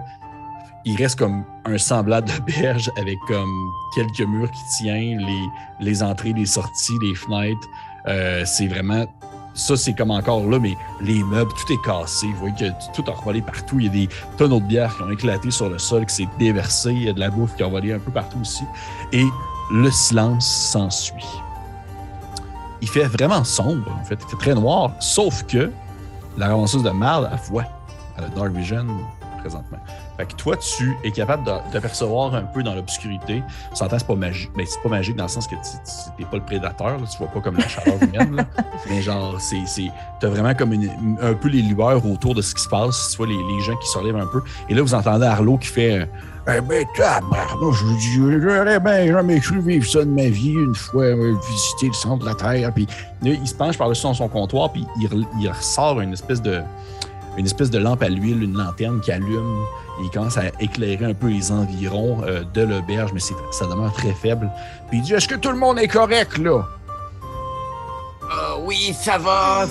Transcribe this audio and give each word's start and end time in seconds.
il 0.84 0.96
reste 0.96 1.18
comme 1.18 1.44
un 1.66 1.78
semblant 1.78 2.20
de 2.20 2.32
berge 2.46 2.90
avec 2.96 3.18
comme 3.28 3.70
quelques 3.94 4.20
murs 4.20 4.50
qui 4.50 4.62
tiennent, 4.78 5.18
les, 5.18 5.48
les 5.80 6.02
entrées, 6.02 6.32
les 6.32 6.46
sorties, 6.46 6.98
les 7.02 7.14
fenêtres. 7.14 7.68
Euh, 8.08 8.42
c'est 8.46 8.66
vraiment. 8.66 9.06
Ça, 9.52 9.76
c'est 9.76 9.92
comme 9.92 10.10
encore 10.10 10.48
là, 10.48 10.58
mais 10.58 10.76
les 11.00 11.22
meubles, 11.22 11.52
tout 11.52 11.72
est 11.72 11.84
cassé. 11.84 12.28
Vous 12.28 12.48
voyez 12.48 12.54
que 12.54 12.92
tout 12.94 13.04
a 13.10 13.14
revolé 13.14 13.42
partout. 13.42 13.78
Il 13.78 13.86
y 13.86 13.88
a 13.88 13.92
des 13.92 14.08
tonneaux 14.38 14.60
de 14.60 14.64
bière 14.64 14.96
qui 14.96 15.02
ont 15.02 15.10
éclaté 15.10 15.50
sur 15.50 15.68
le 15.68 15.78
sol, 15.78 16.06
qui 16.06 16.14
s'est 16.14 16.28
déversé. 16.38 16.92
Il 16.92 17.02
y 17.02 17.08
a 17.08 17.12
de 17.12 17.20
la 17.20 17.30
bouffe 17.30 17.56
qui 17.56 17.62
a 17.62 17.68
volé 17.68 17.92
un 17.92 17.98
peu 17.98 18.12
partout 18.12 18.38
aussi. 18.40 18.64
Et 19.12 19.26
le 19.72 19.90
silence 19.90 20.46
s'ensuit 20.46 21.39
il 22.82 22.88
fait 22.88 23.04
vraiment 23.04 23.44
sombre, 23.44 23.90
en 24.00 24.04
fait. 24.04 24.18
Il 24.22 24.30
fait 24.30 24.36
très 24.36 24.54
noir, 24.54 24.92
sauf 25.00 25.44
que 25.44 25.70
la 26.36 26.48
ramasseuse 26.48 26.82
de 26.82 26.90
marde, 26.90 27.28
elle 27.32 27.38
voit. 27.50 27.64
Elle 28.16 28.24
a 28.24 28.28
Dark 28.28 28.52
Vision 28.52 28.86
présentement. 29.38 29.78
Fait 30.20 30.26
que 30.26 30.34
toi, 30.34 30.54
tu 30.58 30.96
es 31.02 31.10
capable 31.12 31.44
de- 31.44 31.72
d'apercevoir 31.72 32.34
un 32.34 32.42
peu 32.42 32.62
dans 32.62 32.74
l'obscurité. 32.74 33.42
Tu 33.70 33.76
s'entend, 33.76 33.98
c'est 33.98 34.06
pas 34.06 34.14
magique. 34.16 34.50
Mais 34.54 34.66
c'est 34.66 34.82
pas 34.82 34.90
magique 34.90 35.16
dans 35.16 35.24
le 35.24 35.28
sens 35.30 35.46
que 35.46 35.54
tu 35.54 35.60
t'es 36.18 36.24
pas 36.24 36.36
le 36.36 36.42
prédateur, 36.44 36.88
là. 36.98 37.06
tu 37.10 37.16
vois 37.16 37.28
pas 37.28 37.40
comme 37.40 37.56
la 37.56 37.66
chaleur 37.66 37.94
humaine. 38.02 38.36
là. 38.36 38.44
Mais 38.90 39.00
genre, 39.00 39.40
c'est. 39.40 39.56
T'as 40.20 40.28
vraiment 40.28 40.54
comme 40.54 40.74
une- 40.74 41.16
un 41.22 41.32
peu 41.32 41.48
les 41.48 41.62
lueurs 41.62 42.04
autour 42.04 42.34
de 42.34 42.42
ce 42.42 42.54
qui 42.54 42.62
se 42.62 42.68
passe. 42.68 43.08
Tu 43.12 43.16
vois 43.16 43.28
les, 43.28 43.34
les 43.36 43.60
gens 43.62 43.76
qui 43.76 43.88
se 43.88 43.96
relèvent 43.96 44.16
un 44.16 44.26
peu. 44.26 44.42
Et 44.68 44.74
là, 44.74 44.82
vous 44.82 44.92
entendez 44.94 45.24
Arlo 45.24 45.56
qui 45.56 45.68
fait. 45.68 46.06
Eh 46.54 46.60
ben, 46.60 46.84
tabarnouche, 46.96 47.78
je 47.80 47.84
vous 47.84 47.96
dis, 47.96 48.40
j'aurais 48.42 48.80
bien 48.80 49.06
jamais 49.06 49.40
cru 49.40 49.60
vivre 49.60 49.86
ça 49.86 50.00
de 50.04 50.10
ma 50.10 50.24
vie, 50.28 50.52
une 50.52 50.74
fois 50.74 51.04
euh, 51.04 51.34
visiter 51.50 51.86
le 51.88 51.92
centre 51.92 52.24
de 52.24 52.28
la 52.28 52.34
Terre. 52.34 52.72
Puis 52.74 52.86
là, 53.22 53.30
il 53.32 53.46
se 53.46 53.54
penche 53.54 53.78
par-dessus 53.78 54.02
dans 54.04 54.14
son 54.14 54.28
comptoir, 54.28 54.72
puis 54.72 54.86
il, 55.00 55.26
il 55.38 55.48
ressort 55.48 56.00
une 56.00 56.12
espèce 56.12 56.42
de 56.42 56.60
une 57.36 57.46
espèce 57.46 57.70
de 57.70 57.78
lampe 57.78 58.02
à 58.02 58.08
l'huile, 58.08 58.42
une 58.42 58.56
lanterne 58.56 59.00
qui 59.00 59.12
allume. 59.12 59.64
Et 60.00 60.04
il 60.04 60.10
commence 60.10 60.36
à 60.38 60.44
éclairer 60.60 61.04
un 61.04 61.14
peu 61.14 61.28
les 61.28 61.52
environs 61.52 62.22
euh, 62.24 62.42
de 62.54 62.62
l'auberge, 62.62 63.10
mais 63.12 63.20
c'est- 63.20 63.34
ça 63.52 63.66
demeure 63.66 63.92
très 63.92 64.12
faible. 64.12 64.50
Puis 64.88 64.98
il 64.98 65.02
dit 65.02 65.14
Est-ce 65.14 65.28
que 65.28 65.34
tout 65.36 65.50
le 65.50 65.58
monde 65.58 65.78
est 65.78 65.88
correct, 65.88 66.38
là? 66.38 66.62
Ah 68.32 68.56
oui, 68.64 68.94
ça 68.98 69.18
va. 69.18 69.66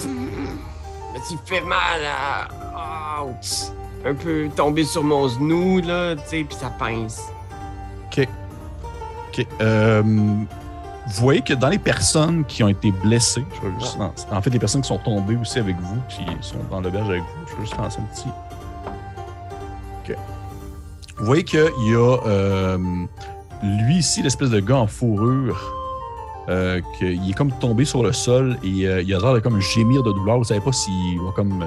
Mais 1.14 1.20
tu 1.28 1.36
fais 1.45 1.62
mal 1.62 2.01
à. 2.05 2.47
Un 4.05 4.14
peu 4.16 4.47
tombé 4.55 4.86
sur 4.86 5.03
mon 5.03 5.28
genou, 5.28 5.82
là, 5.82 6.16
tu 6.16 6.22
sais, 6.26 6.43
puis 6.45 6.55
ça 6.57 6.70
pince. 6.80 7.22
OK. 8.05 8.26
OK. 9.28 9.45
Euh, 9.60 10.01
vous 10.01 11.22
voyez 11.22 11.41
que 11.41 11.53
dans 11.53 11.68
les 11.68 11.80
personnes 11.80 12.45
qui 12.45 12.64
ont 12.64 12.70
été 12.70 12.91
blessées, 12.93 13.43
je 13.62 13.80
juste 13.84 13.97
lancer- 13.99 14.26
en 14.32 14.41
fait, 14.41 14.51
les 14.51 14.60
personnes 14.60 14.82
qui 14.82 14.88
sont 14.88 14.99
tombées 14.99 15.36
aussi 15.36 15.60
avec 15.60 15.76
vous, 15.82 15.97
qui 16.07 16.24
sont 16.39 16.55
dans 16.72 16.80
l'auberge 16.80 17.10
avec 17.10 17.24
vous, 17.24 17.39
je 17.60 17.64
vais 17.64 17.66
juste 17.68 17.78
lancer 17.78 17.99
un 17.99 18.16
petit. 18.16 18.30
OK. 20.10 20.16
Vous 21.18 21.26
voyez 21.26 21.43
qu'il 21.43 21.60
y 21.60 21.93
a 21.95 22.18
euh, 22.28 22.78
lui 23.64 23.97
ici, 23.97 24.22
l'espèce 24.22 24.49
de 24.49 24.60
gars 24.60 24.78
en 24.78 24.88
fourrure, 24.88 25.60
euh, 26.47 26.82
qu'il 26.97 27.30
est 27.30 27.34
comme 27.34 27.51
tombé 27.60 27.86
sur 27.86 28.01
le 28.03 28.14
sol 28.14 28.57
et 28.64 28.88
euh, 28.88 29.01
il 29.01 29.14
a 29.14 29.20
l'air 29.20 29.34
de 29.34 29.39
comme 29.39 29.60
gémir 29.60 30.01
de 30.03 30.12
douleur. 30.12 30.38
Vous 30.38 30.43
savez 30.45 30.62
pas 30.62 30.72
s'il 30.72 31.20
va 31.22 31.32
comme. 31.36 31.62
euh, 31.62 31.66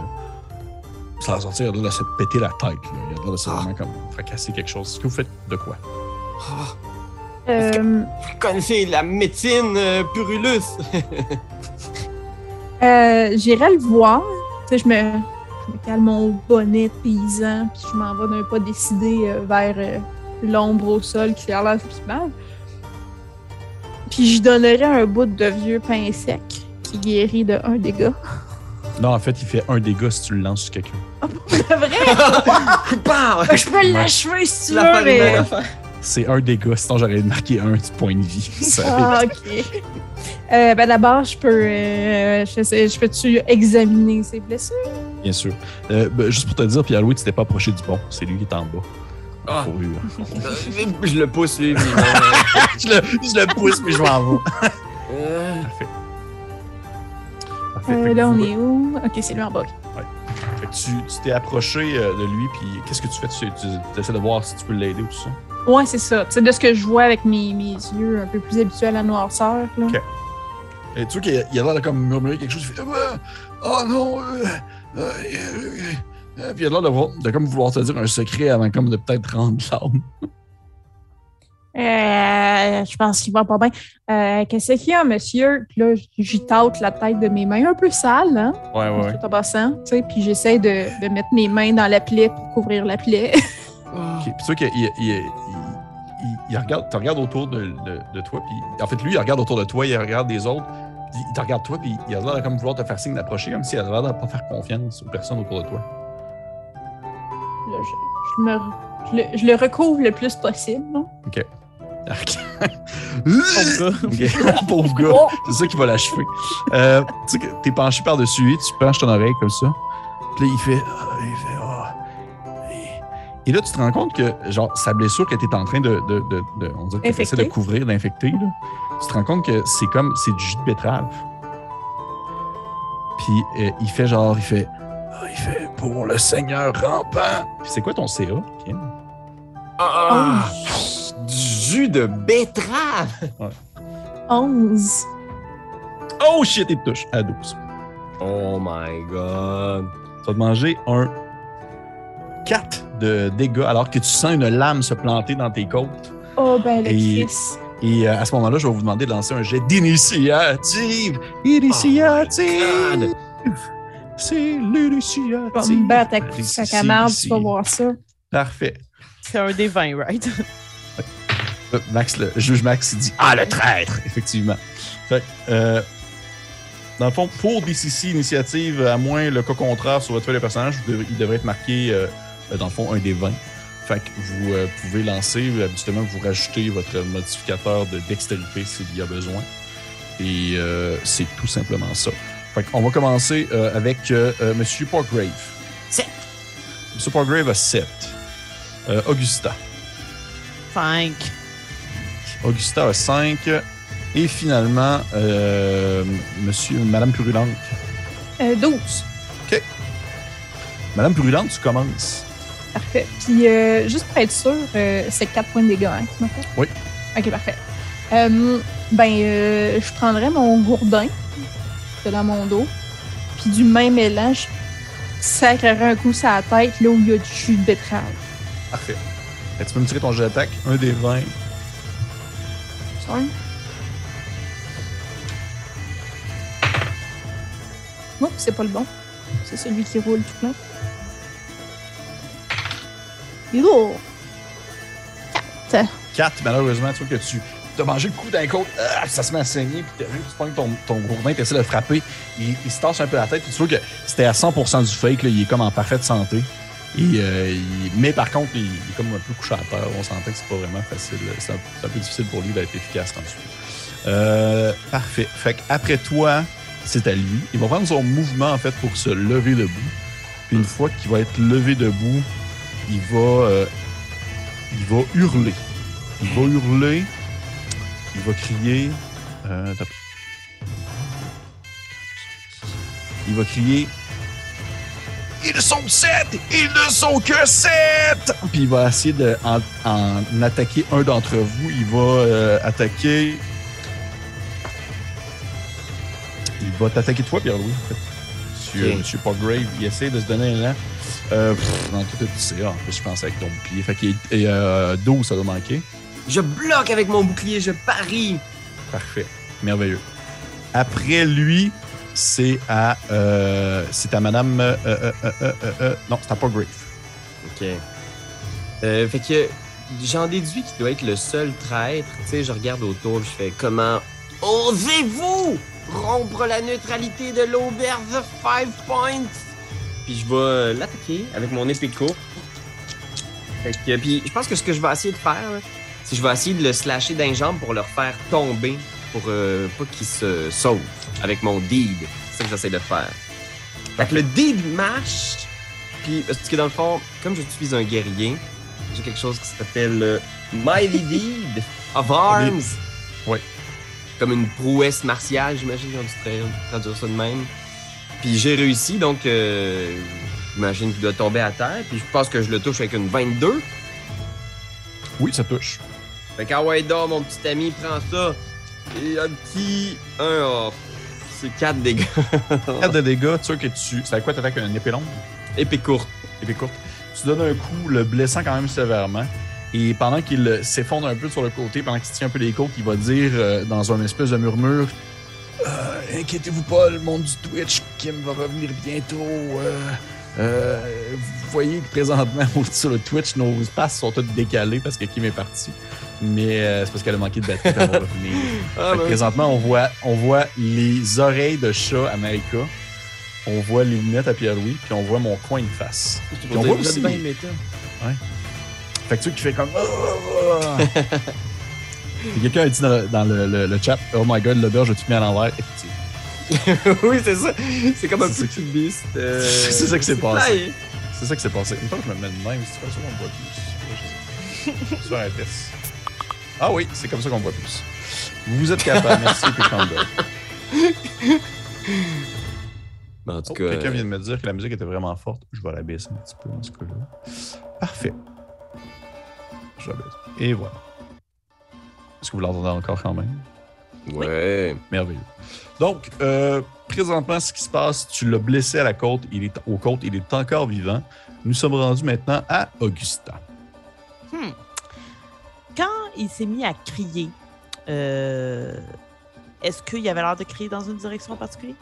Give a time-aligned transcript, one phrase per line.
[1.21, 2.71] ça va sortir, il a l'air de se péter la tête.
[2.71, 2.99] là.
[3.13, 3.55] Il a l'air de se Ah.
[3.55, 4.89] vraiment comme fracasser quelque chose.
[4.89, 5.77] Est-ce que vous faites de quoi?
[6.41, 6.75] Ah,
[7.49, 7.71] Euh,
[8.05, 10.63] vous connaissez la médecine, euh, Purulus?
[12.83, 14.23] euh, J'irai le voir.
[14.69, 15.13] Tu sais, je me,
[15.67, 19.41] je me cale mon bonnet de paysan, puis je m'en vais d'un pas décidé euh,
[19.49, 19.99] vers euh,
[20.43, 22.31] l'ombre au sol qui a l'air qui mal.
[24.11, 26.41] Puis je donnerai un bout de vieux pain sec
[26.83, 28.13] qui guérit de un dégât.
[29.01, 30.91] Non, en fait, il fait un dégât si tu le lances sur quelqu'un.
[31.47, 31.89] C'est vrai?
[33.05, 35.35] Bah, je peux l'achever si tu la veux, mais...
[36.03, 38.51] C'est un dégât, sinon j'aurais marqué un petit point de vie.
[38.85, 39.65] Ah, ok.
[40.53, 44.77] Euh, ben d'abord, je peux, euh, je, sais- je peux-tu examiner ses blessures?
[45.23, 45.53] Bien sûr.
[45.91, 47.99] Euh, ben, juste pour te dire, Pierre-Louis, tu t'es pas approché du pont.
[48.11, 48.81] C'est lui qui est en bas.
[49.47, 49.63] Ah.
[49.65, 49.99] Pour lui, là.
[50.21, 51.75] Euh, Je le pousse, lui.
[51.75, 51.85] puis,
[52.79, 54.39] je, le, je le pousse, mais je m'en vais.
[55.15, 55.87] euh, Parfait.
[57.75, 57.93] Parfait.
[57.93, 58.97] Euh, là, on est où?
[59.05, 59.63] Ok, c'est lui en bas.
[60.61, 63.29] fait que tu tu t'es approché de lui, puis qu'est-ce que tu fais?
[63.29, 63.47] Tu,
[63.95, 65.71] tu essaies de voir si tu peux l'aider ou tout ça?
[65.71, 66.25] Ouais, c'est ça.
[66.25, 68.87] Tu sais, de ce que je vois avec mes, mes yeux un peu plus habitués
[68.89, 69.67] à la noirceur.
[69.79, 69.87] Là.
[69.87, 70.01] Ok.
[70.97, 72.63] Et tu vois qu'il a l'air de comme murmurer quelque chose.
[72.69, 73.17] Il fait Ah,
[73.65, 74.21] Oh non!
[74.21, 74.45] euh,
[74.97, 75.93] euh, euh,
[76.39, 78.97] Euh, puis il a l'air de, comme vouloir te dire un secret avant comme de
[78.97, 80.01] peut-être rendre l'âme.
[81.75, 83.71] Euh, je pense qu'il va pas bien.
[84.11, 85.65] Euh, Qu'est-ce qu'il y a, monsieur?
[85.71, 88.53] Puis là, j'y tâte la tête de mes mains, un peu sale, hein?
[88.75, 89.13] Ouais, ouais.
[89.19, 92.29] Tout en passant, tu sais, puis j'essaie de, de mettre mes mains dans la plaie
[92.29, 93.33] pour couvrir la plaie.
[93.95, 94.25] Ok.
[94.25, 98.01] Puis tu vois qu'il il, il, il, il- il regarde, tu regardes autour de, de,
[98.15, 100.65] de toi, puis en fait, lui, il regarde autour de toi, il regarde les autres,
[101.15, 103.53] il te regarde toi, puis il a l'air de comme vouloir te faire signe d'approcher,
[103.53, 105.81] comme s'il a l'air de pas faire confiance aux personnes autour de toi.
[107.71, 107.95] Là, je,
[108.37, 108.59] je me,
[109.11, 110.85] je, le, je le recouvre le plus possible.
[110.93, 111.07] non?
[112.09, 112.37] Arc.
[113.25, 113.97] Pauvre gars.
[114.05, 114.67] Ok.
[114.69, 115.11] Pauvre gars.
[115.13, 115.29] Oh!
[115.47, 116.25] C'est ça qui va l'achever.
[116.73, 119.73] Euh, tu sais que t'es penché par-dessus lui, tu penches ton oreille comme ça.
[120.37, 120.85] Puis là, il fait.
[121.23, 121.72] il fait ah.
[123.47, 126.01] Et, là, tu te rends compte que, genre, sa blessure que t'es en train de.
[126.09, 128.49] de, de, de- on dirait que de couvrir, d'infecter, là.
[129.01, 130.13] Tu te rends compte que c'est comme.
[130.25, 131.13] C'est du jus de betterave.
[133.19, 134.37] Puis euh, il fait genre.
[134.37, 134.69] Il fait.
[135.13, 137.49] ah, il fait pour le Seigneur rampant.
[137.63, 138.27] Puis c'est quoi ton CA,
[138.65, 138.81] Kim?
[139.79, 140.45] Ah!
[141.27, 143.53] Du jus de betterave!
[144.29, 145.05] 11.
[146.25, 147.57] Oh shit, il te touche à 12.
[148.21, 149.87] Oh my god.
[150.21, 151.11] Tu vas te manger un
[152.47, 156.13] 4 de dégâts alors que tu sens une lame se planter dans tes côtes.
[156.37, 157.27] Oh, ben, le Et-.
[157.85, 161.19] Et euh, à ce moment-là, je vais vous demander de lancer un jet d'initiative.
[161.45, 162.55] Initiative!
[163.45, 163.51] Oh
[164.17, 165.87] C'est Je vais me l'initiative.
[165.89, 167.91] battre sac à marde, tu vas voir ça.
[168.31, 168.75] Parfait.
[169.21, 170.29] C'est un des 20, right?
[171.75, 173.99] Euh, Max, le juge Max, il dit Ah, le traître!
[174.07, 174.57] Effectivement.
[175.09, 175.83] Fait que, euh,
[176.99, 180.41] dans le fond, pour DCC Initiative, à moins le cas contraire sur votre feuille de
[180.41, 182.07] personnage, il devrait être marqué, euh,
[182.59, 183.33] dans le fond, un des 20.
[183.87, 188.95] Fait que vous euh, pouvez lancer, euh, justement, vous rajoutez votre modificateur de dextérité s'il
[188.97, 189.43] y a besoin.
[190.21, 192.11] Et euh, c'est tout simplement ça.
[192.55, 195.31] Fait qu'on va commencer euh, avec euh, euh, Monsieur Portgrave.
[195.91, 196.07] Sept.
[196.95, 197.87] Monsieur Portgrave a 7.
[199.07, 199.55] Augusta.
[200.75, 201.13] 5.
[202.45, 203.39] Augusta a 5.
[204.15, 206.05] Et finalement, euh,
[206.43, 207.49] Monsieur, Madame Purulente.
[208.41, 209.05] Euh, 12.
[210.95, 212.27] Madame Purulente, tu commences.
[212.73, 213.07] Parfait.
[213.25, 216.29] Puis, euh, juste pour être sûr, euh, c'est 4 points de dégâts, hein, qui m'a
[216.29, 216.47] fait?
[216.57, 216.67] Oui.
[217.17, 217.55] Ok, parfait.
[218.13, 218.59] Euh,
[218.93, 221.07] ben, euh, je prendrais mon gourdin
[222.05, 222.67] de dans mon dos,
[223.41, 224.47] puis du même élan, je
[225.21, 228.03] sacrerais un coup sur la tête là où il y a du jus de betterave.
[228.71, 228.97] Parfait.
[229.57, 230.51] Fait que tu peux me tirer ton jet d'attaque.
[230.67, 231.21] Un des 20.
[233.07, 233.13] Ça?
[238.21, 238.87] Non, c'est pas le bon.
[239.45, 240.53] C'est celui qui roule tout plein.
[243.53, 243.97] Yo!
[246.15, 247.41] 4, malheureusement, tu vois que tu
[247.81, 250.37] as mangé le coup d'un côte, ah, ça se met à saigner, puis t'as tu
[250.37, 252.03] pognes ton, ton gourdin, tu essaies de le frapper,
[252.39, 254.85] il, il se tasse un peu la tête, puis tu vois que c'était à 100%
[254.87, 256.43] du fake, là, il est comme en parfaite santé.
[256.99, 259.87] Euh, il- mais par contre, il, il est comme un peu couché à terre.
[259.99, 261.17] On sentait que c'est pas vraiment facile.
[261.39, 263.37] C'est un, c'est un peu difficile pour lui d'être efficace en dessous.
[264.09, 265.27] Euh, parfait.
[265.35, 266.45] Fait après toi,
[266.85, 267.41] c'est à lui.
[267.55, 269.71] Il va prendre son mouvement en fait pour se lever debout.
[270.49, 272.23] Puis une fois qu'il va être levé debout,
[272.91, 273.67] il va, euh,
[274.73, 275.55] il va hurler.
[276.23, 277.05] Il va hurler.
[278.15, 278.91] Il va crier.
[279.47, 279.75] euh,
[283.29, 283.89] il va crier.
[285.45, 286.29] Ils sont sept!
[286.53, 288.33] Ils ne sont que sept!
[288.53, 291.71] Puis il va essayer de en, en attaquer un d'entre vous.
[291.71, 293.37] Il va euh, attaquer.
[296.61, 298.12] Il va t'attaquer toi, Pierre-Louis, en fait.
[298.75, 298.99] Monsieur, Ok.
[298.99, 300.75] Monsieur Grave, il essaie de se donner un élan.
[301.33, 301.91] Euh, pff,
[302.23, 302.67] est tiré.
[302.67, 303.83] En plus, je pense avec ton bouclier.
[303.83, 305.81] Fait qu'il est euh, 12, ça doit manquer.
[306.29, 308.39] Je bloque avec mon bouclier, je parie.
[308.91, 309.27] Parfait.
[309.63, 310.01] Merveilleux.
[310.75, 311.71] Après lui,
[312.15, 314.61] c'est à, euh, c'est à Madame.
[314.61, 315.13] euh, euh,
[315.81, 316.67] euh, non, c'est à pas Grave.
[317.47, 317.67] Ok.
[318.81, 319.49] Fait que
[320.05, 322.09] j'en déduis qu'il doit être le seul traître.
[322.25, 324.01] Tu sais, je regarde autour, je fais comment
[324.41, 325.59] osez-vous
[325.91, 329.29] rompre la neutralité de l'auberge de Five Points?
[330.05, 332.17] Puis je vais euh, l'attaquer avec mon épée courte.
[333.63, 335.61] Fait que, puis je pense que ce que je vais essayer de faire,
[336.05, 338.77] c'est que je vais essayer de le slasher d'un jambe pour le faire tomber,
[339.13, 340.81] pour euh, pas qu'il se sauve
[341.23, 341.97] avec mon deed.
[342.31, 343.11] C'est ça que j'essaie de faire.
[343.97, 345.47] Fait que le deed marche,
[346.03, 348.37] puis, parce que dans le fond, comme je suis un guerrier,
[348.95, 350.21] j'ai quelque chose qui s'appelle le
[350.53, 351.63] Mighty Deed
[351.95, 352.63] of Arms.
[353.27, 353.41] Ouais.
[354.23, 357.45] Comme une prouesse martiale, j'imagine qu'ils ont dû tra- traduire ça de même.
[358.21, 359.97] Puis j'ai réussi, donc euh,
[360.55, 361.83] j'imagine qu'il doit tomber à terre.
[361.91, 363.61] Puis je pense que je le touche avec une 22.
[365.19, 365.81] Oui, ça touche.
[366.37, 368.33] Fait qu'Hawaii d'or, mon petit ami, prends ça.
[369.03, 369.97] Et un petit.
[370.21, 370.43] Un.
[370.45, 370.73] oh,
[371.41, 372.05] c'est 4 dégâts.
[372.81, 374.03] 4 de dégâts, tu sais que tu.
[374.05, 375.03] C'est à quoi t'attaques un épée longue?
[375.59, 376.07] Épée courte.
[376.41, 376.73] épée courte.
[377.21, 379.27] Tu donnes un coup, le blessant quand même sévèrement.
[379.75, 382.39] Et pendant qu'il s'effondre un peu sur le côté, pendant qu'il se tient un peu
[382.39, 384.87] les côtes, il va dire euh, dans un espèce de murmure
[385.67, 389.17] Euh, Inquiétez-vous pas, le monde du Twitch, Kim va revenir bientôt.
[390.39, 390.79] Euh,
[391.15, 395.25] vous voyez que présentement, sur le Twitch, nos passes sont toutes décalées parce que Kim
[395.25, 395.71] est parti.
[396.21, 398.33] Mais c'est parce qu'elle a manqué de batterie revenir.
[398.79, 402.59] Ah, ben, présentement, on voit, on voit les oreilles de chat à Marika.
[403.47, 406.21] On voit les lunettes à Pierre-Louis, puis on voit mon coin de face.
[406.55, 407.49] on voit aussi- méta.
[409.09, 409.69] Fait que tu qui fait comme.
[412.25, 414.91] Et Quelqu'un a dit dans, le, dans le- le- le chat Oh my god, l'auberge
[414.91, 415.53] a tout mis à l'envers.
[415.59, 416.99] Effectivement.
[417.11, 417.53] oui, c'est ça.
[417.97, 419.05] C'est comme un petit beast.
[419.17, 420.73] euh, C'est ça qui s'est passé.
[421.19, 421.77] C'est ça qui s'est passé.
[421.83, 423.31] Une fois que je me mets de même, si tu fais ça, on voit
[424.97, 425.07] plus.
[425.07, 425.71] Sur un test.
[426.61, 427.83] Ah oui, c'est comme ça qu'on voit plus.
[428.47, 429.21] Vous êtes capable.
[429.23, 429.65] Merci, puis
[433.25, 434.85] Ben, en tout Oh, cas, Quelqu'un euh, vient de me dire que la musique était
[434.85, 435.43] vraiment forte.
[435.53, 437.63] Je vais la baisser un petit peu dans ce cas-là.
[437.81, 438.13] Parfait.
[439.83, 440.07] Je la baisse.
[440.39, 440.75] Et voilà.
[442.21, 443.39] Est-ce que vous l'entendez encore quand même?
[444.13, 444.77] ouais.
[444.91, 445.21] Merveilleux.
[445.81, 449.59] Donc, euh, présentement, ce qui se passe, tu l'as blessé à la côte, il est
[449.67, 451.03] aux côtes, il est encore vivant.
[451.45, 453.41] Nous sommes rendus maintenant à Augusta.
[454.33, 454.51] Hmm.
[455.77, 457.29] Quand il s'est mis à crier,
[457.89, 458.77] euh,
[459.63, 461.75] est-ce qu'il avait l'air de crier dans une direction en particulier?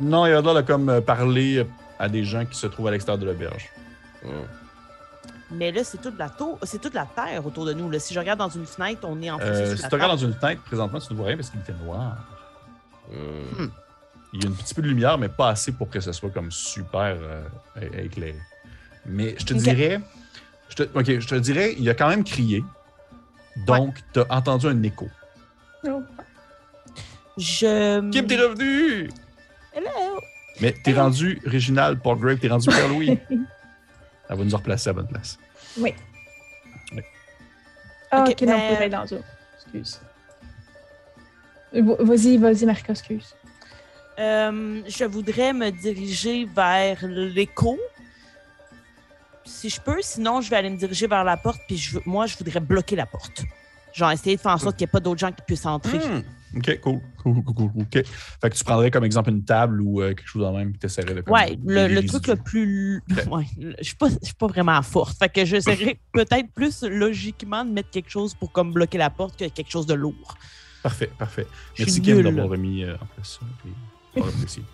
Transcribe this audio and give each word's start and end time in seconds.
Non, 0.00 0.26
il 0.26 0.32
a 0.32 0.40
l'air 0.40 0.54
de 0.54 0.60
comme 0.60 0.88
euh, 0.88 1.00
parler 1.00 1.66
à 1.98 2.08
des 2.08 2.24
gens 2.24 2.44
qui 2.44 2.58
se 2.58 2.66
trouvent 2.66 2.88
à 2.88 2.90
l'extérieur 2.90 3.18
de 3.18 3.26
l'auberge. 3.26 3.70
Hum. 4.24 4.30
Mais 5.54 5.72
là, 5.72 5.84
c'est 5.84 5.98
toute 6.00 6.18
la 6.18 6.28
tour, 6.28 6.58
c'est 6.62 6.80
toute 6.80 6.94
la 6.94 7.06
terre 7.06 7.46
autour 7.46 7.64
de 7.64 7.72
nous. 7.72 7.90
Là. 7.90 7.98
Si 7.98 8.12
je 8.14 8.18
regarde 8.18 8.38
dans 8.38 8.48
une 8.48 8.66
fenêtre, 8.66 9.00
on 9.04 9.20
est 9.22 9.30
en 9.30 9.38
Euh, 9.40 9.68
sur 9.68 9.78
si 9.78 9.88
tu 9.88 9.94
regardes 9.94 10.12
dans 10.12 10.26
une 10.26 10.34
fenêtre, 10.34 10.62
présentement, 10.62 10.98
tu 10.98 11.12
ne 11.12 11.18
vois 11.18 11.26
rien 11.28 11.36
parce 11.36 11.50
qu'il 11.50 11.60
fait 11.60 11.74
noir. 11.84 12.16
Hum. 13.12 13.70
Il 14.32 14.42
y 14.42 14.46
a 14.46 14.50
un 14.50 14.52
petit 14.52 14.74
peu 14.74 14.82
de 14.82 14.88
lumière, 14.88 15.16
mais 15.16 15.28
pas 15.28 15.50
assez 15.50 15.70
pour 15.70 15.88
que 15.88 16.00
ce 16.00 16.10
soit 16.10 16.30
comme 16.30 16.50
super 16.50 17.16
euh, 17.20 17.42
éclairé. 17.96 18.34
Mais 19.06 19.36
je 19.38 19.44
te 19.44 19.54
dirais, 19.54 20.00
je 20.70 20.74
te, 20.76 20.82
ok, 20.82 21.20
je 21.20 21.28
te 21.28 21.34
dirais, 21.36 21.74
il 21.78 21.88
a 21.88 21.94
quand 21.94 22.08
même 22.08 22.24
crié. 22.24 22.64
Donc, 23.66 23.98
tu 24.12 24.20
as 24.20 24.26
entendu 24.34 24.66
un 24.66 24.82
écho. 24.82 25.08
Je. 27.36 28.10
Kim, 28.10 28.26
t'es 28.26 28.36
revenu! 28.36 29.10
Hello! 29.72 30.20
Mais 30.60 30.72
t'es 30.72 30.94
rendu 30.94 31.40
Réginal, 31.44 31.98
Paul 31.98 32.18
Grave, 32.18 32.38
t'es 32.38 32.48
rendu 32.48 32.68
Père 32.68 32.88
Louis. 32.88 33.18
Elle 34.28 34.38
va 34.38 34.44
nous 34.44 34.56
replacer 34.56 34.88
à 34.88 34.92
la 34.92 35.02
bonne 35.02 35.08
place. 35.08 35.38
Ah, 38.10 38.22
Ok, 38.22 38.30
ok, 38.30 38.40
non, 38.42 38.46
ben- 38.58 38.76
aller 38.76 38.88
dans 38.88 39.06
ça. 39.06 39.16
Excuse. 39.56 40.00
Va- 41.72 41.96
Vas-y, 41.98 42.36
vas-y, 42.36 42.64
Marco, 42.66 42.92
excuse. 42.92 43.34
Euh, 44.18 44.82
je 44.86 45.04
voudrais 45.04 45.52
me 45.52 45.70
diriger 45.70 46.44
vers 46.44 46.98
l'écho. 47.06 47.76
Si 49.44 49.68
je 49.68 49.80
peux, 49.80 50.00
sinon 50.00 50.40
je 50.40 50.48
vais 50.48 50.56
aller 50.56 50.70
me 50.70 50.76
diriger 50.76 51.06
vers 51.08 51.24
la 51.24 51.36
porte, 51.36 51.60
puis 51.66 51.76
je 51.76 51.98
moi, 52.06 52.26
je 52.26 52.36
voudrais 52.38 52.60
bloquer 52.60 52.94
la 52.96 53.06
porte. 53.06 53.42
Genre, 53.92 54.10
essayer 54.12 54.36
de 54.36 54.40
faire 54.40 54.52
en 54.52 54.58
sorte 54.58 54.76
qu'il 54.76 54.84
n'y 54.86 54.90
ait 54.90 54.92
pas 54.92 55.00
d'autres 55.00 55.20
gens 55.20 55.32
qui 55.32 55.42
puissent 55.42 55.66
entrer. 55.66 55.98
Hmm. 55.98 56.22
Ok, 56.56 56.80
cool. 56.80 57.00
Cool, 57.22 57.42
cool, 57.44 57.54
cool. 57.54 57.70
Ok. 57.82 58.02
Fait 58.40 58.50
que 58.50 58.54
tu 58.54 58.64
prendrais 58.64 58.90
comme 58.90 59.04
exemple 59.04 59.30
une 59.30 59.44
table 59.44 59.80
ou 59.80 60.00
euh, 60.02 60.08
quelque 60.14 60.26
chose 60.28 60.46
de 60.46 60.56
même, 60.56 60.70
puis 60.70 60.78
t'essaierais 60.78 61.14
de. 61.14 61.20
comme, 61.22 61.32
Ouais, 61.34 61.58
le, 61.64 61.88
le 61.88 62.04
truc 62.06 62.26
le 62.26 62.36
plus. 62.36 63.02
Ouais, 63.30 63.44
le- 63.58 63.74
je 63.78 63.84
suis 63.84 63.96
pas, 63.96 64.08
pas 64.38 64.46
vraiment 64.46 64.80
forte. 64.82 65.16
Fait 65.18 65.28
que 65.28 65.44
j'essaierais 65.44 65.98
peut-être 66.12 66.48
plus 66.54 66.82
logiquement 66.82 67.64
de 67.64 67.70
mettre 67.70 67.90
quelque 67.90 68.10
chose 68.10 68.34
pour 68.34 68.52
comme 68.52 68.72
bloquer 68.72 68.98
la 68.98 69.10
porte 69.10 69.38
que 69.38 69.48
quelque 69.48 69.70
chose 69.70 69.86
de 69.86 69.94
lourd. 69.94 70.36
Parfait, 70.82 71.10
parfait. 71.18 71.46
Je 71.74 71.84
Merci 71.84 72.02
Kim 72.02 72.22
d'avoir 72.22 72.48
remis 72.48 72.84
euh, 72.84 72.94
en 72.96 73.06
place 73.06 73.38
ça. 73.40 73.46
puis. 73.62 74.22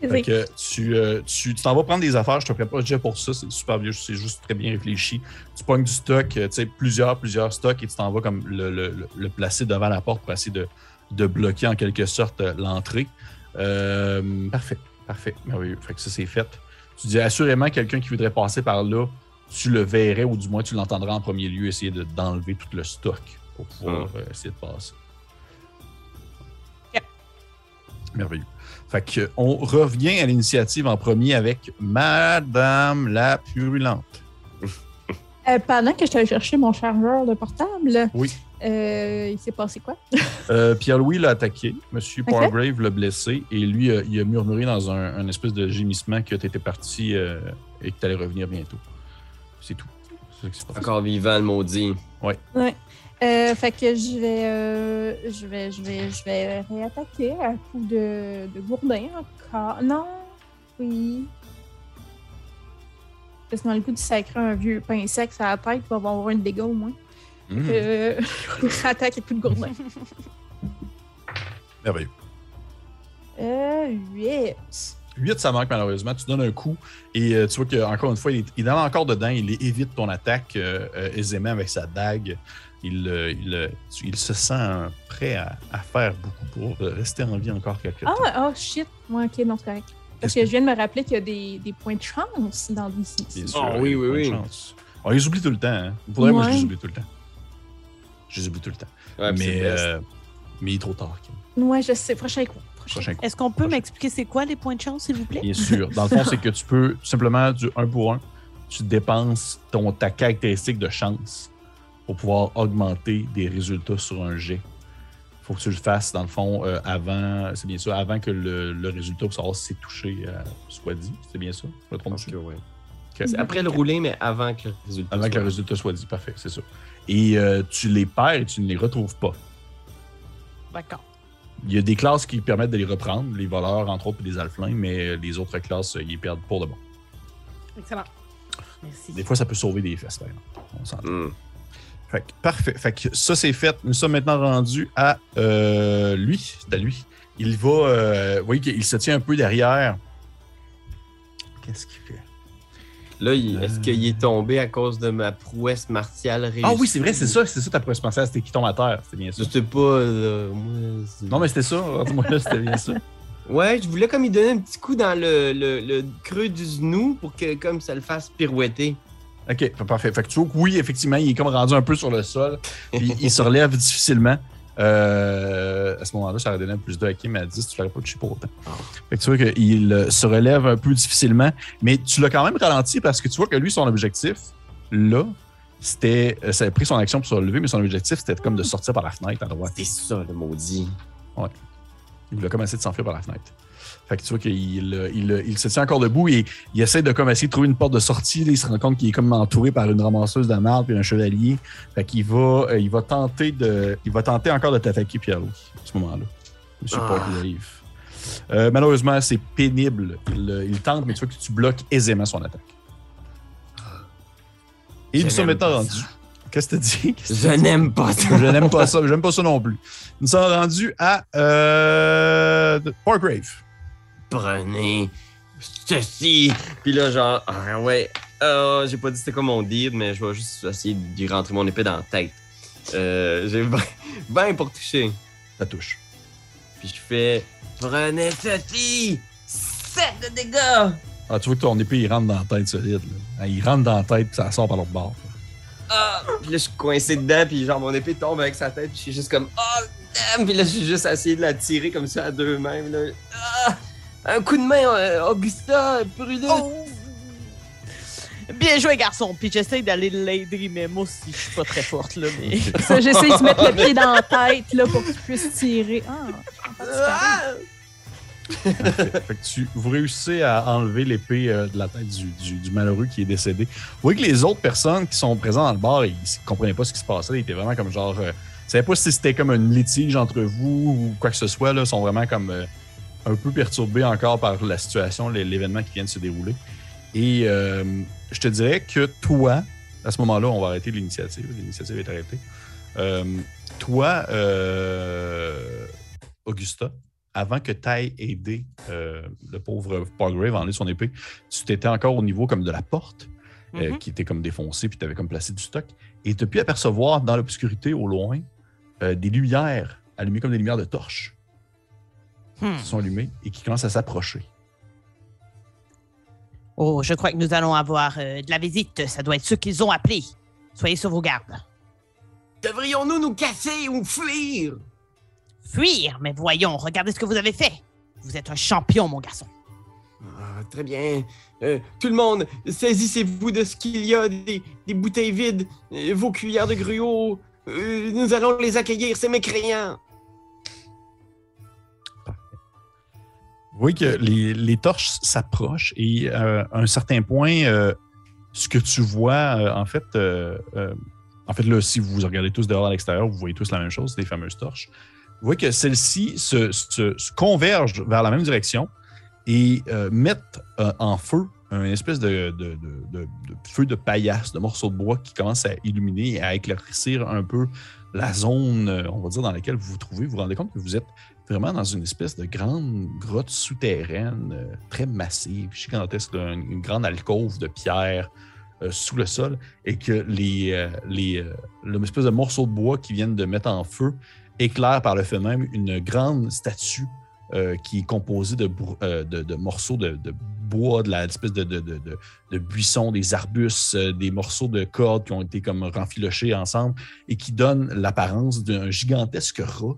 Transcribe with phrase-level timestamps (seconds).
[0.00, 2.98] Fait que tu euh, tu tu t'en vas prendre des affaires, je te prépare déjà
[2.98, 5.20] pour ça, c'est super bien, c'est juste très bien réfléchi.
[5.56, 8.46] Tu pognes du stock, euh, tu sais, plusieurs, plusieurs stocks et tu t'en vas comme
[8.46, 10.68] le, le- le- le placer devant la porte pour essayer de,
[11.10, 13.08] de bloquer en quelque sorte euh, l'entrée.
[13.56, 15.78] Euh, parfait, parfait, merveilleux.
[15.80, 16.46] Fait que ça, c'est fait.
[16.96, 19.06] Tu dis assurément quelqu'un qui voudrait passer par là,
[19.50, 22.68] tu le verrais ou du moins tu l'entendras en premier lieu essayer de- d'enlever tout
[22.76, 23.20] le stock
[23.56, 24.92] pour pouvoir euh, essayer de passer.
[28.14, 28.44] Merveilleux.
[28.88, 34.04] Fait que, on revient à l'initiative en premier avec Madame la Purulente.
[35.46, 38.30] Euh, pendant que je t'allais chercher mon chargeur de portable, Oui.
[38.64, 39.96] euh, il s'est passé quoi?
[40.50, 42.22] Euh, Pierre-Louis l'a attaqué, Monsieur.
[42.22, 46.22] Pargrave l'a blessé et lui, euh, il a murmuré dans un, un espèce de gémissement
[46.22, 47.40] que tu étais parti euh,
[47.82, 48.76] et que tu allais revenir bientôt.
[49.60, 49.86] C'est tout.
[50.40, 50.78] C'est ça qui s'est passé.
[50.80, 51.94] Encore vivant, le maudit.
[53.22, 57.84] Euh, fait que je vais, euh, je vais, je vais, je vais réattaquer à coup
[57.84, 59.82] de, de gourdin encore.
[59.82, 60.06] Non,
[60.78, 61.26] oui.
[63.50, 65.88] Parce que dans le coup de sacrer un vieux pain sec sur la tête, il
[65.88, 66.92] va avoir un dégât au moins.
[67.48, 67.66] Mhm.
[67.70, 68.20] Euh,
[68.62, 69.70] je réattaque à coup de gourdin.
[71.84, 72.10] Merveilleux.
[73.40, 74.56] Euh, 8.
[75.16, 76.14] 8, ça manque malheureusement.
[76.14, 76.76] Tu donnes un coup
[77.14, 79.28] et euh, tu vois qu'encore une fois, il est, il est encore dedans.
[79.28, 82.36] Il évite ton attaque euh, euh, aisément avec sa dague.
[82.84, 83.68] Il, euh, il, euh,
[84.04, 84.54] il se sent
[85.08, 88.14] prêt à, à faire beaucoup pour rester en vie encore quelques temps.
[88.26, 88.86] Ah, oh shit.
[89.10, 89.88] Ouais, ok, non, c'est correct.
[90.20, 92.02] Parce que que- je viens de me rappeler qu'il y a des, des points de
[92.02, 93.16] chance dans DC.
[93.34, 94.30] Bien Ah, sûr, oui, il y a oui, oui.
[94.30, 94.74] chance.
[95.04, 95.68] On les oublie tout le temps.
[95.68, 95.94] Hein.
[96.14, 97.02] Pour moi, je les oublie tout le temps.
[98.28, 98.86] Je les oublie tout le temps.
[99.18, 100.00] Ouais, mais, euh,
[100.60, 101.18] mais il est trop tard.
[101.22, 101.64] Kim.
[101.68, 102.14] Ouais, je sais.
[102.14, 102.58] Prochain coup.
[102.86, 103.14] Prochain.
[103.14, 103.20] Coup.
[103.22, 105.40] Est-ce qu'on peut m'expliquer c'est quoi les points de chance, s'il vous plaît?
[105.40, 105.88] Bien sûr.
[105.90, 108.20] Dans le fond, c'est que tu peux tout simplement du 1 pour 1,
[108.68, 111.50] tu dépenses ton, ta caractéristique de chance
[112.08, 114.62] pour pouvoir augmenter des résultats sur un jet.
[114.62, 118.18] Il faut que tu le fasses, dans le fond, euh, avant, c'est bien ça, avant
[118.18, 121.12] que le, le résultat pour savoir si c'est touché euh, soit dit.
[121.30, 121.64] C'est bien ça?
[121.64, 122.54] Je me Je trompe pense que oui.
[122.54, 123.26] Ok.
[123.28, 125.14] C'est après le roulé, mais avant que le résultat.
[125.14, 126.62] Avant que soit- le résultat soit dit, parfait, c'est ça.
[127.08, 129.32] Et euh, tu les perds et tu ne les retrouves pas.
[130.72, 131.04] D'accord.
[131.66, 134.30] Il y a des classes qui permettent de les reprendre, les voleurs, entre autres, puis
[134.30, 136.76] les alflins, mais les autres classes, ils les perdent pour de bon.
[137.78, 138.04] Excellent.
[138.82, 139.12] Merci.
[139.12, 140.46] Des fois, ça peut sauver des fesses, par exemple.
[140.80, 141.06] On s'entend.
[141.10, 141.32] Hmm.
[142.10, 142.74] Fait que, parfait.
[142.76, 143.76] Fait que ça, c'est fait.
[143.84, 146.54] Nous sommes maintenant rendus à euh, lui.
[146.60, 147.04] C'est à lui.
[147.38, 147.68] Il va.
[147.68, 149.96] euh, vous voyez qu'il se tient un peu derrière.
[151.64, 152.20] Qu'est-ce qu'il fait?
[153.20, 153.60] Là, il- Euh.
[153.62, 156.62] est-ce qu'il est tombé à cause de ma prouesse martiale réussie?
[156.64, 157.44] Ah oui, c'est vrai, c'est ça.
[157.44, 158.26] C'est ça ta prouesse spatiale.
[158.26, 159.00] C'était qui tombe à terre.
[159.04, 159.42] C'était bien ça.
[159.42, 161.82] Je sais pas, là, moi, Non, mais c'était ça.
[162.14, 162.92] Moi, là, c'était bien ça.
[163.50, 166.66] Ouais, je voulais comme lui donner un petit coup dans le, le, le creux du
[166.66, 168.94] genou pour que comme ça le fasse pirouetter.
[169.50, 170.12] OK, parfait.
[170.12, 172.22] Fait que tu vois que oui, effectivement, il est comme rendu un peu sur le
[172.22, 172.58] sol.
[172.92, 174.36] Puis il se relève difficilement.
[174.78, 177.78] Euh, à ce moment-là, ça aurait donné un plus 2 à Kim à 10, tu
[177.80, 178.48] l'aurais pas touché pour autant.
[179.10, 181.50] Fait que tu vois qu'il euh, se relève un peu difficilement,
[181.82, 184.36] mais tu l'as quand même ralenti parce que tu vois que lui, son objectif,
[184.92, 185.24] là,
[185.80, 186.38] c'était.
[186.44, 188.62] euh, Ça a pris son action pour se relever, mais son objectif, c'était comme de
[188.62, 189.72] sortir par la fenêtre à droite.
[189.76, 190.88] C'est ça, le maudit.
[192.30, 193.42] Il voulait comme essayer de s'enfuir par la fenêtre.
[194.08, 196.44] Fait que tu vois qu'il il, il se tient encore debout et
[196.74, 198.44] il essaie de comme essayer de trouver une porte de sortie.
[198.44, 200.96] Là, il se rend compte qu'il est comme entouré par une ramasseuse de marde puis
[200.96, 201.58] un chevalier.
[201.94, 205.48] Fait qu'il va, euh, il va tenter de, il va tenter encore de t'attaquer Pierre-Louis
[205.76, 206.24] à ce moment-là.
[206.82, 207.06] Monsieur Ah.
[207.08, 207.66] Paul arrive.
[208.50, 210.18] Euh, malheureusement, c'est pénible.
[210.34, 212.60] Il, il tente, mais tu vois que tu bloques aisément son attaque.
[215.12, 216.04] Et nous Je sommes maintenant rendus.
[216.50, 216.82] Qu'est-ce que tu
[217.12, 217.14] dis?
[217.14, 218.28] Tu Je n'aime pas ça.
[218.38, 219.06] Je n'aime pas ça.
[219.06, 219.76] J'aime pas ça non plus.
[220.20, 223.48] Nous sommes rendus à euh, Parkgrave.
[224.30, 225.10] Prenez
[225.86, 226.52] ceci.
[226.82, 228.10] Puis là, genre, ah ouais,
[228.42, 231.28] euh, j'ai pas dit c'était quoi mon deal, mais je vais juste essayer de lui
[231.28, 232.32] rentrer mon épée dans la tête.
[232.94, 233.78] Euh, j'ai 20,
[234.30, 235.10] 20 pour toucher.
[235.58, 235.98] Ça touche.
[236.78, 237.44] Puis je fais,
[237.80, 239.18] prenez ceci.
[239.46, 240.92] 7 de dégâts.
[241.30, 243.00] Ah, tu vois que ton épée, il rentre dans la tête solide.
[243.38, 243.46] là.
[243.46, 245.14] Il rentre dans la tête, puis ça sort par l'autre bord.
[245.90, 246.22] Ah!
[246.40, 248.96] Puis là, je suis coincé dedans, puis genre, mon épée tombe avec sa tête, puis
[248.96, 250.46] je suis juste comme, oh, damn!
[250.46, 252.82] Puis là, je suis juste essayé de la tirer comme ça à deux mains.
[252.82, 252.98] là,
[253.34, 253.76] ah!
[254.28, 256.60] Un coup de main, euh, Augusta, Prudence!
[256.64, 256.86] Oh!
[258.54, 259.34] Bien joué, garçon.
[259.38, 262.28] Puis j'essaie d'aller l'aider, mais moi aussi, je suis pas très forte, là.
[262.40, 262.58] Mais...
[262.80, 266.02] Ça, J'essaie de se mettre le pied dans la tête là, pour qu'il puisse tirer.
[266.08, 266.82] Ah.
[266.82, 267.40] Ah!
[268.64, 268.72] fait
[269.28, 273.04] que tu, vous réussissez à enlever l'épée euh, de la tête du, du- du malheureux
[273.06, 273.64] qui est décédé.
[273.64, 276.72] Vous voyez que les autres personnes qui sont présentes dans le bar, ils ne comprenaient
[276.72, 277.34] pas ce qui se passait.
[277.34, 278.18] Ils étaient vraiment comme genre.
[278.18, 278.32] euh,
[278.66, 281.74] ils savaient pas si c'était comme une litige entre vous ou quoi que ce soit.
[281.74, 282.64] Là, ils sont vraiment comme euh,
[283.26, 286.54] un peu perturbés encore par la situation, l'é- l'événement qui vient de se dérouler.
[287.14, 287.84] Et euh,
[288.30, 289.62] je te dirais que toi,
[290.04, 291.46] à ce moment-là, on va arrêter l'initiative.
[291.56, 292.38] L'initiative est arrêtée.
[292.96, 293.24] Euh,
[293.78, 295.86] toi, euh,
[296.44, 296.92] Augusta,
[297.34, 301.10] avant que tu ailles aider le pauvre Pargrave à enlever son épée,
[301.50, 303.28] tu t'étais encore au niveau comme de la porte,
[303.74, 303.98] Mhm.
[303.98, 305.84] qui était comme défoncée, puis tu avais comme placé du stock.
[306.24, 308.40] Et tu as pu apercevoir dans l'obscurité au loin
[309.00, 311.36] des lumières allumées comme des lumières de torches
[312.60, 312.76] Hmm.
[312.76, 314.42] qui sont allumées et qui commencent à s'approcher.
[316.76, 319.06] Oh, je crois que nous allons avoir euh, de la visite.
[319.06, 320.24] Ça doit être ceux qu'ils ont appelés.
[320.74, 321.56] Soyez sur vos gardes.
[322.62, 324.76] Devrions-nous nous casser ou fuir?
[325.62, 327.72] Fuir, mais voyons, regardez ce que vous avez fait.
[328.22, 329.46] Vous êtes un champion, mon garçon.
[330.24, 331.24] Ah, très bien.
[331.62, 336.12] Euh, tout le monde, saisissez-vous de ce qu'il y a, des, des bouteilles vides, euh,
[336.14, 337.38] vos cuillères de gruau.
[337.68, 339.98] Euh, nous allons les accueillir, c'est mécréant.
[343.78, 347.94] Vous voyez que les, torches s'approchent et euh, à un certain point, euh,
[348.52, 350.02] ce que tu vois, euh, en fait,
[351.46, 353.90] en fait, là, si vous regardez tous dehors à l'extérieur, vous voyez tous la même
[353.90, 354.88] chose, les fameuses torches.
[355.40, 358.88] Vous voyez que celles-ci se, convergent vers la même direction
[359.46, 360.60] et mettent
[360.98, 363.28] en feu un espèce de, de-
[363.64, 367.44] feu de paillasse, de morceaux de bois qui commence à illuminer et à éclaircir un
[367.44, 367.68] peu
[368.12, 370.26] la zone, on va dire, dans laquelle vous vous trouvez.
[370.26, 371.06] Vous vous rendez compte que vous êtes
[371.48, 377.58] vraiment dans une espèce de grande grotte souterraine, euh, très massive, gigantesque, une, grande alcôve
[377.58, 378.30] de pierre
[378.82, 381.44] euh, sous le sol, et que les, euh, les,
[381.84, 384.14] l'espèce de morceaux de bois qui viennent de mettre en feu
[384.58, 387.06] éclairent par le fait même une grande statue
[387.82, 390.34] qui est composée de, de, morceaux de, de
[390.68, 391.98] bois, de la espèce de, de, de,
[392.52, 397.36] de- buissons, des arbustes, des morceaux de cordes qui ont été comme renfilochés ensemble et
[397.36, 399.96] qui donnent l'apparence d'un gigantesque rat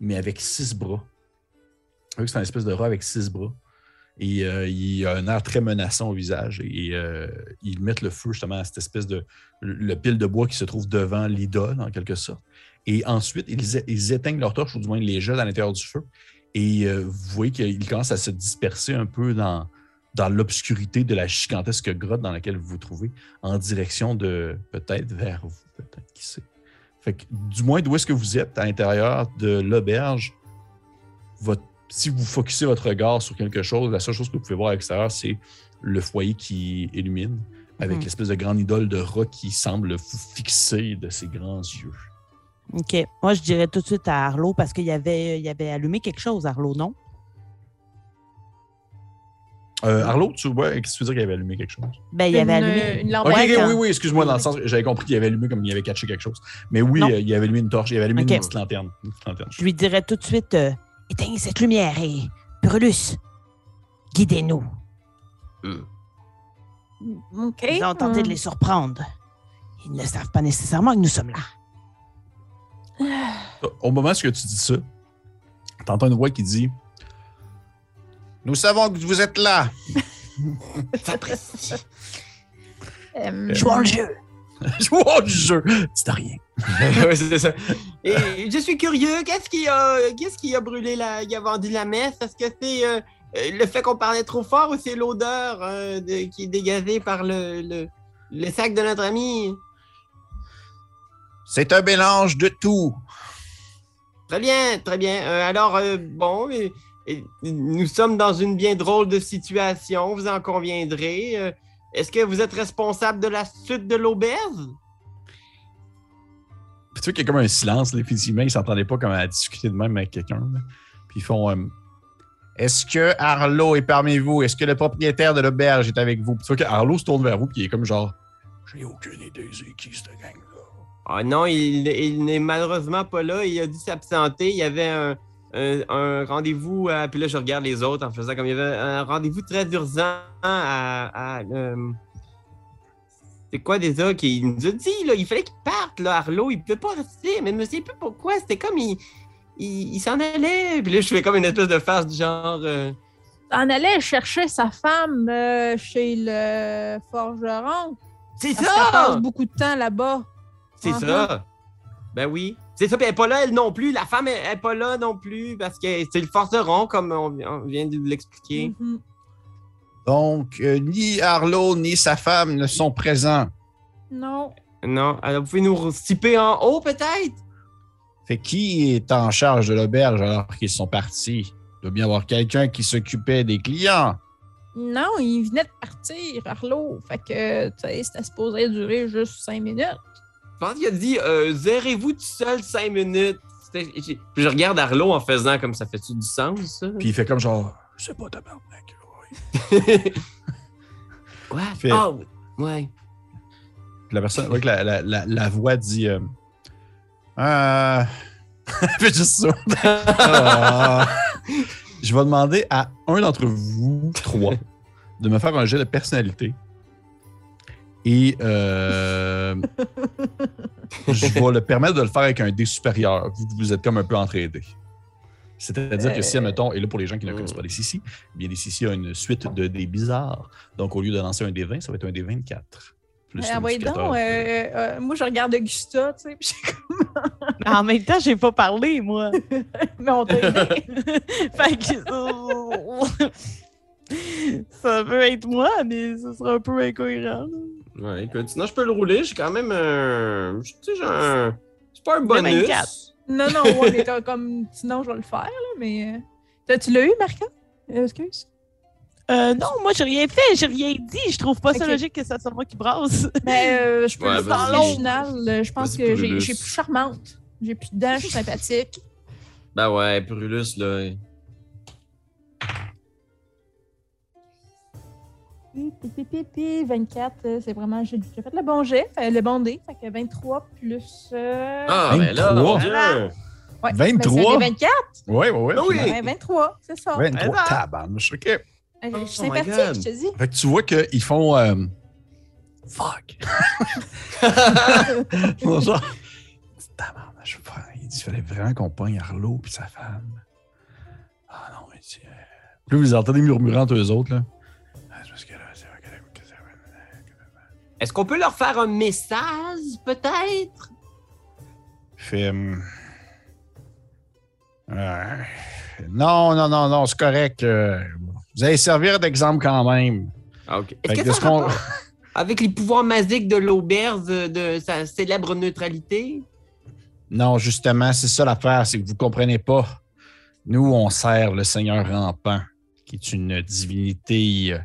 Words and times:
mais 0.00 0.16
avec 0.16 0.40
six 0.40 0.74
bras. 0.74 1.04
C'est 2.18 2.36
un 2.36 2.42
espèce 2.42 2.64
de 2.64 2.72
rat 2.72 2.86
avec 2.86 3.02
six 3.02 3.30
bras. 3.30 3.54
Et 4.18 4.46
euh, 4.46 4.66
il 4.66 5.06
a 5.06 5.16
un 5.16 5.28
air 5.28 5.42
très 5.42 5.60
menaçant 5.60 6.08
au 6.08 6.14
visage. 6.14 6.62
Et 6.64 6.94
euh, 6.94 7.28
ils 7.62 7.80
mettent 7.80 8.00
le 8.00 8.10
feu 8.10 8.32
justement 8.32 8.56
à 8.56 8.64
cette 8.64 8.78
espèce 8.78 9.06
de. 9.06 9.24
le 9.60 9.94
pile 9.94 10.16
de 10.16 10.26
bois 10.26 10.46
qui 10.46 10.56
se 10.56 10.64
trouve 10.64 10.88
devant 10.88 11.26
l'idole, 11.26 11.80
en 11.80 11.90
quelque 11.90 12.14
sorte. 12.14 12.42
Et 12.86 13.04
ensuite, 13.04 13.46
ils 13.48 14.12
éteignent 14.12 14.38
leur 14.38 14.54
torche, 14.54 14.74
ou 14.76 14.78
du 14.78 14.86
moins 14.86 14.98
ils 14.98 15.06
les 15.06 15.20
jettent 15.20 15.38
à 15.38 15.44
l'intérieur 15.44 15.72
du 15.72 15.84
feu. 15.84 16.00
Et 16.54 16.86
euh, 16.86 17.00
vous 17.00 17.34
voyez 17.34 17.52
qu'ils 17.52 17.86
commencent 17.86 18.12
à 18.12 18.16
se 18.16 18.30
disperser 18.30 18.94
un 18.94 19.04
peu 19.04 19.34
dans, 19.34 19.68
dans 20.14 20.30
l'obscurité 20.30 21.04
de 21.04 21.14
la 21.14 21.26
gigantesque 21.26 21.90
grotte 21.90 22.22
dans 22.22 22.32
laquelle 22.32 22.56
vous 22.56 22.68
vous 22.68 22.78
trouvez, 22.78 23.12
en 23.42 23.58
direction 23.58 24.14
de 24.14 24.58
peut-être 24.72 25.12
vers 25.12 25.46
vous, 25.46 25.60
peut-être, 25.76 26.12
qui 26.14 26.24
sait. 26.24 26.42
Fait 27.06 27.12
que, 27.14 27.22
du 27.30 27.62
moins, 27.62 27.80
d'où 27.80 27.94
est-ce 27.94 28.04
que 28.04 28.12
vous 28.12 28.36
êtes 28.36 28.58
à 28.58 28.64
l'intérieur 28.66 29.30
de 29.38 29.60
l'auberge, 29.60 30.34
votre- 31.40 31.62
si 31.88 32.10
vous 32.10 32.24
focussez 32.24 32.66
votre 32.66 32.88
regard 32.88 33.22
sur 33.22 33.36
quelque 33.36 33.62
chose, 33.62 33.92
la 33.92 34.00
seule 34.00 34.12
chose 34.14 34.28
que 34.28 34.34
vous 34.36 34.42
pouvez 34.42 34.56
voir 34.56 34.70
à 34.70 34.72
l'extérieur, 34.72 35.10
c'est 35.12 35.38
le 35.82 36.00
foyer 36.00 36.34
qui 36.34 36.90
illumine, 36.92 37.38
avec 37.78 37.98
Mhm. 37.98 38.02
l'espèce 38.04 38.28
de 38.28 38.34
grande 38.34 38.58
idole 38.58 38.88
de 38.88 38.98
rat 38.98 39.26
qui 39.26 39.52
semble 39.52 39.94
vous 39.94 40.18
fixer 40.34 40.96
de 40.96 41.08
ses 41.08 41.28
grands 41.28 41.60
yeux. 41.60 41.92
OK. 42.72 42.96
Moi, 43.22 43.34
je 43.34 43.42
dirais 43.42 43.68
tout 43.68 43.80
de 43.80 43.86
suite 43.86 44.08
à 44.08 44.26
Arlo 44.26 44.52
parce 44.52 44.72
qu'il 44.72 44.84
y 44.84 44.90
avait, 44.90 45.38
il 45.38 45.48
avait 45.48 45.70
allumé 45.70 46.00
quelque 46.00 46.18
chose, 46.20 46.44
Arlo, 46.44 46.74
non? 46.74 46.92
Euh, 49.84 50.04
Arlo, 50.06 50.32
tu 50.34 50.48
vois, 50.48 50.70
qu'est-ce 50.72 50.94
que 50.94 50.98
tu 50.98 51.04
veux 51.04 51.10
dire 51.10 51.14
qu'il 51.20 51.22
avait 51.24 51.34
allumé 51.34 51.56
quelque 51.58 51.70
chose? 51.70 51.84
Ben, 52.12 52.26
il 52.26 52.36
avait 52.38 52.54
allumé. 52.54 53.02
une 53.02 53.10
lampe 53.12 53.26
Ok, 53.26 53.34
à 53.36 53.44
ok, 53.44 53.54
camp. 53.54 53.68
oui, 53.68 53.74
oui, 53.74 53.88
excuse-moi, 53.88 54.24
dans 54.24 54.32
le 54.34 54.38
sens, 54.38 54.56
j'avais 54.64 54.82
compris 54.82 55.04
qu'il 55.04 55.16
avait 55.16 55.26
allumé 55.26 55.48
comme 55.48 55.62
il 55.64 55.70
avait 55.70 55.82
catché 55.82 56.06
quelque 56.06 56.22
chose. 56.22 56.40
Mais 56.70 56.80
oui, 56.80 57.02
euh, 57.02 57.20
il 57.20 57.34
avait 57.34 57.44
allumé 57.44 57.58
une 57.58 57.68
torche, 57.68 57.90
il 57.90 57.96
avait 57.96 58.06
allumé 58.06 58.22
une 58.22 58.28
petite 58.28 58.54
lanterne. 58.54 58.90
Une 59.04 59.10
petite 59.10 59.26
lanterne. 59.26 59.50
Je 59.52 59.62
lui 59.62 59.74
dirais 59.74 60.00
tout 60.00 60.16
de 60.16 60.24
suite 60.24 60.54
euh, 60.54 60.72
éteignez 61.10 61.38
cette 61.38 61.60
lumière 61.60 61.92
et 62.00 62.20
Brulus, 62.62 63.16
guidez-nous. 64.14 64.64
OK. 67.36 67.66
Ils 67.70 67.84
ont 67.84 67.94
tenté 67.94 68.22
de 68.22 68.28
les 68.28 68.36
surprendre. 68.36 69.02
Ils 69.84 69.92
ne 69.92 70.04
savent 70.04 70.30
pas 70.30 70.42
nécessairement 70.42 70.94
que 70.94 70.98
nous 71.00 71.08
sommes 71.08 71.30
là. 71.30 71.36
Au 73.82 73.90
moment 73.90 74.10
où 74.10 74.14
tu 74.14 74.30
dis 74.30 74.56
ça, 74.56 74.74
t'entends 75.84 76.06
une 76.06 76.14
voix 76.14 76.30
qui 76.30 76.42
dit 76.42 76.70
Nous 78.46 78.54
savons 78.54 78.88
que 78.90 78.98
vous 78.98 79.20
êtes 79.20 79.36
là. 79.38 79.68
Euh, 83.18 83.54
Jouons 83.54 83.78
le 83.78 83.84
jeu. 83.86 84.08
Jouons 84.80 85.02
au 85.02 85.26
jeu. 85.26 85.62
Dis 85.66 86.10
rien. 86.10 86.36
Ouais, 87.06 87.16
c'est 87.16 87.38
ça. 87.38 87.52
Et 88.04 88.50
je 88.50 88.58
suis 88.58 88.76
curieux, 88.76 89.22
qu'est-ce 89.24 89.48
qui 89.48 89.66
a, 89.68 89.98
qu'est-ce 90.18 90.36
qui 90.38 90.54
a 90.54 90.60
brûlé 90.60 90.96
la, 90.96 91.24
qui 91.24 91.34
a 91.34 91.40
vendu 91.40 91.70
la 91.70 91.84
messe? 91.86 92.14
Est-ce 92.20 92.36
que 92.36 92.54
c'est 92.60 92.86
euh, 92.86 93.00
euh, 93.36 93.50
le 93.58 93.66
fait 93.66 93.80
qu'on 93.82 93.96
parlait 93.96 94.22
trop 94.24 94.42
fort 94.42 94.70
ou 94.70 94.76
c'est 94.82 94.96
l'odeur 94.96 95.58
euh, 95.62 96.00
de- 96.00 96.28
qui 96.30 96.44
est 96.44 96.46
dégagée 96.46 97.00
par 97.00 97.22
le, 97.24 97.62
le, 97.62 97.88
le 98.32 98.50
sac 98.52 98.74
de 98.74 98.82
notre 98.82 99.02
ami? 99.02 99.54
C'est 101.46 101.72
un 101.72 101.80
mélange 101.82 102.36
de 102.36 102.48
tout. 102.48 102.94
Très 104.28 104.40
bien, 104.40 104.78
très 104.84 104.98
bien. 104.98 105.22
Euh, 105.22 105.48
alors, 105.48 105.76
euh, 105.76 105.96
bon, 105.98 106.48
et- 107.06 107.24
nous 107.42 107.86
sommes 107.86 108.16
dans 108.16 108.32
une 108.32 108.56
bien 108.56 108.74
drôle 108.74 109.08
de 109.08 109.18
situation, 109.20 110.14
vous 110.14 110.26
en 110.26 110.40
conviendrez. 110.40 111.36
Euh, 111.36 111.52
Est-ce 111.94 112.12
que 112.12 112.22
vous 112.24 112.40
êtes 112.42 112.52
responsable 112.52 113.20
de 113.20 113.28
la 113.28 113.44
suite 113.44 113.86
de 113.86 113.96
l'auberge? 113.96 114.66
Puis 116.94 117.02
tu 117.02 117.10
vois 117.10 117.12
qu'il 117.12 117.18
y 117.18 117.28
a 117.28 117.32
comme 117.32 117.40
un 117.42 117.48
silence, 117.48 117.92
là, 117.94 118.00
effectivement, 118.00 118.42
ils 118.42 118.50
s'entendaient 118.50 118.84
pas 118.84 118.98
comme 118.98 119.12
à 119.12 119.26
discuter 119.26 119.68
de 119.68 119.74
même 119.74 119.96
avec 119.96 120.10
quelqu'un. 120.10 120.42
Puis 121.08 121.20
ils 121.20 121.22
font 121.22 121.48
euh, 121.50 121.56
Est-ce 122.56 122.84
que 122.86 123.14
Arlo 123.18 123.76
est 123.76 123.82
parmi 123.82 124.18
vous? 124.18 124.42
Est-ce 124.42 124.56
que 124.56 124.64
le 124.64 124.74
propriétaire 124.74 125.34
de 125.34 125.40
l'auberge 125.40 125.88
est 125.88 125.98
avec 125.98 126.20
vous? 126.22 126.34
Puis 126.36 126.44
tu 126.44 126.48
vois 126.48 126.56
que 126.56 126.64
Arlo 126.64 126.98
se 126.98 127.04
tourne 127.04 127.22
vers 127.22 127.38
vous, 127.38 127.46
puis 127.46 127.62
il 127.62 127.64
est 127.66 127.68
comme 127.68 127.84
genre 127.84 128.12
J'ai 128.74 128.84
aucune 128.84 129.20
idée 129.22 129.48
c'est 129.52 129.74
qui 129.76 129.94
cette 129.94 130.06
gang-là? 130.20 130.40
Ah 131.08 131.22
non, 131.22 131.46
il, 131.46 131.86
il 131.86 132.24
n'est 132.24 132.40
malheureusement 132.40 133.04
pas 133.04 133.22
là. 133.22 133.44
Il 133.44 133.58
a 133.60 133.66
dû 133.66 133.78
s'absenter. 133.78 134.50
Il 134.50 134.56
y 134.56 134.62
avait 134.62 134.88
un, 134.88 135.16
un- 135.54 135.82
un 135.88 136.24
rendez-vous. 136.24 136.88
à- 136.88 137.08
Puis 137.08 137.20
là, 137.20 137.28
je 137.28 137.36
regarde 137.36 137.64
les 137.64 137.82
autres 137.82 138.06
en 138.06 138.10
faisant 138.12 138.34
comme 138.34 138.46
il 138.46 138.56
y 138.56 138.60
avait 138.60 138.76
un 138.76 139.02
rendez-vous 139.04 139.42
très 139.42 139.64
urgent 139.66 140.18
à. 140.42 141.10
à, 141.38 141.40
euh, 141.42 141.92
c'est 143.52 143.60
quoi 143.60 143.78
déjà 143.78 144.12
qu'il 144.14 144.46
nous 144.48 144.66
a 144.66 144.70
dit? 144.72 145.04
Là, 145.06 145.14
il 145.14 145.24
fallait 145.26 145.44
qu'il 145.44 145.54
parte, 145.64 146.00
là, 146.00 146.16
Arlo. 146.16 146.50
Il 146.50 146.56
ne 146.58 146.62
pouvait 146.62 146.76
pas 146.76 146.94
rester. 146.94 147.40
Mais 147.42 147.50
je 147.52 147.56
me 147.56 147.64
sais 147.64 147.80
plus 147.80 147.94
pourquoi. 147.98 148.34
C'était 148.40 148.56
comme 148.58 148.76
il. 148.76 148.96
Il, 149.58 149.94
il 149.94 150.00
s'en 150.00 150.14
allait. 150.20 150.82
Puis 150.82 150.92
là, 150.92 151.00
je 151.00 151.08
fais 151.08 151.22
comme 151.22 151.36
une 151.36 151.44
espèce 151.46 151.68
de 151.68 151.78
face 151.78 152.06
du 152.06 152.16
genre. 152.16 152.60
euh, 152.62 152.92
en 153.52 153.70
allait 153.70 154.00
chercher 154.00 154.48
sa 154.48 154.70
femme 154.70 155.28
euh, 155.30 155.76
chez 155.78 156.16
le 156.18 156.98
forgeron. 157.12 157.96
c'est 158.38 158.54
Parce 158.54 158.66
qu'elle 158.66 158.92
passe 158.92 159.06
ça! 159.14 159.16
beaucoup 159.20 159.44
de 159.44 159.52
temps 159.56 159.76
là-bas. 159.76 160.22
C'est 160.78 160.90
Uh-huh. 160.90 161.06
ça. 161.06 161.44
Ben 162.14 162.26
oui. 162.26 162.56
C'est 162.76 162.88
ça, 162.88 162.96
puis 162.96 163.04
elle 163.06 163.12
n'est 163.12 163.16
pas 163.16 163.26
là, 163.26 163.44
elle 163.44 163.54
non 163.54 163.72
plus. 163.72 163.90
La 163.90 164.04
femme, 164.04 164.26
n'est 164.26 164.56
pas 164.56 164.74
là 164.74 164.98
non 164.98 165.16
plus 165.16 165.56
parce 165.56 165.78
que 165.78 166.04
c'est 166.12 166.20
le 166.20 166.26
forceron, 166.26 166.86
comme 166.86 167.10
on, 167.10 167.36
on 167.40 167.60
vient 167.64 167.86
de 167.86 167.98
l'expliquer. 168.06 168.74
Mhm. 168.78 169.00
Donc, 170.06 170.60
euh, 170.60 170.78
ni 170.78 171.20
Arlo 171.20 171.74
ni 171.74 171.96
sa 171.96 172.16
femme 172.16 172.54
ne 172.54 172.66
sont 172.66 172.92
présents. 172.92 173.48
Non. 174.10 174.52
Non, 174.84 175.18
alors 175.22 175.42
vous 175.42 175.48
pouvez 175.48 175.62
nous 175.62 175.90
stiper 175.90 176.38
en 176.38 176.60
haut 176.60 176.80
peut-être? 176.80 177.34
Fait 178.28 178.38
qui 178.38 178.94
est 178.94 179.10
en 179.10 179.30
charge 179.30 179.68
de 179.68 179.74
l'auberge 179.74 180.20
alors 180.20 180.46
qu'ils 180.58 180.70
sont 180.70 180.86
partis? 180.86 181.52
Il 181.52 181.82
doit 181.82 181.90
bien 181.90 182.04
y 182.04 182.06
avoir 182.06 182.26
quelqu'un 182.26 182.68
qui 182.68 182.84
s'occupait 182.84 183.42
des 183.42 183.58
clients. 183.58 184.16
Non, 184.76 185.08
il 185.18 185.48
venait 185.48 185.64
de 185.64 185.70
partir, 185.80 186.42
Arlo. 186.44 187.00
Fait 187.08 187.18
que, 187.18 187.68
tu 187.68 187.74
sais, 187.78 188.02
c'était 188.04 188.22
supposé 188.22 188.68
durer 188.68 189.08
juste 189.08 189.38
cinq 189.42 189.62
minutes. 189.62 189.86
Je 190.60 190.66
pense 190.66 190.74
qu'il 190.74 190.86
a 190.86 190.90
dit 190.90 191.18
euh, 191.18 191.52
Zérez-vous 191.54 192.12
tout 192.12 192.20
seul 192.20 192.62
cinq 192.62 192.90
minutes. 192.92 193.38
Puis 193.72 194.18
je 194.42 194.48
regarde 194.48 194.78
Arlo 194.78 195.12
en 195.12 195.20
faisant 195.20 195.58
comme 195.58 195.74
ça 195.74 195.84
fait-tu 195.86 196.14
du 196.14 196.22
sens, 196.26 196.58
ça? 196.80 196.88
Puis 196.98 197.08
il 197.08 197.14
fait 197.14 197.26
comme 197.26 197.38
genre, 197.40 197.74
je 197.98 198.06
sais 198.06 198.14
pas? 198.14 198.24
Fait- 201.78 201.90
Ah, 201.92 202.10
oui. 202.10 202.24
ouais. 202.58 202.88
Puis 204.08 204.14
la 204.14 204.20
personne, 204.20 204.50
ouais, 204.50 204.60
que 204.60 204.66
la, 204.66 204.82
la, 204.84 205.02
la, 205.02 205.26
la 205.26 205.48
voix 205.48 205.76
dit, 205.76 206.08
euh, 206.08 206.20
euh... 207.38 208.02
fait 208.98 209.14
juste 209.14 209.42
ça. 209.42 209.48
Ah. 209.84 211.06
Je 212.02 212.14
vais 212.14 212.20
demander 212.24 212.64
à 212.70 212.88
un 213.08 213.20
d'entre 213.20 213.46
vous 213.46 214.10
trois 214.14 214.54
de 215.20 215.28
me 215.28 215.38
faire 215.38 215.56
un 215.56 215.64
jet 215.66 215.78
de 215.78 215.84
personnalité. 215.84 216.54
Et 218.08 218.36
euh, 218.40 219.56
je 221.08 221.26
vais 221.26 221.52
le 221.52 221.60
permettre 221.60 221.94
de 221.94 222.02
le 222.02 222.08
faire 222.08 222.22
avec 222.22 222.40
un 222.40 222.52
dé 222.52 222.64
supérieur. 222.64 223.32
Vous, 223.34 223.48
vous 223.58 223.72
êtes 223.72 223.82
comme 223.82 223.98
un 223.98 224.04
peu 224.04 224.16
entraidés. 224.16 224.62
C'est-à-dire 225.58 226.14
que 226.14 226.22
si, 226.22 226.36
admettons, 226.36 226.72
et 226.72 226.78
là 226.78 226.86
pour 226.86 227.00
les 227.00 227.08
gens 227.08 227.18
qui 227.18 227.26
ne 227.26 227.32
connaissent 227.32 227.52
pas 227.52 227.62
les 227.62 227.68
Sissi, 227.68 228.00
eh 228.06 228.38
bien 228.38 228.48
les 228.48 228.54
Sissi 228.54 228.86
ont 228.86 228.92
une 228.92 229.12
suite 229.12 229.52
de 229.52 229.66
dés 229.66 229.86
bizarres. 229.86 230.50
Donc 230.78 230.94
au 230.94 231.02
lieu 231.02 231.10
de 231.10 231.18
lancer 231.18 231.44
un 231.44 231.50
dé 231.50 231.64
20, 231.64 231.80
ça 231.80 231.90
va 231.90 231.96
être 231.96 232.04
un 232.04 232.12
dé 232.12 232.22
24. 232.22 232.94
Plus 233.28 233.42
Ah, 233.52 233.58
ouais, 233.58 233.78
donc, 233.78 233.96
euh, 233.96 234.12
euh, 234.14 235.00
moi, 235.00 235.16
je 235.16 235.24
regarde 235.24 235.52
Augusta, 235.52 236.12
tu 236.12 236.30
sais, 236.30 236.36
puis 236.38 236.48
j'ai 236.48 236.72
comme, 236.72 237.24
En 237.66 237.82
même 237.82 238.04
temps, 238.04 238.20
j'ai 238.20 238.36
pas 238.36 238.52
parlé, 238.52 239.00
moi. 239.00 239.32
mais 239.98 240.12
on 240.12 240.24
t'a 240.24 240.38
aidé. 240.38 240.84
fait 241.56 241.76
que. 241.76 242.04
Ça 244.70 245.02
peut 245.04 245.22
être 245.22 245.48
moi, 245.48 245.68
mais 245.84 246.16
ça 246.16 246.32
sera 246.32 246.52
un 246.52 246.60
peu 246.60 246.80
incohérent. 246.80 247.40
là. 247.40 247.58
Ouais, 247.98 248.24
écoute, 248.24 248.48
sinon 248.48 248.66
je 248.66 248.74
peux 248.74 248.84
le 248.84 248.90
rouler. 248.92 249.24
J'ai 249.24 249.34
quand 249.34 249.50
même 249.50 249.72
un. 249.72 250.60
Tu 250.62 250.72
sais, 250.82 250.92
j'ai 250.96 251.04
un. 251.04 251.56
C'est 251.94 252.04
pas 252.04 252.18
un 252.18 252.22
bonus. 252.22 252.66
24. 252.66 252.88
Non, 253.28 253.50
non, 253.50 253.80
ouais, 253.80 253.90
mais 253.90 254.04
t'as 254.04 254.20
comme, 254.20 254.66
sinon, 254.72 255.02
je 255.02 255.08
vais 255.10 255.16
le 255.16 255.22
faire, 255.22 255.40
là, 255.44 255.78
mais. 255.78 256.14
euh, 256.14 256.18
t'as- 256.66 256.78
Tu 256.78 256.92
l'as 256.92 257.04
eu, 257.04 257.12
Marca? 257.18 257.46
Euh, 257.90 258.04
excuse. 258.04 258.48
Euh, 259.28 259.54
non, 259.54 259.66
moi, 259.82 259.90
j'ai 259.92 260.04
rien 260.04 260.28
fait, 260.28 260.54
j'ai 260.54 260.66
rien 260.66 260.92
dit. 260.92 261.32
Je 261.32 261.38
trouve 261.38 261.60
pas 261.60 261.74
ça 261.74 261.84
logique 261.86 262.12
que 262.12 262.22
ça 262.22 262.38
soit 262.38 262.52
moi 262.52 262.64
qui 262.64 262.76
brasse. 262.76 263.26
Mais 263.44 263.78
euh, 263.80 264.06
je 264.06 264.16
peux 264.18 264.26
Ouais, 264.28 264.36
le 264.36 264.42
faire 264.44 264.56
vas-y. 264.70 264.76
original. 264.76 265.48
euh, 265.48 265.64
Je 265.64 265.72
pense 265.72 265.96
que 265.96 266.14
j'ai 266.14 266.38
j'ai 266.38 266.54
plus 266.54 266.68
charmante. 266.68 267.38
J'ai 267.60 267.74
plus 267.74 267.88
de 267.92 267.98
dents, 267.98 268.14
je 268.16 268.20
suis 268.20 268.30
sympathique. 268.30 269.00
Ben 269.74 269.90
ouais, 269.90 270.20
Brulus, 270.20 270.76
là. 270.76 271.10
24, 276.86 277.34
euh, 277.44 277.60
c'est 277.64 277.72
vraiment. 277.72 278.02
J'ai 278.04 278.18
fait 278.20 278.54
le 278.54 278.62
bon 278.62 278.82
jet, 278.84 279.10
le 279.18 279.40
bon 279.40 279.60
dé. 279.60 279.80
Fait 279.86 279.94
que 279.94 280.12
23 280.12 280.66
plus. 280.80 281.30
euh, 281.32 281.86
Ah, 281.88 282.14
ben 282.16 282.32
là, 282.34 282.52
23. 282.52 282.62
mon 282.62 282.78
Dieu. 282.78 282.92
ouais, 283.82 283.92
23? 283.92 283.92
ben, 283.92 284.20
c'est 284.20 284.28
des 284.58 284.64
24? 284.70 284.92
Ouais. 285.28 285.48
Ah 285.76 285.82
oui. 285.88 285.96
Ouais, 285.98 286.22
23, 286.22 286.78
c'est 286.80 286.98
ça. 286.98 287.16
23 287.16 287.42
Attends. 287.58 287.68
tabarnouche, 287.68 288.32
OK. 288.32 288.46
Euh, 288.48 288.58
Je 289.02 289.16
Oh 289.16 289.26
sympathique, 289.26 289.66
God. 289.72 289.94
je 289.94 290.00
te 290.00 290.08
dis. 290.08 290.26
Fait 290.38 290.48
que 290.48 290.54
tu 290.54 290.66
vois 290.66 290.82
qu'ils 290.82 291.22
font. 291.22 291.56
euh, 291.56 291.74
Fuck. 292.88 293.36
Genre. 295.62 296.02
Je 297.44 297.56
veux 297.56 297.62
pas. 297.62 297.74
Il 298.02 298.10
fallait 298.22 298.40
vraiment 298.40 298.74
qu'on 298.74 298.90
pogne 298.90 299.18
Arlo 299.20 299.58
puis 299.62 299.70
sa 299.70 299.86
femme. 299.86 300.40
Ah 301.48 301.70
non, 301.72 301.86
mais 301.92 302.00
tu. 302.00 302.20
euh, 302.26 302.30
là, 302.90 302.98
vous 302.98 303.14
entendez 303.14 303.40
murmurant 303.40 303.82
entre 303.82 303.94
eux 303.94 304.10
autres, 304.10 304.32
là. 304.34 304.42
Est-ce 308.06 308.12
qu'on 308.12 308.24
peut 308.24 308.38
leur 308.38 308.54
faire 308.54 308.78
un 308.78 308.86
message, 308.86 309.98
peut-être? 310.04 310.92
Fait. 312.16 312.52
euh, 314.92 315.36
Non, 316.08 316.54
non, 316.54 316.68
non, 316.68 316.88
non, 316.88 317.04
c'est 317.06 317.18
correct. 317.18 317.64
euh, 317.64 318.00
Vous 318.54 318.62
allez 318.62 318.76
servir 318.76 319.18
d'exemple 319.18 319.60
quand 319.60 319.90
même. 319.90 320.30
Ah, 320.68 320.78
ok. 320.78 320.94
Est-ce 321.02 321.20
que 321.20 321.32
ça 321.32 321.66
avec 322.36 322.60
les 322.60 322.68
pouvoirs 322.68 323.02
magiques 323.02 323.48
de 323.48 323.56
l'auberge 323.56 324.26
de, 324.26 324.78
sa 324.78 325.04
célèbre 325.04 325.56
neutralité? 325.56 326.44
Non, 327.28 327.58
justement, 327.58 328.12
c'est 328.12 328.28
ça 328.28 328.44
l'affaire, 328.44 328.86
c'est 328.86 329.02
que 329.02 329.08
vous 329.08 329.16
comprenez 329.16 329.58
pas. 329.58 329.84
Nous, 330.64 330.94
on 330.94 331.10
sert 331.10 331.50
le 331.52 331.64
Seigneur 331.64 332.08
rampant, 332.08 332.60
qui 333.04 333.16
est 333.16 333.32
une 333.32 333.62
divinité 333.62 334.74
euh, 334.74 334.78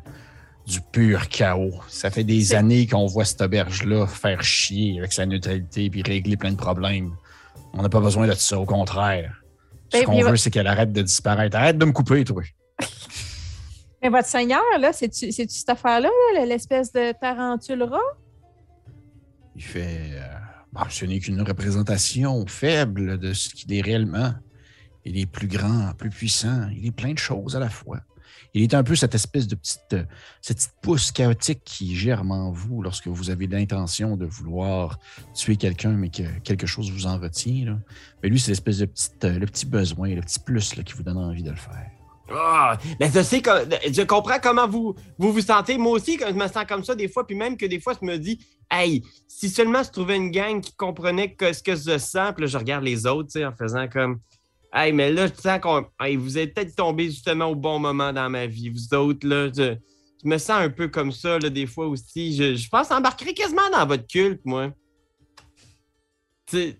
du 0.66 0.80
pur 0.80 1.28
chaos. 1.28 1.74
Ça 1.88 2.10
fait 2.10 2.24
des 2.24 2.54
années 2.54 2.86
qu'on 2.86 3.06
voit 3.06 3.24
cette 3.24 3.40
auberge-là 3.40 4.06
faire 4.06 4.42
chier 4.42 4.98
avec 4.98 5.12
sa 5.12 5.26
neutralité 5.26 5.90
puis 5.90 6.02
régler 6.02 6.36
plein 6.36 6.52
de 6.52 6.56
problèmes. 6.56 7.14
On 7.72 7.82
n'a 7.82 7.88
pas 7.88 8.00
besoin 8.00 8.26
de 8.26 8.32
ça, 8.34 8.58
au 8.58 8.66
contraire. 8.66 9.42
Ce 9.92 9.98
Ben, 9.98 10.04
qu'on 10.04 10.20
veut, 10.22 10.36
c'est 10.36 10.50
qu'elle 10.50 10.66
arrête 10.66 10.92
de 10.92 11.02
disparaître. 11.02 11.56
Arrête 11.56 11.78
de 11.78 11.84
me 11.84 11.92
couper, 11.92 12.24
toi. 12.24 12.42
Mais 14.02 14.08
votre 14.08 14.26
seigneur, 14.28 14.62
là, 14.80 14.92
c'est-tu 14.92 15.30
cette 15.32 15.68
affaire-là, 15.68 16.08
là, 16.34 16.44
l'espèce 16.46 16.92
de 16.92 17.12
tarentule 17.20 17.82
rat? 17.84 17.98
Il 19.54 19.62
fait. 19.62 20.12
euh, 20.14 20.22
bon, 20.72 20.82
ce 20.88 21.04
n'est 21.04 21.18
qu'une 21.20 21.40
représentation 21.42 22.44
faible 22.46 23.18
de 23.18 23.32
ce 23.32 23.50
qu'il 23.50 23.72
est 23.74 23.80
réellement. 23.82 24.32
Il 25.04 25.18
est 25.18 25.26
plus 25.26 25.46
grand, 25.48 25.92
plus 25.96 26.10
puissant. 26.10 26.68
Il 26.76 26.86
est 26.86 26.92
plein 26.92 27.12
de 27.12 27.18
choses 27.18 27.54
à 27.56 27.58
la 27.60 27.68
fois. 27.70 28.00
Il 28.54 28.62
est 28.62 28.74
un 28.74 28.82
peu 28.82 28.94
cette 28.94 29.14
espèce 29.14 29.46
de 29.46 29.54
petite, 29.54 29.94
euh, 29.94 30.04
cette 30.42 30.70
pousse 30.82 31.10
chaotique 31.10 31.62
qui 31.64 31.96
germe 31.96 32.32
en 32.32 32.50
vous 32.50 32.82
lorsque 32.82 33.08
vous 33.08 33.30
avez 33.30 33.46
l'intention 33.46 34.16
de 34.16 34.26
vouloir 34.26 34.98
tuer 35.34 35.56
quelqu'un, 35.56 35.92
mais 35.92 36.10
que 36.10 36.22
quelque 36.40 36.66
chose 36.66 36.90
vous 36.90 37.06
en 37.06 37.18
retient. 37.18 37.80
Mais 38.22 38.28
lui, 38.28 38.38
c'est 38.38 38.50
l'espèce 38.50 38.78
de 38.78 38.86
petite, 38.86 39.24
euh, 39.24 39.38
le 39.38 39.46
petit 39.46 39.64
besoin, 39.64 40.14
le 40.14 40.20
petit 40.20 40.38
plus 40.38 40.76
là, 40.76 40.82
qui 40.82 40.92
vous 40.92 41.02
donne 41.02 41.16
envie 41.16 41.42
de 41.42 41.50
le 41.50 41.56
faire. 41.56 41.90
Ah, 42.30 42.78
ben 42.98 43.10
je 43.12 43.22
sais, 43.22 43.42
je 43.42 44.02
comprends 44.02 44.38
comment 44.42 44.68
vous, 44.68 44.94
vous 45.18 45.40
sentez. 45.40 45.76
Moi 45.76 45.92
aussi, 45.92 46.18
je 46.18 46.32
me 46.32 46.46
sens 46.46 46.64
comme 46.68 46.84
ça 46.84 46.94
des 46.94 47.08
fois, 47.08 47.26
puis 47.26 47.36
même 47.36 47.56
que 47.56 47.66
des 47.66 47.80
fois, 47.80 47.94
je 48.00 48.06
me 48.06 48.16
dis, 48.16 48.38
hey, 48.70 49.02
si 49.28 49.48
seulement 49.48 49.82
je 49.82 49.90
trouvais 49.90 50.16
une 50.16 50.30
gang 50.30 50.60
qui 50.60 50.74
comprenait 50.74 51.36
ce 51.40 51.62
que 51.62 51.74
je 51.74 51.98
sens, 51.98 52.32
puis 52.34 52.44
là, 52.44 52.46
je 52.46 52.56
regarde 52.56 52.84
les 52.84 53.06
autres, 53.06 53.38
en 53.42 53.52
faisant 53.52 53.88
comme, 53.88 54.20
hey, 54.72 54.92
mais 54.92 55.10
là, 55.12 55.26
je 55.26 55.34
sens 55.40 55.60
qu'on, 55.60 55.86
hey, 56.00 56.16
vous 56.16 56.38
êtes 56.38 56.54
peut-être 56.54 56.74
tombé 56.76 57.04
justement 57.06 57.46
au 57.46 57.54
bon 57.54 57.78
moment 57.78 58.12
dans 58.12 58.28
ma 58.30 58.46
vie, 58.46 58.70
vous 58.70 58.94
autres, 58.96 59.26
là, 59.26 59.48
je, 59.54 59.74
je 60.22 60.28
me 60.28 60.38
sens 60.38 60.60
un 60.62 60.70
peu 60.70 60.88
comme 60.88 61.12
ça, 61.12 61.38
là, 61.38 61.50
des 61.50 61.66
fois 61.66 61.86
aussi. 61.88 62.36
Je, 62.36 62.54
je 62.54 62.68
pense 62.68 62.90
embarquerai 62.90 63.34
quasiment 63.34 63.68
dans 63.72 63.86
votre 63.86 64.06
culte, 64.06 64.40
moi. 64.44 64.72
Tu 66.46 66.56
sais, 66.56 66.76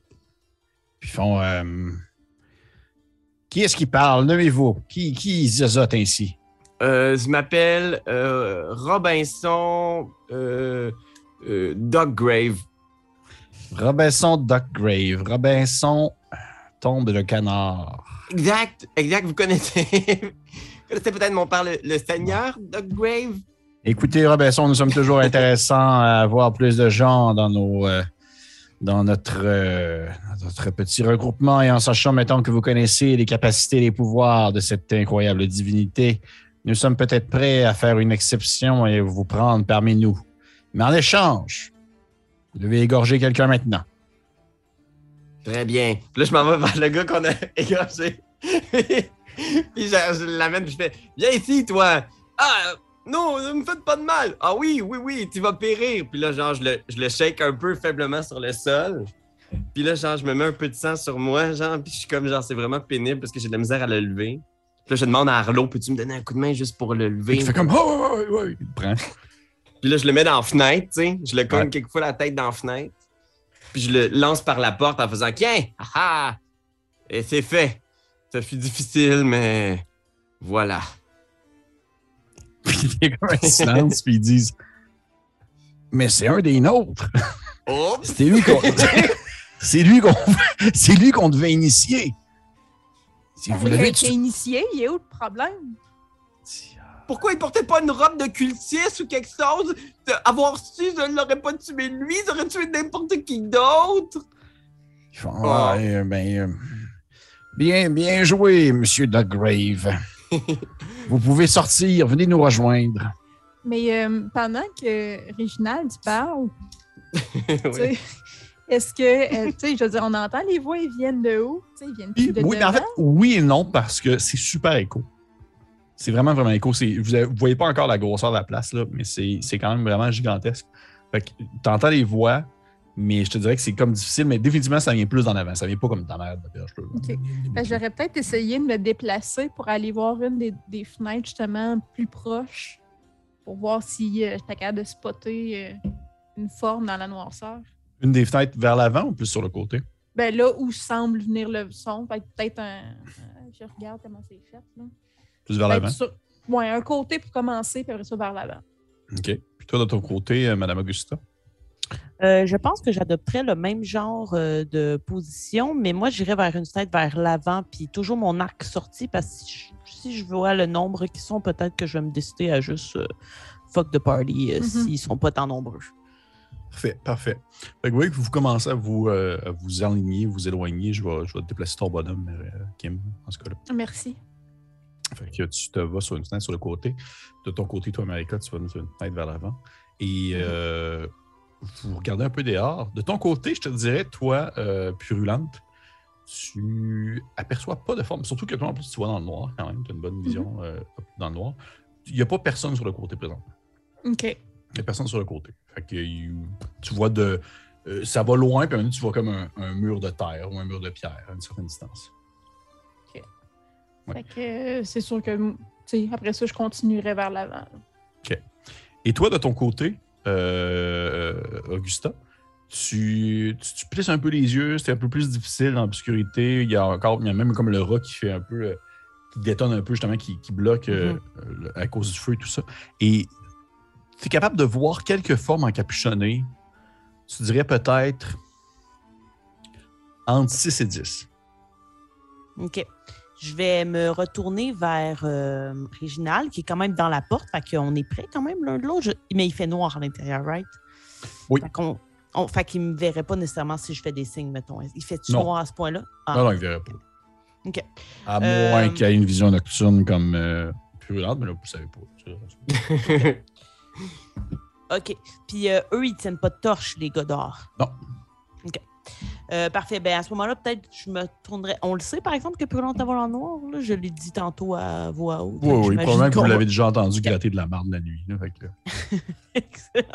Puis 1.01 1.11
ils 1.11 1.15
font. 1.15 1.41
euh, 1.41 1.91
qui 3.51 3.63
est-ce 3.63 3.77
qui 3.77 3.87
parle? 3.87 4.25
Nommez-vous. 4.27 4.79
Qui, 4.89 5.13
qui 5.13 5.49
zozote 5.49 5.95
ainsi? 5.95 6.37
Euh, 6.83 7.17
je 7.17 7.29
m'appelle 7.29 8.01
euh, 8.09 8.73
Robinson 8.75 10.09
Doggrave. 11.77 12.57
Robinson 13.77 14.37
Duckgrave. 14.37 15.23
Robinson 15.27 16.11
tombe 16.83 17.09
le 17.09 17.23
canard. 17.23 18.05
Exact, 18.31 18.87
exact. 18.97 19.25
Vous 19.27 19.35
connaissez, 19.35 19.87
vous 20.23 20.89
connaissez 20.89 21.13
peut-être 21.13 21.33
mon 21.33 21.47
père, 21.47 21.65
le, 21.65 21.79
le 21.83 21.97
Seigneur 21.99 22.59
Doggrave. 22.61 23.37
Écoutez, 23.85 24.27
Robinson, 24.27 24.69
nous 24.69 24.75
sommes 24.75 24.93
toujours 24.93 25.21
intéressants 25.21 26.01
à 26.01 26.21
avoir 26.23 26.53
plus 26.53 26.77
de 26.77 26.89
gens 26.91 27.33
dans 27.35 27.49
nos. 27.49 27.87
euh, 27.87 28.03
dans 28.81 29.05
notre, 29.05 29.43
euh, 29.45 30.09
notre 30.43 30.71
petit 30.73 31.05
regroupement 31.05 31.63
et 31.63 31.71
en 31.71 31.79
sachant 31.79 32.13
maintenant 32.13 32.43
que 32.43 32.51
vous 32.51 32.61
connaissez 32.61 33.17
les 33.17 33.25
capacités 33.27 33.77
et 33.77 33.81
les 33.81 33.93
pouvoirs 33.93 34.53
de 34.53 34.59
cette 34.59 34.93
incroyable 34.93 35.47
divinité, 35.47 36.21
nous 36.65 36.75
sommes 36.75 36.97
peut-être 36.97 37.31
prêts 37.31 37.63
à 37.63 37.75
faire 37.75 38.01
une 38.01 38.11
exception 38.11 38.85
et 38.85 39.01
vous 39.01 39.25
prendre 39.25 39.65
parmi 39.65 39.95
nous. 39.95 40.19
Mais 40.75 40.83
en 40.83 40.93
échange, 40.93 41.73
vous 42.53 42.59
devez 42.59 42.81
égorger 42.81 43.21
quelqu'un 43.21 43.47
maintenant. 43.47 43.83
Très 45.45 45.65
bien. 45.65 45.97
Puis 46.13 46.23
là, 46.23 46.25
je 46.25 46.33
m'en 46.33 46.45
vais 46.45 46.57
vers 46.57 46.77
le 46.77 46.89
gars 46.89 47.05
qu'on 47.05 47.25
a 47.25 47.33
égorgé. 47.57 48.21
puis 48.43 49.89
je, 49.89 50.15
je 50.19 50.25
l'amène, 50.39 50.65
puis 50.65 50.73
je 50.73 50.77
fais 50.77 50.93
Viens 51.17 51.31
ici, 51.31 51.65
toi. 51.65 52.05
Ah, 52.39 52.75
non, 53.07 53.39
ne 53.39 53.53
me 53.61 53.65
faites 53.65 53.85
pas 53.85 53.97
de 53.97 54.03
mal. 54.03 54.37
Ah 54.41 54.55
oui, 54.55 54.81
oui, 54.85 54.99
oui, 55.03 55.29
tu 55.33 55.41
vas 55.41 55.53
périr. 55.53 56.05
Puis 56.11 56.21
là, 56.21 56.33
genre, 56.33 56.55
je 56.55 56.63
le, 56.63 56.79
je 56.89 56.97
le 56.99 57.09
shake 57.09 57.41
un 57.41 57.53
peu 57.53 57.75
faiblement 57.75 58.23
sur 58.23 58.39
le 58.41 58.53
sol. 58.53 59.05
Puis 59.75 59.83
là, 59.83 59.95
genre, 59.95 60.17
je 60.17 60.25
me 60.25 60.35
mets 60.35 60.45
un 60.47 60.53
peu 60.53 60.69
de 60.69 60.75
sang 60.75 60.97
sur 60.97 61.19
moi, 61.19 61.53
genre, 61.53 61.79
puis 61.83 61.93
je 61.93 61.99
suis 62.01 62.09
comme, 62.09 62.27
genre, 62.29 62.43
c'est 62.43 62.55
vraiment 62.55 62.81
pénible 62.81 63.21
parce 63.21 63.33
que 63.33 63.39
j'ai 63.41 63.49
de 63.49 63.53
la 63.53 63.59
misère 63.59 63.83
à 63.83 63.87
le 63.87 64.01
lever. 64.01 64.41
Puis 64.87 64.91
là, 64.95 64.97
je 64.97 65.05
demande 65.05 65.29
à 65.29 65.39
Arlo, 65.39 65.67
peux-tu 65.67 65.93
me 65.93 65.97
donner 65.97 66.15
un 66.15 66.23
coup 66.23 66.35
de 66.35 66.39
main 66.39 66.53
juste 66.53 66.77
pour 66.79 66.95
le 66.95 67.09
lever? 67.09 67.37
Il 67.37 67.45
fait 67.45 67.53
comme 67.53 67.71
oh, 67.73 68.17
ouais, 68.17 68.29
ouais, 68.29 68.57
il 68.59 68.67
le 68.67 68.73
prend. 68.75 68.95
Puis 69.81 69.91
là, 69.91 69.97
je 69.97 70.07
le 70.07 70.13
mets 70.13 70.25
dans 70.25 70.37
la 70.37 70.43
fenêtre, 70.43 70.87
tu 70.95 71.03
sais. 71.03 71.19
Je 71.25 71.37
le 71.37 71.45
cogne 71.45 71.65
Ouais. 71.65 71.71
quelquefois 71.71 72.01
la 72.01 72.13
tête 72.13 72.35
dans 72.35 72.47
la 72.47 72.53
fenêtre. 72.53 72.95
Puis 73.73 73.83
je 73.83 73.91
le 73.91 74.09
lance 74.09 74.43
par 74.43 74.59
la 74.59 74.73
porte 74.73 75.01
en 75.01 75.09
faisant 75.09 75.33
Tiens! 75.33 75.65
Ah 75.79 75.87
ah! 75.95 76.37
Et 77.09 77.23
c'est 77.23 77.43
fait. 77.43 77.81
Ça 78.33 78.41
fut 78.41 78.57
difficile, 78.57 79.25
mais 79.25 79.85
voilà. 80.41 80.81
Puis 82.65 82.79
il 83.03 83.09
y 83.09 83.13
a 83.13 83.17
comme 83.17 83.39
un 83.43 83.49
silence, 83.49 84.03
puis 84.03 84.15
ils 84.15 84.21
disent 84.21 84.53
Mais 85.91 86.09
c'est 86.09 86.29
un 86.29 86.41
des 86.41 86.61
nôtres. 86.61 87.09
C'était 88.03 88.25
lui 88.25 88.43
qu'on. 88.43 88.61
c'est 89.61 89.83
lui 89.83 90.01
qu'on. 90.01 90.15
c'est 90.75 90.95
lui 90.95 91.11
qu'on 91.13 91.29
devait 91.29 91.53
initier. 91.53 92.15
Si 93.37 93.51
vous 93.51 93.67
Il 93.67 93.75
a 93.75 93.77
l'avez 93.77 93.91
initié, 94.09 94.65
il 94.75 94.83
est 94.83 94.89
où 94.89 94.95
le 94.95 95.19
problème? 95.19 95.77
Pourquoi 97.07 97.33
il 97.33 97.39
portait 97.39 97.65
pas 97.65 97.81
une 97.83 97.91
robe 97.91 98.19
de 98.19 98.27
cultiste 98.27 99.01
ou 99.01 99.07
quelque 99.07 99.29
chose? 99.29 99.75
De- 100.07 100.13
avoir 100.25 100.57
su, 100.59 100.85
je 100.97 101.11
ne 101.11 101.17
l'aurais 101.17 101.41
pas 101.41 101.53
tué 101.55 101.89
lui, 101.89 102.15
j'aurais 102.27 102.47
tué 102.49 102.67
n'importe 102.67 103.25
qui 103.25 103.41
d'autre! 103.41 104.25
Font, 105.15 105.31
Ah, 105.45 105.75
euh, 105.79 106.05
ben, 106.05 106.39
euh, 106.39 106.53
bien, 107.57 107.91
bien 107.91 108.25
joué, 108.25 108.73
Monsieur 108.73 109.07
Duggrave. 109.07 109.95
vous 111.09 111.19
pouvez 111.19 111.47
sortir, 111.47 112.07
venez 112.07 112.27
nous 112.27 112.41
rejoindre. 112.41 113.13
Mais 113.65 114.05
euh, 114.05 114.23
pendant 114.33 114.63
que 114.81 115.19
Réginald 115.37 115.91
parle, 116.05 116.49
Oui. 117.65 117.99
est-ce 118.69 118.95
que, 118.95 119.03
euh, 119.49 119.53
tu 119.53 119.69
sais, 119.69 119.77
je 119.77 119.85
veux 119.85 119.91
dire, 119.91 120.03
on 120.03 120.15
entend 120.15 120.41
les 120.49 120.59
voix, 120.59 120.79
ils 120.79 120.91
viennent 120.99 121.23
de 121.23 121.39
où? 121.43 121.63
Ils 121.83 121.93
viennent 121.95 122.13
de 122.15 122.43
oui, 122.43 122.57
mais 122.59 122.65
en 122.65 122.73
fait, 122.73 122.83
oui 122.97 123.35
et 123.35 123.43
non, 123.43 123.65
parce 123.67 124.01
que 124.01 124.17
c'est 124.19 124.39
super 124.39 124.73
écho. 124.77 125.03
C'est 126.03 126.11
vraiment, 126.13 126.35
vraiment 126.35 126.51
écho. 126.51 126.73
C'est- 126.73 126.97
Vous 126.99 127.13
ne 127.13 127.25
voyez 127.39 127.55
pas 127.57 127.69
encore 127.69 127.87
la 127.87 127.97
grosseur 127.99 128.31
de 128.33 128.37
la 128.37 128.45
place, 128.45 128.73
là, 128.73 128.85
mais 128.91 129.05
c'est 129.05 129.41
quand 129.59 129.71
même 129.75 129.83
vraiment 129.85 130.11
gigantesque. 130.11 130.67
Fait 131.13 131.21
que 131.21 131.31
t'entends 131.63 131.91
les 131.91 132.03
voix, 132.05 132.45
mais 132.97 133.25
je 133.25 133.31
te 133.31 133.39
dirais 133.39 133.55
que 133.55 133.63
c'est 133.63 133.73
comme 133.75 133.93
difficile, 133.93 134.25
mais 134.25 134.39
définitivement, 134.39 134.81
ça 134.81 134.93
vient 134.95 135.07
plus 135.07 135.29
en 135.29 135.37
avant. 135.37 135.55
Ça 135.55 135.67
vient 135.67 135.77
pas 135.77 135.89
comme 135.89 136.07
ta 136.07 136.19
mère 136.19 136.37
de 136.39 136.49
perche. 136.49 136.73
là. 136.77 136.85
Ok. 136.95 137.19
Ben, 137.55 137.65
J'aurais 137.65 137.91
peut-être 137.91 138.17
essayé 138.17 138.59
de 138.59 138.65
me 138.65 138.77
déplacer 138.79 139.49
pour 139.55 139.69
aller 139.69 139.93
voir 139.93 140.21
une 140.23 140.39
des, 140.39 140.53
des 140.69 140.85
fenêtres 140.85 141.27
justement 141.27 141.79
plus 141.95 142.07
proches 142.07 142.81
pour 143.45 143.57
voir 143.57 143.83
si 143.83 144.25
euh, 144.25 144.37
j'étais 144.39 144.57
capable 144.57 144.79
de 144.79 144.85
spotter 144.85 145.67
euh, 145.67 145.89
une 146.37 146.49
forme 146.49 146.87
dans 146.87 146.97
la 146.97 147.07
noirceur. 147.09 147.61
Une 148.01 148.13
des 148.13 148.25
fenêtres 148.25 148.59
vers 148.59 148.75
l'avant 148.77 149.05
ou 149.05 149.13
plus 149.13 149.27
sur 149.27 149.43
le 149.43 149.49
côté? 149.49 149.81
Ben 150.17 150.35
là 150.35 150.51
où 150.59 150.71
semble 150.73 151.21
venir 151.21 151.49
le 151.49 151.71
son, 151.71 152.07
peut-être 152.07 152.59
un. 152.59 152.81
euh, 152.83 153.51
je 153.59 153.65
regarde 153.77 154.01
comment 154.03 154.21
c'est 154.29 154.41
fait. 154.51 154.63
Là. 154.77 154.85
Plus 155.45 155.59
vers 155.59 155.69
Peut-être 155.69 155.83
l'avant. 155.83 155.93
sur- 155.95 156.13
Ouais, 156.49 156.69
un 156.69 156.81
côté 156.81 157.19
pour 157.19 157.31
commencer, 157.31 157.85
puis 157.85 157.93
après 157.93 158.05
ça 158.05 158.17
vers 158.17 158.33
l'avant. 158.33 158.61
OK. 159.13 159.23
Puis 159.59 159.67
toi, 159.67 159.79
de 159.79 159.85
ton 159.85 160.01
côté, 160.01 160.49
euh, 160.49 160.57
Madame 160.57 160.79
Augusta? 160.79 161.17
Euh, 162.23 162.47
je 162.47 162.57
pense 162.57 162.81
que 162.81 162.91
j'adopterais 162.93 163.43
le 163.43 163.55
même 163.55 163.83
genre 163.85 164.33
euh, 164.35 164.65
de 164.65 164.97
position, 165.07 165.75
mais 165.75 165.93
moi, 165.93 166.09
j'irais 166.11 166.37
vers 166.37 166.55
une 166.57 166.65
fenêtre 166.67 166.91
vers 166.93 167.17
l'avant, 167.19 167.63
puis 167.63 167.89
toujours 167.89 168.17
mon 168.17 168.39
arc 168.41 168.63
sorti, 168.65 169.09
parce 169.09 169.27
que 169.27 169.33
si 169.45 169.53
je, 169.59 169.91
si 169.91 170.17
je 170.19 170.25
vois 170.25 170.55
le 170.55 170.67
nombre 170.67 171.07
qui 171.07 171.21
sont, 171.21 171.41
peut-être 171.41 171.77
que 171.77 171.87
je 171.87 171.99
vais 171.99 172.05
me 172.07 172.11
décider 172.13 172.51
à 172.51 172.61
juste 172.61 172.97
euh, 172.97 173.07
fuck 173.73 173.91
the 173.91 173.99
party 173.99 174.53
euh, 174.53 174.59
Mhm. 174.61 174.63
s'ils 174.63 174.99
sont 174.99 175.17
pas 175.17 175.31
tant 175.33 175.47
nombreux. 175.47 175.81
Parfait, 176.71 176.99
parfait. 177.05 177.37
Fait 177.83 177.89
que 177.89 177.89
vous 177.91 177.97
voyez 177.97 178.11
que 178.11 178.17
vous 178.17 178.31
commencez 178.31 178.71
à 178.71 178.75
vous, 178.75 179.09
euh, 179.09 179.39
à 179.45 179.51
vous 179.51 179.83
aligner, 179.83 180.25
vous 180.27 180.49
éloigner. 180.49 180.93
Je 180.93 181.03
vais, 181.05 181.27
je 181.27 181.35
vais 181.35 181.43
déplacer 181.47 181.77
ton 181.77 181.91
bonhomme, 181.91 182.31
euh, 182.31 182.49
Kim, 182.79 183.01
en 183.27 183.31
ce 183.31 183.39
cas-là. 183.39 183.57
Merci. 183.75 184.17
Fait 185.15 185.31
que 185.31 185.43
tu 185.45 185.71
te 185.71 185.81
vas 185.81 186.01
sur 186.01 186.17
une 186.17 186.25
fenêtre 186.25 186.43
sur 186.43 186.53
le 186.53 186.59
côté. 186.59 186.95
De 187.45 187.51
ton 187.51 187.65
côté, 187.65 187.93
toi, 187.93 188.05
Marika, 188.05 188.39
tu 188.39 188.51
vas 188.51 188.69
sur 188.69 188.81
une 188.81 188.89
fenêtre 188.89 189.15
vers 189.15 189.27
l'avant. 189.27 189.61
Et 190.01 190.33
euh, 190.35 191.07
vous 191.83 191.97
regardez 191.97 192.25
un 192.25 192.31
peu 192.31 192.43
dehors. 192.43 192.91
De 192.95 193.03
ton 193.03 193.19
côté, 193.19 193.55
je 193.55 193.61
te 193.61 193.69
dirais, 193.69 194.05
toi, 194.05 194.51
euh, 194.59 194.93
Purulente, 194.93 195.61
tu 196.27 197.23
aperçois 197.37 197.85
pas 197.85 197.95
de 197.95 198.03
forme. 198.03 198.25
Surtout 198.25 198.47
que 198.47 198.55
toi, 198.55 198.69
en 198.69 198.75
plus, 198.75 198.89
tu 198.91 198.97
vois 198.97 199.09
dans 199.09 199.19
le 199.19 199.25
noir 199.25 199.53
quand 199.59 199.67
même. 199.67 199.83
Tu 199.85 199.93
as 199.93 199.95
une 199.95 200.01
bonne 200.01 200.23
vision 200.23 200.63
euh, 200.63 200.81
dans 201.19 201.29
le 201.29 201.35
noir. 201.35 201.55
Il 202.07 202.15
n'y 202.15 202.23
a 202.23 202.27
pas 202.27 202.39
personne 202.39 202.75
sur 202.75 202.85
le 202.85 202.93
côté 202.93 203.17
présent. 203.17 203.45
OK. 204.05 204.23
Il 204.25 204.75
n'y 204.75 204.81
a 204.81 204.85
personne 204.85 205.07
sur 205.07 205.19
le 205.19 205.25
côté. 205.25 205.53
Fait 205.75 205.83
que 205.83 205.97
tu 206.81 206.95
vois 206.95 207.11
de. 207.11 207.41
euh, 207.87 208.05
ça 208.05 208.23
va 208.23 208.37
loin, 208.37 208.67
puis 208.67 208.75
à 208.75 208.79
un 208.79 208.83
moment 208.83 208.91
tu 208.91 209.01
vois 209.01 209.13
comme 209.13 209.29
un, 209.29 209.49
un 209.57 209.75
mur 209.75 210.01
de 210.01 210.11
terre 210.11 210.51
ou 210.51 210.59
un 210.59 210.65
mur 210.65 210.81
de 210.81 210.89
pierre 210.91 211.19
à 211.29 211.33
une 211.33 211.41
certaine 211.41 211.67
distance. 211.67 212.11
Ouais. 214.09 214.15
Fait 214.15 214.23
que 214.23 214.41
euh, 214.81 214.85
c'est 214.85 215.01
sûr 215.01 215.23
que, 215.23 215.55
après 216.13 216.33
ça, 216.33 216.47
je 216.47 216.53
continuerai 216.53 217.15
vers 217.15 217.31
l'avant. 217.31 217.65
Et 219.05 219.13
toi, 219.13 219.31
de 219.31 219.37
ton 219.37 219.53
côté, 219.53 219.99
euh, 220.29 221.43
Augusta, 221.69 222.13
tu, 222.69 223.57
tu, 223.61 223.75
tu 223.75 223.87
plisses 223.91 224.09
un 224.09 224.19
peu 224.19 224.29
les 224.29 224.55
yeux, 224.55 224.79
c'est 224.79 224.93
un 224.93 224.97
peu 224.97 225.09
plus 225.09 225.29
difficile 225.31 225.75
dans 225.75 225.81
l'obscurité. 225.83 226.63
Il 226.63 226.71
y 226.71 226.77
a 226.77 226.87
encore, 226.87 227.19
il 227.21 227.27
y 227.27 227.31
a 227.31 227.33
même 227.33 227.53
comme 227.53 227.69
le 227.69 227.83
rat 227.83 227.99
qui 227.99 228.13
fait 228.15 228.31
un 228.31 228.41
peu, 228.41 228.63
euh, 228.63 228.75
qui 229.33 229.41
détonne 229.41 229.73
un 229.73 229.83
peu 229.83 229.95
justement, 229.95 230.17
qui, 230.17 230.39
qui 230.41 230.53
bloque 230.53 230.87
le- 230.87 231.21
à 231.75 231.89
cause 231.89 232.13
du 232.13 232.19
feu 232.21 232.35
et 232.35 232.37
tout 232.37 232.47
ça. 232.47 232.63
Et 233.01 233.27
tu 234.21 234.27
es 234.27 234.29
capable 234.29 234.57
de 234.57 234.63
voir 234.65 235.03
quelques 235.03 235.35
formes 235.35 235.65
encapuchonnées. 235.65 236.45
Tu 237.27 237.43
dirais 237.43 237.65
peut-être 237.65 238.37
entre 240.29 240.53
6 240.53 240.81
et 240.81 240.85
10. 240.87 241.29
OK. 242.59 242.87
Je 243.43 243.55
vais 243.57 243.85
me 243.85 244.11
retourner 244.11 244.73
vers 244.73 245.21
euh, 245.25 245.75
Réginal, 246.01 246.49
qui 246.49 246.61
est 246.61 246.63
quand 246.63 246.77
même 246.77 246.95
dans 246.95 247.09
la 247.09 247.21
porte. 247.23 247.49
Fait 247.51 247.61
qu'on 247.69 247.93
est 247.97 248.09
prêt 248.09 248.27
quand 248.33 248.43
même 248.43 248.65
l'un 248.65 248.79
de 248.79 248.87
l'autre. 248.87 249.09
Mais 249.35 249.47
il 249.47 249.53
fait 249.53 249.67
noir 249.67 249.97
à 249.97 250.01
l'intérieur, 250.01 250.45
right? 250.45 250.65
Oui. 251.51 251.61
Fait 251.61 251.71
qu'on. 251.71 251.99
on- 252.35 252.47
fait 252.47 252.65
qu'il 252.65 252.81
me 252.83 252.97
verrait 252.97 253.25
pas 253.25 253.35
nécessairement 253.35 253.77
si 253.77 253.95
je 253.95 254.03
fais 254.03 254.13
des 254.13 254.25
signes, 254.25 254.51
mettons. 254.53 254.81
Il 254.95 255.03
fait-tu 255.05 255.33
Non. 255.33 255.43
noir 255.45 255.57
à 255.59 255.67
ce 255.67 255.73
point-là? 255.73 256.03
Ah. 256.27 256.37
Non, 256.37 256.45
non, 256.45 256.51
il 256.53 256.55
ne 256.57 256.61
verrait 256.61 256.81
pas. 256.85 256.93
OK. 257.65 257.81
À 258.27 258.39
Euh, 258.43 258.71
moins 258.71 258.89
qu'il 258.91 259.05
ait 259.07 259.15
une 259.15 259.25
vision 259.25 259.51
nocturne 259.51 260.05
comme 260.05 260.35
euh, 260.37 260.71
Purulente, 261.01 261.39
mais 261.41 261.47
là, 261.47 261.53
vous 261.53 261.59
ne 261.61 261.67
savez 261.67 261.87
pas. 261.87 262.01
OK. 264.97 265.17
Puis 265.49 265.69
euh, 265.69 265.81
eux, 265.93 266.07
ils 266.07 266.17
tiennent 266.17 266.39
pas 266.39 266.51
de 266.51 266.59
torche, 266.61 266.97
les 266.99 267.11
gars 267.11 267.25
dehors. 267.25 267.73
Non. 267.81 267.87
OK. 268.65 268.75
Euh, 269.53 269.69
parfait. 269.69 270.01
Ben, 270.01 270.19
à 270.19 270.23
ce 270.23 270.31
moment-là, 270.31 270.57
peut-être 270.57 270.89
je 270.91 271.11
me 271.11 271.25
tournerais. 271.43 271.77
On 271.83 271.93
le 271.95 272.01
sait, 272.01 272.21
par 272.23 272.33
exemple, 272.33 272.57
que 272.57 272.65
Purulente 272.65 272.99
a 273.01 273.05
volé 273.05 273.19
en 273.21 273.29
noir. 273.29 273.59
Là? 273.71 273.81
Je 273.81 273.93
l'ai 273.93 274.09
dit 274.11 274.33
tantôt 274.33 274.75
à 274.75 275.11
voix 275.11 275.43
haute. 275.43 275.59
Oui, 275.63 275.73
oui, 275.89 275.97
probablement 275.97 276.31
que 276.31 276.39
vous 276.39 276.45
l'avez 276.47 276.65
déjà 276.65 276.87
entendu 276.87 277.21
gratter 277.21 277.51
de 277.51 277.57
la 277.57 277.67
marde 277.67 277.89
la 277.91 278.01
nuit. 278.01 278.25
là, 278.29 278.37
fait 278.39 278.51
que- 278.51 279.17
Excellent. 279.55 280.07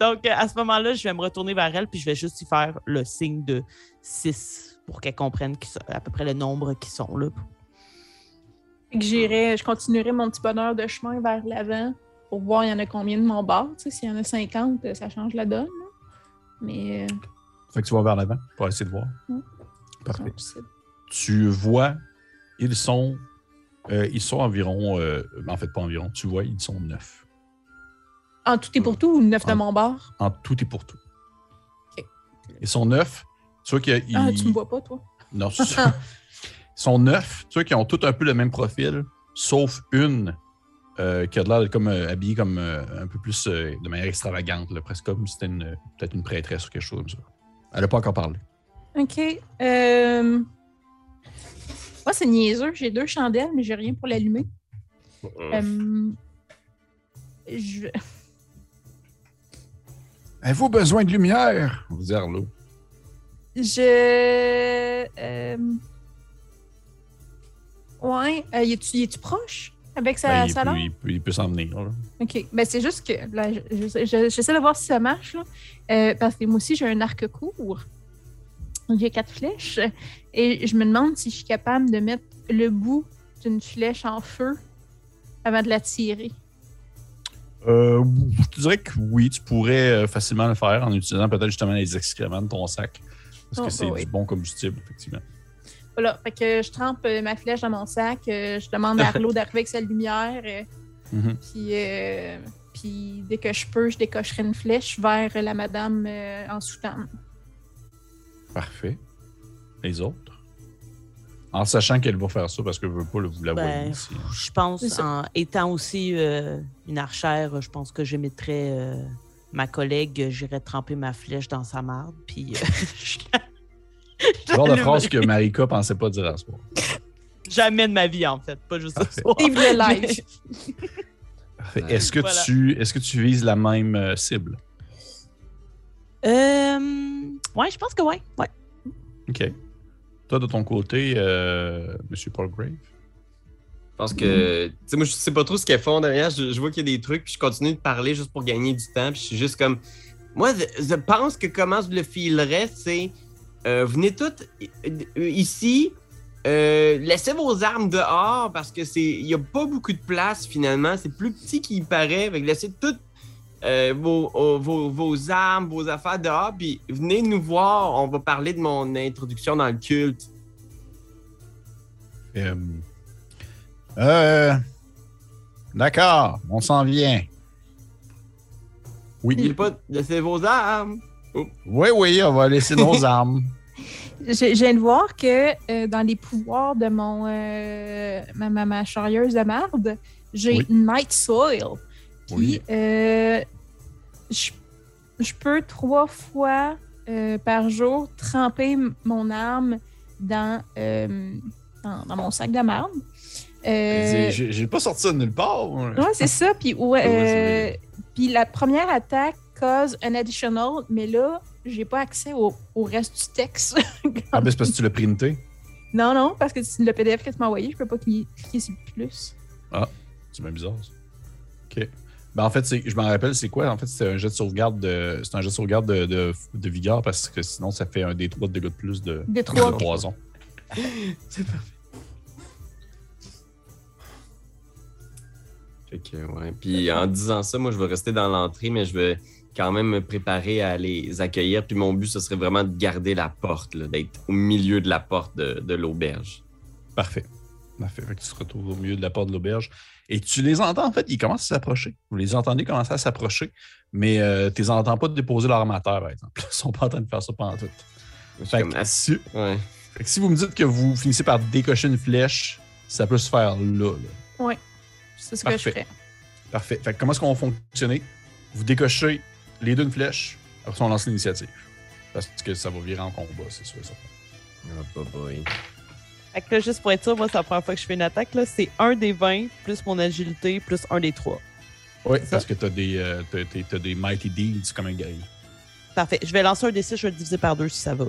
Donc, 0.00 0.26
euh, 0.26 0.30
à 0.36 0.48
ce 0.48 0.58
moment-là, 0.58 0.94
je 0.94 1.04
vais 1.04 1.14
me 1.14 1.20
retourner 1.20 1.54
vers 1.54 1.74
elle, 1.74 1.86
puis 1.86 2.00
je 2.00 2.04
vais 2.04 2.14
juste 2.16 2.40
y 2.42 2.46
faire 2.46 2.80
le 2.84 3.04
signe 3.04 3.44
de 3.44 3.62
6 4.02 4.80
pour 4.86 5.00
qu'elle 5.00 5.14
comprenne 5.14 5.54
à 5.88 6.00
peu 6.00 6.10
près 6.10 6.24
le 6.24 6.32
nombre 6.32 6.74
qui 6.74 6.90
sont 6.90 7.16
là. 7.16 7.28
Fait 8.90 8.98
que 8.98 9.04
j'irai, 9.04 9.56
je 9.56 9.62
continuerai 9.62 10.10
mon 10.10 10.28
petit 10.30 10.40
bonheur 10.40 10.74
de 10.74 10.84
chemin 10.88 11.20
vers 11.20 11.44
l'avant 11.46 11.94
pour 12.28 12.40
voir 12.40 12.64
il 12.64 12.70
y 12.70 12.72
en 12.72 12.78
a 12.80 12.86
combien 12.86 13.18
de 13.18 13.22
mon 13.24 13.44
bord. 13.44 13.68
S'il 13.76 14.08
y 14.08 14.12
en 14.12 14.16
a 14.16 14.24
50, 14.24 14.84
euh, 14.84 14.94
ça 14.94 15.08
change 15.08 15.34
la 15.34 15.44
donne. 15.46 15.62
là. 15.66 15.86
Mais 16.60 17.04
euh, 17.04 17.06
Fait 17.72 17.82
que 17.82 17.86
tu 17.86 17.94
vas 17.94 18.02
vers 18.02 18.16
l'avant 18.16 18.38
pour 18.56 18.66
essayer 18.68 18.84
de 18.86 18.90
voir. 18.90 19.06
Mm. 19.28 19.40
Parfait. 20.04 20.32
Tu 21.10 21.46
vois, 21.48 21.94
ils 22.58 22.74
sont, 22.74 23.16
euh, 23.90 24.08
ils 24.12 24.20
sont 24.20 24.38
environ, 24.38 24.98
euh, 24.98 25.22
en 25.48 25.56
fait 25.56 25.72
pas 25.72 25.80
environ, 25.80 26.10
tu 26.10 26.26
vois, 26.26 26.44
ils 26.44 26.60
sont 26.60 26.80
neuf. 26.80 27.26
en 28.46 28.58
tout 28.58 28.70
et 28.74 28.80
pour 28.80 28.96
tout, 28.98 29.16
ou 29.16 29.20
neuf 29.22 29.44
de 29.46 29.52
En- 29.52 29.56
mon 29.56 29.72
bord? 29.72 30.14
En 30.18 30.30
tout 30.30 30.60
et 30.62 30.64
pour 30.66 30.84
tout. 30.84 30.96
Ok. 31.98 32.04
Ils 32.60 32.68
sont 32.68 32.86
neufs. 32.86 33.24
Tu 33.64 33.72
vois 33.72 33.80
qu'ils. 33.80 34.16
Ah, 34.16 34.32
tu 34.32 34.46
me 34.48 34.52
vois 34.52 34.68
pas, 34.68 34.80
toi? 34.80 35.02
Non, 35.32 35.50
c'est 35.50 35.64
ça. 35.74 35.94
Ils 36.44 36.82
sont 36.82 36.98
neufs. 36.98 37.44
Tu 37.50 37.58
vois 37.58 37.64
qu'ils 37.64 37.76
ont 37.76 37.84
tous 37.84 38.04
un 38.06 38.12
peu 38.12 38.24
le 38.24 38.34
même 38.34 38.50
profil, 38.50 39.04
sauf 39.34 39.82
une 39.92 40.36
euh, 40.98 41.26
qui 41.26 41.38
a 41.38 41.44
de 41.44 41.48
l'air 41.48 41.70
comme 41.70 41.88
euh, 41.88 42.08
habillée 42.10 42.34
comme 42.34 42.58
euh, 42.58 42.82
un 43.02 43.06
peu 43.06 43.18
plus 43.20 43.46
euh, 43.46 43.74
de 43.82 43.88
manière 43.88 44.06
extravagante, 44.06 44.70
là, 44.70 44.80
presque 44.80 45.04
comme 45.04 45.26
si 45.26 45.34
c'était 45.34 45.46
une- 45.46 45.76
peut-être 45.98 46.14
une 46.14 46.22
prêtresse 46.22 46.66
ou 46.66 46.70
quelque 46.70 46.82
chose 46.82 46.98
comme 47.00 47.08
ça. 47.08 47.18
Elle 47.72 47.80
n'a 47.82 47.88
pas 47.88 47.98
encore 47.98 48.14
parlé. 48.14 48.36
OK. 48.96 49.20
Euh... 49.60 50.38
Moi, 52.04 52.12
c'est 52.12 52.26
niaiseux. 52.26 52.72
J'ai 52.74 52.90
deux 52.90 53.06
chandelles, 53.06 53.50
mais 53.54 53.62
j'ai 53.62 53.74
rien 53.74 53.94
pour 53.94 54.08
l'allumer. 54.08 54.46
Euh, 55.24 56.10
Je... 57.48 57.88
Avez-vous 60.42 60.68
besoin 60.70 61.04
de 61.04 61.10
lumière? 61.12 61.86
Vous 61.90 62.02
dire 62.02 62.26
là. 62.28 62.40
Je. 63.54 65.06
euh, 65.18 65.56
Ouais. 68.02 68.44
Euh, 68.54 68.62
y 68.64 68.72
es-tu 68.72 69.18
proche? 69.18 69.74
Avec 69.96 70.18
sa, 70.18 70.28
Ben, 70.28 70.46
il, 70.46 70.52
sa 70.52 70.62
peut, 70.62 70.68
lampe? 70.68 70.78
il 70.80 70.90
peut- 70.92 71.10
il 71.10 71.20
peut 71.20 71.32
s'en 71.32 71.48
venir. 71.48 71.80
là. 71.80 71.90
OK. 72.20 72.46
Ben, 72.52 72.64
c'est 72.64 72.80
juste 72.80 73.06
que 73.06 73.12
là, 73.34 73.52
je- 73.52 73.60
je- 73.70 74.04
je- 74.06 74.28
j'essaie 74.30 74.54
de 74.54 74.58
voir 74.60 74.76
si 74.76 74.86
ça 74.86 74.98
marche. 75.00 75.34
Là. 75.34 75.42
Euh, 75.90 76.14
parce 76.18 76.36
que 76.36 76.44
moi 76.46 76.56
aussi, 76.56 76.76
j'ai 76.76 76.86
un 76.88 77.00
arc 77.00 77.26
court. 77.28 77.80
J'ai 78.98 79.10
quatre 79.10 79.30
flèches. 79.30 79.78
Et 80.34 80.66
je 80.66 80.76
me 80.76 80.84
demande 80.84 81.16
si 81.16 81.30
je 81.30 81.36
suis 81.36 81.44
capable 81.44 81.90
de 81.90 81.98
mettre 82.00 82.22
le 82.48 82.68
bout 82.70 83.04
d'une 83.42 83.60
flèche 83.60 84.04
en 84.04 84.20
feu 84.20 84.54
avant 85.44 85.62
de 85.62 85.68
la 85.68 85.80
tirer. 85.80 86.30
Euh, 87.66 88.02
je 88.40 88.48
te 88.48 88.60
dirais 88.60 88.78
que 88.78 88.92
oui, 88.98 89.28
tu 89.30 89.40
pourrais 89.42 89.90
euh, 89.90 90.06
facilement 90.06 90.48
le 90.48 90.54
faire 90.54 90.82
en 90.86 90.92
utilisant 90.92 91.28
peut-être 91.28 91.46
justement 91.46 91.72
les 91.72 91.96
excréments 91.96 92.40
de 92.42 92.48
ton 92.48 92.66
sac. 92.66 93.00
Parce 93.50 93.60
Oh, 93.60 93.64
que 93.64 93.70
c'est 93.70 93.84
bah 93.86 93.92
oui. 93.94 94.04
du 94.04 94.10
bon 94.10 94.24
combustible, 94.24 94.78
effectivement. 94.84 95.20
Voilà. 96.00 96.18
Fait 96.24 96.30
que 96.30 96.62
je 96.62 96.70
trempe 96.72 96.98
euh, 97.04 97.20
ma 97.22 97.36
flèche 97.36 97.60
dans 97.60 97.70
mon 97.70 97.84
sac. 97.86 98.20
euh, 98.28 98.58
je 98.58 98.70
demande 98.70 99.00
à 99.00 99.08
Arlo 99.08 99.32
d'arriver 99.32 99.58
avec 99.60 99.68
sa 99.68 99.80
lumière. 99.80 100.42
euh, 100.44 100.62
Mhm. 101.12 101.36
Puis, 101.36 101.68
euh, 101.72 102.38
puis 102.72 103.24
dès 103.28 103.36
que 103.38 103.52
je 103.52 103.66
peux, 103.66 103.90
je 103.90 103.98
décocherai 103.98 104.42
une 104.42 104.54
flèche 104.54 104.98
vers 105.00 105.30
la 105.42 105.54
madame 105.54 106.06
euh, 106.06 106.46
en 106.48 106.60
soutane. 106.60 107.08
Parfait. 108.54 108.96
Les 109.82 110.00
autres? 110.00 110.40
En 111.52 111.64
sachant 111.64 111.98
qu'elle 111.98 112.16
va 112.16 112.28
faire 112.28 112.48
ça 112.48 112.62
parce 112.62 112.78
que 112.78 112.86
je 112.86 112.92
veux 112.92 113.04
pas 113.04 113.18
le- 113.20 113.28
vous 113.28 113.42
la 113.42 113.54
Ben, 113.54 113.62
voyez 113.78 113.90
ici. 113.90 114.14
hein. 114.14 114.30
Je 114.32 114.50
pense, 114.52 115.00
en 115.00 115.24
étant 115.34 115.70
aussi 115.72 116.12
euh, 116.16 116.60
une 116.86 116.98
archère, 116.98 117.60
je 117.60 117.68
pense 117.68 117.90
que 117.90 118.04
j'émettrais 118.04 118.70
euh, 118.70 119.02
ma 119.52 119.66
collègue, 119.66 120.28
j'irais 120.30 120.60
tremper 120.60 120.94
ma 120.94 121.12
flèche 121.12 121.48
dans 121.48 121.64
sa 121.64 121.82
marde, 121.82 122.14
puis 122.26 122.54
euh, 122.54 122.58
je 122.96 123.18
la- 123.32 123.40
genre 124.54 124.68
de 124.68 124.76
phrase 124.76 125.08
que. 125.08 125.24
Marika 125.24 125.66
pensait 125.66 125.94
pas 125.94 126.10
dire 126.10 126.26
à 126.26 126.36
ce 126.36 126.44
moment. 126.46 126.62
Jamais 127.48 127.88
de 127.88 127.92
ma 127.92 128.06
vie, 128.06 128.26
en 128.26 128.38
fait, 128.38 128.58
pas 128.68 128.78
juste 128.78 128.98
ce 129.12 129.20
soir. 129.22 129.34
Vive 129.38 129.54
le 129.54 129.76
live! 129.76 130.20
Est-ce 131.88 132.10
que, 132.12 132.20
Voilà. 132.20 132.42
tu, 132.44 132.80
est-ce 132.80 132.94
que 132.94 132.98
tu 132.98 133.22
vises 133.22 133.44
la 133.44 133.56
même 133.56 133.94
euh, 133.94 134.16
cible? 134.16 134.56
Euh, 136.24 136.78
ouais, 137.54 137.70
je 137.70 137.78
pense 137.78 137.94
que 137.94 138.02
ouais. 138.02 138.22
ouais. 138.38 138.48
OK. 139.28 139.52
Toi, 140.28 140.38
de 140.38 140.46
ton 140.46 140.64
côté, 140.64 141.14
euh, 141.16 141.96
Monsieur 142.10 142.30
Paul 142.30 142.48
Grave? 142.50 142.70
Je 142.70 143.96
pense 143.96 144.14
que, 144.14 144.68
tu 144.68 144.74
sais, 144.86 144.96
moi, 144.96 145.04
je 145.04 145.12
sais 145.12 145.30
pas 145.30 145.44
trop 145.44 145.56
ce 145.58 145.66
qu'elles 145.66 145.80
font 145.80 146.00
derrière. 146.00 146.30
Je, 146.30 146.52
je 146.52 146.60
vois 146.60 146.70
qu'il 146.70 146.88
y 146.88 146.92
a 146.92 146.96
des 146.96 147.00
trucs, 147.00 147.24
puis 147.24 147.34
je 147.34 147.38
continue 147.38 147.74
de 147.74 147.78
parler 147.78 148.14
juste 148.14 148.32
pour 148.32 148.44
gagner 148.44 148.72
du 148.72 148.84
temps. 148.94 149.10
Puis 149.12 149.20
je 149.20 149.26
suis 149.26 149.36
juste 149.36 149.56
comme. 149.56 149.78
Moi, 150.34 150.52
je, 150.54 150.82
je 150.84 150.94
pense 150.94 151.36
que 151.36 151.46
comment 151.48 151.82
je 151.82 151.90
le 151.94 152.02
filerais, 152.02 152.68
c'est. 152.74 153.10
Euh, 153.66 153.84
venez 153.86 154.14
toutes 154.14 154.48
euh, 154.86 155.28
ici. 155.28 155.92
euh, 156.46 156.98
laissez 156.98 157.32
vos 157.32 157.62
armes 157.62 157.90
dehors 157.90 158.50
parce 158.52 158.72
que 158.72 158.84
c'est. 158.84 159.02
Il 159.02 159.26
y 159.26 159.34
a 159.34 159.38
pas 159.38 159.66
beaucoup 159.66 159.92
de 159.92 159.98
place 159.98 160.46
finalement. 160.46 160.96
C'est 160.96 161.14
plus 161.14 161.32
petit 161.32 161.60
qu'il 161.60 161.84
paraît. 161.84 162.30
Fait 162.30 162.40
que 162.40 162.46
laissez 162.46 162.70
toutes 162.72 163.00
euh, 163.62 163.92
vos, 163.96 164.30
oh, 164.32 164.58
vos, 164.58 164.88
vos 164.90 165.30
armes, 165.30 165.68
vos 165.68 165.86
affaires 165.88 166.18
dehors. 166.18 166.52
Puis 166.56 166.80
venez 166.88 167.20
nous 167.22 167.42
voir. 167.42 167.94
On 168.02 168.08
va 168.08 168.18
parler 168.20 168.54
de 168.54 168.60
mon 168.60 168.94
introduction 168.96 169.56
dans 169.56 169.66
le 169.66 169.74
culte. 169.78 170.30
Euh, 172.36 172.54
euh, 173.98 174.54
D'accord, 175.74 176.40
on 176.48 176.60
s'en 176.60 176.84
vient. 176.84 177.22
Oui, 179.22 179.36
N'oubliez 179.36 179.54
pas 179.54 179.70
de 179.70 179.76
laisser 179.90 180.20
vos 180.20 180.42
armes. 180.44 181.00
Oui, 181.34 181.88
oui, 181.94 182.22
on 182.22 182.32
va 182.32 182.48
laisser 182.48 182.74
nos 182.76 183.04
armes. 183.04 183.42
Je, 184.26 184.32
je 184.34 184.52
viens 184.64 184.74
de 184.74 184.78
voir 184.78 185.16
que 185.16 185.50
euh, 185.70 185.86
dans 185.86 186.06
les 186.06 186.16
pouvoirs 186.16 186.76
de 186.76 186.88
mon 186.88 187.24
euh, 187.26 188.20
ma, 188.34 188.50
ma, 188.50 188.66
ma 188.66 188.84
charrieuse 188.84 189.32
de 189.34 189.40
marde, 189.42 189.96
j'ai 190.34 190.58
Oui. 190.58 190.66
Night 190.68 191.12
Soil. 191.12 191.62
Puis 192.26 192.36
Oui. 192.36 192.62
euh, 192.70 193.40
je, 194.30 194.50
je 195.18 195.32
peux 195.40 195.62
trois 195.62 196.06
fois 196.06 196.76
euh, 197.08 197.38
par 197.38 197.70
jour 197.70 198.08
tremper 198.16 198.76
mon 199.04 199.30
arme 199.30 199.78
dans, 200.20 200.62
euh, 200.78 201.32
dans, 201.82 202.04
dans 202.04 202.16
mon 202.16 202.30
sac 202.30 202.50
de 202.52 202.60
marde. 202.60 202.90
Euh, 203.66 204.30
J'ai 204.30 204.66
pas 204.66 204.80
sorti 204.80 205.02
ça 205.02 205.12
de 205.12 205.18
nulle 205.18 205.32
part. 205.32 205.68
moi. 205.68 205.90
Ouais, 205.90 206.12
c'est 206.14 206.26
ça. 206.26 206.52
Puis, 206.58 206.72
ouais, 206.74 207.02
euh, 207.06 207.72
puis 208.14 208.28
la 208.28 208.46
première 208.46 208.88
attaque 208.90 209.36
cause 209.60 209.96
un 210.02 210.14
additional, 210.14 210.84
mais 210.88 211.06
là, 211.06 211.42
j'ai 211.66 211.84
pas 211.84 212.00
accès 212.00 212.32
au, 212.32 212.54
au 212.74 212.84
reste 212.84 213.14
du 213.16 213.34
texte. 213.34 213.78
Ah, 214.32 214.40
ben 214.40 214.50
c'est 214.50 214.56
parce 214.56 214.70
que 214.70 214.76
tu 214.76 214.82
l'as 214.82 214.90
printé. 214.90 215.38
non, 215.92 216.14
non, 216.14 216.34
parce 216.38 216.52
que 216.52 216.62
c'est 216.62 216.82
le 216.84 216.92
PDF 216.92 217.22
que 217.22 217.30
tu 217.30 217.36
m'as 217.38 217.46
envoyé, 217.46 217.70
je 217.72 217.76
peux 217.76 217.86
pas 217.86 217.98
cliquer 217.98 218.26
cliquer 218.36 218.60
sur 218.60 218.74
le 218.86 218.92
plus. 218.92 219.34
C'est 220.32 220.42
bien 220.42 220.52
bizarre, 220.52 220.74
ça. 220.82 220.90
OK. 221.70 221.88
Ben, 222.36 222.44
en 222.44 222.50
fait, 222.50 222.64
je 222.86 222.94
m'en 222.94 223.08
rappelle, 223.08 223.34
c'est 223.34 223.48
quoi? 223.48 223.68
En 223.68 223.76
fait, 223.76 223.86
c'est 223.86 224.08
un 224.08 224.16
jet 224.16 224.28
de 224.28 224.32
sauvegarde 224.32 224.78
de. 224.78 225.20
C'est 225.24 225.34
un 225.36 225.40
jet 225.40 225.48
de 225.48 225.52
sauvegarde 225.52 225.86
de, 225.86 226.06
de, 226.06 226.32
de 226.54 226.68
vigueur 226.70 227.02
parce 227.02 227.28
que 227.28 227.42
sinon, 227.42 227.72
ça 227.72 227.86
fait 227.86 228.02
un 228.04 228.14
D3 228.14 228.42
de 228.42 228.46
dégâts 228.46 228.62
de 228.64 228.68
plus 228.68 229.02
de, 229.02 229.24
Des 229.26 229.40
de 229.42 229.46
trois. 229.46 229.76
poison. 229.76 230.14
C'est 231.28 231.44
parfait. 231.44 231.58
Fait 235.90 235.98
que, 235.98 236.16
ouais. 236.18 236.52
Puis 236.60 236.90
en 236.92 237.06
disant 237.06 237.42
ça, 237.42 237.58
moi, 237.58 237.72
je 237.72 237.78
vais 237.78 237.86
rester 237.86 238.12
dans 238.12 238.28
l'entrée, 238.28 238.70
mais 238.70 238.84
je 238.84 238.94
vais 238.94 239.18
quand 239.56 239.72
même 239.72 239.86
me 239.88 240.00
préparer 240.00 240.62
à 240.62 240.76
les 240.76 241.20
accueillir. 241.20 241.66
Puis 241.66 241.76
mon 241.76 241.92
but, 241.92 242.06
ce 242.06 242.20
serait 242.20 242.36
vraiment 242.36 242.64
de 242.64 242.76
garder 242.76 243.14
la 243.14 243.28
porte, 243.28 243.74
là, 243.74 243.86
d'être 243.88 244.20
au 244.28 244.32
milieu 244.32 244.80
de 244.80 244.88
la 244.88 245.00
porte 245.00 245.36
de, 245.36 245.60
de 245.60 245.74
l'auberge. 245.74 246.42
Parfait. 246.94 247.24
Parfait. 247.78 248.02
Fait 248.02 248.14
que 248.14 248.20
tu 248.20 248.28
te 248.28 248.34
retrouves 248.36 248.68
au 248.70 248.76
milieu 248.76 248.96
de 248.96 249.02
la 249.02 249.10
porte 249.10 249.28
de 249.28 249.32
l'auberge. 249.32 249.70
Et 250.08 250.20
tu 250.20 250.42
les 250.42 250.60
entends, 250.60 250.86
en 250.86 250.92
fait, 250.92 251.06
ils 251.08 251.18
commencent 251.18 251.50
à 251.52 251.54
s'approcher. 251.56 251.94
Vous 252.10 252.16
les 252.16 252.34
entendez 252.34 252.64
commencer 252.64 252.92
à 252.92 252.98
s'approcher, 252.98 253.52
mais 253.92 254.18
euh, 254.20 254.50
tu 254.50 254.62
les 254.62 254.70
entends 254.70 254.96
pas 254.96 255.08
déposer 255.08 255.46
leur 255.48 255.58
armateur, 255.58 256.00
par 256.00 256.10
exemple. 256.10 256.32
Ils 256.50 256.54
sont 256.54 256.72
pas 256.72 256.86
en 256.86 256.88
train 256.88 257.00
de 257.00 257.08
faire 257.08 257.22
ça 257.22 257.32
pendant 257.32 257.56
tout. 257.56 257.68
Fait 258.44 258.62
que, 258.62 258.68
si, 258.84 259.18
Ouais. 259.34 259.56
fait 259.94 260.02
que 260.04 260.10
si 260.10 260.18
vous 260.18 260.28
me 260.28 260.36
dites 260.36 260.54
que 260.54 260.64
vous 260.64 260.96
finissez 260.96 261.22
par 261.22 261.38
décocher 261.38 261.88
une 261.88 261.96
flèche, 261.98 262.58
ça 262.88 263.06
peut 263.06 263.18
se 263.18 263.30
faire 263.30 263.54
là. 263.56 263.92
là. 263.92 264.54
C'est 265.16 265.36
ce 265.36 265.44
que 265.44 265.50
je 265.50 265.54
Parfait. 265.56 265.70
ferais. 265.70 265.86
Parfait. 266.50 266.80
Fait 266.82 266.92
que 266.94 266.98
comment 266.98 267.12
est-ce 267.12 267.20
qu'on 267.20 267.32
va 267.32 267.38
fonctionner? 267.38 268.02
Vous 268.54 268.64
décochez 268.64 269.20
les 269.60 269.74
deux 269.74 269.84
une 269.84 269.92
flèche, 269.92 270.36
après 270.64 270.78
ça, 270.78 270.84
on 270.84 270.88
lance 270.88 271.06
l'initiative. 271.06 271.48
Parce 272.12 272.26
que 272.44 272.54
ça 272.54 272.70
va 272.70 272.80
virer 272.80 273.00
en 273.00 273.10
combat, 273.10 273.44
c'est 273.48 273.64
sûr. 273.66 273.78
Ça. 273.84 273.92
Oh, 274.66 274.82
bah, 274.94 275.02
boy. 275.12 275.42
Fait 276.32 276.40
que 276.40 276.54
là, 276.54 276.60
juste 276.60 276.80
pour 276.82 276.92
être 276.92 277.02
sûr, 277.04 277.16
moi, 277.16 277.26
c'est 277.28 277.38
la 277.38 277.42
première 277.42 277.64
fois 277.64 277.74
que 277.74 277.80
je 277.80 277.86
fais 277.86 277.94
une 277.94 278.02
attaque. 278.02 278.34
là. 278.34 278.44
C'est 278.46 278.70
un 278.78 278.94
des 278.94 279.12
20 279.12 279.46
plus 279.64 279.84
mon 279.86 279.98
agilité 279.98 280.60
plus 280.60 280.80
un 280.90 281.00
des 281.00 281.12
3. 281.12 281.40
Oui, 282.04 282.18
parce 282.30 282.46
que 282.46 282.54
t'as 282.54 282.68
des, 282.68 282.96
euh, 282.96 283.22
t'as- 283.30 283.44
t'as- 283.44 283.62
t'as 283.62 283.78
des 283.78 283.94
Mighty 283.94 284.30
Deeds 284.30 284.72
comme 284.74 284.86
un 284.86 284.92
guerrier. 284.92 285.20
Parfait. 285.94 286.18
Je 286.24 286.32
vais 286.32 286.42
lancer 286.42 286.66
un 286.66 286.70
des 286.72 286.82
6, 286.82 286.96
je 286.96 287.02
vais 287.02 287.10
le 287.10 287.16
diviser 287.16 287.36
par 287.38 287.54
deux 287.56 287.68
si 287.68 287.80
ça 287.80 287.94
va. 287.94 288.06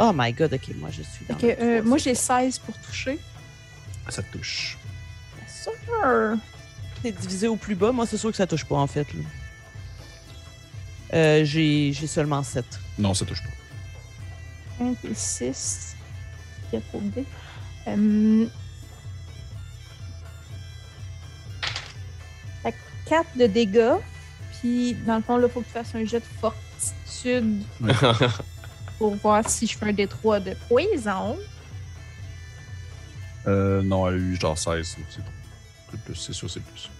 Oh 0.00 0.12
my 0.14 0.32
god, 0.32 0.52
ok, 0.54 0.74
moi 0.76 0.88
je 0.90 1.02
suis 1.02 1.24
dans. 1.28 1.34
Ok, 1.34 1.42
le 1.42 1.60
euh, 1.60 1.82
moi 1.82 1.98
j'ai 1.98 2.14
16 2.14 2.58
pour 2.60 2.76
toucher. 2.78 3.18
Ça 4.08 4.22
te 4.22 4.36
touche. 4.36 4.78
Sûr. 5.46 5.72
C'est 7.02 7.12
divisé 7.12 7.48
au 7.48 7.56
plus 7.56 7.74
bas. 7.74 7.92
Moi, 7.92 8.06
c'est 8.06 8.16
sûr 8.16 8.30
que 8.30 8.36
ça 8.36 8.46
touche 8.46 8.64
pas, 8.64 8.76
en 8.76 8.86
fait. 8.86 9.12
là. 9.12 9.20
Euh, 11.14 11.44
j'ai 11.44 11.92
j'ai 11.92 12.06
seulement 12.06 12.42
7. 12.42 12.64
Non, 12.98 13.14
ça 13.14 13.24
touche 13.26 13.42
pas. 13.42 14.84
1 14.84 14.92
et 15.10 15.14
6. 15.14 15.96
Il 16.72 16.76
y 16.76 16.78
a 16.78 16.80
trop 16.80 17.00
de 17.00 17.08
dés. 17.08 17.24
Euh... 17.88 18.46
4 23.12 23.36
de 23.36 23.46
dégâts. 23.46 23.98
Puis, 24.58 24.94
dans 24.94 25.16
le 25.16 25.22
fond, 25.22 25.36
là, 25.36 25.48
il 25.48 25.52
faut 25.52 25.60
que 25.60 25.66
tu 25.66 25.72
fasses 25.72 25.94
un 25.94 26.04
jet 26.04 26.20
de 26.20 26.24
fortitude 26.40 27.62
pour 28.98 29.16
voir 29.16 29.48
si 29.48 29.66
je 29.66 29.76
fais 29.76 29.86
un 29.86 29.92
D3 29.92 30.42
de 30.42 30.54
poison. 30.68 31.36
Euh, 33.46 33.82
non, 33.82 34.08
elle 34.08 34.14
a 34.14 34.16
eu 34.16 34.36
genre 34.40 34.56
16. 34.56 34.96
C'est 35.90 36.00
plus, 36.00 36.14
c'est 36.14 36.32
sûr, 36.32 36.48
c'est 36.48 36.62
plus. 36.62 36.90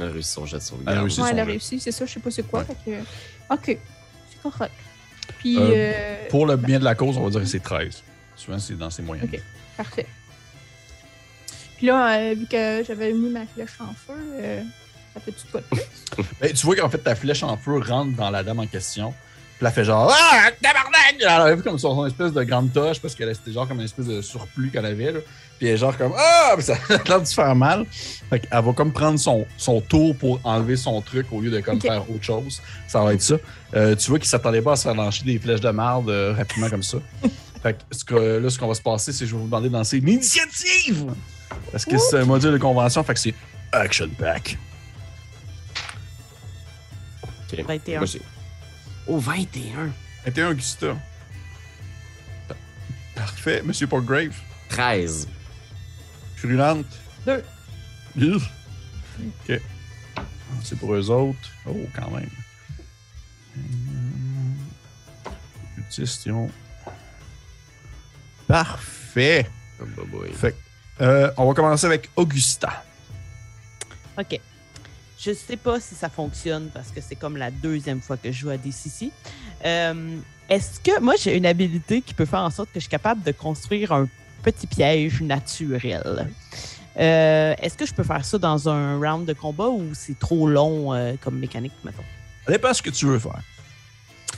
Elle 0.00 0.08
a 0.08 0.12
réussi 0.12 0.32
son 0.32 0.46
jet 0.46 0.56
de 0.58 0.62
Elle 0.86 0.96
a 0.98 1.00
réussi. 1.02 1.20
Ouais, 1.20 1.26
son 1.28 1.32
elle 1.32 1.40
a 1.40 1.44
jet. 1.44 1.50
réussi, 1.50 1.80
c'est 1.80 1.92
ça, 1.92 2.06
je 2.06 2.12
sais 2.12 2.20
pas 2.20 2.30
c'est 2.30 2.42
quoi. 2.42 2.60
Ouais. 2.60 2.66
Fait 2.84 2.90
que... 2.90 3.54
Ok, 3.54 3.78
c'est 4.30 4.42
correct. 4.42 4.72
Puis, 5.38 5.56
Euh, 5.58 5.60
euh, 5.74 6.16
Pour 6.28 6.46
le 6.46 6.56
bien 6.56 6.78
de 6.78 6.84
la 6.84 6.94
cause, 6.94 7.16
on 7.16 7.24
va 7.24 7.30
dire 7.30 7.40
que 7.40 7.46
c'est 7.46 7.60
13. 7.60 8.02
Souvent, 8.36 8.58
c'est 8.58 8.76
dans 8.76 8.90
ces 8.90 9.02
moyennes. 9.02 9.28
Ok. 9.32 9.40
Parfait. 9.76 10.06
Puis 11.76 11.86
là, 11.86 12.18
euh, 12.18 12.34
vu 12.34 12.46
que 12.46 12.82
j'avais 12.86 13.12
mis 13.12 13.30
ma 13.30 13.46
flèche 13.46 13.70
en 13.80 13.92
feu, 13.94 14.14
euh, 14.34 14.62
ça 15.14 15.20
fait 15.20 15.32
tout 15.32 15.46
quoi 15.50 15.60
de 15.60 15.66
plus? 15.66 16.24
Ben, 16.40 16.52
tu 16.52 16.66
vois 16.66 16.76
qu'en 16.76 16.90
fait, 16.90 16.98
ta 16.98 17.14
flèche 17.14 17.42
en 17.42 17.56
feu 17.56 17.78
rentre 17.78 18.14
dans 18.16 18.30
la 18.30 18.42
dame 18.42 18.60
en 18.60 18.66
question. 18.66 19.14
Puis 19.58 19.66
elle 19.66 19.72
fait 19.72 19.84
genre 19.84 20.10
Ah, 20.14 20.50
tabarnak! 20.60 21.16
Elle 21.20 21.26
a 21.26 21.54
vu 21.54 21.62
comme 21.62 21.78
son, 21.78 21.94
son 21.94 22.06
espèce 22.06 22.32
de 22.32 22.42
grande 22.44 22.72
toche 22.72 23.00
parce 23.00 23.14
que 23.14 23.32
c'était 23.32 23.52
genre 23.52 23.66
comme 23.68 23.78
une 23.78 23.84
espèce 23.84 24.06
de 24.06 24.20
surplus 24.22 24.70
qu'elle 24.70 24.86
avait. 24.86 25.12
Là. 25.12 25.20
Puis 25.60 25.68
elle 25.68 25.74
est 25.74 25.76
genre 25.76 25.96
comme 25.96 26.14
Ah! 26.16 26.54
Puis 26.56 26.64
ça 26.64 26.74
a 26.88 27.02
l'air 27.06 27.20
de 27.20 27.26
se 27.26 27.34
faire 27.34 27.54
mal. 27.54 27.84
Fait 28.30 28.40
qu'elle 28.40 28.64
va 28.64 28.72
comme 28.72 28.92
prendre 28.92 29.18
son, 29.20 29.46
son 29.58 29.80
tour 29.82 30.16
pour 30.16 30.40
enlever 30.42 30.76
son 30.76 31.00
truc 31.02 31.26
au 31.30 31.40
lieu 31.42 31.50
de 31.50 31.60
comme 31.60 31.78
faire 31.80 32.10
autre 32.10 32.24
chose. 32.24 32.60
Ça 32.88 33.02
va 33.04 33.12
être 33.12 33.20
ça. 33.22 33.34
Euh, 33.74 33.94
tu 33.94 34.08
vois 34.10 34.18
qu'il 34.18 34.28
s'attendait 34.28 34.62
pas 34.62 34.72
à 34.72 34.76
se 34.76 34.84
faire 34.84 34.94
lancer 34.94 35.22
des 35.22 35.38
flèches 35.38 35.60
de 35.60 35.68
marde 35.70 36.08
euh, 36.08 36.32
rapidement 36.36 36.68
comme 36.70 36.82
ça. 36.82 36.98
Fait 37.62 37.74
que 37.74 37.82
ce 37.94 38.04
que, 38.04 38.14
là, 38.38 38.48
ce 38.48 38.58
qu'on 38.58 38.68
va 38.68 38.74
se 38.74 38.80
passer, 38.80 39.12
c'est 39.12 39.20
que 39.24 39.26
je 39.26 39.32
vais 39.34 39.38
vous 39.38 39.44
demander 39.44 39.68
de 39.68 39.74
lancer 39.74 39.98
une 39.98 40.08
initiative! 40.08 41.12
Parce 41.70 41.84
que 41.84 41.98
c'est 41.98 42.18
un 42.20 42.24
module 42.24 42.52
de 42.52 42.58
convention, 42.58 43.04
fait 43.04 43.12
que 43.12 43.20
c'est 43.20 43.34
Action 43.70 44.08
Pack. 44.18 44.56
Ok. 47.52 47.64
21. 47.66 47.98
Moi, 47.98 48.06
j'ai- 48.06 48.22
Oh, 49.06 49.18
21. 49.18 49.90
21 50.24 50.50
Augusta. 50.52 50.96
Pa- 52.48 52.54
Parfait. 53.14 53.62
Monsieur 53.64 53.86
Portgrave. 53.86 54.32
13. 54.68 55.28
Furulente. 56.40 56.86
Deux. 57.26 57.44
Deux? 58.16 58.36
OK. 58.38 59.60
C'est 60.64 60.78
pour 60.78 60.94
eux 60.94 61.10
autres. 61.10 61.50
Oh, 61.66 61.76
quand 61.94 62.10
même. 62.10 62.30
Ont- 66.28 66.50
Parfait. 68.46 69.46
Oh, 69.80 69.84
bah, 69.96 70.02
boy. 70.10 70.32
Fait 70.32 70.52
que, 70.52 71.02
euh, 71.04 71.30
on 71.36 71.46
va 71.48 71.54
commencer 71.54 71.86
avec 71.86 72.08
Augusta. 72.16 72.84
Ok. 74.18 74.40
Je 75.18 75.34
sais 75.34 75.56
pas 75.58 75.78
si 75.80 75.94
ça 75.94 76.08
fonctionne 76.08 76.70
parce 76.72 76.88
que 76.90 77.00
c'est 77.00 77.16
comme 77.16 77.36
la 77.36 77.50
deuxième 77.50 78.00
fois 78.00 78.16
que 78.16 78.32
je 78.32 78.38
joue 78.38 78.50
à 78.50 78.56
DCC. 78.56 79.10
Euh, 79.66 80.16
Est-ce 80.48 80.80
que 80.80 80.98
moi 81.00 81.14
j'ai 81.20 81.36
une 81.36 81.44
habilité 81.46 82.00
qui 82.00 82.14
peut 82.14 82.24
faire 82.24 82.40
en 82.40 82.50
sorte 82.50 82.70
que 82.70 82.76
je 82.80 82.84
suis 82.84 82.88
capable 82.90 83.22
de 83.22 83.32
construire 83.32 83.92
un 83.92 84.08
petit 84.42 84.66
piège 84.66 85.20
naturel? 85.22 86.28
Euh, 86.98 87.54
Est-ce 87.60 87.76
que 87.76 87.86
je 87.86 87.94
peux 87.94 88.02
faire 88.02 88.24
ça 88.24 88.36
dans 88.38 88.68
un 88.68 88.98
round 88.98 89.26
de 89.26 89.32
combat 89.32 89.68
ou 89.68 89.90
c'est 89.94 90.18
trop 90.18 90.48
long 90.48 90.92
euh, 90.92 91.14
comme 91.20 91.38
mécanique, 91.38 91.72
mettons? 91.84 92.02
Ça 92.46 92.52
dépend 92.52 92.74
ce 92.74 92.82
que 92.82 92.90
tu 92.90 93.06
veux 93.06 93.18
faire. 93.18 93.40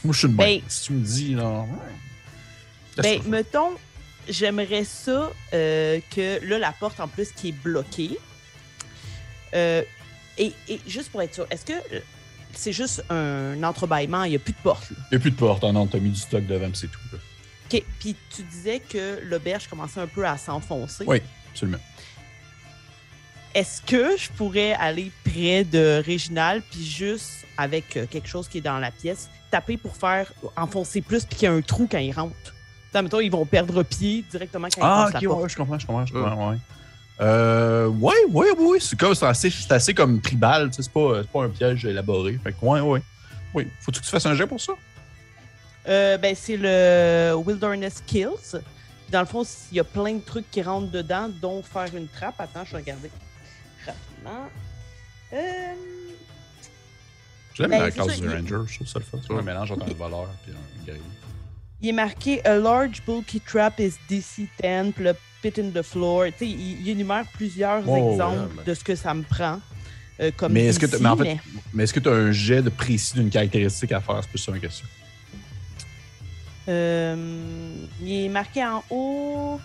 Moi, 0.04 0.12
je 0.12 0.18
suis 0.18 0.28
une 0.28 0.34
bonne. 0.34 0.46
Ben- 0.46 0.60
si 0.68 0.82
tu 0.84 0.92
me 0.92 1.04
dis, 1.04 1.34
là. 1.34 1.64
Ben, 2.98 3.20
mettons, 3.26 3.70
j'aimerais 4.28 4.84
ça 4.84 5.30
euh, 5.54 6.00
que 6.14 6.44
là, 6.46 6.58
la 6.58 6.72
porte 6.72 7.00
en 7.00 7.08
plus 7.08 7.32
qui 7.32 7.48
est 7.48 7.52
bloquée. 7.52 8.18
Et, 9.54 10.52
et 10.68 10.80
juste 10.86 11.10
pour 11.10 11.20
être 11.22 11.34
sûr, 11.34 11.46
est-ce 11.50 11.64
que 11.64 11.72
c'est 12.54 12.72
juste 12.72 13.02
un 13.10 13.62
entrebâillement, 13.62 14.24
il 14.24 14.30
n'y 14.30 14.36
a 14.36 14.38
plus 14.38 14.52
de 14.52 14.58
porte? 14.62 14.90
Là? 14.90 14.96
Il 15.10 15.14
n'y 15.14 15.16
a 15.16 15.20
plus 15.20 15.30
de 15.30 15.36
porte. 15.36 15.62
Ah 15.64 15.72
non, 15.72 15.86
t'as 15.86 15.98
mis 15.98 16.10
du 16.10 16.20
stock 16.20 16.46
devant, 16.46 16.68
c'est 16.74 16.90
tout. 16.90 16.98
là. 17.12 17.18
OK. 17.72 17.82
Puis 18.00 18.16
tu 18.34 18.42
disais 18.42 18.80
que 18.80 19.20
l'auberge 19.24 19.66
commençait 19.68 20.00
un 20.00 20.06
peu 20.06 20.26
à 20.26 20.36
s'enfoncer. 20.36 21.04
Oui, 21.06 21.20
absolument. 21.50 21.78
Est-ce 23.54 23.82
que 23.82 24.16
je 24.16 24.30
pourrais 24.30 24.72
aller 24.72 25.10
près 25.24 25.64
de 25.64 26.02
Réginal, 26.04 26.62
puis 26.70 26.84
juste 26.86 27.44
avec 27.58 27.96
euh, 27.96 28.06
quelque 28.06 28.26
chose 28.28 28.48
qui 28.48 28.58
est 28.58 28.62
dans 28.62 28.78
la 28.78 28.90
pièce, 28.90 29.28
taper 29.50 29.76
pour 29.76 29.94
faire 29.94 30.32
enfoncer 30.56 31.02
plus, 31.02 31.24
puis 31.26 31.36
qu'il 31.38 31.44
y 31.48 31.50
a 31.50 31.54
un 31.54 31.60
trou 31.60 31.86
quand 31.90 31.98
ils 31.98 32.12
rentrent? 32.12 32.34
Tu 32.42 32.50
sais, 32.92 33.02
mettons, 33.02 33.20
ils 33.20 33.30
vont 33.30 33.44
perdre 33.44 33.82
pied 33.82 34.24
directement 34.30 34.68
quand 34.74 34.80
ils 34.80 34.84
Ah, 34.84 35.04
passent 35.04 35.16
ok, 35.16 35.22
la 35.22 35.28
porte. 35.28 35.42
ouais, 35.42 35.48
je 35.50 35.56
comprends, 35.56 35.78
je 35.78 35.86
comprends, 35.86 36.06
je 36.06 36.12
comprends, 36.14 36.50
ouais. 36.50 36.56
Euh, 37.20 37.88
ouais, 37.88 38.14
ouais, 38.30 38.50
ouais, 38.58 38.80
c'est 38.80 38.98
comme, 38.98 39.14
c'est 39.14 39.26
assez, 39.26 39.50
c'est 39.50 39.70
assez 39.72 39.92
comme 39.92 40.20
tribal, 40.22 40.70
tu 40.70 40.76
sais, 40.76 40.82
c'est 40.84 40.92
pas, 40.92 41.20
c'est 41.20 41.30
pas 41.30 41.44
un 41.44 41.48
piège 41.50 41.84
élaboré. 41.84 42.38
Fait 42.42 42.52
que, 42.52 42.64
ouais, 42.64 42.80
ouais. 42.80 43.02
Oui, 43.52 43.68
faut-tu 43.80 44.00
que 44.00 44.04
tu 44.06 44.10
fasses 44.10 44.24
un 44.24 44.34
jet 44.34 44.46
pour 44.46 44.60
ça? 44.60 44.72
Euh, 45.88 46.16
ben, 46.18 46.34
c'est 46.36 46.56
le 46.56 47.34
Wilderness 47.36 48.02
Kills. 48.06 48.60
Dans 49.10 49.20
le 49.20 49.26
fond, 49.26 49.42
il 49.70 49.76
y 49.76 49.80
a 49.80 49.84
plein 49.84 50.14
de 50.14 50.20
trucs 50.20 50.50
qui 50.50 50.62
rentrent 50.62 50.90
dedans, 50.90 51.28
dont 51.40 51.62
faire 51.62 51.94
une 51.94 52.08
trappe. 52.08 52.40
Attends, 52.40 52.64
je 52.64 52.72
vais 52.72 52.78
regarder 52.78 53.10
rapidement. 53.84 54.48
Euh, 55.34 55.38
J'aime 57.54 57.68
Ben, 57.70 57.82
la 57.82 57.90
classe 57.90 58.18
du 58.20 58.26
il- 58.26 58.30
Ranger, 58.30 58.66
je 58.66 58.74
trouve 58.76 58.86
ça 58.86 58.98
le 58.98 59.04
fun. 59.04 59.18
C'est 59.26 59.34
un 59.34 59.42
mélange 59.42 59.70
entre 59.72 59.84
un 59.90 59.94
voleur 59.94 60.28
et 60.48 60.52
un 60.52 60.84
guerrier. 60.86 61.02
il 61.82 61.88
est 61.88 61.92
marqué 61.92 62.42
A 62.46 62.56
large 62.56 63.02
bulky 63.04 63.40
trap 63.40 63.78
is 63.80 63.94
DC 64.08 64.48
10, 64.62 64.92
puis 64.94 65.04
le 65.04 65.14
pit 65.42 65.58
in 65.58 65.70
the 65.70 65.82
floor. 65.82 66.26
Tu 66.28 66.32
sais, 66.38 66.46
il, 66.48 66.80
il 66.80 66.88
énumère 66.88 67.24
plusieurs 67.34 67.82
Oh, 67.86 68.12
exemples 68.12 68.56
ouais. 68.58 68.64
de 68.64 68.72
ce 68.74 68.82
que 68.84 68.94
ça 68.94 69.12
me 69.12 69.22
prend. 69.22 69.60
euh, 70.20 70.30
comme 70.36 70.52
Mais 70.52 70.66
est-ce 70.66 70.78
que 70.78 70.86
t'as- 70.86 70.98
mais 70.98 71.08
en 71.08 71.16
fait- 71.16 71.24
mais- 71.24 71.40
Mais 71.74 71.82
est-ce 71.84 71.92
que 71.92 72.00
tu 72.00 72.08
as 72.08 72.12
un 72.12 72.30
jet 72.32 72.62
de 72.62 72.70
précis 72.70 73.14
d'une 73.14 73.28
caractéristique 73.30 73.92
à 73.92 74.00
faire? 74.00 74.20
C'est 74.22 74.28
plus 74.30 74.38
ça 74.38 74.52
ma 74.52 74.58
question. 74.58 74.86
Euh, 76.68 77.74
il 78.02 78.12
est 78.24 78.28
marqué 78.28 78.64
en 78.64 78.82
haut. 78.90 79.60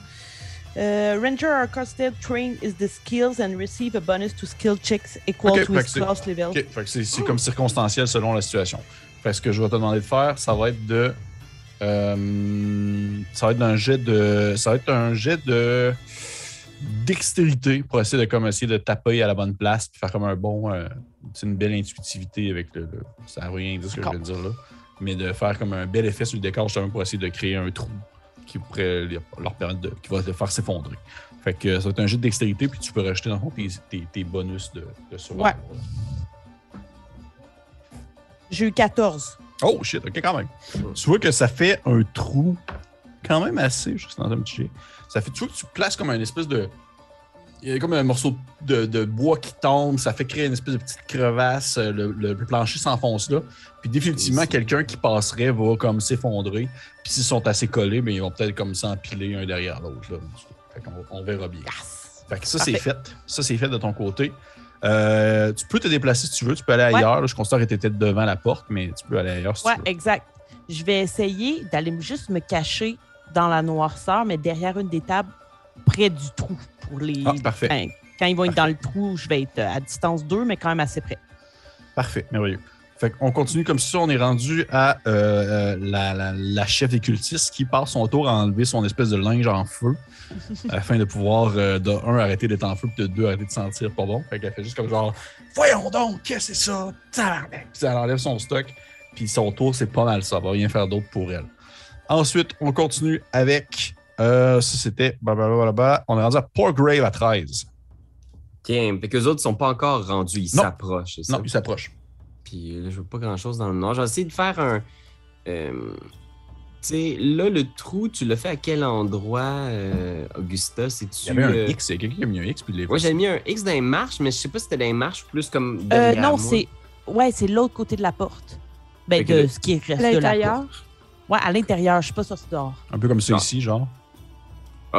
euh, 0.77 1.19
Ranger 1.21 1.47
are 1.47 1.67
considered 1.71 2.13
trained 2.19 2.57
is 2.63 2.73
the 2.73 2.87
skills 2.87 3.39
and 3.39 3.57
receive 3.57 3.95
a 3.95 3.99
bonus 3.99 4.35
to 4.35 4.45
skill 4.45 4.77
checks 4.77 5.17
equal 5.27 5.53
to 5.65 5.73
his 5.73 5.93
class 5.93 6.25
level. 6.27 6.51
C'est 6.85 7.23
comme 7.23 7.37
circonstanciel 7.39 8.07
selon 8.07 8.33
la 8.33 8.41
situation. 8.41 8.79
Fait 9.23 9.29
que 9.29 9.35
ce 9.35 9.41
que 9.41 9.51
je 9.51 9.61
vais 9.61 9.69
te 9.69 9.73
demander 9.75 9.99
de 9.99 10.05
faire, 10.05 10.37
ça 10.37 10.53
va 10.53 10.69
être 10.69 10.85
de. 10.85 11.13
euh, 11.81 13.19
ça 13.33 13.47
va 13.47 13.51
être 13.53 13.61
un 13.61 13.75
jet 13.75 13.97
de. 13.97 14.53
Ça 14.57 14.71
va 14.71 14.75
être 14.77 14.89
un 14.89 15.13
jet 15.13 15.43
de 15.45 15.93
dextérité 17.05 17.81
pour 17.83 17.99
essayer 17.99 18.23
de 18.23 18.29
comme 18.29 18.45
essayer 18.47 18.67
de 18.67 18.77
taper 18.77 19.21
à 19.23 19.27
la 19.27 19.33
bonne 19.33 19.55
place 19.55 19.87
puis 19.87 19.99
faire 19.99 20.11
comme 20.11 20.23
un 20.25 20.35
bon. 20.35 20.71
euh, 20.71 20.87
c'est 21.33 21.45
une 21.45 21.55
belle 21.55 21.73
intuitivité 21.73 22.49
avec 22.51 22.67
le. 22.75 22.81
le- 22.81 23.03
ça 23.25 23.41
veut 23.49 23.55
rien 23.55 23.77
dire 23.79 23.89
ce 23.89 23.95
que 23.95 24.03
je 24.03 24.09
viens 24.09 24.19
de 24.19 24.23
dire 24.23 24.37
là. 24.41 24.49
Mais 24.99 25.15
de 25.15 25.31
faire 25.33 25.57
comme 25.59 25.73
un 25.73 25.85
bel 25.85 26.05
effet 26.05 26.25
sur 26.25 26.37
le 26.37 26.41
décor 26.41 26.67
justement 26.67 26.89
pour 26.89 27.01
essayer 27.01 27.17
de 27.19 27.27
créer 27.29 27.55
un 27.55 27.69
trou 27.71 27.89
qui 28.45 28.57
pourrait 28.59 29.07
leur 29.39 29.53
permettre 29.55 29.81
de. 29.81 29.89
qui 30.01 30.09
va 30.09 30.21
le 30.21 30.33
faire 30.33 30.51
s'effondrer. 30.51 30.95
Fait 31.43 31.53
que 31.53 31.79
ça 31.79 31.83
va 31.85 31.89
être 31.91 31.99
un 31.99 32.07
jet 32.07 32.17
de 32.17 32.21
dextérité, 32.23 32.67
puis 32.67 32.79
tu 32.79 32.91
peux 32.91 33.05
rajouter 33.05 33.29
dans 33.29 33.35
le 33.35 33.41
fond 33.41 33.51
tes, 33.51 33.67
tes- 33.89 34.07
tes 34.11 34.23
bonus 34.23 34.71
de, 34.73 34.85
de 35.11 35.17
survival. 35.17 35.55
J'ai 38.49 38.67
eu 38.67 38.71
14. 38.71 39.37
Oh 39.63 39.79
shit, 39.83 40.05
ok, 40.05 40.15
quand 40.21 40.37
même. 40.37 40.47
Tu 40.93 41.09
vois 41.09 41.19
que 41.19 41.31
ça 41.31 41.47
fait 41.47 41.81
un 41.85 42.01
trou 42.13 42.57
quand 43.25 43.43
même 43.43 43.57
assez. 43.57 43.97
Je 43.97 44.07
suis 44.07 44.15
dans 44.17 44.31
un 44.31 44.37
petit 44.39 44.55
jet. 44.63 44.71
Ça 45.09 45.21
fait, 45.21 45.31
tu 45.31 45.39
vois 45.39 45.47
que 45.47 45.53
tu 45.53 45.65
places 45.73 45.95
comme 45.95 46.09
un 46.09 46.19
espèce 46.19 46.47
de. 46.47 46.69
Il 47.63 47.69
y 47.69 47.73
a 47.73 47.79
comme 47.79 47.93
un 47.93 48.03
morceau 48.03 48.35
de, 48.61 48.85
de 48.85 49.03
bois 49.03 49.38
qui 49.38 49.51
tombe, 49.59 49.97
ça 49.97 50.13
fait 50.13 50.25
créer 50.25 50.45
une 50.45 50.53
espèce 50.53 50.75
de 50.75 50.79
petite 50.79 51.01
crevasse, 51.07 51.77
euh, 51.77 51.91
le, 51.91 52.11
le 52.11 52.35
plancher 52.35 52.77
s'enfonce 52.77 53.29
là. 53.31 53.39
Puis 53.81 53.89
définitivement, 53.89 54.45
quelqu'un 54.45 54.84
qui 54.84 54.95
passerait 54.95 55.49
va 55.51 55.75
comme 55.75 55.99
s'effondrer. 55.99 56.69
Puis 57.03 57.13
s'ils 57.13 57.23
sont 57.23 57.45
assez 57.47 57.67
collés, 57.67 58.01
mais 58.01 58.13
ils 58.13 58.19
vont 58.21 58.29
peut-être 58.31 58.53
comme 58.55 58.75
s'empiler 58.75 59.35
un 59.35 59.45
derrière 59.45 59.81
l'autre. 59.81 60.11
là. 60.11 60.17
Fait 60.73 60.81
qu'on 60.81 60.91
on 61.09 61.23
verra 61.23 61.47
bien. 61.47 61.61
Fait 62.29 62.39
que 62.39 62.47
ça, 62.47 62.59
c'est 62.59 62.77
fait. 62.77 62.97
Ça, 63.25 63.41
c'est 63.41 63.57
fait 63.57 63.69
de 63.69 63.77
ton 63.77 63.91
côté. 63.93 64.31
Euh, 64.84 65.51
tu 65.53 65.65
peux 65.65 65.79
te 65.79 65.88
déplacer 65.88 66.27
si 66.27 66.34
tu 66.34 66.45
veux. 66.45 66.53
Tu 66.55 66.63
peux 66.63 66.73
aller 66.73 66.84
Ouais. 66.93 66.99
ailleurs. 66.99 67.21
là. 67.21 67.27
Je 67.27 67.34
considère 67.34 67.59
que 67.59 67.65
tu 67.65 67.73
étais 67.73 67.89
devant 67.89 68.25
la 68.25 68.35
porte, 68.35 68.65
mais 68.69 68.91
tu 68.95 69.03
peux 69.07 69.17
aller 69.17 69.31
ailleurs 69.31 69.57
si 69.57 69.65
Ouais, 69.65 69.73
tu 69.75 69.79
veux. 69.81 69.88
exact. 69.88 70.27
Je 70.69 70.84
vais 70.84 70.99
essayer 70.99 71.63
d'aller 71.71 71.95
juste 72.01 72.29
me 72.29 72.39
cacher 72.39 72.97
dans 73.34 73.47
la 73.47 73.61
noirceur, 73.63 74.25
mais 74.25 74.38
derrière 74.38 74.77
une 74.77 74.89
des 74.89 75.01
tables, 75.01 75.29
près 75.85 76.09
du 76.09 76.25
trou. 76.35 76.55
Pour 76.89 76.99
les. 76.99 77.23
Ah, 77.26 77.34
parfait. 77.43 77.91
Quand 78.19 78.26
ils 78.26 78.35
vont 78.35 78.45
être 78.45 78.55
dans 78.55 78.65
le 78.68 78.76
trou, 78.76 79.15
je 79.18 79.27
vais 79.30 79.43
être 79.43 79.59
à 79.59 79.80
distance 79.80 80.26
d'eux, 80.26 80.43
mais 80.45 80.57
quand 80.57 80.69
même 80.69 80.80
assez 80.80 81.01
près. 81.01 81.18
Parfait, 81.95 82.26
merveilleux. 82.31 82.59
Fait 82.99 83.11
qu'on 83.11 83.31
continue 83.31 83.64
comme 83.64 83.77
ça. 83.77 83.99
On 83.99 84.09
est 84.09 84.18
rendu 84.18 84.65
à 84.72 84.97
euh, 85.05 85.76
euh, 85.76 85.77
la, 85.80 86.15
la- 86.15 86.34
la 86.35 86.65
chef 86.65 86.89
des 86.89 86.99
cultistes 86.99 87.53
qui 87.53 87.64
passe 87.64 87.91
son 87.91 88.07
tour 88.07 88.27
à 88.27 88.34
enlever 88.34 88.65
son 88.65 88.84
espèce 88.84 89.09
de 89.11 89.18
linge 89.18 89.45
en 89.45 89.65
feu 89.65 89.95
afin 90.69 90.97
de 90.97 91.03
pouvoir, 91.03 91.53
euh, 91.57 91.77
de 91.77 91.91
un, 91.91 92.18
arrêter 92.18 92.47
d'être 92.47 92.64
en 92.64 92.76
feu, 92.76 92.88
puis 92.95 93.03
de 93.07 93.07
deux, 93.14 93.27
arrêter 93.27 93.45
de 93.45 93.51
sentir 93.51 93.91
pas 93.91 94.03
bon. 94.05 94.23
Fait 94.27 94.39
qu'elle 94.39 94.51
fait 94.51 94.64
juste 94.64 94.76
comme 94.76 94.89
genre 94.89 95.14
Voyons 95.55 95.89
donc, 95.91 96.23
qu'est-ce 96.23 96.47
que 96.47 96.55
c'est 96.55 96.64
ça? 96.72 96.91
Tabarnak! 97.11 97.68
Puis 97.72 97.81
elle 97.85 97.97
enlève 97.97 98.18
son 98.18 98.39
stock, 98.39 98.65
puis 99.15 99.27
son 99.27 99.51
tour, 99.51 99.76
c'est 99.76 99.91
pas 99.91 100.03
mal 100.05 100.23
ça. 100.23 100.38
Elle 100.38 100.43
va 100.43 100.51
rien 100.51 100.68
faire 100.69 100.88
d'autre 100.88 101.07
pour 101.11 101.31
elle. 101.31 101.45
Ensuite, 102.09 102.51
on 102.61 102.72
continue 102.72 103.22
avec. 103.31 103.93
Euh, 104.19 104.61
ça, 104.61 104.77
c'était. 104.77 105.18
blablabla. 105.22 106.03
On 106.07 106.18
est 106.18 106.23
rendu 106.23 106.38
à 106.38 106.41
Poor 106.41 106.73
Grave 106.73 107.03
à 107.03 107.11
13. 107.11 107.65
Tiens, 108.64 108.98
fait 108.99 109.07
qu'eux 109.10 109.26
autres 109.26 109.41
sont 109.41 109.53
pas 109.53 109.69
encore 109.69 110.06
rendus, 110.07 110.39
ils 110.39 110.49
s'approchent. 110.49 111.19
c'est? 111.22 111.31
Non, 111.31 111.41
il 111.44 111.49
s'approche. 111.49 111.91
Puis 112.44 112.81
là, 112.81 112.89
je 112.89 112.98
veux 112.98 113.03
pas 113.03 113.18
grand 113.18 113.38
chose 113.38 113.57
dans 113.57 113.69
le 113.69 113.76
nord. 113.76 113.94
J'ai 113.94 114.03
essayé 114.03 114.26
de 114.27 114.31
faire 114.34 114.60
un. 114.60 114.81
euh, 115.48 115.72
tu 116.81 116.89
sais, 116.89 117.18
là, 117.19 117.49
le 117.49 117.64
trou, 117.76 118.07
tu 118.07 118.23
l'as 118.26 118.35
fait 118.38 118.49
à 118.49 118.56
quel 118.56 118.84
endroit, 118.84 119.39
euh, 119.41 120.26
Augusta? 120.38 120.89
C'est-tu. 120.89 121.18
Il 121.23 121.27
y 121.27 121.30
avait 121.31 121.44
un 121.44 121.52
euh, 121.52 121.68
X, 121.68 121.89
il 121.89 121.91
y 121.94 121.95
a 121.95 121.98
quelqu'un 121.99 122.15
qui 122.18 122.23
a 122.23 122.27
mis 122.27 122.39
un 122.39 122.44
X, 122.44 122.61
puis 122.61 122.73
les 122.73 122.85
Ouais, 122.85 122.99
j'avais 122.99 123.14
mis 123.14 123.26
un 123.27 123.39
X 123.45 123.64
dans 123.64 123.72
les 123.72 123.81
marches, 123.81 124.19
mais 124.19 124.31
je 124.31 124.38
sais 124.38 124.48
pas 124.49 124.60
si 124.60 124.65
c'était 124.65 124.77
dans 124.77 124.85
les 124.85 124.94
marches 124.94 125.23
ou 125.23 125.27
plus 125.30 125.49
comme. 125.49 125.77
Euh, 125.80 125.88
derrière 126.14 126.31
non, 126.31 126.38
c'est. 126.38 126.68
Ouais, 127.07 127.31
c'est 127.31 127.48
l'autre 127.48 127.73
côté 127.73 127.95
de 127.95 128.02
la 128.02 128.11
porte. 128.11 128.60
Ben, 129.07 129.26
Fait 129.26 129.34
de 129.34 129.41
le- 129.44 129.48
ce 129.48 129.60
qui 129.60 129.77
reste 129.80 130.03
À 130.03 130.14
de 130.14 130.18
la 130.18 130.35
porte. 130.57 130.84
Ouais, 131.30 131.39
à 131.41 131.52
l'intérieur. 131.53 132.02
Je 132.02 132.07
suis 132.07 132.14
pas 132.14 132.23
sorti 132.23 132.44
dehors. 132.52 132.73
Un 132.91 132.99
peu 132.99 133.07
comme 133.07 133.22
ça 133.22 133.31
Non. 133.34 133.39
ici, 133.39 133.60
genre. 133.61 133.88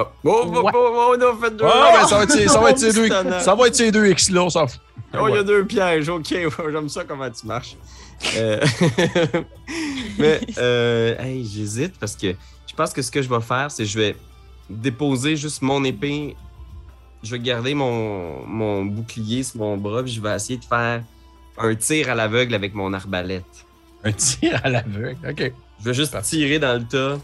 Oh, 0.00 0.06
oh, 0.24 0.42
oh, 0.54 0.62
Ouais. 0.62 0.72
oh, 0.74 1.14
on 1.16 1.20
a 1.20 1.36
fait 1.48 1.56
deux. 1.56 1.64
Ah, 1.66 1.90
ben, 2.00 2.06
ça 2.08 2.16
va 2.18 2.22
être 2.24 2.30
ces- 2.32 2.48
ça 2.48 2.60
va 2.60 2.70
être 2.70 2.78
ces 2.78 2.92
deux, 2.92 3.08
ça 3.40 3.54
va 3.54 3.66
être 3.66 3.74
ces 3.74 3.90
deux 3.90 4.06
X-là, 4.08 4.42
on 4.44 4.50
s'en 4.50 4.66
fout. 4.66 4.80
Oh, 5.18 5.26
il 5.28 5.34
y 5.34 5.38
a 5.38 5.42
deux 5.42 5.64
pièges, 5.64 6.08
ok, 6.08 6.26
j'aime 6.72 6.88
ça 6.88 7.04
comment 7.04 7.30
tu 7.30 7.46
marches. 7.46 7.76
Euh, 8.36 8.60
Mais, 10.18 10.40
euh, 10.58 11.16
hey, 11.18 11.44
j'hésite 11.46 11.98
parce 11.98 12.16
que 12.16 12.28
je 12.66 12.74
pense 12.74 12.92
que 12.92 13.02
ce 13.02 13.10
que 13.10 13.22
je 13.22 13.28
vais 13.28 13.40
faire, 13.40 13.70
c'est 13.70 13.84
que 13.84 13.88
je 13.88 13.98
vais 13.98 14.16
déposer 14.68 15.36
juste 15.36 15.62
mon 15.62 15.82
épée. 15.84 16.36
Je 17.22 17.32
vais 17.32 17.38
garder 17.40 17.74
mon, 17.74 18.44
mon 18.46 18.84
bouclier 18.84 19.42
sur 19.42 19.58
mon 19.60 19.76
bras, 19.76 20.02
puis 20.02 20.12
je 20.12 20.20
vais 20.20 20.34
essayer 20.34 20.58
de 20.58 20.64
faire 20.64 21.02
un 21.58 21.74
tir 21.74 22.10
à 22.10 22.14
l'aveugle 22.14 22.54
avec 22.54 22.74
mon 22.74 22.92
arbalète. 22.92 23.44
Un 24.04 24.12
tir 24.12 24.60
à 24.62 24.68
l'aveugle. 24.68 25.16
OK. 25.28 25.52
Je 25.80 25.84
vais 25.84 25.94
juste 25.94 26.20
tirer 26.22 26.58
dans 26.58 26.74
le 26.78 26.84
tas. 26.84 27.18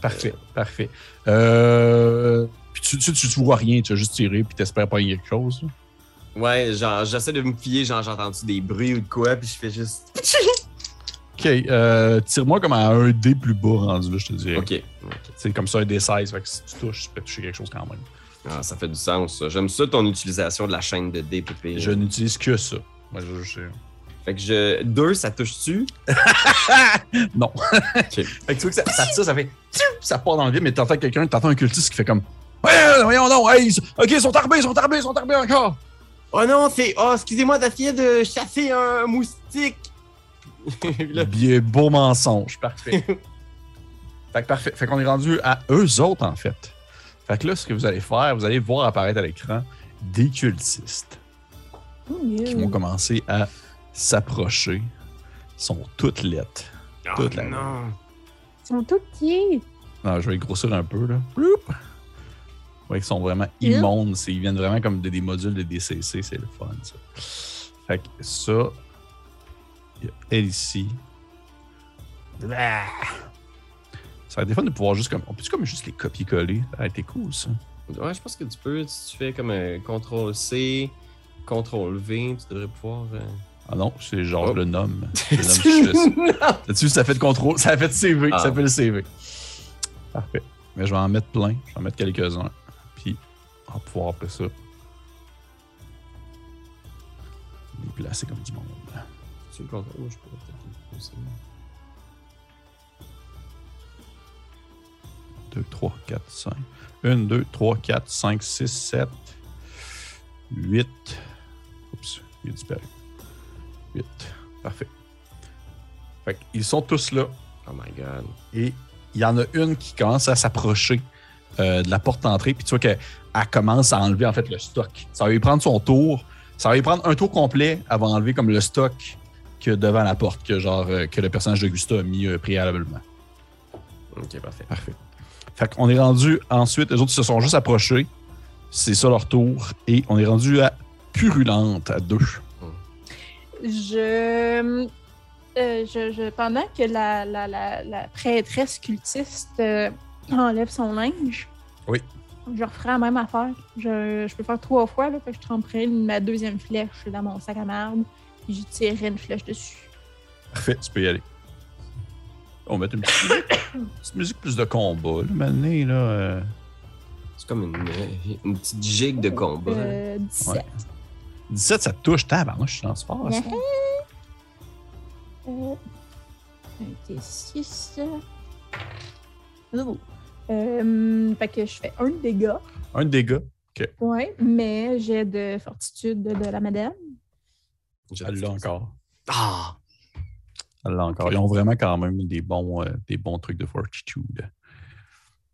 Parfait, 0.00 0.34
parfait. 0.54 0.90
Euh... 1.28 2.46
Puis 2.72 2.82
tu, 2.82 2.98
tu, 2.98 3.12
tu, 3.12 3.28
tu 3.28 3.40
vois 3.40 3.56
rien, 3.56 3.80
tu 3.82 3.92
as 3.92 3.96
juste 3.96 4.14
tiré, 4.14 4.42
puis 4.42 4.54
t'espères 4.54 4.88
pas 4.88 4.98
quelque 5.00 5.26
chose. 5.26 5.62
Ouais, 6.34 6.72
genre, 6.72 7.04
j'essaie 7.04 7.32
de 7.32 7.42
me 7.42 7.54
fier, 7.54 7.84
genre, 7.84 8.02
j'ai 8.02 8.10
entendu 8.10 8.38
des 8.44 8.60
bruits 8.60 8.94
ou 8.94 9.00
de 9.00 9.08
quoi, 9.08 9.36
puis 9.36 9.48
je 9.48 9.54
fais 9.54 9.70
juste. 9.70 10.08
OK, 11.38 11.46
euh, 11.46 12.20
tire-moi 12.20 12.60
comme 12.60 12.72
à 12.72 12.88
un 12.88 13.10
dé 13.10 13.34
plus 13.34 13.54
bas 13.54 13.68
rendu, 13.78 14.10
là, 14.10 14.18
je 14.18 14.26
te 14.26 14.32
dirais. 14.34 14.56
Ok. 14.56 14.82
C'est 15.36 15.52
comme 15.52 15.66
ça, 15.66 15.78
un 15.80 15.84
D16, 15.84 16.30
fait 16.30 16.40
que 16.40 16.48
si 16.48 16.62
tu 16.64 16.74
touches, 16.80 17.02
tu 17.04 17.08
peux 17.14 17.20
toucher 17.20 17.42
quelque 17.42 17.56
chose 17.56 17.70
quand 17.70 17.86
même. 17.86 17.98
Ah, 18.48 18.62
ça 18.62 18.76
fait 18.76 18.88
du 18.88 18.94
sens, 18.94 19.38
ça. 19.38 19.48
J'aime 19.48 19.68
ça, 19.68 19.86
ton 19.86 20.04
utilisation 20.06 20.66
de 20.66 20.72
la 20.72 20.80
chaîne 20.80 21.10
de 21.12 21.20
DPP. 21.20 21.78
Je 21.78 21.90
n'utilise 21.92 22.36
que 22.38 22.56
ça. 22.56 22.76
Moi, 23.12 23.20
je, 23.22 23.42
je- 23.42 23.60
Fait 24.24 24.34
que 24.34 24.40
je. 24.40 24.82
Deux, 24.82 25.14
ça 25.14 25.30
touche-tu? 25.30 25.86
Non. 27.34 27.52
Fait 28.10 28.24
que 28.24 28.52
tu 28.52 28.60
vois 28.60 28.70
que 28.70 28.74
ça, 28.74 28.84
ça 28.86 29.06
tire, 29.06 29.24
ça 29.24 29.34
fait... 29.34 29.48
Ça 30.00 30.18
part 30.18 30.36
dans 30.36 30.46
le 30.46 30.52
vide, 30.52 30.62
mais 30.62 30.72
t'entends 30.72 30.96
quelqu'un, 30.96 31.26
t'entends 31.26 31.48
un 31.48 31.54
cultiste 31.54 31.90
qui 31.90 31.96
fait 31.96 32.04
comme... 32.04 32.22
Ouais, 32.64 33.02
voyons 33.02 33.28
donc, 33.28 33.50
hey, 33.52 33.66
ils 33.66 33.72
sont- 33.72 33.82
OK, 33.98 34.10
ils 34.10 34.20
sont 34.20 34.34
armés, 34.36 34.58
ils 34.58 34.62
sont 34.62 34.76
armés, 34.78 34.96
ils 34.98 35.02
sont 35.02 35.16
armés 35.16 35.34
encore! 35.36 35.76
Oh 36.32 36.46
non, 36.46 36.70
c'est. 36.74 36.94
Oh, 36.96 37.10
excusez-moi 37.14 37.58
d'essayer 37.58 37.92
de 37.92 38.24
chasser 38.24 38.70
un 38.70 39.06
moustique! 39.06 39.76
Là, 41.10 41.24
Bien, 41.24 41.60
beau 41.60 41.90
mensonge, 41.90 42.58
parfait. 42.58 43.04
fait 44.32 44.42
que 44.42 44.46
parfait. 44.46 44.72
Fait 44.74 44.86
qu'on 44.86 44.98
est 45.00 45.04
rendu 45.04 45.38
à 45.42 45.58
eux 45.70 46.00
autres, 46.00 46.24
en 46.24 46.36
fait. 46.36 46.72
Fait 47.26 47.36
que 47.38 47.46
là, 47.48 47.56
ce 47.56 47.66
que 47.66 47.74
vous 47.74 47.84
allez 47.84 48.00
faire, 48.00 48.34
vous 48.34 48.44
allez 48.44 48.58
voir 48.60 48.86
apparaître 48.86 49.18
à 49.18 49.22
l'écran 49.22 49.62
des 50.00 50.30
cultistes 50.30 51.18
qui 52.46 52.54
vont 52.54 52.68
commencer 52.68 53.22
à 53.28 53.46
s'approcher. 53.92 54.82
Ils 55.56 55.62
sont 55.62 55.84
toutes 55.96 56.22
lettres. 56.22 56.64
oh 57.18 57.28
la- 57.36 57.44
non! 57.44 57.92
Ils 58.64 58.66
sont 58.68 58.82
tout 58.84 58.98
petits. 59.12 59.62
Non, 60.04 60.20
je 60.20 60.26
vais 60.26 60.32
les 60.32 60.38
grossir 60.38 60.72
un 60.72 60.82
peu, 60.84 61.06
là. 61.06 61.20
Bloup! 61.36 61.46
Ouais, 62.90 62.98
ils 62.98 63.04
sont 63.04 63.20
vraiment 63.20 63.46
immondes. 63.60 64.16
c'est- 64.16 64.32
Ils 64.32 64.40
viennent 64.40 64.56
vraiment 64.56 64.80
comme 64.80 65.00
de, 65.00 65.08
des 65.08 65.20
modules 65.20 65.54
de 65.54 65.62
DCC. 65.62 66.22
C'est 66.22 66.38
le 66.38 66.46
fun, 66.58 66.68
ça. 66.82 66.94
Fait 67.86 67.98
que 67.98 68.08
ça... 68.20 68.70
Il 70.00 70.06
y 70.06 70.10
a 70.10 70.12
elle 70.30 70.46
ici. 70.46 70.88
Ça 72.40 72.46
va 74.36 74.42
être 74.42 74.48
des 74.48 74.54
fun 74.54 74.62
de 74.64 74.70
pouvoir 74.70 74.94
juste 74.94 75.10
comme... 75.10 75.22
On 75.26 75.34
peut-tu 75.34 75.50
comme 75.50 75.64
juste 75.64 75.86
les 75.86 75.92
copier-coller? 75.92 76.62
Ça 76.76 76.82
a 76.82 76.86
été 76.86 77.02
cool, 77.02 77.32
ça. 77.32 77.50
Ouais, 77.98 78.14
je 78.14 78.20
pense 78.22 78.36
que 78.36 78.44
tu 78.44 78.58
peux. 78.58 78.84
Si 78.86 79.10
tu 79.12 79.16
fais 79.18 79.32
comme 79.32 79.50
un 79.50 79.78
CTRL-C, 79.78 80.90
CTRL-V, 81.46 82.36
tu 82.40 82.54
devrais 82.54 82.68
pouvoir. 82.68 83.06
euh, 83.12 83.20
Ah 83.72 83.74
non, 83.74 83.90
c'est 83.98 84.22
genre, 84.22 84.44
Oh. 84.44 84.48
je 84.48 84.52
le 84.52 84.64
nomme. 84.66 85.08
Je 85.30 85.86
le 85.86 85.92
nomme. 85.94 86.26
Là-dessus, 86.68 86.90
ça 86.90 87.04
fait 87.04 87.14
de 87.14 87.18
contrôle. 87.18 87.58
Ça 87.58 87.74
fait 87.74 87.88
de 87.88 87.92
CV. 87.94 88.28
Ah. 88.30 88.38
Ça 88.38 88.52
fait 88.52 88.60
le 88.60 88.68
CV. 88.68 89.02
Parfait. 90.12 90.42
Mais 90.76 90.84
je 90.86 90.90
vais 90.92 90.98
en 90.98 91.08
mettre 91.08 91.28
plein. 91.28 91.56
Je 91.68 91.72
vais 91.72 91.78
en 91.78 91.80
mettre 91.80 91.96
quelques-uns. 91.96 92.50
Puis, 92.96 93.16
on 93.68 93.72
va 93.72 93.78
pouvoir 93.78 94.08
après 94.10 94.28
ça. 94.28 94.44
Les 97.82 97.88
placer 97.94 98.26
comme 98.26 98.40
du 98.40 98.52
monde. 98.52 98.64
Tu 99.56 99.62
le 99.62 99.68
contrôles, 99.68 100.00
moi, 100.00 100.08
je 100.10 100.16
pourrais 100.18 100.36
peut-être 100.36 100.90
pousser. 100.92 101.12
2, 105.54 105.64
3, 105.70 105.94
4, 106.06 106.30
5. 106.30 106.52
1, 107.04 107.16
2, 107.16 107.46
3, 107.52 107.76
4, 107.78 108.08
5, 108.10 108.42
6, 108.42 108.66
7, 108.70 109.08
8. 110.56 110.86
Oups, 111.94 112.20
il 112.44 112.50
a 112.50 112.52
disparu. 112.52 112.80
8. 113.94 114.04
Parfait. 114.62 114.88
Fait 116.24 116.36
qu'ils 116.52 116.64
sont 116.64 116.82
tous 116.82 117.12
là. 117.12 117.26
Oh 117.68 117.72
my 117.72 117.90
god. 117.96 118.24
Et 118.54 118.72
il 119.14 119.20
y 119.20 119.24
en 119.24 119.38
a 119.38 119.44
une 119.54 119.76
qui 119.76 119.94
commence 119.94 120.28
à 120.28 120.36
s'approcher 120.36 121.00
euh, 121.60 121.82
de 121.82 121.90
la 121.90 121.98
porte 121.98 122.22
d'entrée. 122.22 122.54
Puis 122.54 122.64
tu 122.64 122.70
vois 122.70 122.78
qu'elle 122.78 122.98
elle 123.34 123.46
commence 123.46 123.92
à 123.92 124.00
enlever 124.00 124.26
en 124.26 124.32
fait 124.32 124.48
le 124.48 124.58
stock. 124.58 124.90
Ça 125.12 125.24
va 125.24 125.30
lui 125.30 125.40
prendre 125.40 125.62
son 125.62 125.80
tour. 125.80 126.24
Ça 126.58 126.68
va 126.68 126.74
lui 126.74 126.82
prendre 126.82 127.06
un 127.06 127.14
tour 127.14 127.30
complet 127.30 127.82
avant 127.88 128.08
d'enlever 128.08 128.34
comme 128.34 128.48
le 128.48 128.60
stock 128.60 129.18
que 129.60 129.70
devant 129.70 130.02
la 130.02 130.14
porte 130.14 130.42
que 130.42 130.58
genre 130.58 130.86
euh, 130.88 131.06
que 131.06 131.20
le 131.20 131.28
personnage 131.28 131.60
de 131.60 131.68
Gusta 131.68 132.00
a 132.00 132.02
mis 132.02 132.26
euh, 132.26 132.38
préalablement. 132.38 133.00
Ok, 134.16 134.40
parfait. 134.40 134.64
Parfait. 134.68 134.92
Fait 135.54 135.74
qu'on 135.74 135.88
est 135.88 135.98
rendu 135.98 136.40
ensuite, 136.50 136.90
les 136.90 137.00
autres 137.00 137.10
se 137.10 137.22
sont 137.22 137.40
juste 137.40 137.54
approchés. 137.54 138.06
C'est 138.70 138.94
ça 138.94 139.08
leur 139.08 139.26
tour. 139.26 139.70
Et 139.86 140.04
on 140.08 140.18
est 140.18 140.24
rendu 140.24 140.60
à 140.60 140.72
Purulente 141.12 141.90
à 141.90 142.00
deux. 142.00 142.18
Je, 143.62 143.98
euh, 143.98 144.86
je, 145.56 146.12
je- 146.12 146.30
pendant 146.30 146.64
que 146.76 146.82
la, 146.84 147.24
la, 147.24 147.46
la, 147.46 147.84
la 147.84 148.08
prêtresse 148.08 148.78
cultiste 148.78 149.50
euh, 149.60 149.90
enlève 150.30 150.68
son 150.68 150.92
linge, 150.92 151.48
Oui. 151.86 152.00
je 152.56 152.64
referai 152.64 152.88
la 152.88 152.98
même 152.98 153.16
affaire. 153.16 153.50
Je, 153.76 154.26
je 154.28 154.34
peux 154.34 154.42
faire 154.42 154.58
trois 154.60 154.86
fois, 154.86 155.10
là, 155.10 155.18
fait 155.24 155.30
que 155.32 155.36
je 155.36 155.42
tremperai 155.42 155.86
ma 155.86 156.20
deuxième 156.20 156.58
flèche 156.58 156.88
dans 157.06 157.22
mon 157.22 157.38
sac 157.40 157.56
à 157.56 157.64
merde, 157.64 158.02
puis 158.44 158.54
j'y 158.54 158.64
tirerai 158.64 159.08
une 159.08 159.18
flèche 159.18 159.44
dessus. 159.44 159.76
Parfait, 160.52 160.76
tu 160.82 160.90
peux 160.90 161.02
y 161.02 161.08
aller. 161.08 161.22
On 162.66 162.78
va 162.78 162.86
mettre 162.86 162.94
une 162.94 163.00
petite 163.02 163.22
musique, 163.30 163.44
une 163.74 163.86
petite 163.86 164.14
musique 164.16 164.40
plus 164.40 164.56
de 164.56 164.64
combat. 164.64 165.22
Là, 165.22 165.28
maintenant, 165.30 165.86
là. 165.88 165.94
euh, 165.94 166.40
C'est 167.36 167.46
comme 167.48 167.62
une, 167.64 168.38
une 168.44 168.56
petite 168.58 168.82
gigue 168.82 169.20
de 169.20 169.30
combat. 169.30 169.72
Euh, 169.72 170.16
17. 170.18 170.54
Ouais. 170.54 170.64
17, 171.52 171.82
ça 171.82 171.92
te 171.92 172.00
touche. 172.02 172.26
Tabarnouche, 172.26 172.80
je 172.82 172.86
lance 172.86 173.04
fort. 173.04 173.28
ça. 173.32 173.38
Euh, 175.48 175.74
un 176.80 177.12
T6. 177.14 178.00
Euh, 180.50 181.34
fait 181.36 181.48
que 181.48 181.64
je 181.66 181.74
fais 181.78 181.92
un 181.98 182.10
dégât. 182.10 182.60
Un 182.94 183.04
dégât. 183.04 183.40
Ouais, 184.00 184.34
mais 184.38 184.98
j'ai 185.00 185.24
de 185.24 185.56
fortitude 185.62 186.22
de 186.22 186.32
la 186.50 186.60
madame. 186.60 186.92
Elle 188.26 188.34
l'a 188.40 188.50
encore. 188.50 188.92
Ah! 189.28 189.76
Elle 190.84 190.92
l'a 190.92 191.06
encore. 191.06 191.32
Ils 191.32 191.38
ont 191.38 191.46
vraiment 191.46 191.72
quand 191.72 191.96
même 191.96 192.26
des 192.26 192.42
bons, 192.42 192.82
euh, 192.82 192.90
des 193.08 193.16
bons 193.16 193.38
trucs 193.38 193.56
de 193.56 193.64
fortitude. 193.66 194.50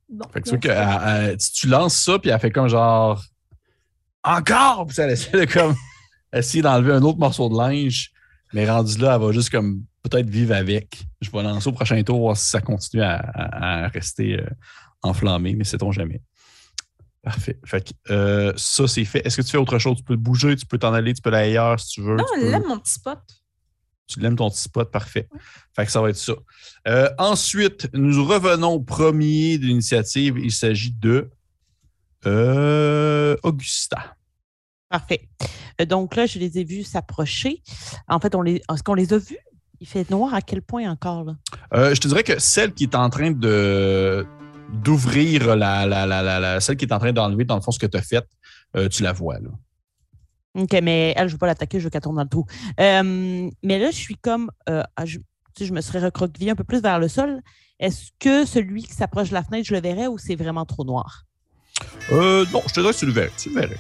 Bon, 0.09 0.27
Fait 0.33 0.41
que 0.41 0.49
tu 0.51 0.59
que 0.59 0.69
elle- 0.69 1.31
elle- 1.31 1.41
si 1.41 1.53
tu 1.53 1.67
lances 1.69 1.95
ça, 1.97 2.19
puis 2.19 2.31
elle 2.31 2.41
fait 2.41 2.51
comme 2.51 2.67
genre 2.69 3.23
encore, 4.25 4.87
puis 4.87 4.97
elle 5.01 5.11
essaie 5.11 5.47
de 5.47 5.53
comme 5.53 5.75
essayer 6.33 6.63
d'enlever 6.63 6.93
un 6.93 7.03
autre 7.03 7.19
morceau 7.19 7.49
de 7.49 7.57
linge, 7.57 8.11
mais 8.53 8.69
rendu 8.71 8.99
là, 8.99 9.15
elle 9.17 9.21
va 9.27 9.33
juste 9.33 9.51
comme 9.51 9.85
peut-être 10.03 10.29
vivre 10.29 10.55
avec. 10.55 11.05
Je 11.21 11.31
vais 11.31 11.43
lancer 11.43 11.69
au 11.69 11.73
prochain 11.73 12.03
tour, 12.03 12.19
voir 12.21 12.37
si 12.37 12.49
ça 12.49 12.61
continue 12.61 13.03
à, 13.03 13.17
à- 13.17 13.85
à 13.85 13.89
rester 13.89 14.41
euh, 14.41 14.47
enflammé, 15.03 15.55
mais 15.55 15.65
sait-on 15.65 15.93
jamais. 15.93 16.21
Parfait. 17.23 17.59
Fait 17.67 17.85
que 17.87 18.13
euh, 18.13 18.53
ça, 18.57 18.87
c'est 18.87 19.05
fait. 19.05 19.27
Est-ce 19.27 19.37
que 19.37 19.43
tu 19.43 19.51
fais 19.51 19.59
autre 19.59 19.79
chose? 19.79 19.97
Tu 19.99 20.05
peux 20.05 20.17
bouger, 20.17 20.55
tu 20.57 20.65
peux 20.67 20.79
t'en 20.79 20.93
aller, 20.95 21.13
tu 21.13 21.21
peux 21.21 21.31
aller 21.31 21.49
ailleurs 21.51 21.79
si 21.81 21.89
tu 21.95 22.03
veux. 22.03 22.17
Non, 22.17 22.25
tu 22.35 22.41
peux- 22.41 22.51
là, 22.51 22.61
mon 22.61 22.79
petit 22.79 22.93
spot. 22.93 23.19
tu 24.07 24.21
l'aimes 24.21 24.37
ton 24.37 24.49
petit 24.49 24.63
spot, 24.63 24.91
parfait. 24.91 25.29
Fait 25.77 25.85
que 25.85 25.93
ça 25.93 26.01
va 26.01 26.09
être 26.11 26.17
ça. 26.17 26.33
Euh, 26.87 27.11
ensuite, 27.19 27.89
nous 27.93 28.25
revenons 28.25 28.73
au 28.75 28.81
premier 28.81 29.59
de 29.59 29.67
l'initiative. 29.67 30.39
Il 30.39 30.53
s'agit 30.53 30.93
de 30.93 31.29
Augusta. 33.43 34.17
Parfait. 34.89 35.29
Euh, 35.81 35.85
Donc 35.85 36.17
là, 36.17 36.27
je 36.27 36.39
les 36.39 36.59
ai 36.59 36.65
vus 36.65 36.85
s'approcher. 36.85 37.63
En 38.09 38.21
fait, 38.21 38.35
on 38.35 38.43
les, 38.43 38.63
est-ce 38.73 38.83
qu'on 38.83 38.95
les 38.95 39.13
a 39.13 39.19
vus? 39.19 39.39
Il 39.81 39.87
fait 39.87 40.09
noir 40.11 40.35
à 40.35 40.41
quel 40.41 40.63
point 40.63 40.91
encore? 40.91 41.25
Là? 41.25 41.35
Euh, 41.75 41.95
je 41.95 42.01
te 42.01 42.09
dirais 42.09 42.25
que 42.25 42.39
celle 42.39 42.73
qui 42.73 42.85
est 42.85 42.95
en 42.95 43.11
train 43.11 43.31
de 43.31 44.27
d'ouvrir 44.71 45.57
la, 45.57 45.87
la, 45.87 46.05
la, 46.05 46.23
la, 46.23 46.61
celle 46.61 46.77
qui 46.77 46.85
est 46.85 46.93
en 46.93 46.99
train 46.99 47.13
d'enlever 47.13 47.45
dans 47.45 47.55
le 47.55 47.63
fond 47.63 47.71
ce 47.71 47.79
que 47.79 47.87
tu 47.87 47.97
as 47.97 48.03
fait, 48.03 48.27
euh, 48.77 48.87
tu 48.89 49.03
la 49.03 49.13
vois 49.13 49.39
là. 49.39 49.49
OK, 50.55 50.77
mais 50.83 51.15
elle, 51.17 51.29
je 51.29 51.33
ne 51.33 51.33
veux 51.33 51.39
pas 51.39 51.47
l'attaquer, 51.47 51.79
je 51.79 51.85
veux 51.85 51.91
qu'elle 51.91 52.03
tourne 52.03 52.17
dans 52.17 52.23
le 52.23 52.29
trou. 52.29 52.45
Euh, 52.81 53.49
mais 53.63 53.79
là, 53.79 53.91
je 53.91 53.97
suis 53.97 54.17
comme. 54.17 54.51
ah, 54.67 54.85
je, 55.05 55.19
tu 55.19 55.25
sais, 55.59 55.67
je 55.67 55.73
me 55.73 55.81
serais 55.81 56.01
recroquevillée 56.01 56.51
un 56.51 56.55
peu 56.57 56.65
plus 56.65 56.83
vers 56.83 56.99
le 56.99 57.09
sol. 57.09 57.41
Est-ce 57.79 58.11
que 58.19 58.45
celui 58.45 58.83
qui 58.83 58.93
s'approche 58.93 59.29
de 59.29 59.35
la 59.35 59.45
fenêtre, 59.45 59.67
je 59.67 59.75
le 59.75 59.81
verrais 59.81 60.09
ou 60.09 60.19
c'est 60.19 60.35
vraiment 60.35 60.65
trop 60.65 60.85
noir? 60.85 61.25
Euh, 62.11 62.45
non, 62.53 62.63
je 62.67 62.75
te 62.75 62.81
dirais 62.81 62.93
que 62.93 62.99
tu 62.99 63.07
le 63.07 63.13
verrais. 63.13 63.31
Tu 63.39 63.49
le 63.51 63.55
verrais. 63.61 63.79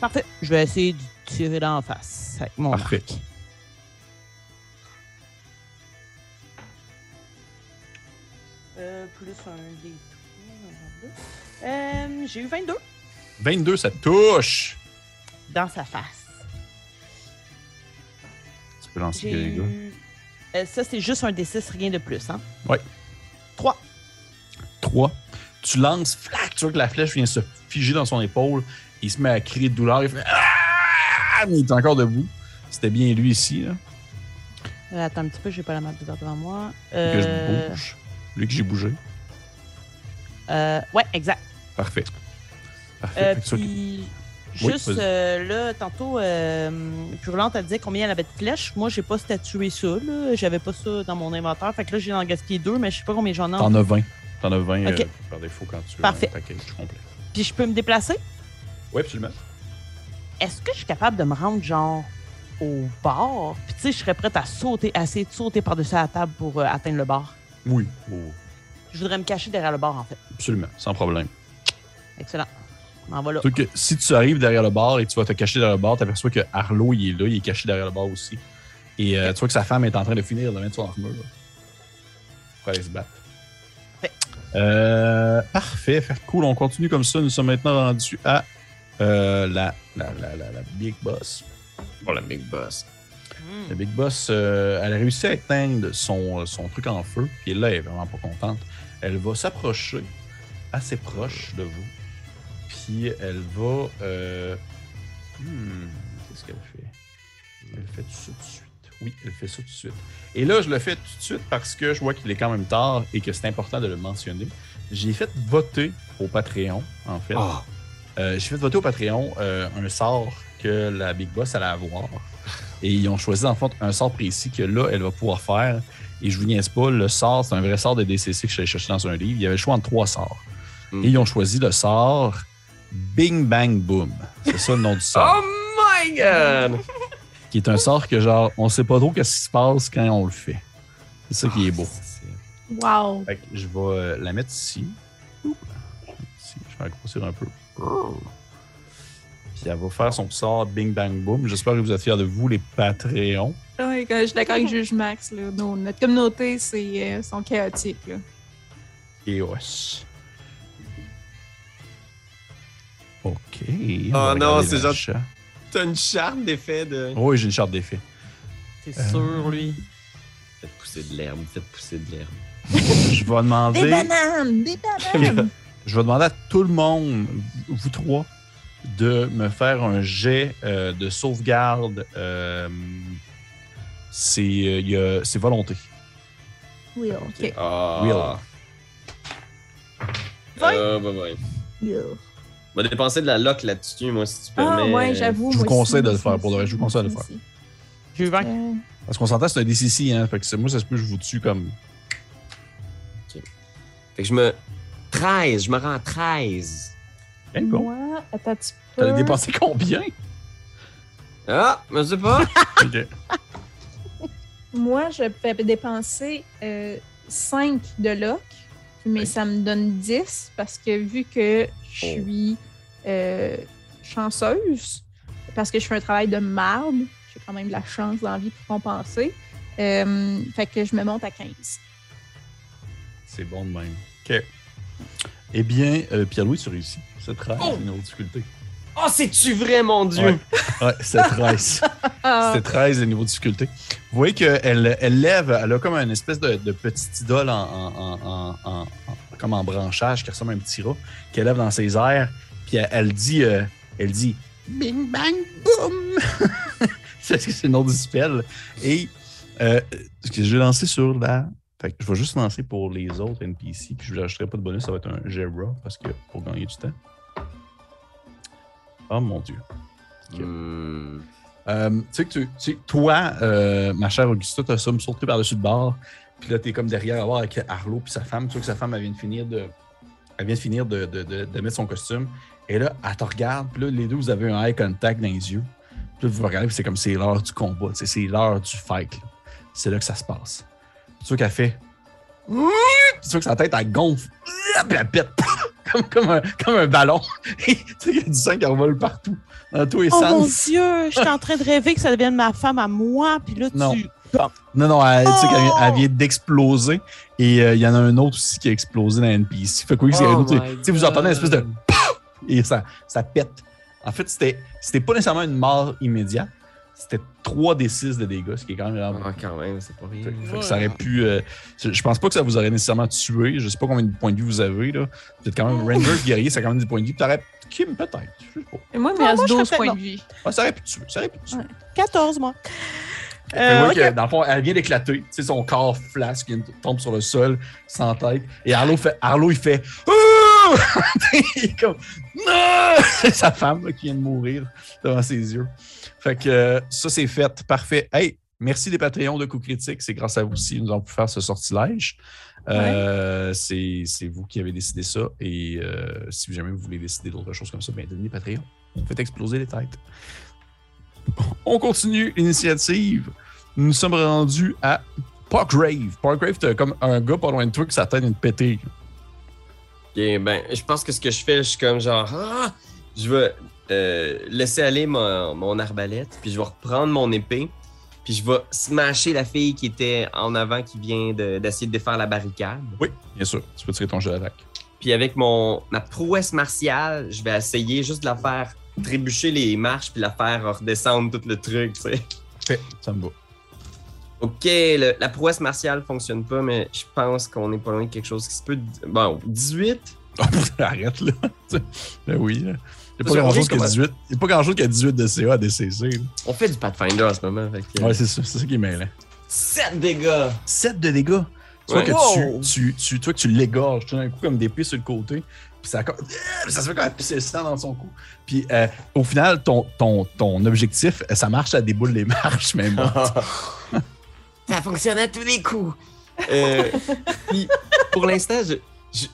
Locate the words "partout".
298.98-299.34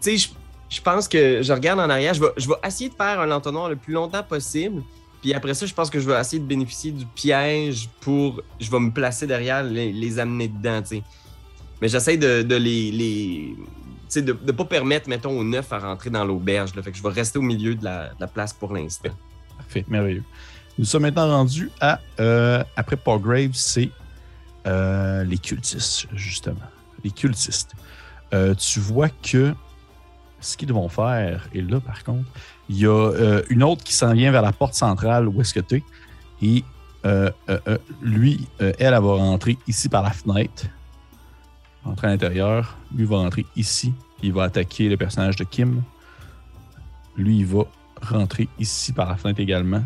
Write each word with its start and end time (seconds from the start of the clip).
sais, 0.00 0.16
je, 0.18 0.28
je 0.68 0.80
pense 0.80 1.06
que 1.08 1.40
je 1.42 1.52
regarde 1.52 1.80
en 1.80 1.88
arrière. 1.88 2.12
Je 2.14 2.20
vais, 2.20 2.28
je 2.36 2.48
vais 2.48 2.54
essayer 2.66 2.90
de 2.90 2.94
faire 2.94 3.20
un 3.20 3.30
entonnoir 3.30 3.68
le 3.68 3.76
plus 3.76 3.94
longtemps 3.94 4.22
possible. 4.22 4.82
Puis 5.22 5.32
après 5.34 5.54
ça, 5.54 5.66
je 5.66 5.72
pense 5.72 5.88
que 5.88 6.00
je 6.00 6.06
vais 6.10 6.20
essayer 6.20 6.40
de 6.40 6.46
bénéficier 6.46 6.90
du 6.90 7.06
piège 7.06 7.88
pour. 8.00 8.42
Je 8.58 8.68
vais 8.70 8.80
me 8.80 8.90
placer 8.90 9.26
derrière, 9.26 9.62
les, 9.62 9.92
les 9.92 10.18
amener 10.18 10.48
dedans, 10.48 10.82
tu 10.82 10.96
sais. 10.96 11.02
Mais 11.80 11.88
j'essaie 11.88 12.16
de, 12.16 12.42
de 12.42 12.56
les. 12.56 12.90
les 12.90 13.56
tu 13.56 14.18
sais, 14.18 14.22
de 14.22 14.32
ne 14.44 14.52
pas 14.52 14.64
permettre, 14.64 15.08
mettons, 15.08 15.38
aux 15.38 15.44
neuf 15.44 15.72
à 15.72 15.78
rentrer 15.78 16.10
dans 16.10 16.24
l'auberge. 16.24 16.72
Fait 16.72 16.90
que 16.90 16.96
je 16.98 17.02
vais 17.02 17.08
rester 17.08 17.38
au 17.38 17.42
milieu 17.42 17.74
de 17.76 17.84
la, 17.84 18.08
de 18.08 18.20
la 18.20 18.26
place 18.26 18.52
pour 18.52 18.74
l'instant. 18.74 19.10
Parfait, 19.56 19.84
merveilleux. 19.88 20.24
Nous 20.76 20.84
sommes 20.84 21.02
maintenant 21.02 21.28
rendus 21.28 21.70
à. 21.80 22.00
euh, 22.18 22.62
après 22.76 22.98
Grave, 23.06 23.50
c'est 23.54 23.90
euh, 24.66 25.24
les 25.24 25.38
cultistes, 25.38 26.06
justement. 26.14 26.70
Les 27.04 27.10
cultistes. 27.10 27.74
Euh, 28.32 28.54
tu 28.54 28.80
vois 28.80 29.08
que 29.08 29.54
ce 30.40 30.56
qu'ils 30.56 30.72
vont 30.72 30.88
faire, 30.88 31.48
et 31.52 31.60
là, 31.60 31.80
par 31.80 32.02
contre, 32.04 32.28
il 32.68 32.78
y 32.78 32.86
a 32.86 32.90
euh, 32.90 33.42
une 33.48 33.62
autre 33.62 33.84
qui 33.84 33.94
s'en 33.94 34.12
vient 34.12 34.30
vers 34.30 34.42
la 34.42 34.52
porte 34.52 34.74
centrale 34.74 35.28
où 35.28 35.40
est-ce 35.40 35.54
que 35.54 35.60
tu 35.60 35.76
es. 35.76 35.82
Et 36.42 36.64
lui, 38.00 38.48
elle, 38.58 38.74
elle 38.78 38.92
va 38.94 39.14
rentrer 39.16 39.58
ici 39.66 39.88
par 39.88 40.02
la 40.02 40.10
fenêtre. 40.10 40.66
Rentrer 41.84 42.06
à 42.08 42.10
l'intérieur. 42.10 42.76
Lui 42.94 43.04
va 43.04 43.18
rentrer 43.18 43.46
ici. 43.56 43.92
Il 44.22 44.32
va 44.32 44.44
attaquer 44.44 44.88
le 44.88 44.96
personnage 44.96 45.36
de 45.36 45.44
Kim. 45.44 45.82
Lui, 47.16 47.38
il 47.38 47.46
va 47.46 47.64
rentrer 48.00 48.48
ici 48.58 48.92
par 48.92 49.08
la 49.08 49.16
fenêtre 49.16 49.40
également. 49.40 49.82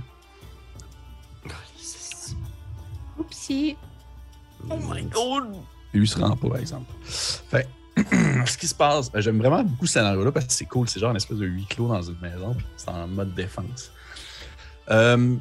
Oupsie. 3.19 3.77
Oh 4.71 4.77
my 4.77 5.03
god! 5.05 5.57
Et 5.95 5.99
lui 5.99 6.09
se 6.09 6.19
rend 6.19 6.37
pas, 6.37 6.49
par 6.49 6.59
exemple. 6.59 6.93
Fait 7.03 7.69
ce 8.47 8.59
qui 8.59 8.67
se 8.67 8.75
passe, 8.75 9.11
euh, 9.15 9.21
j'aime 9.23 9.39
vraiment 9.39 9.63
beaucoup 9.65 9.87
ce 9.87 9.95
scénario-là 9.95 10.31
parce 10.31 10.47
que 10.47 10.53
c'est 10.53 10.67
cool. 10.67 10.89
C'est 10.89 11.01
genre 11.01 11.11
une 11.11 11.17
espèce 11.17 11.39
de 11.39 11.47
huis 11.47 11.65
clos 11.65 11.89
dans 11.89 12.03
une 12.03 12.19
maison. 12.21 12.55
C'est 12.77 12.91
en 12.91 13.07
mode 13.09 13.35
défense. 13.35 13.91
Euh, 14.91 15.37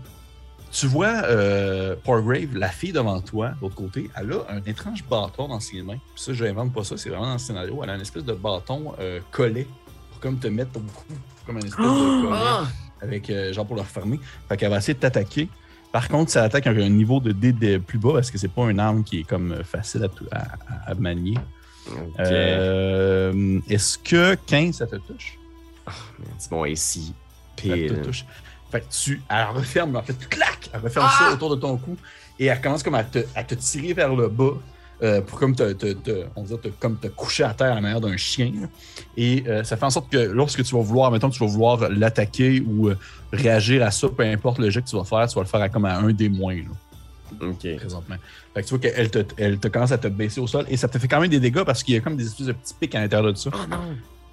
tu 0.72 0.88
vois, 0.88 1.24
euh, 1.26 1.96
Grave, 2.06 2.54
la 2.54 2.68
fille 2.70 2.92
devant 2.92 3.22
toi, 3.22 3.50
de 3.52 3.62
l'autre 3.62 3.76
côté, 3.76 4.10
elle 4.16 4.34
a 4.34 4.40
un 4.50 4.62
étrange 4.66 5.06
bâton 5.06 5.48
dans 5.48 5.62
ses 5.62 5.82
mains. 5.82 6.00
Puis 6.14 6.24
ça, 6.24 6.34
je 6.34 6.44
n'invente 6.44 6.74
pas 6.74 6.84
ça, 6.84 6.98
c'est 6.98 7.10
vraiment 7.10 7.28
dans 7.28 7.34
le 7.34 7.40
scénario. 7.40 7.80
Elle 7.82 7.92
a 7.92 7.96
une 7.96 8.02
espèce 8.02 8.26
de 8.26 8.34
bâton 8.34 8.94
euh, 9.00 9.22
collé 9.32 9.68
pour 10.12 10.20
comme 10.20 10.38
te 10.38 10.48
mettre 10.48 10.72
au 10.76 10.82
cou, 10.82 11.14
comme 11.46 11.60
une 11.60 11.66
espèce 11.66 11.86
de 11.86 12.22
collet 12.24 12.38
Ah! 12.38 12.68
avec 13.02 13.30
euh, 13.30 13.54
genre 13.54 13.66
pour 13.66 13.78
le 13.78 13.84
refermer. 13.84 14.20
Fait 14.50 14.58
qu'elle 14.58 14.70
va 14.70 14.78
essayer 14.78 14.96
de 14.96 15.00
t'attaquer. 15.00 15.50
Par 15.96 16.10
contre, 16.10 16.30
ça 16.30 16.44
attaque 16.44 16.68
avec 16.68 16.84
un 16.84 16.90
niveau 16.90 17.22
de 17.22 17.32
dé 17.32 17.54
de 17.54 17.78
plus 17.78 17.98
bas 17.98 18.12
parce 18.16 18.30
que 18.30 18.38
c'est 18.38 18.50
pas 18.50 18.70
une 18.70 18.82
arme 18.82 19.06
qui 19.06 19.22
est 19.22 19.24
comme 19.24 19.54
euh, 19.54 19.64
facile 19.64 20.06
à, 20.30 20.94
manier. 20.96 21.38
Euh, 22.20 23.62
Est-ce 23.70 23.98
que 23.98 24.36
15, 24.36 24.76
ça 24.76 24.88
te 24.88 24.98
touche? 24.98 25.40
C'est 26.38 26.50
bon, 26.50 26.66
ici. 26.66 27.14
Ça 27.58 27.64
te 27.64 27.72
Pile. 27.72 28.02
touche. 28.02 28.26
Fait 28.70 28.82
que 28.82 28.92
tu. 28.92 29.22
Elle 29.30 29.46
referme, 29.56 29.96
en 29.96 30.02
fait, 30.04 30.20
clac! 30.28 30.70
Elle 30.74 30.82
referme 30.82 31.08
ça 31.18 31.32
autour 31.32 31.56
de 31.56 31.62
ton 31.62 31.78
cou 31.78 31.96
et 32.40 32.48
elle 32.48 32.60
commence 32.60 32.84
comme 32.84 32.96
à 32.96 33.06
te, 33.06 33.20
à 33.34 33.46
te 33.46 33.56
tirer 33.56 33.94
vers 33.94 34.14
le 34.14 34.28
bas. 34.28 34.52
Euh, 35.06 35.22
pour 35.22 35.40
comme 35.40 35.56
te, 35.56 35.72
te- 35.73 35.94
te- 35.94 36.26
on 36.36 36.44
te, 36.44 36.68
comme 36.80 36.98
te 36.98 37.07
coucher 37.07 37.44
à 37.44 37.53
terre 37.53 37.72
à 37.72 37.76
la 37.76 37.82
manière 37.82 38.02
d'un 38.02 38.18
chien. 38.18 38.52
Et 39.15 39.44
euh, 39.48 39.64
ça 39.64 39.77
fait 39.77 39.86
en 39.86 39.90
sorte 39.90 40.11
que 40.11 40.18
lorsque 40.18 40.64
tu 40.64 40.76
vas 40.76 40.82
vouloir, 40.82 41.11
mettons 41.11 41.30
que 41.30 41.36
tu 41.36 41.40
vas 41.40 41.49
vouloir 41.49 41.90
l'attaquer 41.90 42.61
ou 42.65 42.90
euh, 42.90 42.98
réagir 43.32 43.84
à 43.84 43.91
ça, 43.91 44.07
peu 44.10 44.23
importe 44.23 44.60
le 44.60 44.69
jet 44.69 44.82
que 44.82 44.88
tu 44.90 44.95
vas 44.98 45.03
faire, 45.03 45.27
tu 45.27 45.36
vas 45.36 45.41
le 45.41 45.48
faire 45.48 45.61
à 45.61 45.69
comme 45.69 45.86
à 45.86 45.98
un 45.98 46.11
des 46.11 46.30
moins 46.30 46.56
là, 46.56 47.48
Ok. 47.48 47.76
présentement. 47.77 48.15
Fait 48.53 48.61
que 48.61 48.68
tu 48.68 48.69
vois 48.76 48.80
qu'elle 48.80 49.10
te, 49.11 49.19
elle 49.38 49.60
te 49.60 49.68
commence 49.68 49.91
à 49.91 49.98
te 49.98 50.07
baisser 50.07 50.40
au 50.41 50.48
sol 50.48 50.65
et 50.69 50.77
ça 50.77 50.88
te 50.88 50.98
fait 50.98 51.07
quand 51.07 51.19
même 51.22 51.30
des 51.30 51.40
dégâts 51.40 51.64
parce 51.64 51.84
qu'il 51.84 51.94
y 51.95 51.98
a 51.98 52.02
comme 52.02 52.15
des 52.18 52.26
espèces 52.26 52.48
de 52.48 52.53
petits 52.53 52.73
pics 52.80 52.95
à 52.95 53.02
l'intérieur 53.02 53.32
de 53.32 53.38
ça 53.38 53.49
Oh 53.53 53.57
non. 53.69 53.77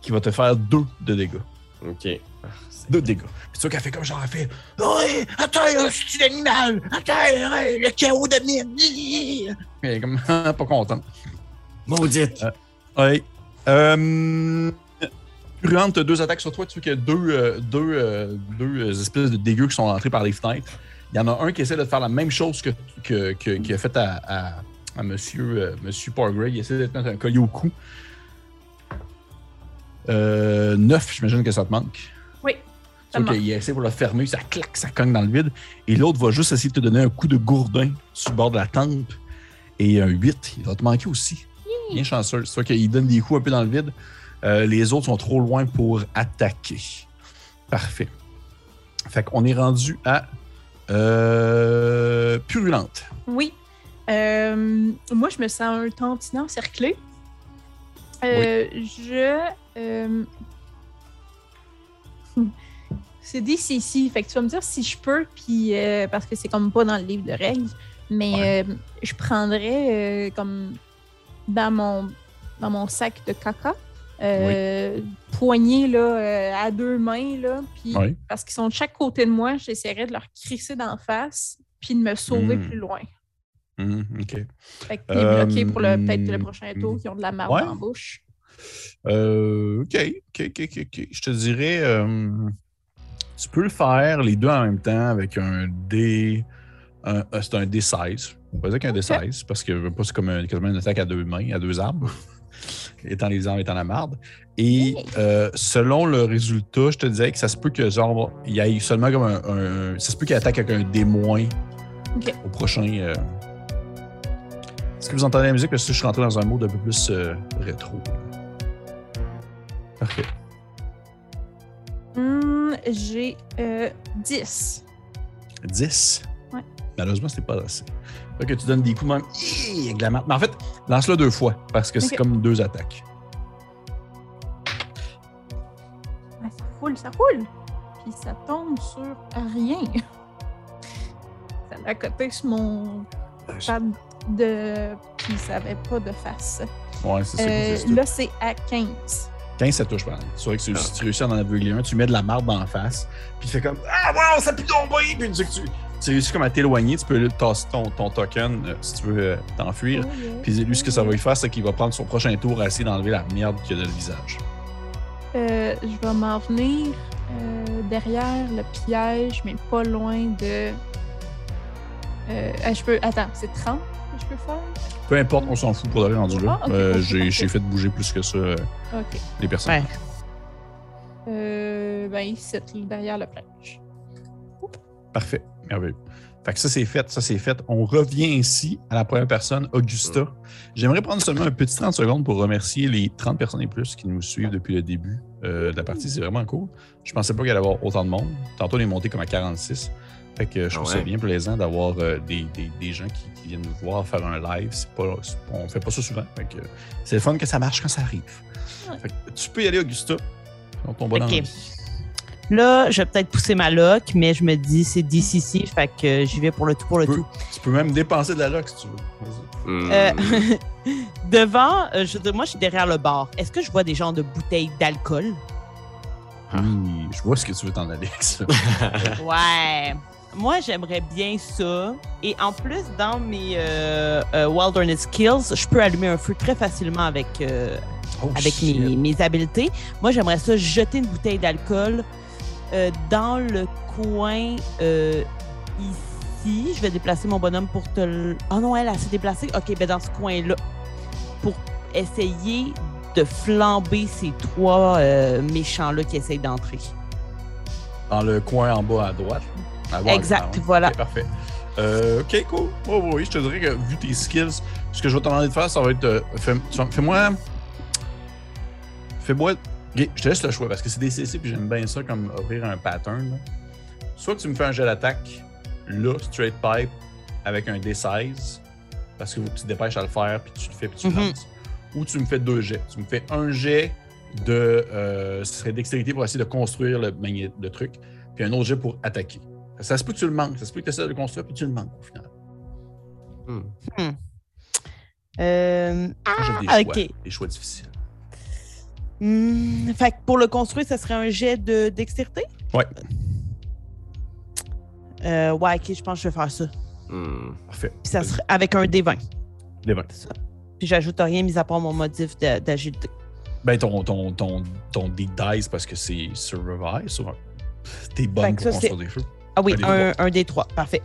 qui 0.00 0.10
va 0.10 0.20
te 0.20 0.30
faire 0.30 0.56
deux 0.56 0.84
de 1.00 1.14
dégâts. 1.14 1.40
Ok. 1.88 2.02
C'est- 2.02 2.90
Deux 2.90 3.00
dégâts. 3.02 3.20
Puis 3.20 3.28
tu 3.54 3.60
vois 3.60 3.70
qu'elle 3.70 3.80
fait 3.80 3.90
comme 3.90 4.04
genre, 4.04 4.20
elle 4.22 4.28
fait 4.28 4.48
Oui, 4.78 5.26
attends, 5.38 5.60
c'est 5.90 6.18
l'animal, 6.20 6.80
attends, 6.90 7.12
ouais, 7.14 7.78
le 7.78 7.90
chaos 7.90 8.26
domine. 8.28 8.76
Elle 9.82 9.90
est 9.96 10.00
comme 10.00 10.20
pas 10.26 10.52
contente. 10.54 11.02
Maudite. 11.86 12.44
Oui. 12.96 13.22
Euh. 13.68 14.70
Purulente, 15.60 15.94
t'as 15.94 16.02
deux 16.02 16.20
attaques 16.20 16.40
sur 16.40 16.50
toi. 16.50 16.66
Tu 16.66 16.74
vois 16.74 16.82
qu'il 16.82 16.90
y 16.90 16.92
a 16.92 16.96
deux, 16.96 17.30
euh, 17.30 17.60
deux, 17.60 17.92
euh, 17.92 18.34
deux 18.58 18.84
euh, 18.86 18.90
espèces 18.90 19.30
de 19.30 19.36
dégâts 19.36 19.68
qui 19.68 19.74
sont 19.76 19.84
entrés 19.84 20.10
par 20.10 20.24
les 20.24 20.32
fenêtres. 20.32 20.72
Il 21.12 21.16
y 21.16 21.20
en 21.20 21.28
a 21.28 21.38
un 21.44 21.52
qui 21.52 21.62
essaie 21.62 21.76
de 21.76 21.84
faire 21.84 22.00
la 22.00 22.08
même 22.08 22.30
chose 22.30 22.60
que, 22.62 22.70
que, 23.04 23.32
que- 23.34 23.58
qu'il 23.58 23.72
a 23.74 23.78
fait 23.78 23.96
à, 23.96 24.20
à, 24.26 24.52
à 24.96 25.02
monsieur, 25.04 25.44
euh, 25.62 25.76
monsieur 25.82 26.10
Pargray. 26.10 26.50
Il 26.52 26.58
essaie 26.58 26.78
de 26.78 26.86
te 26.86 26.96
mettre 26.98 27.10
un 27.10 27.16
collier 27.16 27.38
au 27.38 27.46
cou. 27.46 27.70
Euh, 30.08 30.76
neuf, 30.76 31.14
j'imagine 31.14 31.44
que 31.44 31.52
ça 31.52 31.64
te 31.64 31.70
manque. 31.70 31.98
Oui. 32.42 32.56
il 33.34 33.50
essaie 33.50 33.72
pour 33.72 33.82
le 33.82 33.90
fermer, 33.90 34.26
ça 34.26 34.38
claque, 34.38 34.76
ça 34.76 34.88
cogne 34.88 35.12
dans 35.12 35.22
le 35.22 35.28
vide. 35.28 35.50
Et 35.86 35.96
l'autre 35.96 36.18
va 36.18 36.30
juste 36.30 36.52
essayer 36.52 36.70
de 36.70 36.74
te 36.74 36.80
donner 36.80 37.00
un 37.00 37.08
coup 37.08 37.28
de 37.28 37.36
gourdin 37.36 37.90
sur 38.12 38.30
le 38.30 38.36
bord 38.36 38.50
de 38.50 38.56
la 38.56 38.66
tempe. 38.66 39.12
Et 39.78 40.00
un 40.00 40.06
8, 40.06 40.54
il 40.58 40.64
va 40.64 40.74
te 40.74 40.84
manquer 40.84 41.08
aussi. 41.08 41.46
Bien 41.92 42.04
chanceux. 42.04 42.44
C'est 42.44 42.64
qu'il 42.64 42.90
donne 42.90 43.06
des 43.06 43.20
coups 43.20 43.40
un 43.40 43.42
peu 43.42 43.50
dans 43.50 43.62
le 43.62 43.68
vide. 43.68 43.92
Euh, 44.44 44.66
les 44.66 44.92
autres 44.92 45.06
sont 45.06 45.16
trop 45.16 45.40
loin 45.40 45.66
pour 45.66 46.02
attaquer. 46.14 46.80
Parfait. 47.70 48.08
Fait 49.08 49.22
qu'on 49.22 49.44
est 49.44 49.54
rendu 49.54 49.98
à 50.04 50.26
euh, 50.90 52.38
Purulente. 52.48 53.04
Oui. 53.26 53.52
Euh, 54.10 54.90
moi, 55.12 55.28
je 55.28 55.40
me 55.40 55.48
sens 55.48 55.62
un 55.62 55.90
tantinet 55.90 56.42
encerclé. 56.42 56.96
Euh, 58.24 58.68
Je. 58.72 59.48
euh, 59.78 60.24
C'est 63.20 63.40
DCC. 63.40 64.08
Fait 64.10 64.22
que 64.22 64.28
tu 64.28 64.34
vas 64.34 64.42
me 64.42 64.48
dire 64.48 64.62
si 64.62 64.82
je 64.82 64.98
peux, 64.98 65.26
puis 65.34 65.76
euh, 65.76 66.08
parce 66.08 66.26
que 66.26 66.34
c'est 66.34 66.48
comme 66.48 66.72
pas 66.72 66.84
dans 66.84 66.96
le 66.98 67.04
livre 67.04 67.24
de 67.24 67.32
règles, 67.32 67.68
mais 68.10 68.64
je 69.02 69.14
prendrais 69.14 70.32
comme 70.34 70.74
dans 71.46 71.70
mon, 71.70 72.08
dans 72.60 72.70
mon 72.70 72.88
sac 72.88 73.22
de 73.26 73.32
caca, 73.32 73.74
euh, 74.22 75.00
poignée 75.38 75.86
là, 75.86 76.62
à 76.64 76.70
deux 76.72 76.98
mains, 76.98 77.36
là, 77.38 77.60
puis 77.80 77.96
Oui. 77.96 78.16
parce 78.28 78.42
qu'ils 78.44 78.54
sont 78.54 78.68
de 78.68 78.72
chaque 78.72 78.92
côté 78.92 79.24
de 79.24 79.30
moi, 79.30 79.56
j'essaierais 79.56 80.06
de 80.06 80.12
leur 80.12 80.26
crisser 80.34 80.74
d'en 80.76 80.96
face, 80.96 81.58
puis 81.80 81.94
de 81.94 82.00
me 82.00 82.14
sauver 82.16 82.56
Mm. 82.56 82.60
plus 82.68 82.76
loin. 82.78 83.00
Mhm, 83.84 84.06
OK. 84.20 84.36
Fait 84.58 84.96
que 84.98 85.02
t'es 85.12 85.44
bloqué 85.44 85.64
pour 85.66 85.80
le, 85.80 85.88
Euh, 85.88 85.96
peut-être 85.96 86.30
le 86.30 86.38
prochain 86.38 86.72
tour 86.80 86.98
qui 86.98 87.08
ont 87.08 87.14
de 87.16 87.22
la 87.22 87.32
marde 87.32 87.52
ouais. 87.52 87.62
en 87.62 87.76
bouche. 87.76 88.22
Euh, 89.06 89.82
OK, 89.82 89.96
OK, 89.96 90.46
OK, 90.46 90.60
OK, 90.70 90.78
OK. 90.86 91.08
Je 91.10 91.20
te 91.20 91.30
dirais, 91.30 91.80
euh, 91.82 92.28
tu 93.36 93.48
peux 93.48 93.62
le 93.62 93.68
faire 93.68 94.22
les 94.22 94.36
deux 94.36 94.48
en 94.48 94.62
même 94.64 94.78
temps 94.80 95.08
avec 95.08 95.36
un 95.38 95.66
D. 95.88 96.44
euh, 97.06 97.22
c'est 97.40 97.54
un 97.54 97.66
D16. 97.66 98.36
On 98.52 98.58
va 98.60 98.68
dire 98.68 98.78
qu'un 98.78 98.92
D16 98.92 99.44
parce 99.46 99.64
que 99.64 99.72
c'est 100.02 100.12
comme 100.12 100.28
un, 100.28 100.46
quasiment 100.46 100.68
une 100.68 100.76
attaque 100.76 100.98
à 100.98 101.04
deux 101.04 101.24
mains, 101.24 101.50
à 101.52 101.58
deux 101.58 101.80
arbres. 101.80 102.10
étant 103.04 103.28
les 103.28 103.48
arbres 103.48 103.60
étant 103.60 103.74
la 103.74 103.82
marde. 103.84 104.16
Et 104.58 104.94
euh, 105.16 105.50
selon 105.54 106.04
le 106.06 106.22
résultat, 106.24 106.90
je 106.92 106.98
te 106.98 107.06
disais 107.06 107.32
que 107.32 107.38
ça 107.38 107.48
se 107.48 107.56
peut 107.56 107.70
que 107.70 107.88
genre 107.90 108.30
il 108.46 108.54
y 108.54 108.60
ait 108.60 108.78
seulement 108.78 109.10
comme 109.10 109.22
un. 109.22 109.42
un- 109.94 109.98
ça 109.98 110.12
se 110.12 110.16
peut 110.16 110.26
qu'il 110.26 110.36
attaque 110.36 110.58
avec 110.58 110.70
un 110.76 110.84
D 110.88 111.04
moins 111.04 111.46
Ok. 112.14 112.32
au 112.44 112.48
prochain. 112.50 112.86
euh. 112.86 113.14
Est-ce 115.02 115.10
que 115.10 115.16
vous 115.16 115.24
entendez 115.24 115.46
la 115.48 115.52
musique? 115.52 115.68
Parce 115.68 115.82
que 115.84 115.92
je 115.92 115.98
suis 115.98 116.06
rentré 116.06 116.22
dans 116.22 116.38
un 116.38 116.44
mode 116.44 116.62
un 116.62 116.68
peu 116.68 116.78
plus 116.78 117.10
euh, 117.10 117.34
rétro. 117.58 117.98
Parfait. 119.98 120.22
Hmm, 122.14 122.74
J'ai 122.88 123.36
euh, 123.58 123.90
10. 124.18 124.84
10. 125.64 126.22
Ouais. 126.52 126.60
Malheureusement, 126.96 127.26
c'était 127.28 127.42
pas 127.42 127.56
assez. 127.64 127.82
Fait 128.38 128.46
que 128.46 128.54
tu 128.54 128.64
donnes 128.64 128.82
des 128.82 128.94
coups 128.94 129.10
même 129.10 129.22
avec 129.88 130.00
la. 130.00 130.10
Mais 130.10 130.34
en 130.34 130.38
fait, 130.38 130.52
lance-le 130.86 131.16
deux 131.16 131.30
fois 131.30 131.56
parce 131.72 131.90
que 131.90 131.98
c'est 131.98 132.14
comme 132.14 132.40
deux 132.40 132.60
attaques. 132.60 133.02
Ouais, 136.40 136.48
ça 136.56 136.64
roule, 136.80 136.96
ça 136.96 137.10
roule. 137.18 137.44
Puis 138.04 138.12
ça 138.22 138.36
tombe 138.46 138.78
sur 138.78 139.16
rien. 139.52 139.80
Ça 141.72 141.78
l'a 141.86 141.94
coté 141.96 142.30
sur 142.30 142.50
mon 142.50 143.04
pad 143.66 143.82
de. 144.28 144.94
Puis 145.16 145.36
ça 145.36 145.56
avait 145.56 145.76
pas 145.88 146.00
de 146.00 146.12
face. 146.12 146.62
Ouais, 147.04 147.22
c'est 147.24 147.36
ça. 147.36 147.42
Euh, 147.42 147.76
ça. 147.76 147.94
là, 147.94 148.06
c'est 148.06 148.30
à 148.40 148.54
15. 148.54 149.30
15, 149.58 149.74
ça 149.74 149.84
touche 149.84 150.04
pas. 150.04 150.18
C'est 150.36 150.46
vrai 150.46 150.56
que 150.56 150.62
tu, 150.62 150.76
si 150.76 150.92
tu 150.92 151.04
réussis 151.04 151.22
à 151.22 151.26
en 151.26 151.32
aveugler 151.32 151.72
un, 151.72 151.82
tu 151.82 151.94
mets 151.94 152.06
de 152.06 152.12
la 152.12 152.22
marde 152.22 152.48
en 152.48 152.66
face, 152.66 153.06
puis 153.38 153.48
tu 153.48 153.56
fais 153.56 153.60
comme 153.60 153.76
Ah, 153.88 154.12
wow, 154.12 154.40
ça 154.40 154.52
pue 154.52 154.64
tomber! 154.64 155.16
Puis 155.18 155.30
tu, 155.30 155.44
tu, 155.44 155.60
tu 156.00 156.10
réussis 156.10 156.32
comme 156.32 156.42
à 156.42 156.50
t'éloigner, 156.50 156.96
tu 156.96 157.04
peux 157.04 157.16
lui 157.16 157.28
tasser 157.28 157.66
ton, 157.70 157.84
ton 157.84 158.10
token 158.10 158.62
euh, 158.66 158.74
si 158.80 158.94
tu 158.94 159.06
veux 159.08 159.22
euh, 159.22 159.36
t'enfuir. 159.56 160.04
Oh, 160.04 160.20
yeah. 160.20 160.30
Puis 160.42 160.52
lui, 160.64 160.76
ce 160.76 160.82
que 160.82 160.90
ça 160.90 161.02
va 161.02 161.12
lui 161.12 161.18
faire, 161.18 161.36
c'est 161.36 161.48
qu'il 161.48 161.62
va 161.62 161.72
prendre 161.72 161.94
son 161.94 162.04
prochain 162.04 162.34
tour 162.36 162.60
à 162.60 162.66
essayer 162.66 162.84
d'enlever 162.84 163.10
la 163.10 163.24
merde 163.34 163.56
qu'il 163.62 163.76
y 163.76 163.80
a 163.80 163.82
dans 163.82 163.88
le 163.88 163.94
visage. 163.94 164.38
Euh, 165.34 165.74
je 165.82 166.06
vais 166.06 166.14
m'en 166.14 166.38
venir 166.38 166.88
euh, 166.88 167.64
derrière 167.88 168.46
le 168.50 168.62
piège, 168.84 169.42
mais 169.44 169.54
pas 169.70 169.82
loin 169.82 170.26
de. 170.38 170.72
Euh, 172.30 172.52
ah, 172.64 172.72
je 172.72 172.82
peux. 172.82 172.98
Attends, 173.02 173.28
c'est 173.32 173.52
30 173.52 173.78
que 173.78 173.91
je 174.22 174.34
peux 174.34 174.36
faire? 174.36 174.58
Peu 175.08 175.16
importe, 175.16 175.44
on 175.48 175.56
s'en 175.56 175.72
fout 175.72 175.90
pour 175.90 176.04
aller 176.04 176.14
rendu 176.14 176.38
là. 176.38 176.60
Ah, 176.62 176.66
Euh, 176.70 177.00
j'ai, 177.00 177.30
fait 177.30 177.58
bouger 177.58 177.88
plus 177.88 178.12
que 178.12 178.22
ça 178.22 178.38
euh, 178.38 178.56
les 179.40 179.48
personnes. 179.48 179.74
Ouais. 179.74 179.82
Euh, 181.28 182.08
ben, 182.08 182.20
ici, 182.20 182.58
derrière 182.84 183.18
le 183.18 183.26
piège. 183.26 183.80
Parfait. 185.12 185.42
Merveilleux. 185.68 185.96
Fait 186.44 186.52
que 186.54 186.58
ça, 186.58 186.68
c'est 186.68 186.84
fait. 186.84 187.08
Ça, 187.08 187.20
c'est 187.20 187.38
fait. 187.38 187.62
On 187.68 187.84
revient 187.84 188.34
ici 188.36 188.80
à 188.90 188.96
la 188.96 189.04
première 189.04 189.28
personne, 189.28 189.68
Augusta. 189.72 190.26
J'aimerais 190.74 191.00
prendre 191.00 191.22
seulement 191.22 191.44
un 191.44 191.52
petit 191.52 191.76
30 191.76 191.94
secondes 191.94 192.24
pour 192.24 192.36
remercier 192.36 192.88
les 192.88 193.10
30 193.10 193.38
personnes 193.38 193.62
et 193.62 193.68
plus 193.68 193.94
qui 193.94 194.08
nous 194.08 194.22
suivent 194.22 194.50
depuis 194.50 194.74
le 194.74 194.82
début 194.82 195.20
euh, 195.44 195.70
de 195.70 195.76
la 195.76 195.84
partie. 195.84 196.10
C'est 196.10 196.20
vraiment 196.20 196.44
cool. 196.44 196.68
Je 197.04 197.12
pensais 197.12 197.32
pas 197.34 197.42
qu'il 197.42 197.50
allait 197.52 197.60
y 197.60 197.64
avoir 197.64 197.82
autant 197.84 198.04
de 198.04 198.10
monde. 198.10 198.26
Tantôt, 198.58 198.76
on 198.76 198.80
est 198.80 198.86
monté 198.86 199.08
comme 199.08 199.20
à 199.20 199.26
46. 199.26 199.92
Fait 200.36 200.46
que 200.46 200.68
je 200.68 200.74
trouve 200.74 200.88
ça 200.88 200.98
bien 201.00 201.18
plaisant 201.18 201.56
d'avoir 201.56 201.94
euh, 201.98 202.18
des, 202.18 202.46
des- 202.54 202.70
des 202.80 202.92
gens 202.92 203.06
qui, 203.06 203.40
qui 203.42 203.48
viennent 203.48 203.62
nous 203.62 203.74
voir 203.86 204.06
faire 204.06 204.24
un 204.26 204.38
live. 204.40 204.68
C'est 204.72 204.88
pas, 204.90 205.04
on 205.52 205.68
fait 205.68 205.80
pas 205.80 205.90
ça 205.90 206.00
souvent. 206.02 206.24
Fait 206.36 206.44
que 206.44 206.62
c'est 207.04 207.16
le 207.16 207.20
fun 207.20 207.36
que 207.36 207.46
ça 207.46 207.58
marche 207.58 207.82
quand 207.82 207.88
ça 207.88 208.00
arrive. 208.02 208.22
Ouais. 208.90 208.96
Fait 208.98 209.08
que 209.08 209.30
tu 209.34 209.50
peux 209.50 209.62
y 209.62 209.68
aller, 209.68 209.78
Augusta. 209.78 210.14
Bonhomme. 210.98 211.30
Ok. 211.30 211.42
Là, 212.50 212.90
je 212.90 213.00
vais 213.00 213.06
peut-être 213.06 213.28
pousser 213.28 213.54
ma 213.54 213.70
loc, 213.70 214.02
mais 214.14 214.34
je 214.34 214.42
me 214.44 214.56
dis 214.56 214.84
c'est 214.84 215.02
DCC, 215.02 215.64
fait 215.66 215.90
que 216.00 216.24
j'y 216.24 216.40
vais 216.40 216.50
pour 216.50 216.66
le 216.66 216.74
tout 216.74 216.86
pour 216.86 216.98
le 216.98 217.06
Tu 217.06 217.12
peux- 217.12 217.18
tout. 217.18 217.26
Tu 217.54 217.60
peux 217.60 217.70
même 217.70 217.92
dépenser 217.92 218.34
de 218.34 218.40
la 218.40 218.48
loc 218.48 218.68
si 218.68 218.76
tu 218.76 218.86
veux. 218.88 218.96
Vas-y. 219.20 219.70
Hmm. 219.70 219.90
Euh, 219.92 220.56
devant, 221.30 221.86
euh, 221.94 222.04
je 222.04 222.30
moi, 222.30 222.44
je 222.44 222.50
suis 222.50 222.58
derrière 222.58 222.86
le 222.86 222.96
bar. 222.96 223.28
Est-ce 223.38 223.52
que 223.52 223.62
je 223.62 223.70
vois 223.70 223.84
des 223.84 223.94
genres 223.94 224.12
de 224.12 224.22
bouteilles 224.22 224.70
d'alcool? 224.80 225.26
Oui, 226.54 226.60
je 227.12 227.22
vois 227.22 227.36
ce 227.36 227.46
que 227.46 227.52
tu 227.52 227.64
veux 227.66 227.72
t'en 227.72 227.88
aller 227.88 228.06
avec 228.08 228.22
ça. 228.22 228.44
Ouais. 229.22 229.94
Moi, 230.34 230.60
j'aimerais 230.60 231.02
bien 231.14 231.36
ça. 231.38 231.94
Et 232.22 232.34
en 232.40 232.52
plus, 232.52 232.84
dans 232.98 233.18
mes 233.20 233.54
euh, 233.56 234.22
euh, 234.34 234.46
Wilderness 234.46 235.00
Skills, 235.00 235.54
je 235.54 235.66
peux 235.66 235.82
allumer 235.82 236.08
un 236.08 236.16
feu 236.16 236.34
très 236.38 236.54
facilement 236.54 237.02
avec, 237.02 237.26
euh, 237.40 237.76
Oh, 238.22 238.30
avec 238.36 238.62
mes, 238.62 238.96
mes 238.96 239.20
habiletés. 239.20 239.70
Moi, 240.00 240.12
j'aimerais 240.12 240.38
ça 240.38 240.56
jeter 240.56 240.98
une 240.98 241.06
bouteille 241.06 241.38
d'alcool 241.38 242.04
euh, 242.72 242.90
dans 243.10 243.38
le 243.38 243.66
coin 243.96 244.56
euh, 244.80 245.22
ici. 245.80 246.72
Je 246.76 246.80
vais 246.80 246.90
déplacer 246.90 247.28
mon 247.28 247.38
bonhomme 247.38 247.66
pour 247.68 247.82
te 247.92 248.00
le... 248.00 248.36
Oh 248.50 248.60
non, 248.60 248.76
elle, 248.76 248.88
elle 248.88 248.98
s'est 248.98 249.10
déplacée. 249.10 249.48
OK, 249.54 249.76
ben 249.78 249.88
dans 249.88 250.00
ce 250.00 250.08
coin-là. 250.10 250.54
Pour 251.42 251.54
essayer 251.94 252.72
de 253.16 253.24
flamber 253.24 254.06
ces 254.06 254.32
trois 254.38 254.98
méchants-là 255.52 256.04
qui 256.04 256.16
essayent 256.16 256.38
d'entrer. 256.38 256.78
Dans 258.08 258.22
le 258.22 258.40
coin 258.40 258.72
en 258.72 258.82
bas 258.82 259.08
à 259.08 259.12
droite. 259.12 259.42
Exact, 260.14 260.44
ah 260.52 260.56
ouais. 260.56 260.62
voilà. 260.64 260.88
Ok, 260.88 260.96
parfait. 260.96 261.26
Euh, 261.78 262.20
ok, 262.20 262.44
cool. 262.48 262.68
Oh, 262.88 263.10
oui, 263.14 263.24
je 263.24 263.30
te 263.30 263.38
dirais 263.38 263.60
que 263.60 263.70
vu 263.88 263.96
tes 263.96 264.12
skills, 264.14 264.60
ce 264.92 265.02
que 265.02 265.08
je 265.08 265.14
vais 265.16 265.20
te 265.22 265.28
demander 265.28 265.48
de 265.48 265.52
faire, 265.52 265.70
ça 265.70 265.80
va 265.80 265.90
être. 265.90 266.04
euh, 266.04 266.20
fais- 266.36 266.54
Fais-moi. 266.90 267.30
Fais-moi. 269.20 269.52
Ok, 269.52 270.08
je 270.16 270.22
te 270.22 270.28
laisse 270.28 270.42
le 270.42 270.50
choix 270.50 270.68
parce 270.68 270.82
que 270.82 270.88
c'est 270.88 271.00
des 271.00 271.10
CC 271.10 271.38
puis 271.38 271.50
j'aime 271.50 271.68
bien 271.68 271.86
ça 271.86 272.02
comme 272.02 272.30
ouvrir 272.42 272.64
un 272.64 272.76
pattern. 272.76 273.30
là. 273.30 273.36
Soit 274.16 274.36
tu 274.36 274.48
me 274.48 274.54
fais 274.54 274.64
un 274.64 274.72
jet 274.72 274.84
d'attaque, 274.84 275.42
là, 275.88 276.14
straight 276.20 276.54
pipe, 276.62 276.90
avec 277.44 277.68
un 277.68 277.78
D16, 277.78 278.60
parce 279.18 279.34
que 279.34 279.40
tu 279.40 279.62
te 279.62 279.66
dépêches 279.66 279.96
à 279.96 280.02
le 280.02 280.08
faire 280.08 280.40
puis 280.42 280.52
tu 280.54 280.70
le 280.70 280.74
fais 280.74 280.88
puis 280.88 280.98
tu 280.98 281.10
lances. 281.10 281.46
Ou 281.94 282.04
tu 282.06 282.18
me 282.18 282.24
fais 282.24 282.38
deux 282.38 282.60
jets. 282.62 282.80
Tu 282.90 282.98
me 283.00 283.04
fais 283.04 283.22
un 283.30 283.50
jet 283.50 283.92
de. 284.46 284.86
euh, 284.92 285.44
ce 285.44 285.52
serait 285.54 285.72
dextérité 285.72 286.14
pour 286.14 286.24
essayer 286.24 286.38
de 286.42 286.48
construire 286.48 286.98
le 286.98 287.68
truc, 287.70 287.92
puis 288.34 288.44
un 288.44 288.52
autre 288.52 288.64
jet 288.64 288.76
pour 288.76 288.96
attaquer. 289.02 289.40
Ça 289.82 289.98
se 289.98 290.04
peut 290.04 290.12
que 290.12 290.18
tu 290.18 290.26
le 290.26 290.32
manques, 290.32 290.58
ça 290.58 290.64
se 290.64 290.72
peut 290.72 290.80
que 290.80 290.84
tu 290.84 290.90
essaies 290.90 291.02
de 291.02 291.08
le 291.08 291.14
construire 291.14 291.44
puis 291.46 291.54
tu 291.54 291.66
le 291.66 291.72
manques 291.72 291.92
au 291.98 292.02
final. 292.02 292.24
Hmm. 293.46 294.10
Euh, 295.40 295.94
Moi, 295.94 296.36
j'ai 296.38 296.66
des 296.66 296.66
Ah, 296.68 296.82
choix, 296.82 296.92
ok. 296.96 297.08
des 297.24 297.30
choix 297.30 297.46
difficiles. 297.46 297.86
hmm, 299.20 299.92
fait 299.94 300.10
que 300.12 300.16
pour 300.26 300.38
le 300.38 300.46
construire, 300.46 300.86
ça 300.86 300.96
serait 300.98 301.14
un 301.14 301.30
jet 301.30 301.56
de 301.56 301.88
dextérité? 301.88 302.42
Ouais. 302.74 302.86
Euh, 305.24 305.52
ouais, 305.52 305.76
ok, 305.76 305.94
je 305.94 306.02
pense 306.02 306.18
que 306.18 306.22
je 306.24 306.28
vais 306.28 306.34
faire 306.34 306.50
ça. 306.50 306.64
Hmm. 307.08 307.54
Parfait. 307.66 307.92
Puis 308.02 308.10
ça 308.10 308.22
serait 308.22 308.42
avec 308.48 308.74
un 308.74 308.84
D20. 308.84 309.16
Des 309.84 309.94
vingt. 309.94 310.06
Puis 310.78 310.86
j'ajoute 310.88 311.20
rien 311.20 311.42
mis 311.42 311.56
à 311.58 311.64
part 311.64 311.80
mon 311.80 311.92
modif 311.92 312.36
d'agilité. 312.38 313.08
Ben, 313.64 313.78
ton, 313.78 314.02
ton, 314.02 314.32
ton, 314.32 314.62
ton 314.90 315.08
deep 315.08 315.30
dice 315.36 315.68
parce 315.68 315.86
que 315.86 315.94
c'est 315.94 316.28
survive, 316.34 317.08
sur 317.08 317.28
un- 317.28 317.34
T'es 318.14 318.26
bonne 318.26 318.54
pour 318.56 318.64
ça, 318.64 318.70
construire 318.72 318.96
des 318.96 319.06
feux. 319.06 319.22
Ah 319.56 319.60
oui, 319.62 319.74
Un 319.82 320.08
un, 320.08 320.12
un 320.18 320.28
D3. 320.28 320.66
Parfait. 320.74 321.02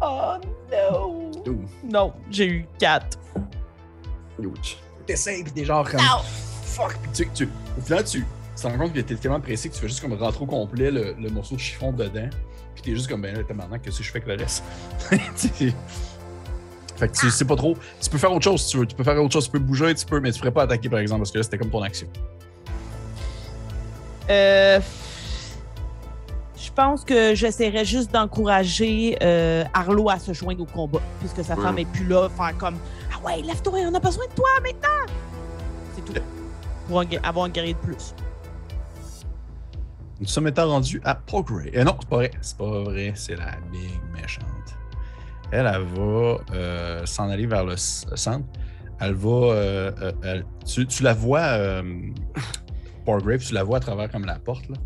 Oh 0.00 0.34
non! 0.70 1.30
Ouh. 1.46 1.64
Non, 1.84 2.12
j'ai 2.30 2.46
eu 2.46 2.66
4. 2.78 3.18
Ouch. 4.40 4.76
T'essayes 5.06 5.42
pis 5.42 5.52
t'es 5.52 5.64
genre 5.64 5.88
comme. 5.90 6.00
Fuck! 6.62 6.96
Pis 7.02 7.10
tu, 7.12 7.28
tu, 7.34 7.48
au 7.76 7.80
final, 7.80 8.04
tu, 8.04 8.20
tu 8.20 8.62
te 8.62 8.66
rends 8.68 8.78
compte 8.78 8.92
que 8.92 9.00
t'es 9.00 9.16
tellement 9.16 9.40
pressé 9.40 9.68
que 9.68 9.74
tu 9.74 9.80
fais 9.80 9.88
juste 9.88 10.00
comme 10.00 10.12
rentrer 10.12 10.42
au 10.44 10.46
complet 10.46 10.90
le, 10.90 11.14
le 11.18 11.30
morceau 11.30 11.56
de 11.56 11.60
chiffon 11.60 11.92
dedans. 11.92 12.28
Puis 12.74 12.82
t'es 12.82 12.94
juste 12.94 13.08
comme, 13.08 13.22
ben 13.22 13.34
là, 13.36 13.42
t'es 13.42 13.54
maintenant, 13.54 13.78
qu'est-ce 13.78 13.98
que 13.98 14.04
je 14.04 14.12
fais 14.12 14.22
avec 14.22 14.38
le 14.38 14.44
reste? 14.44 14.62
Fait 16.96 17.08
que 17.08 17.16
tu 17.16 17.30
sais 17.30 17.44
pas 17.44 17.54
trop. 17.56 17.76
Tu 18.00 18.10
peux 18.10 18.18
faire 18.18 18.32
autre 18.32 18.42
chose 18.44 18.60
si 18.62 18.70
tu 18.72 18.78
veux. 18.78 18.86
Tu 18.86 18.96
peux 18.96 19.04
faire 19.04 19.20
autre 19.22 19.32
chose. 19.32 19.44
Tu 19.44 19.52
peux 19.52 19.58
bouger, 19.60 19.94
tu 19.94 20.04
peux, 20.04 20.18
mais 20.20 20.32
tu 20.32 20.38
ferais 20.40 20.50
pas 20.50 20.62
attaquer 20.64 20.88
par 20.88 20.98
exemple 20.98 21.20
parce 21.20 21.30
que 21.30 21.38
là, 21.38 21.44
c'était 21.44 21.58
comme 21.58 21.70
ton 21.70 21.82
action. 21.82 22.08
Euh, 24.30 24.80
je 26.60 26.70
pense 26.72 27.04
que 27.04 27.34
j'essaierais 27.34 27.84
juste 27.84 28.12
d'encourager 28.12 29.16
euh, 29.22 29.64
Arlo 29.72 30.10
à 30.10 30.18
se 30.18 30.32
joindre 30.32 30.62
au 30.62 30.66
combat, 30.66 31.00
puisque 31.20 31.44
sa 31.44 31.54
femme 31.56 31.78
est 31.78 31.84
plus 31.90 32.06
là, 32.06 32.28
faire 32.28 32.56
comme 32.58 32.76
Ah 33.14 33.24
ouais, 33.24 33.42
lève-toi, 33.42 33.78
on 33.90 33.94
a 33.94 34.00
besoin 34.00 34.26
de 34.26 34.32
toi 34.34 34.48
maintenant! 34.62 35.14
C'est 35.94 36.04
tout. 36.04 36.20
Pour 36.88 37.00
un 37.00 37.06
avoir 37.22 37.44
un 37.46 37.48
guerrier 37.50 37.74
de 37.74 37.78
plus. 37.78 38.14
Nous 40.20 40.26
sommes 40.26 40.48
étant 40.48 40.68
rendus 40.68 41.00
à 41.04 41.14
Progrès. 41.14 41.70
Euh, 41.76 41.84
non, 41.84 41.96
c'est 42.00 42.08
pas 42.08 42.16
vrai. 42.16 42.30
C'est 42.40 42.56
pas 42.56 42.82
vrai. 42.82 43.12
C'est 43.14 43.36
la 43.36 43.52
big 43.70 43.90
méchante. 44.12 44.44
Elle, 45.52 45.66
elle 45.72 45.82
va 45.82 46.38
euh, 46.54 47.06
s'en 47.06 47.28
aller 47.30 47.46
vers 47.46 47.64
le 47.64 47.76
centre. 47.76 48.44
Elle 49.00 49.14
va. 49.14 49.28
euh, 49.30 50.12
elle- 50.24 50.44
tu, 50.66 50.86
tu 50.88 51.02
la 51.04 51.14
vois, 51.14 51.40
euh, 51.40 51.82
Porgrave, 53.06 53.38
tu 53.38 53.54
la 53.54 53.62
vois 53.62 53.76
à 53.76 53.80
travers 53.80 54.10
comme 54.10 54.24
la 54.24 54.38
porte. 54.40 54.68
Là, 54.68 54.76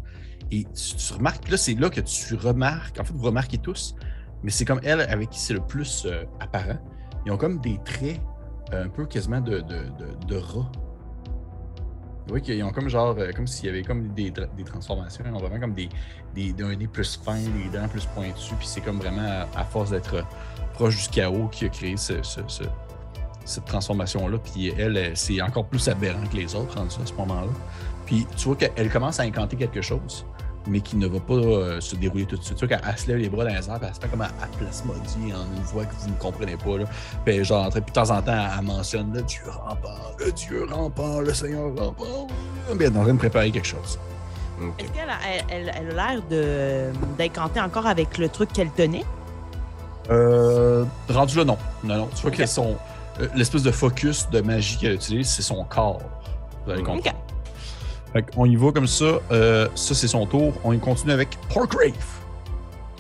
et 0.54 0.64
tu, 0.64 1.12
remarques, 1.14 1.48
là, 1.48 1.56
c'est 1.56 1.74
là 1.74 1.88
que 1.90 2.00
tu 2.00 2.34
remarques. 2.36 3.00
En 3.00 3.04
fait, 3.04 3.14
vous 3.14 3.24
remarquez 3.24 3.58
tous, 3.58 3.94
mais 4.42 4.50
c'est 4.50 4.64
comme 4.64 4.80
elle 4.84 5.00
avec 5.00 5.30
qui 5.30 5.38
c'est 5.40 5.54
le 5.54 5.60
plus 5.60 6.04
euh, 6.06 6.24
apparent. 6.40 6.78
Ils 7.26 7.32
ont 7.32 7.36
comme 7.38 7.58
des 7.60 7.78
traits 7.84 8.20
euh, 8.72 8.84
un 8.84 8.88
peu 8.88 9.06
quasiment 9.06 9.40
de, 9.40 9.60
de, 9.60 9.84
de, 9.98 10.26
de 10.26 10.36
rat. 10.36 10.70
Oui, 12.30 12.40
qu'ils 12.40 12.62
ont 12.62 12.70
comme 12.70 12.88
genre, 12.88 13.16
euh, 13.18 13.32
comme 13.34 13.46
s'il 13.46 13.66
y 13.66 13.68
avait 13.68 13.82
comme 13.82 14.12
des, 14.14 14.30
des 14.30 14.64
transformations. 14.64 15.24
Ils 15.26 15.32
ont 15.32 15.38
vraiment 15.38 15.58
comme 15.58 15.74
des, 15.74 15.88
des, 16.34 16.52
nez 16.52 16.86
plus 16.86 17.16
fin, 17.16 17.34
des 17.36 17.68
dents 17.76 17.88
plus 17.88 18.06
pointues. 18.06 18.54
Puis 18.58 18.66
c'est 18.66 18.80
comme 18.80 18.98
vraiment 18.98 19.46
à, 19.56 19.64
force 19.64 19.90
d'être 19.90 20.24
proche 20.74 21.02
du 21.02 21.08
chaos 21.08 21.48
qui 21.48 21.64
a 21.64 21.68
créé 21.68 21.96
ce- 21.96 22.22
ce- 22.22 22.40
ce- 22.46 22.62
cette 23.44 23.64
transformation-là. 23.64 24.38
Puis 24.38 24.68
elle, 24.78 25.12
c'est 25.16 25.40
encore 25.42 25.66
plus 25.66 25.88
aberrant 25.88 26.24
que 26.26 26.36
les 26.36 26.54
autres 26.54 26.78
à 26.78 26.84
ce 27.06 27.12
moment-là. 27.14 27.50
Puis 28.06 28.26
tu 28.36 28.44
vois 28.48 28.56
qu'elle 28.56 28.90
commence 28.90 29.18
à 29.18 29.24
incanter 29.24 29.56
quelque 29.56 29.80
chose, 29.82 30.24
mais 30.68 30.80
qui 30.80 30.97
ne 30.97 31.06
va 31.09 31.18
pas 31.20 31.34
euh, 31.34 31.80
se 31.80 31.97
dérouler 31.97 32.24
tout 32.26 32.36
de 32.36 32.43
suite. 32.43 32.56
Tu 32.56 32.66
vois 32.66 32.76
qu'elle 32.76 32.89
elle 32.89 32.98
se 32.98 33.06
lève 33.09 33.16
les 33.18 33.28
bras 33.28 33.44
dans 33.44 33.51
les 33.51 33.68
airs, 33.68 33.78
puis 33.78 33.89
elle 33.89 33.94
se 33.94 34.01
fait 34.01 34.09
comme 34.09 34.20
à, 34.22 34.26
à 34.26 34.47
plasmodier 34.59 35.34
en 35.34 35.56
une 35.56 35.62
voix 35.64 35.84
que 35.84 35.94
vous 35.97 36.09
ne 36.09 36.14
comprenez 36.14 36.56
pas. 36.56 36.78
Là. 36.78 36.84
Puis 37.24 37.44
genre, 37.44 37.66
en 37.66 37.70
train- 37.70 37.80
puis 37.80 37.93
de 37.93 38.01
temps 38.01 38.10
en 38.10 38.22
temps, 38.22 38.47
elle, 38.59 38.64
mentionne 38.64 39.12
le 39.12 39.22
Dieu 39.22 39.43
rampant, 39.47 39.89
le 40.18 40.32
Dieu 40.32 40.66
rampant, 40.70 41.20
le 41.20 41.34
Seigneur 41.34 41.64
rampant. 41.76 42.05
Puis 42.68 42.76
elle 42.78 42.82
est 42.82 42.97
en 42.97 43.02
train 43.02 43.12
de 43.14 43.18
préparer 43.18 43.51
quelque 43.51 43.66
chose. 43.66 43.98
Est-ce 44.78 44.93
qu'elle 44.93 45.10
a, 45.10 45.14
elle, 45.28 45.44
elle- 45.68 45.74
elle 45.90 45.98
a 45.98 46.12
l'air 46.14 46.22
de- 46.30 47.16
d'incanter 47.18 47.60
encore 47.60 47.86
avec 47.86 48.16
le 48.18 48.28
truc 48.28 48.52
qu'elle 48.52 48.70
tenait? 48.70 49.05
Euh, 50.10 50.84
rendu 51.09 51.36
là, 51.39 51.44
non. 51.44 51.59
Non, 51.84 51.97
non. 51.97 52.09
Tu 52.14 52.22
vois 52.22 52.30
Ok. 52.30 52.36
que 52.39 52.47
son. 52.47 52.76
euh, 53.20 53.28
L'espèce 53.34 53.62
de 53.62 53.70
focus 53.70 54.28
de 54.30 54.40
magie 54.40 54.76
qu'elle 54.78 54.94
utilise, 54.94 55.28
c'est 55.28 55.43
son 55.43 55.64
corps. 55.64 56.01
Vous 56.64 56.72
allez 56.72 56.82
comprendre. 56.82 57.02
Fait 58.12 58.22
qu'on 58.34 58.44
y 58.44 58.56
va 58.56 58.72
comme 58.72 58.86
ça. 58.86 59.20
Euh, 59.30 59.68
ça, 59.74 59.94
c'est 59.94 60.09
son 60.09 60.26
tour. 60.26 60.52
On 60.64 60.72
y 60.72 60.78
continue 60.78 61.12
avec 61.12 61.30
Porgrave. 61.52 61.93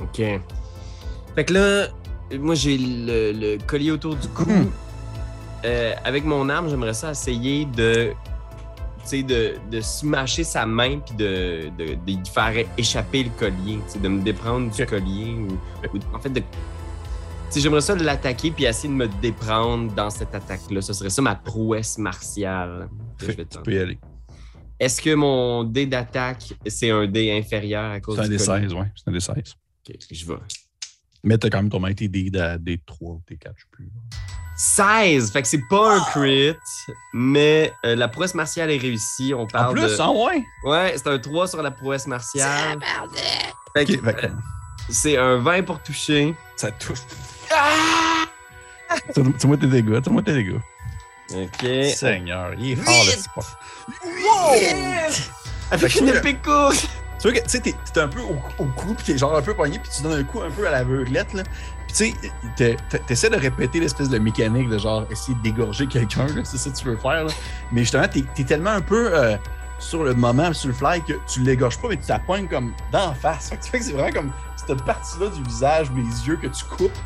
OK. 0.00 0.22
Fait 1.34 1.44
que 1.44 1.52
là, 1.52 1.88
moi, 2.38 2.54
j'ai 2.54 2.78
le, 2.78 3.32
le 3.32 3.58
collier 3.66 3.90
autour 3.90 4.16
du 4.16 4.28
cou. 4.28 4.48
Mhm. 4.48 4.70
Euh, 5.64 5.92
avec 6.04 6.24
mon 6.24 6.48
arme, 6.48 6.68
j'aimerais 6.68 6.94
ça 6.94 7.10
essayer 7.12 7.66
de, 7.66 8.10
tu 8.10 9.04
sais, 9.04 9.22
de, 9.22 9.54
de 9.70 9.80
smasher 9.80 10.42
sa 10.44 10.66
main 10.66 10.98
puis 10.98 11.14
de, 11.14 11.70
de, 11.78 11.94
de 11.94 12.28
faire 12.28 12.66
échapper 12.76 13.24
le 13.24 13.30
collier, 13.38 13.78
de 14.02 14.08
me 14.08 14.22
déprendre 14.22 14.70
du 14.72 14.86
collier. 14.86 15.34
Ou, 15.34 15.52
ou- 15.96 16.16
en 16.16 16.18
fait, 16.18 16.30
de, 16.30 16.40
tu 16.40 16.46
sais, 17.50 17.60
j'aimerais 17.60 17.80
ça 17.82 17.94
l'attaquer 17.94 18.50
puis 18.50 18.64
essayer 18.64 18.88
de 18.88 18.94
me 18.98 19.06
déprendre 19.20 19.92
dans 19.92 20.10
cette 20.10 20.34
attaque-là. 20.34 20.80
Ce 20.80 20.94
serait 20.94 21.10
ça 21.10 21.22
ma 21.22 21.34
prouesse 21.36 21.96
martiale. 21.98 22.88
que 23.18 23.26
je 23.26 23.30
Fait 23.30 23.36
vais 23.36 23.44
que 23.44 23.54
tu 23.54 23.62
peux 23.62 23.72
y 23.74 23.78
aller. 23.78 23.98
Est-ce 24.82 25.00
que 25.00 25.14
mon 25.14 25.62
dé 25.62 25.86
d'attaque, 25.86 26.54
c'est 26.66 26.90
un 26.90 27.06
dé 27.06 27.30
inférieur 27.30 27.92
à 27.92 28.00
cause 28.00 28.16
C'est 28.16 28.22
un 28.22 28.28
du 28.28 28.36
des 28.36 28.44
collier? 28.44 28.62
16, 28.68 28.74
ouais. 28.74 28.92
C'est 28.96 29.08
un 29.08 29.12
des 29.12 29.20
16. 29.20 29.34
Ok, 29.36 29.96
je 30.10 30.26
vais. 30.26 30.34
Mais 31.22 31.38
t'as 31.38 31.50
quand 31.50 31.58
même 31.58 31.70
ton 31.70 31.80
tes 31.94 32.08
dés 32.08 32.36
à 32.36 32.58
des 32.58 32.78
3 32.84 33.10
ou 33.12 33.22
des 33.28 33.36
4, 33.36 33.54
je 33.56 33.62
sais 33.62 33.68
plus. 33.70 33.88
16! 34.56 35.30
Fait 35.30 35.42
que 35.42 35.46
c'est 35.46 35.62
pas 35.70 35.98
un 35.98 36.00
crit, 36.00 36.56
mais 37.14 37.72
euh, 37.84 37.94
la 37.94 38.08
prouesse 38.08 38.34
martiale 38.34 38.72
est 38.72 38.76
réussie. 38.76 39.32
On 39.32 39.42
En 39.42 39.72
plus, 39.72 39.82
de... 39.82 40.00
hein, 40.00 40.10
ouais. 40.10 40.44
Ouais, 40.64 40.94
c'est 40.96 41.06
un 41.06 41.18
3 41.20 41.46
sur 41.46 41.62
la 41.62 41.70
prouesse 41.70 42.08
martiale. 42.08 42.80
Fait 43.76 43.84
que, 43.84 43.92
Ok, 43.92 44.04
fait 44.04 44.14
que, 44.14 44.26
euh, 44.26 44.30
c'est 44.90 45.16
un 45.16 45.36
20 45.36 45.62
pour 45.62 45.80
toucher. 45.80 46.34
ça 46.56 46.72
touche. 46.72 46.98
C'est 49.14 49.44
moi 49.44 49.56
tes 49.56 49.68
dégâts, 49.68 50.00
c'est 50.02 50.10
moi 50.10 50.22
tes 50.22 50.32
dégâts. 50.34 50.58
OK. 51.34 51.66
Seigneur, 51.94 52.50
il 52.58 52.72
est 52.72 52.76
fort 52.76 53.04
le 53.04 53.12
petit 53.12 53.28
pof. 53.34 53.56
Avec 55.70 55.90
Fait 55.92 55.98
que 55.98 56.04
une 56.04 56.08
épée 56.16 56.34
courte! 56.36 56.88
Tu 57.20 57.28
vois 57.30 57.38
que 57.38 57.44
tu 57.44 57.50
sais, 57.50 57.60
t'es 57.60 57.74
t'es 57.92 58.00
un 58.00 58.08
peu 58.08 58.20
au, 58.20 58.36
au 58.58 58.64
cou, 58.66 58.94
puis 58.94 59.04
t'es 59.06 59.16
genre 59.18 59.36
un 59.36 59.42
peu 59.42 59.54
pogné, 59.54 59.78
puis 59.78 59.90
tu 59.94 60.02
donnes 60.02 60.18
un 60.20 60.24
coup 60.24 60.40
un 60.42 60.50
peu 60.50 60.66
à 60.66 60.72
l'aveuglette, 60.72 61.32
là. 61.34 61.44
Puis 61.86 61.94
tu 61.94 61.94
sais, 61.94 62.30
t'es- 62.56 62.76
t'es- 62.90 62.98
t'essaies 62.98 63.30
de 63.30 63.36
répéter 63.36 63.78
l'espèce 63.78 64.08
de 64.08 64.18
mécanique 64.18 64.68
de 64.68 64.76
genre 64.78 65.06
essayer 65.10 65.36
de 65.38 65.42
dégorger 65.42 65.86
quelqu'un, 65.86 66.26
là, 66.26 66.42
c'est 66.44 66.58
ça 66.58 66.70
que 66.70 66.76
tu 66.76 66.84
veux 66.86 66.96
faire, 66.96 67.24
là. 67.24 67.32
Mais 67.70 67.82
justement, 67.82 68.08
t'es 68.08 68.24
es 68.38 68.44
tellement 68.44 68.70
un 68.70 68.80
peu 68.80 69.14
euh, 69.16 69.36
sur 69.78 70.02
le 70.02 70.14
moment, 70.14 70.52
sur 70.52 70.68
le 70.68 70.74
fly, 70.74 71.00
que 71.04 71.12
tu 71.32 71.40
l'égorges 71.42 71.78
pas, 71.78 71.88
mais 71.88 71.96
tu 71.96 72.06
t'appoignes 72.06 72.48
comme 72.48 72.72
d'en 72.90 73.14
face. 73.14 73.50
Fait 73.50 73.56
que 73.56 73.62
tu 73.64 73.70
fais 73.70 73.78
que 73.78 73.84
c'est 73.84 73.92
vraiment 73.92 74.12
comme 74.12 74.32
cette 74.56 74.82
partie-là 74.84 75.28
du 75.28 75.42
visage 75.44 75.90
ou 75.90 75.96
les 75.96 76.26
yeux 76.26 76.36
que 76.36 76.48
tu 76.48 76.64
coupes, 76.64 76.98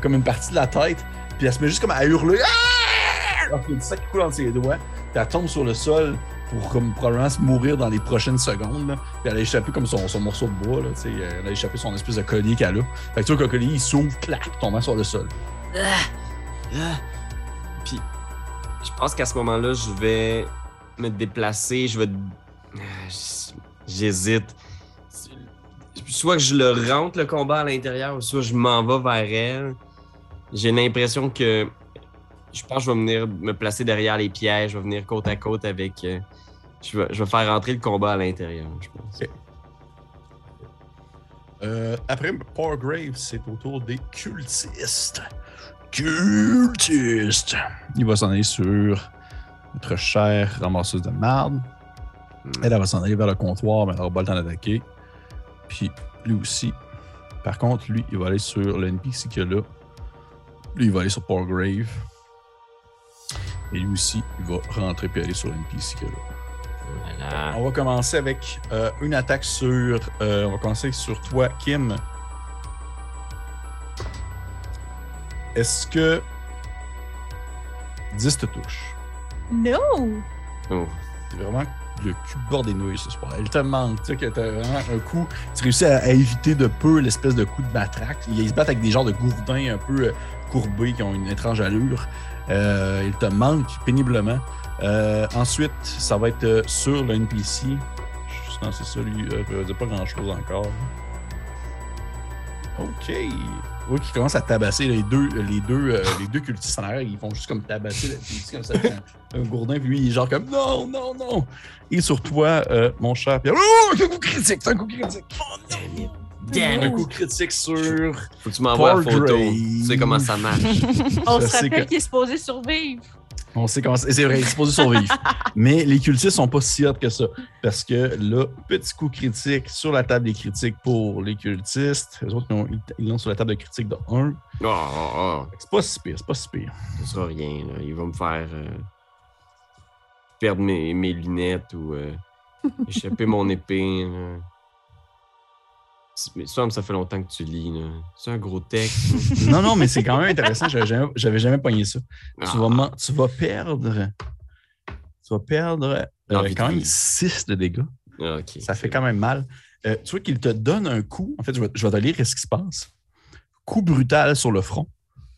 comme 0.00 0.14
une 0.14 0.22
partie 0.22 0.50
de 0.50 0.54
la 0.56 0.68
tête, 0.68 1.04
puis 1.38 1.46
elle 1.46 1.52
se 1.52 1.60
met 1.60 1.68
juste 1.68 1.80
comme 1.80 1.90
à 1.90 2.04
hurler. 2.04 2.38
Ah! 2.42 3.46
Alors 3.46 3.60
qu'il 3.64 3.74
y 3.74 3.78
a 3.78 3.80
du 3.80 3.86
qui 4.00 4.08
coule 4.10 4.22
entre 4.22 4.34
ses 4.34 4.50
doigts, 4.50 4.76
puis 4.76 5.20
elle 5.20 5.28
tombe 5.28 5.46
sur 5.46 5.64
le 5.64 5.74
sol 5.74 6.16
pour 6.50 6.68
comme 6.68 6.92
probablement 6.94 7.28
se 7.28 7.40
mourir 7.40 7.76
dans 7.76 7.88
les 7.88 7.98
prochaines 7.98 8.38
secondes. 8.38 8.96
Puis 9.22 9.30
elle 9.30 9.36
a 9.36 9.40
échappé 9.40 9.72
comme 9.72 9.86
son, 9.86 10.08
son 10.08 10.20
morceau 10.20 10.46
de 10.46 10.66
bois. 10.66 10.80
Là, 10.80 10.88
elle 11.04 11.48
a 11.48 11.50
échappé 11.50 11.78
son 11.78 11.94
espèce 11.94 12.16
de 12.16 12.22
collier 12.22 12.54
qu'elle 12.54 12.78
a. 12.78 12.82
Fait 13.14 13.20
que 13.20 13.26
tu 13.26 13.32
vois 13.32 13.36
que 13.36 13.42
le 13.42 13.48
collier, 13.48 13.72
il 13.72 13.80
s'ouvre, 13.80 14.18
clac, 14.20 14.48
tombant 14.60 14.80
sur 14.80 14.94
le 14.94 15.04
sol. 15.04 15.28
Ah. 15.76 16.98
Puis, 17.84 18.00
je 18.84 18.90
pense 18.96 19.14
qu'à 19.14 19.26
ce 19.26 19.34
moment-là, 19.34 19.72
je 19.74 19.90
vais 20.00 20.46
me 20.98 21.08
déplacer. 21.08 21.88
Je 21.88 21.98
vais. 21.98 22.08
Ah, 22.76 22.80
J'hésite. 23.86 24.54
Soit 26.06 26.36
que 26.36 26.42
je 26.42 26.54
le 26.54 26.92
rentre 26.92 27.18
le 27.18 27.26
combat 27.26 27.60
à 27.60 27.64
l'intérieur, 27.64 28.16
ou 28.16 28.20
soit 28.20 28.42
je 28.42 28.54
m'en 28.54 28.84
vais 28.84 28.98
vers 28.98 29.38
elle. 29.38 29.74
J'ai 30.54 30.72
l'impression 30.72 31.28
que. 31.28 31.68
Je 32.52 32.62
pense 32.62 32.78
que 32.78 32.84
je 32.84 32.90
vais 32.92 32.96
venir 32.96 33.26
me 33.26 33.52
placer 33.52 33.84
derrière 33.84 34.16
les 34.16 34.28
pièges. 34.30 34.70
Je 34.70 34.78
vais 34.78 34.84
venir 34.84 35.04
côte 35.04 35.26
à 35.28 35.34
côte 35.36 35.64
avec. 35.64 36.04
euh, 36.04 36.20
Je 36.82 36.98
vais, 36.98 37.06
je 37.10 37.22
vais 37.24 37.28
faire 37.30 37.48
rentrer 37.52 37.72
le 37.74 37.80
combat 37.80 38.12
à 38.12 38.16
l'intérieur, 38.16 38.66
je 38.80 38.88
pense. 38.88 39.20
Euh, 41.62 41.96
après 42.08 42.32
Power 42.54 42.76
Grave, 42.76 43.14
c'est 43.14 43.40
au 43.48 43.56
tour 43.56 43.80
des 43.80 43.98
cultistes. 44.12 45.22
Cultistes! 45.90 47.56
Il 47.96 48.04
va 48.04 48.16
s'en 48.16 48.30
aller 48.30 48.42
sur 48.42 49.10
notre 49.74 49.96
chère 49.96 50.58
ramasseuse 50.60 51.02
de 51.02 51.10
marde. 51.10 51.54
Hmm. 52.44 52.50
Elle, 52.62 52.72
elle 52.72 52.78
va 52.78 52.86
s'en 52.86 53.02
aller 53.02 53.14
vers 53.14 53.26
le 53.26 53.34
comptoir, 53.34 53.86
mais 53.86 53.92
elle 53.92 53.98
n'aura 53.98 54.10
pas 54.10 54.20
le 54.20 54.26
temps 54.26 54.34
d'attaquer. 54.34 54.82
Puis 55.68 55.90
lui 56.24 56.34
aussi. 56.34 56.72
Par 57.42 57.58
contre, 57.58 57.90
lui, 57.90 58.04
il 58.12 58.18
va 58.18 58.26
aller 58.28 58.38
sur 58.38 58.78
le 58.78 58.86
NPC 58.88 59.28
qu'il 59.28 59.42
y 59.42 59.46
a 59.46 59.48
là. 59.56 59.62
Lui, 60.76 60.86
il 60.86 60.92
va 60.92 61.00
aller 61.00 61.08
sur 61.10 61.22
Power 61.22 61.44
Grave. 61.46 61.88
Et 63.72 63.78
lui 63.78 63.92
aussi, 63.92 64.22
il 64.40 64.44
va 64.46 64.56
rentrer 64.70 65.08
puis 65.08 65.22
aller 65.22 65.34
sur 65.34 65.48
le 65.48 65.54
NPC 65.54 65.96
qu'il 65.96 66.08
y 66.08 66.10
a 66.10 66.14
là. 66.14 66.18
Voilà. 67.18 67.54
On 67.58 67.64
va 67.64 67.70
commencer 67.72 68.16
avec 68.16 68.60
euh, 68.72 68.90
une 69.00 69.14
attaque 69.14 69.44
sur. 69.44 69.98
euh, 70.20 70.44
on 70.44 70.52
va 70.52 70.58
commencer 70.58 70.92
sur 70.92 71.20
toi, 71.22 71.48
Kim. 71.60 71.96
Est-ce 75.54 75.86
que 75.86 76.20
10 78.18 78.38
te 78.38 78.46
touche? 78.46 78.94
No! 79.52 79.78
Oh. 80.70 80.86
C'est 81.30 81.36
vraiment 81.38 81.62
le 82.04 82.12
cul 82.12 82.36
bord 82.50 82.62
des 82.62 82.74
nouilles 82.74 82.98
ce 82.98 83.10
soir. 83.10 83.32
Elle 83.38 83.48
te 83.48 83.58
manque. 83.58 84.00
Tu 84.02 84.06
sais 84.06 84.16
que 84.16 84.26
t'as 84.26 84.50
vraiment 84.50 84.78
un 84.78 84.98
coup. 84.98 85.26
Tu 85.54 85.62
réussis 85.62 85.84
à, 85.84 85.98
à 85.98 86.08
éviter 86.08 86.54
de 86.54 86.66
peu 86.66 87.00
l'espèce 87.00 87.34
de 87.34 87.44
coup 87.44 87.62
de 87.62 87.72
matraque. 87.72 88.18
Ils 88.28 88.48
se 88.48 88.54
battent 88.54 88.68
avec 88.68 88.80
des 88.80 88.90
genres 88.90 89.04
de 89.04 89.12
gourdins 89.12 89.74
un 89.74 89.78
peu 89.78 90.04
euh, 90.04 90.12
courbés 90.50 90.92
qui 90.92 91.02
ont 91.02 91.14
une 91.14 91.28
étrange 91.28 91.60
allure. 91.60 92.06
Euh, 92.50 93.02
il 93.06 93.12
te 93.12 93.26
manque 93.26 93.68
péniblement. 93.84 94.38
Euh, 94.82 95.26
ensuite, 95.34 95.72
ça 95.82 96.16
va 96.16 96.28
être 96.28 96.62
sur 96.66 97.04
le 97.04 97.14
NPC. 97.14 97.68
Non, 98.62 98.72
c'est 98.72 98.84
ça, 98.84 99.00
lui. 99.00 99.26
Euh, 99.32 99.42
il 99.50 99.64
dire 99.64 99.76
pas 99.76 99.86
grand 99.86 100.06
chose 100.06 100.30
encore. 100.30 100.66
Ok. 102.78 103.12
Oui, 103.90 104.00
qui 104.00 104.12
commence 104.12 104.34
à 104.34 104.40
tabasser 104.40 104.86
les 104.86 105.02
deux, 105.02 105.28
les 105.48 105.60
deux, 105.60 105.90
euh, 105.90 106.02
les 106.18 106.26
deux 106.28 106.40
cultistes 106.40 106.78
en 106.78 106.84
arrière. 106.84 107.02
Ils 107.02 107.18
font 107.18 107.28
juste 107.34 107.46
comme 107.46 107.62
tabasser 107.62 108.16
petit 108.16 108.42
comme 108.50 108.62
ça. 108.62 108.74
Un, 109.34 109.40
un 109.40 109.42
gourdin, 109.42 109.78
puis 109.78 109.88
lui, 109.88 109.98
il 110.00 110.08
est 110.08 110.12
genre 110.12 110.28
comme 110.28 110.46
non, 110.46 110.86
non, 110.86 111.14
non. 111.14 111.46
Et 111.90 112.00
sur 112.00 112.20
toi, 112.22 112.62
euh, 112.70 112.90
mon 112.98 113.14
cher 113.14 113.40
Pierre. 113.42 113.54
Oh, 113.56 113.92
un 113.92 114.08
coup 114.08 114.18
critique, 114.18 114.60
c'est 114.62 114.68
un 114.70 114.76
coup 114.76 114.86
critique. 114.86 115.24
Damn 115.68 115.98
it. 116.04 116.10
Un 116.46 116.78
Damn 116.78 116.82
it. 116.90 116.94
coup 116.94 117.06
critique 117.06 117.52
sur. 117.52 117.76
Faut 118.40 118.50
que 118.50 118.54
tu 118.54 118.62
m'envoies 118.62 118.94
la 118.94 119.02
photo? 119.02 119.36
Tu 119.36 119.84
sais 119.84 119.96
comment 119.98 120.18
ça 120.18 120.36
marche. 120.38 120.60
On 121.26 121.40
se 121.40 121.46
rappelle 121.52 121.70
que- 121.70 121.88
qu'il 121.88 121.96
est 121.98 122.00
supposé 122.00 122.38
survivre. 122.38 123.02
On 123.56 123.66
sait 123.66 123.80
comment 123.82 123.96
c'est. 123.96 124.12
C'est 124.12 124.24
vrai, 124.24 124.40
il 124.40 124.44
est 124.44 124.48
supposé 124.48 124.72
survivre. 124.72 125.14
Mais 125.54 125.84
les 125.84 125.98
cultistes 126.00 126.30
sont 126.36 126.48
pas 126.48 126.60
si 126.60 126.84
hot 126.84 126.94
que 126.94 127.08
ça. 127.08 127.26
Parce 127.62 127.84
que 127.84 128.16
là, 128.20 128.46
petit 128.68 128.92
coup 128.94 129.08
critique 129.08 129.68
sur 129.68 129.92
la 129.92 130.02
table 130.02 130.24
des 130.26 130.32
critiques 130.32 130.74
pour 130.82 131.22
les 131.22 131.36
cultistes. 131.36 132.18
Les 132.22 132.34
autres, 132.34 132.46
ils 132.50 132.54
ont- 132.56 132.68
ils 132.98 133.08
l'ont 133.08 133.18
sur 133.18 133.30
la 133.30 133.36
table 133.36 133.50
de 133.50 133.54
critique 133.56 133.88
de 133.88 133.96
1. 134.08 134.34
Oh, 134.60 134.64
oh, 134.66 135.10
oh. 135.16 135.46
C'est 135.58 135.70
pas 135.70 135.82
si 135.82 136.00
pire, 136.00 136.14
c'est 136.18 136.26
pas 136.26 136.34
si 136.34 136.48
pire. 136.48 136.72
Ce 137.00 137.06
sera 137.06 137.26
rien. 137.26 137.64
Là. 137.66 137.74
Il 137.82 137.94
va 137.94 138.04
me 138.04 138.12
faire 138.12 138.48
euh, 138.52 138.66
perdre 140.40 140.60
mes, 140.62 140.92
mes 140.94 141.12
lunettes 141.12 141.72
ou 141.74 141.94
euh, 141.94 142.12
échapper 142.88 143.26
mon 143.26 143.48
épée. 143.48 144.04
là. 144.04 144.36
Mais 146.36 146.46
ça, 146.46 146.68
ça 146.70 146.82
fait 146.82 146.92
longtemps 146.92 147.22
que 147.22 147.30
tu 147.30 147.42
lis. 147.44 147.70
là. 147.72 147.86
C'est 148.16 148.30
un 148.30 148.38
gros 148.38 148.60
texte. 148.60 149.46
Non, 149.48 149.62
non, 149.62 149.74
mais 149.76 149.88
c'est 149.88 150.02
quand 150.04 150.18
même 150.18 150.30
intéressant. 150.30 150.68
J'avais 150.68 150.86
jamais, 150.86 151.06
j'avais 151.16 151.38
jamais 151.38 151.58
pogné 151.58 151.84
ça. 151.84 151.98
Ah. 152.40 152.46
Tu, 152.50 152.56
vas, 152.58 152.68
man- 152.68 152.90
tu 152.96 153.12
vas 153.12 153.28
perdre. 153.28 153.92
Tu 154.86 155.30
vas 155.34 155.38
perdre 155.40 155.86
euh, 156.30 156.48
quand 156.56 156.68
même 156.68 156.76
vivre. 156.78 156.86
6 156.86 157.46
de 157.46 157.54
dégâts. 157.56 157.82
Ah. 158.22 158.38
Ça 158.60 158.74
fait 158.74 158.88
quand 158.88 159.02
même 159.02 159.18
mal. 159.18 159.44
Euh, 159.86 159.96
tu 160.04 160.12
vois 160.12 160.20
qu'il 160.20 160.38
te 160.38 160.48
donne 160.50 160.86
un 160.86 161.02
coup. 161.02 161.34
En 161.38 161.42
fait, 161.42 161.54
je 161.54 161.60
vais, 161.60 161.68
je 161.74 161.86
vais 161.86 161.90
te 161.92 161.96
lire 162.02 162.14
ce 162.16 162.34
qui 162.34 162.40
se 162.42 162.46
passe. 162.48 162.90
Coup 163.64 163.82
brutal 163.82 164.36
sur 164.36 164.52
le 164.52 164.60
front. 164.60 164.86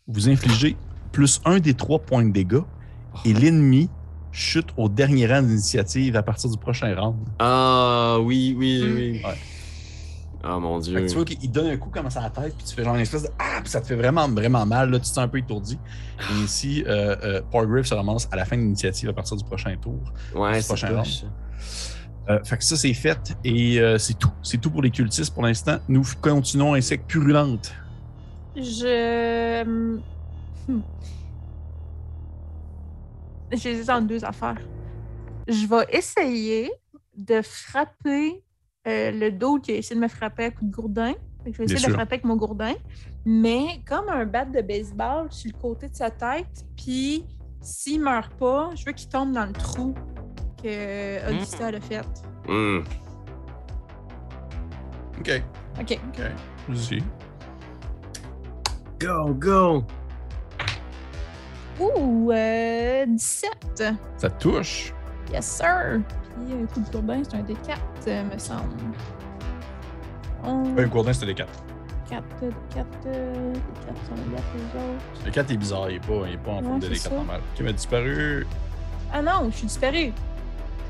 Vous 0.07 0.29
infligez 0.29 0.77
plus 1.11 1.41
un 1.45 1.59
des 1.59 1.73
trois 1.73 1.99
points 1.99 2.23
de 2.23 2.31
dégâts 2.31 2.61
et 3.25 3.33
l'ennemi 3.33 3.89
chute 4.31 4.67
au 4.77 4.87
dernier 4.89 5.25
rang 5.27 5.41
d'initiative 5.41 6.15
à 6.15 6.21
partir 6.23 6.49
du 6.51 6.57
prochain 6.57 6.93
round. 6.95 7.17
Ah, 7.39 8.17
oui, 8.21 8.53
oui, 8.57 8.83
oui. 8.85 9.21
Ouais. 9.25 9.37
Ah, 10.43 10.59
mon 10.59 10.81
Fait 10.81 10.89
Dieu. 10.91 11.01
que 11.01 11.07
tu 11.07 11.15
vois 11.15 11.25
qu'il 11.25 11.51
donne 11.51 11.67
un 11.67 11.77
coup 11.77 11.89
comme 11.89 12.09
ça 12.09 12.19
à 12.19 12.23
la 12.23 12.29
tête, 12.29 12.55
puis 12.55 12.65
tu 12.65 12.75
fais 12.75 12.83
genre 12.83 12.95
une 12.95 13.01
espèce 13.01 13.23
de 13.23 13.29
Ah! 13.39 13.59
Puis 13.61 13.69
ça 13.71 13.81
te 13.81 13.87
fait 13.87 13.95
vraiment, 13.95 14.29
vraiment 14.29 14.65
mal. 14.65 14.89
Là, 14.91 14.97
tu 14.97 15.03
te 15.03 15.07
sens 15.07 15.17
un 15.19 15.27
peu 15.27 15.39
étourdi. 15.39 15.77
Et 16.31 16.43
ici, 16.43 16.83
euh, 16.87 17.15
euh, 17.23 17.41
Porgrave 17.51 17.85
se 17.85 17.93
ramasse 17.93 18.27
à 18.31 18.35
la 18.35 18.45
fin 18.45 18.55
de 18.55 18.61
l'initiative 18.61 19.09
à 19.09 19.13
partir 19.13 19.35
du 19.35 19.43
prochain 19.43 19.75
tour. 19.77 19.99
Ouais, 20.35 20.61
c'est 20.61 20.67
prochain. 20.67 21.03
Euh, 22.29 22.43
fait 22.43 22.57
que 22.57 22.63
ça, 22.63 22.75
c'est 22.75 22.93
fait. 22.93 23.35
Et 23.43 23.79
euh, 23.79 23.97
c'est 23.97 24.17
tout. 24.17 24.31
C'est 24.43 24.59
tout 24.59 24.69
pour 24.69 24.81
les 24.81 24.91
cultistes 24.91 25.33
pour 25.33 25.43
l'instant. 25.43 25.77
Nous 25.87 26.03
continuons 26.21 26.73
insecte 26.73 27.07
purulente. 27.07 27.73
Je. 28.55 29.63
Hmm. 29.63 30.81
J'hésite 33.51 33.89
entre 33.89 34.07
deux 34.07 34.25
affaires. 34.25 34.57
Je 35.47 35.65
vais 35.65 35.85
essayer 35.97 36.69
de 37.15 37.41
frapper 37.41 38.43
euh, 38.87 39.11
le 39.11 39.31
dos 39.31 39.59
qui 39.59 39.71
a 39.71 39.75
essayé 39.75 39.95
de 39.95 40.01
me 40.01 40.07
frapper 40.07 40.45
à 40.45 40.51
coup 40.51 40.65
de 40.65 40.71
gourdin. 40.71 41.13
Fait 41.43 41.51
que 41.51 41.57
je 41.57 41.57
vais 41.57 41.65
essayer 41.65 41.81
de 41.81 41.87
le 41.87 41.93
frapper 41.93 42.15
avec 42.15 42.25
mon 42.25 42.35
gourdin. 42.35 42.73
Mais 43.25 43.81
comme 43.85 44.09
un 44.09 44.25
bat 44.25 44.45
de 44.45 44.61
baseball 44.61 45.27
sur 45.31 45.51
le 45.53 45.61
côté 45.61 45.89
de 45.89 45.95
sa 45.95 46.09
tête. 46.09 46.65
Puis 46.75 47.25
s'il 47.61 48.01
meurt 48.01 48.33
pas, 48.35 48.69
je 48.75 48.85
veux 48.85 48.93
qu'il 48.93 49.09
tombe 49.09 49.33
dans 49.33 49.45
le 49.45 49.53
trou 49.53 49.93
que 50.63 51.29
Augusta 51.29 51.67
a 51.67 51.79
fait. 51.79 52.05
Hum. 52.47 52.83
OK. 55.19 55.41
OK. 55.79 55.99
OK. 56.09 56.21
Vas-y. 56.69 57.03
Go, 58.99 59.33
go! 59.33 59.83
Ouh, 61.79 62.31
euh, 62.31 63.05
17. 63.05 63.83
Ça 64.17 64.29
te 64.29 64.41
touche? 64.41 64.93
Yes, 65.31 65.45
sir. 65.45 66.01
Un 66.39 66.65
coup 66.67 66.79
de 66.79 66.89
gourdin, 66.91 67.21
c'est 67.23 67.35
un 67.35 67.41
D4, 67.41 67.77
euh, 68.07 68.23
me 68.23 68.37
semble. 68.37 68.75
On... 70.43 70.77
Un 70.77 70.87
gourdin, 70.87 71.13
c'était 71.13 71.25
les 71.27 71.35
4. 71.35 71.49
4, 72.09 72.23
4, 72.39 72.49
4 72.73 72.87
sont 73.03 74.15
gars 74.31 74.41
les 74.55 74.61
autres. 74.63 75.25
Le 75.25 75.31
4 75.31 75.51
est 75.51 75.57
bizarre. 75.57 75.89
Il 75.89 75.95
est 75.95 75.99
pas, 75.99 76.27
il 76.27 76.33
est 76.33 76.37
pas 76.37 76.51
en 76.51 76.61
forme 76.61 76.79
de 76.79 76.85
c'est 76.85 76.89
les 76.93 76.99
4 76.99 77.09
ça. 77.09 77.15
normal. 77.15 77.41
OK, 77.53 77.61
mais 77.63 77.73
disparu. 77.73 78.47
Ah 79.13 79.21
non, 79.21 79.49
je 79.49 79.57
suis 79.57 79.67
disparu. 79.67 80.13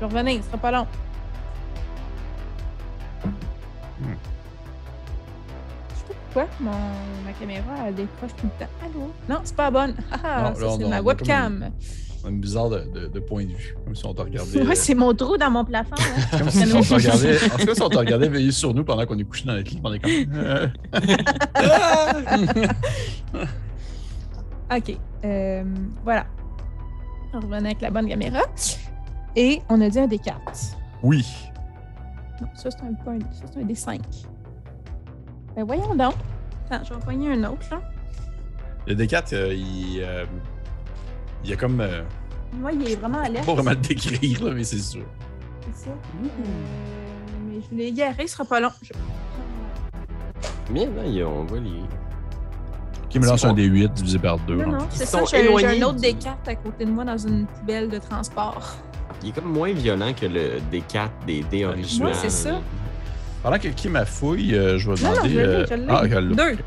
vais 0.00 0.06
revenir, 0.06 0.42
ce 0.42 0.46
sera 0.48 0.58
pas 0.58 0.70
long. 0.70 0.86
Hmm. 3.24 4.14
Je 5.90 5.96
sais 5.96 6.04
pas 6.06 6.14
pourquoi 6.32 6.46
mon, 6.60 6.70
ma 7.24 7.32
caméra 7.32 7.72
elle 7.88 7.94
décroche 7.96 8.34
tout 8.36 8.46
le 8.46 8.64
temps. 8.64 8.72
Allô? 8.84 9.12
Non, 9.28 9.40
c'est 9.42 9.56
pas 9.56 9.70
bonne. 9.70 9.94
Ah, 10.12 10.42
là, 10.42 10.54
c'est 10.54 10.78
ma 10.86 10.86
on 10.86 10.92
a 10.92 11.70
Un 12.26 12.32
bizarre 12.32 12.68
de, 12.68 12.80
de, 12.92 13.06
de 13.06 13.20
point 13.20 13.44
de 13.44 13.50
vue. 13.52 13.76
Comme 13.84 13.94
si 13.94 14.04
on 14.04 14.12
te 14.12 14.20
regardait. 14.22 14.62
Ouais, 14.66 14.74
c'est 14.74 14.94
mon 14.94 15.14
trou 15.14 15.36
dans 15.36 15.50
mon 15.50 15.64
plafond. 15.64 15.94
hein. 15.98 16.38
Comme 16.38 16.50
si 16.50 16.64
on 16.74 16.80
te 16.82 16.94
regardait. 16.94 17.36
En 17.44 17.56
tout 17.58 17.66
cas, 17.66 17.74
si 17.74 17.82
on 17.82 17.88
te 17.88 17.96
regardait 17.98 18.28
veiller 18.28 18.50
sur 18.52 18.74
nous 18.74 18.84
pendant 18.84 19.06
qu'on 19.06 19.18
est 19.18 19.24
couché 19.24 19.44
dans 19.46 19.54
notre 19.54 19.70
lit, 19.70 19.80
on 19.84 19.92
est 19.92 19.98
comme. 20.00 20.10
euh, 20.34 20.66
OK. 24.76 24.98
euh, 25.24 25.64
voilà. 26.04 26.26
On 27.32 27.40
revenait 27.40 27.70
avec 27.70 27.80
la 27.80 27.90
bonne 27.90 28.08
caméra. 28.08 28.40
Et 29.36 29.60
on 29.68 29.80
a 29.80 29.88
dit 29.88 29.98
un 29.98 30.06
D4. 30.06 30.32
oui. 31.02 31.24
Non, 32.40 32.46
ça, 32.54 32.70
c'est 32.70 32.82
un, 32.82 32.90
un- 33.12 33.18
ça, 33.32 33.46
c'est 33.52 33.60
un 33.60 33.64
D5. 33.64 34.00
Ben, 35.56 35.64
voyons 35.64 35.92
donc. 35.96 36.14
Attends, 36.70 36.84
je 36.84 36.90
vais 36.90 36.94
en 36.96 37.00
poigner 37.00 37.32
un 37.32 37.42
autre, 37.44 37.66
là. 37.70 37.80
Le 38.86 38.94
D4, 38.94 39.34
euh, 39.34 39.54
il, 39.54 40.00
euh, 40.02 40.24
il 41.44 41.50
y 41.50 41.52
a 41.52 41.56
comme. 41.56 41.80
euh, 41.80 42.02
Moi, 42.54 42.72
il 42.72 42.90
est 42.90 42.96
vraiment 42.96 43.20
à 43.20 43.28
l'air. 43.28 43.44
pas 43.44 43.54
vraiment 43.54 43.70
le 43.70 43.76
décrire, 43.76 44.44
là, 44.44 44.52
mais 44.54 44.64
c'est 44.64 44.78
sûr. 44.78 45.02
C'est 45.74 45.84
ça. 45.84 45.90
Euh, 45.90 46.28
mais 47.48 47.60
je 47.70 47.76
l'ai 47.76 47.84
égaré, 47.88 48.26
ce 48.26 48.34
sera 48.34 48.44
pas 48.44 48.60
long. 48.60 48.70
Je- 48.82 48.92
Bien, 50.72 50.84
là, 50.86 51.02
il 51.06 51.12
y 51.14 51.22
a- 51.22 51.26
on 51.28 51.44
voit 51.44 51.60
les. 51.60 51.70
Qui 53.08 53.18
me 53.18 53.26
lance 53.26 53.42
un 53.44 53.54
bon. 53.54 53.56
D8 53.56 53.92
divisé 53.94 54.18
par 54.18 54.38
2. 54.40 54.56
Non, 54.56 54.66
non, 54.72 54.86
c'est 54.90 55.06
ça. 55.06 55.20
J'ai 55.24 55.48
un 55.48 55.82
autre 55.82 55.94
du- 55.94 56.02
D4 56.12 56.36
à 56.46 56.54
côté 56.56 56.84
de 56.84 56.90
moi 56.90 57.04
dans 57.04 57.16
une 57.16 57.46
poubelle 57.46 57.88
de 57.88 57.98
transport. 57.98 58.76
Il 59.22 59.30
est 59.30 59.32
comme 59.32 59.50
moins 59.50 59.72
violent 59.72 60.12
que 60.12 60.26
le 60.26 60.60
D4 60.70 61.08
des 61.26 61.42
D 61.50 61.64
original. 61.64 62.08
Ouais, 62.12 62.14
c'est 62.14 62.28
ça. 62.30 62.60
Pendant 63.42 63.58
que 63.58 63.68
Kim 63.68 63.96
a 63.96 64.04
fouille, 64.04 64.54
euh, 64.54 64.78
je 64.78 64.90
vais 64.90 65.02
Non, 65.02 65.08
non, 65.10 65.14
demander. 65.16 65.30
je 65.34 65.38
euh, 65.40 65.66
je. 65.66 65.74
Ah. 65.88 66.20
Deux. 66.20 66.58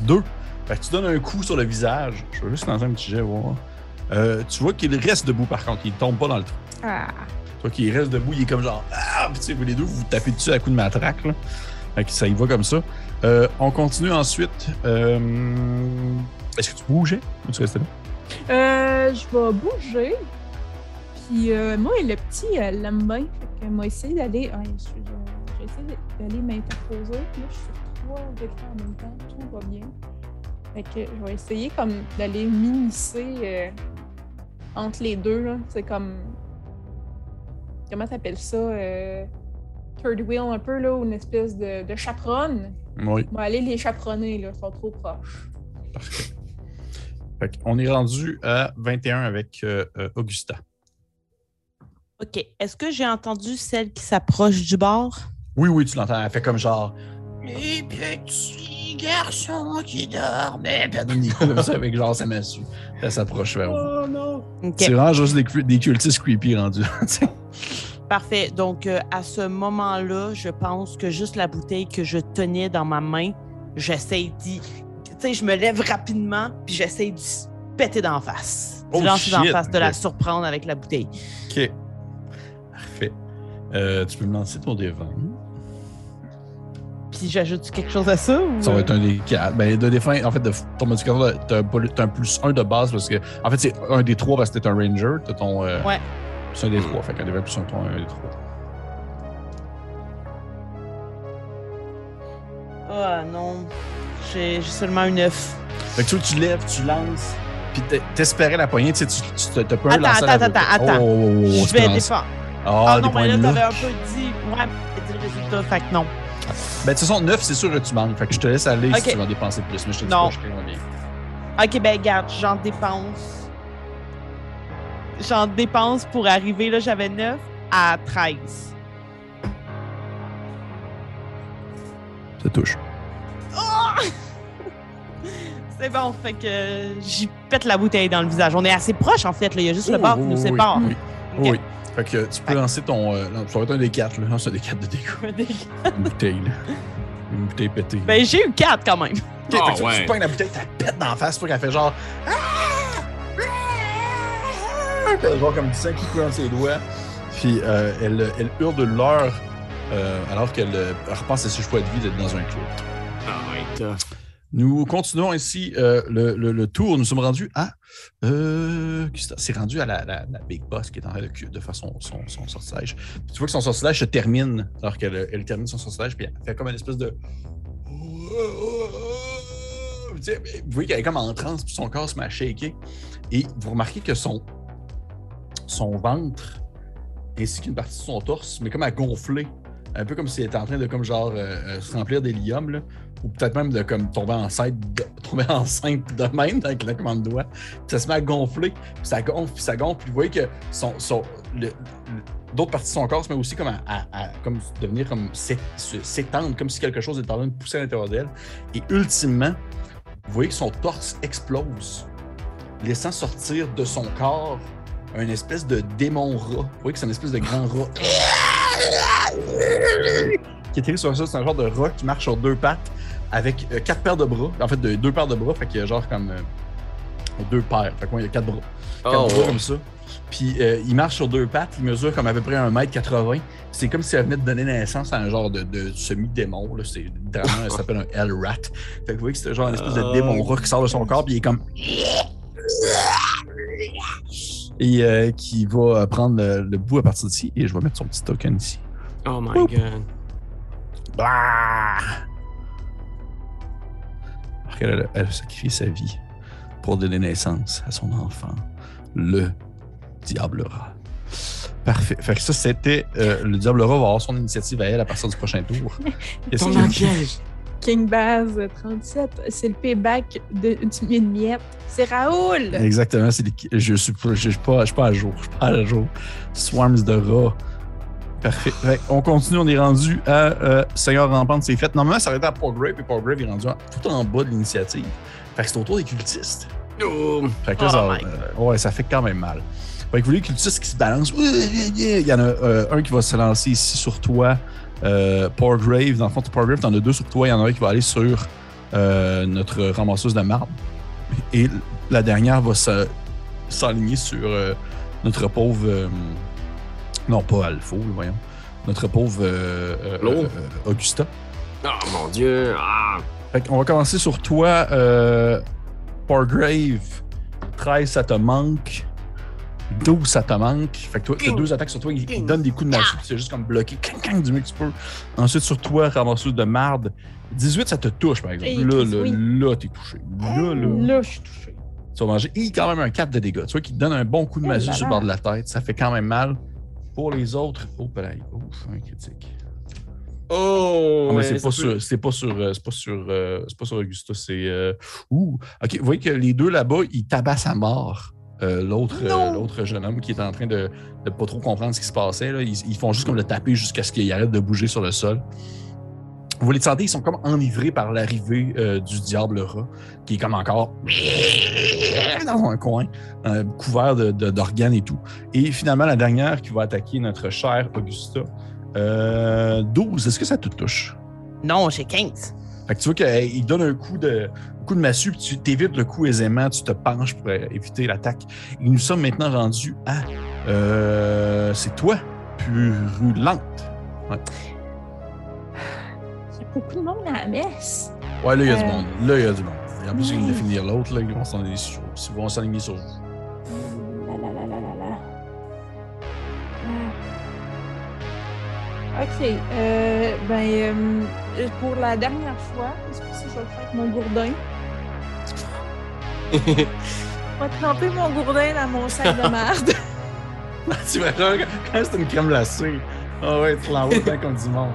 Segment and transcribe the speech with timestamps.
[0.00, 0.22] Deux.
[0.64, 2.24] Fait que tu donnes un coup sur le visage.
[2.32, 3.54] Je vais juste lancer un petit jet, voir.
[4.12, 6.56] Euh, tu vois qu'il reste debout par contre, il tombe pas dans le trou.
[6.84, 7.08] Ah.
[7.56, 8.84] Tu vois qu'il reste debout, il est comme genre.
[8.92, 9.28] Ah!
[9.32, 11.24] Puis vous les deux, vous vous tapez dessus à coup de matraque.
[11.24, 11.32] Là.
[11.94, 12.82] Fait que ça y va comme ça.
[13.24, 14.68] Euh, on continue ensuite.
[14.84, 15.18] Euh,
[16.58, 17.84] Est-ce que tu bougeais ou tu restais là?
[18.50, 20.14] Euh, je vais bouger.
[21.28, 23.24] Puis euh, moi, le petit, elle l'aime bien.
[23.60, 24.50] Fait que moi, essayer d'aller.
[24.52, 27.18] Ah, je- je- j'ai essayé d'aller m'interposer.
[27.32, 29.86] Puis là, je suis sur trois écrans en même temps, tout va bien.
[30.74, 33.70] Fait que je vais essayer comme d'aller m'immiscer euh,
[34.76, 35.56] entre les deux.
[35.68, 36.16] C'est comme.
[37.90, 38.56] Comment t'appelles ça?
[38.56, 39.24] Euh,
[40.02, 42.74] third wheel un peu, là, ou une espèce de, de chaperonne?
[42.98, 45.50] Oui, On va aller les chaperonner, là, ils sont trop proches.
[45.92, 46.32] parfait.
[47.38, 50.56] Fait on est rendu à 21 avec euh, euh, Augusta.
[52.22, 52.42] OK.
[52.58, 55.18] Est-ce que j'ai entendu celle qui s'approche du bord?
[55.54, 56.22] Oui, oui, tu l'entends.
[56.22, 56.94] Elle fait comme genre.
[58.96, 60.62] Garçons qui dorment.
[60.62, 62.60] Puis elle donne des coups comme ça avec genre sa massue.
[63.02, 63.76] Elle s'approche vers vous.
[63.78, 64.42] Oh non!
[64.62, 64.74] OK.
[64.78, 66.82] C'est vraiment juste des, cu- des cultistes creepy rendus.
[68.08, 68.50] Parfait.
[68.54, 72.84] Donc, euh, à ce moment-là, je pense que juste la bouteille que je tenais dans
[72.84, 73.32] ma main,
[73.74, 74.60] j'essaie d'y.
[75.04, 77.24] Tu sais, je me lève rapidement, puis j'essaie d'y
[77.76, 78.86] péter d'en face.
[78.92, 81.08] Oh, d'en face, de la surprendre avec la bouteille.
[81.50, 81.70] OK.
[82.70, 83.12] Parfait.
[83.74, 85.08] Euh, tu peux me lancer ton dévin.
[87.18, 88.38] Puis j'ajoute quelque chose à ça?
[88.40, 88.60] Ou...
[88.62, 89.54] Ça va être un des quatre.
[89.56, 91.64] Ben, de défin, en fait, de ton modificateur, t'as un,
[92.04, 93.16] un plus un de base parce que.
[93.44, 95.16] En fait, c'est un des trois parce que t'es un ranger.
[95.24, 95.64] T'as ton.
[95.64, 96.00] euh, Ouais.
[96.52, 97.02] Plus un des trois.
[97.02, 98.30] Fait qu'un dévin plus un, ton, un des trois.
[102.90, 103.64] Ah non.
[104.32, 105.54] J'ai seulement un œuf.
[105.94, 107.34] Fait que tu, tu lèves, tu lances,
[107.72, 110.62] puis t'es- t'espérais la poignée, tu sais, tu t'as pas Attends, lancer attends, attends, bouteille.
[110.88, 110.98] attends.
[111.00, 112.24] Oh, oh, oh, oh, je vais défendre.
[112.66, 114.26] Ah, Ah des non, mais là, t'avais un peu dit.
[114.50, 114.66] Ouais,
[114.96, 116.04] t'as dit le résultat, fait que non.
[116.84, 118.16] Ben, de toute façon, 9, c'est sûr que tu manques.
[118.16, 119.86] Fait que je te laisse aller si tu vas en dépenser plus.
[119.86, 120.28] Mais je te dis Non.
[120.28, 120.34] pas,
[121.60, 121.66] je.
[121.76, 123.48] Ok, ben garde, j'en dépense.
[125.26, 127.36] J'en dépense pour arriver, là, j'avais 9
[127.72, 128.74] à 13.
[132.42, 132.76] Ça touche.
[135.78, 138.54] C'est bon, fait que j'y pète la bouteille dans le visage.
[138.54, 139.60] On est assez proche, en fait, là.
[139.60, 140.78] Il y a juste le Oh, bord qui nous sépare.
[140.82, 140.96] Oui.
[141.38, 141.60] Oui.
[141.96, 143.14] Fait que tu peux lancer ton.
[143.14, 144.26] Euh, non, ça va être un des 4, là.
[144.28, 145.48] Non, c'est un des 4 de dégâts.
[145.96, 146.50] Une bouteille, là.
[147.32, 148.02] Une bouteille pétée.
[148.06, 149.12] ben, j'ai eu 4 quand même.
[149.12, 149.18] Ok,
[149.60, 150.00] Ah, fait que tu- ouais.
[150.00, 151.92] tu pognes la bouteille, tu la pètes dans la face, pour qu'elle fait genre.
[152.26, 152.30] Ah!
[153.38, 153.42] Ah!
[155.18, 156.78] Puis elle a genre comme du sang qui coule dans ses doigts.
[157.40, 159.32] Puis euh, elle, elle hurle de l'heure
[159.92, 162.60] euh, alors qu'elle euh, repense à ses choix de vie d'être dans un clos.
[163.26, 163.82] Arrête.
[164.56, 166.96] Nous continuons ainsi euh, le, tour.
[166.96, 167.72] Nous sommes rendus à.
[168.24, 169.06] Euh,
[169.36, 169.54] c'est?
[169.54, 172.48] Rendu à la, Big Boss qui est en train de, de faire son, son, son
[172.48, 172.96] sortilège.
[173.30, 176.34] Tu vois que son sortilège se termine alors qu'elle elle termine son sortilège, puis elle
[176.42, 177.14] fait comme une espèce de.
[180.14, 182.70] Vous voyez qu'elle est comme en transe, puis son corps se met à shaker.
[183.30, 184.42] Et vous remarquez que son,
[185.66, 186.62] son ventre,
[187.38, 189.46] ainsi qu'une partie de son torse, mais comme à gonfler.
[189.94, 192.82] Un peu comme si elle était en train de comme genre euh, se remplir d'hélium.
[193.26, 197.24] Ou peut-être même de comme tomber enceinte de, tomber enceinte de même avec le commande
[197.24, 197.42] de doigt.
[197.42, 199.96] Puis ça se met à gonfler, puis ça gonfle, puis ça gonfle.
[199.98, 201.22] Puis vous voyez que son, son,
[201.56, 201.72] le- le-
[202.54, 205.28] d'autres parties de son corps se met aussi comme à, à- à- comme devenir comme
[205.32, 208.28] s'étendre, comme si quelque chose était en train de pousser à l'intérieur d'elle.
[208.74, 209.50] Et ultimement,
[210.28, 212.06] vous voyez que son torse explose,
[212.84, 214.60] laissant sortir de son corps
[215.16, 216.62] un espèce de démon rat.
[216.62, 217.88] Vous voyez que c'est une espèce de grand rat.
[220.72, 222.90] Qui est tiré sur ça, c'est un genre de rat qui marche sur deux pattes
[223.32, 224.50] avec euh, quatre paires de bras.
[224.60, 227.60] En fait, de- deux paires de bras, fait qu'il y a genre comme euh, deux
[227.62, 227.92] paires.
[227.98, 228.60] Fait qu'il y a quatre bras.
[229.02, 229.74] Quatre Oh, bras comme ça.
[230.30, 233.40] Puis euh, il marche sur deux pattes, il mesure comme à peu près 1m80.
[233.72, 236.74] C'est comme si elle venait de donner naissance à un genre de, de semi-démon.
[236.76, 236.84] là.
[236.84, 238.54] C'est littéralement, ça s'appelle un Hell-Rat.
[238.54, 240.86] Fait que vous voyez que c'est genre une espèce de démon rat qui sort de
[240.88, 241.60] son corps, puis il est comme.
[244.78, 247.52] Et euh, qui va prendre le, le bout à partir d'ici.
[247.56, 248.78] Et je vais mettre son petit token ici.
[249.26, 249.70] oh my Oup.
[249.70, 250.02] god.
[251.16, 251.98] Bah!
[254.78, 256.18] Qu'elle a- elle a sacrifié sa vie
[256.82, 258.54] pour donner naissance à son enfant,
[259.14, 259.50] le
[260.24, 260.92] Diable Rat.
[261.84, 262.16] Parfait.
[262.20, 263.06] Fait que ça, c'était.
[263.16, 265.96] euh, le Diable Rat va avoir son initiative à elle à partir du prochain tour.
[266.52, 267.38] Le piège.
[267.80, 271.60] King Baz 37, c'est le payback de, du une miette.
[271.86, 272.74] C'est Raoul!
[272.74, 273.30] Exactement.
[273.30, 275.32] c'est les- je suis pas, je suis pas, je suis pas à jour.
[275.36, 276.06] Je suis pas à jour.
[276.52, 277.56] Swarms de rats.
[278.42, 278.70] Parfait.
[278.70, 281.94] Fait, on continue, on est rendu à euh, Seigneur Rampante, c'est fait.
[281.94, 284.50] Normalement, ça aurait été à Porgrave, et Porgrave est rendu en- tout en bas de
[284.50, 285.06] l'initiative.
[285.56, 286.68] Fait que c'est au tour des cultistes.
[287.02, 287.42] Oh.
[287.64, 289.60] Fait que là, Oh ça, euh, ouais, ça fait quand même mal.
[290.10, 291.32] Fait que vous voyez que cultistes qui se balancent.
[291.36, 294.56] Il y en a euh, un qui va se lancer ici sur toi,
[295.02, 296.12] euh, Porgrave.
[296.16, 297.48] Dans le fond, Porgrave, t'en as deux sur toi.
[297.48, 298.46] Il y en a un qui va aller sur
[298.92, 300.68] notre ramasseuse de marbre.
[301.52, 301.68] Et
[302.10, 302.72] la dernière va
[303.68, 304.48] s'aligner sur
[305.24, 306.08] notre pauvre.
[307.28, 308.34] Non, pas Alpha, voyons.
[308.86, 310.48] Notre pauvre euh, euh, euh,
[310.90, 311.26] Augusta.
[311.84, 312.74] Oh mon dieu.
[312.78, 313.18] Ah.
[313.52, 315.60] Fait qu'on va commencer sur toi, euh,
[316.26, 317.00] Porgrave.
[317.76, 319.04] 13, ça te manque.
[320.04, 320.96] 12, ça te manque.
[320.96, 323.16] Fait que toi, t'as deux attaques sur toi, il, il donne des coups de massue,
[323.16, 324.90] puis c'est juste comme bloqué, clang, clang, du mieux que tu peux.
[325.36, 327.12] Ensuite, sur toi, ramasseuse de marde.
[327.52, 328.72] 18, ça te touche, par exemple.
[328.72, 329.32] Et là, là, oui.
[329.36, 330.18] là, t'es touché.
[330.40, 331.74] Là, là, Là, je suis touchée.
[332.16, 332.50] tu vas manger.
[332.56, 333.64] Et quand même un 4 de dégâts.
[333.66, 335.38] Tu vois qu'il te donne un bon coup de là sur le bord de la
[335.38, 335.68] tête.
[335.68, 336.56] Ça fait quand même mal.
[337.16, 338.40] Pour les autres, oh, pareil.
[338.52, 339.48] Ouf, un critique.
[340.48, 341.28] Oh!
[341.30, 343.76] Ah, mais c'est pas, peut- sur, c'est pas sur, euh, c'est pas sur, euh, c'est
[343.76, 344.68] pas sur Augusta, c'est.
[344.68, 344.92] euh,
[345.30, 345.98] ouh, ok.
[345.98, 348.32] Vous voyez que les deux là-bas, ils tabassent à mort
[348.62, 350.88] euh, l'autre, euh, jeune homme qui est en train de,
[351.24, 352.52] de pas trop comprendre ce qui se passait.
[352.52, 352.62] là.
[352.62, 355.10] Ils, ils font juste comme le taper jusqu'à ce qu'il arrête de bouger sur le
[355.10, 355.42] sol.
[356.60, 359.86] Vous les sentez, ils sont comme enivrés par l'arrivée euh, du diable rat,
[360.24, 360.92] qui est comme encore
[362.46, 363.06] dans un coin,
[363.46, 365.18] euh, couvert de- de- d'organes et tout.
[365.52, 368.40] Et finalement, la dernière qui va attaquer notre chère Augusta.
[368.96, 371.16] Euh, 12, est-ce que ça te touche?
[371.64, 372.54] Non, j'ai 15.
[372.88, 374.48] Fait que tu vois qu'il donne un coup de,
[374.80, 377.66] un coup de massue, puis tu t'évites le coup aisément, tu te penches pour euh,
[377.72, 378.42] éviter l'attaque.
[378.80, 380.14] Et nous sommes maintenant rendus à.
[380.68, 382.16] euh, c'est toi,
[382.58, 383.60] Purulente.
[384.30, 384.36] A
[386.76, 388.10] beaucoup de monde à la messe.
[388.44, 389.06] Ouais, là, il y a du Euh, monde.
[389.26, 389.72] Là, il y a du monde.
[390.04, 390.52] Et en plus, il ouais.
[390.52, 392.00] finir l'autre, là, ils vont s'enligner sur,
[392.30, 393.02] ils vont s'enligner sur vous.
[394.28, 395.18] La la la la la la.
[399.18, 399.22] Ah.
[399.22, 401.24] Ok, euh, ben,
[401.58, 404.52] euh, pour la dernière fois, est-ce que si je vais le faire avec mon gourdin?
[406.52, 406.58] Je
[407.64, 409.92] vais tremper mon gourdin dans mon sac de merde.
[411.10, 413.00] tu vas quand c'est une crème glacée.
[413.42, 414.92] Ah ouais, tu l'envoies comme du monde.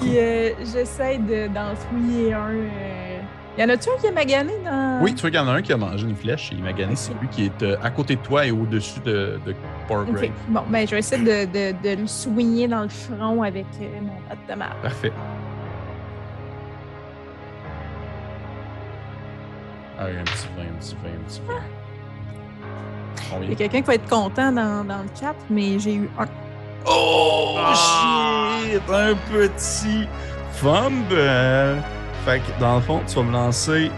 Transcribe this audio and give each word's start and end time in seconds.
Puis 0.00 0.18
euh, 0.18 0.50
j'essaie 0.72 1.18
de- 1.18 1.48
d'en 1.52 1.74
fouiller 1.76 2.32
un. 2.32 2.48
euh, 2.50 3.20
Y 3.58 3.64
en 3.64 3.68
a-tu 3.70 3.88
un 3.90 4.00
qui 4.00 4.06
est 4.06 4.12
magané 4.12 4.52
dans? 4.64 5.00
Oui, 5.02 5.14
tu 5.14 5.20
vois 5.22 5.30
qu'il 5.30 5.38
y 5.40 5.42
en 5.42 5.48
a 5.48 5.52
un 5.52 5.62
qui 5.62 5.72
a 5.72 5.76
mangé 5.76 6.06
une 6.06 6.14
flèche 6.14 6.52
et 6.52 6.54
il 6.54 6.62
m'a 6.62 6.72
gagné, 6.72 6.94
c'est 6.94 7.12
lui 7.20 7.26
qui 7.28 7.46
est 7.46 7.62
euh, 7.64 7.76
à 7.82 7.90
côté 7.90 8.14
de 8.16 8.20
toi 8.20 8.46
et 8.46 8.52
au-dessus 8.52 9.00
de, 9.00 9.40
de 9.44 9.54
Power 9.88 10.04
bon, 10.48 10.60
ben, 10.70 10.86
je 10.86 10.92
vais 10.92 11.00
essayer 11.00 11.22
de, 11.24 11.44
de, 11.50 11.72
de 11.96 12.00
le 12.02 12.06
soigner 12.06 12.68
dans 12.68 12.82
le 12.82 12.88
front 12.88 13.42
avec 13.42 13.66
euh, 13.82 14.00
mon 14.00 14.16
pâte 14.28 14.38
de 14.48 14.54
merde. 14.54 14.72
Parfait. 14.80 15.12
Ah, 19.98 20.04
un 20.04 20.22
petit 20.24 20.46
20, 20.56 20.62
un 20.62 20.78
petit 20.78 20.94
20, 21.02 21.08
un 21.08 21.24
petit 21.26 21.42
20. 23.32 23.38
Il 23.42 23.48
y 23.50 23.52
a 23.52 23.56
quelqu'un 23.56 23.80
qui 23.80 23.86
va 23.88 23.94
être 23.96 24.08
content 24.08 24.52
dans, 24.52 24.84
dans 24.84 25.02
le 25.02 25.08
4, 25.20 25.34
mais 25.50 25.78
j'ai 25.80 25.94
eu 25.96 26.08
un. 26.18 26.26
Oh, 26.86 27.56
Ah! 27.58 28.60
shit! 28.64 28.82
Un 28.92 29.14
petit 29.30 30.06
fumble! 30.52 31.80
Fait 32.24 32.40
que, 32.40 32.60
dans 32.60 32.76
le 32.76 32.80
fond, 32.82 33.00
tu 33.06 33.14
vas 33.16 33.22
me 33.22 33.32
lancer... 33.32 33.90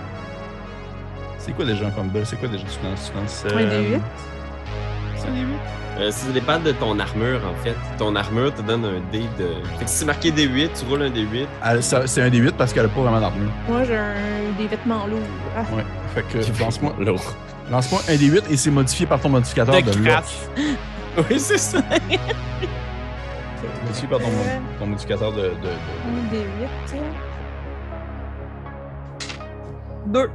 C'est 1.38 1.52
quoi 1.52 1.64
déjà 1.64 1.86
un 1.86 1.90
fumble? 1.90 2.24
C'est 2.24 2.36
quoi 2.36 2.48
déjà 2.48 2.64
tu 2.64 2.86
lances? 2.86 3.10
Tu 3.12 3.18
lances 3.18 3.44
Un 3.54 3.64
des 3.68 3.88
huit. 3.88 4.00
C'est 5.16 5.28
un 5.28 5.32
des 5.32 5.40
8? 5.40 5.46
Euh, 5.98 6.10
ça 6.10 6.30
dépend 6.32 6.58
de 6.58 6.72
ton 6.72 6.98
armure, 6.98 7.40
en 7.44 7.62
fait. 7.64 7.74
Ton 7.98 8.14
armure 8.14 8.54
te 8.54 8.62
donne 8.62 8.84
un 8.84 9.00
dé 9.12 9.20
de. 9.38 9.48
Fait 9.78 9.84
que 9.84 9.90
si 9.90 9.96
c'est 9.98 10.04
marqué 10.06 10.30
D8, 10.30 10.70
tu 10.78 10.84
roules 10.86 11.02
un 11.02 11.10
D8. 11.10 11.46
Ah, 11.62 11.80
ça- 11.82 12.06
C'est 12.06 12.22
un 12.22 12.30
des 12.30 12.38
8 12.38 12.52
parce 12.56 12.72
qu'elle 12.72 12.86
a 12.86 12.88
pas 12.88 13.00
vraiment 13.02 13.20
d'armure. 13.20 13.50
Moi, 13.68 13.84
j'ai 13.84 13.96
un, 13.98 14.14
des 14.56 14.66
vêtements 14.66 15.06
lourds. 15.06 15.18
Ah, 15.56 15.60
Ouais. 15.74 15.84
Fait 16.14 16.22
que, 16.22 16.38
lance-moi 16.62 16.94
Lourd. 16.98 17.34
lance 17.70 17.92
un 18.08 18.16
des 18.16 18.26
8 18.26 18.44
et 18.50 18.56
c'est 18.56 18.70
modifié 18.70 19.04
par 19.06 19.20
ton 19.20 19.28
modificateur 19.30 19.74
de, 19.74 19.80
De. 19.90 19.90
Oui, 21.30 21.38
c'est 21.40 21.58
ça. 21.58 21.78
ok. 21.78 22.18
Modifié 23.84 24.08
par 24.08 24.18
ton, 24.20 24.26
ton 24.78 24.86
modificateur 24.86 25.32
de, 25.32 25.42
de, 25.42 25.50
des. 26.30 26.44
Deux. 30.06 30.30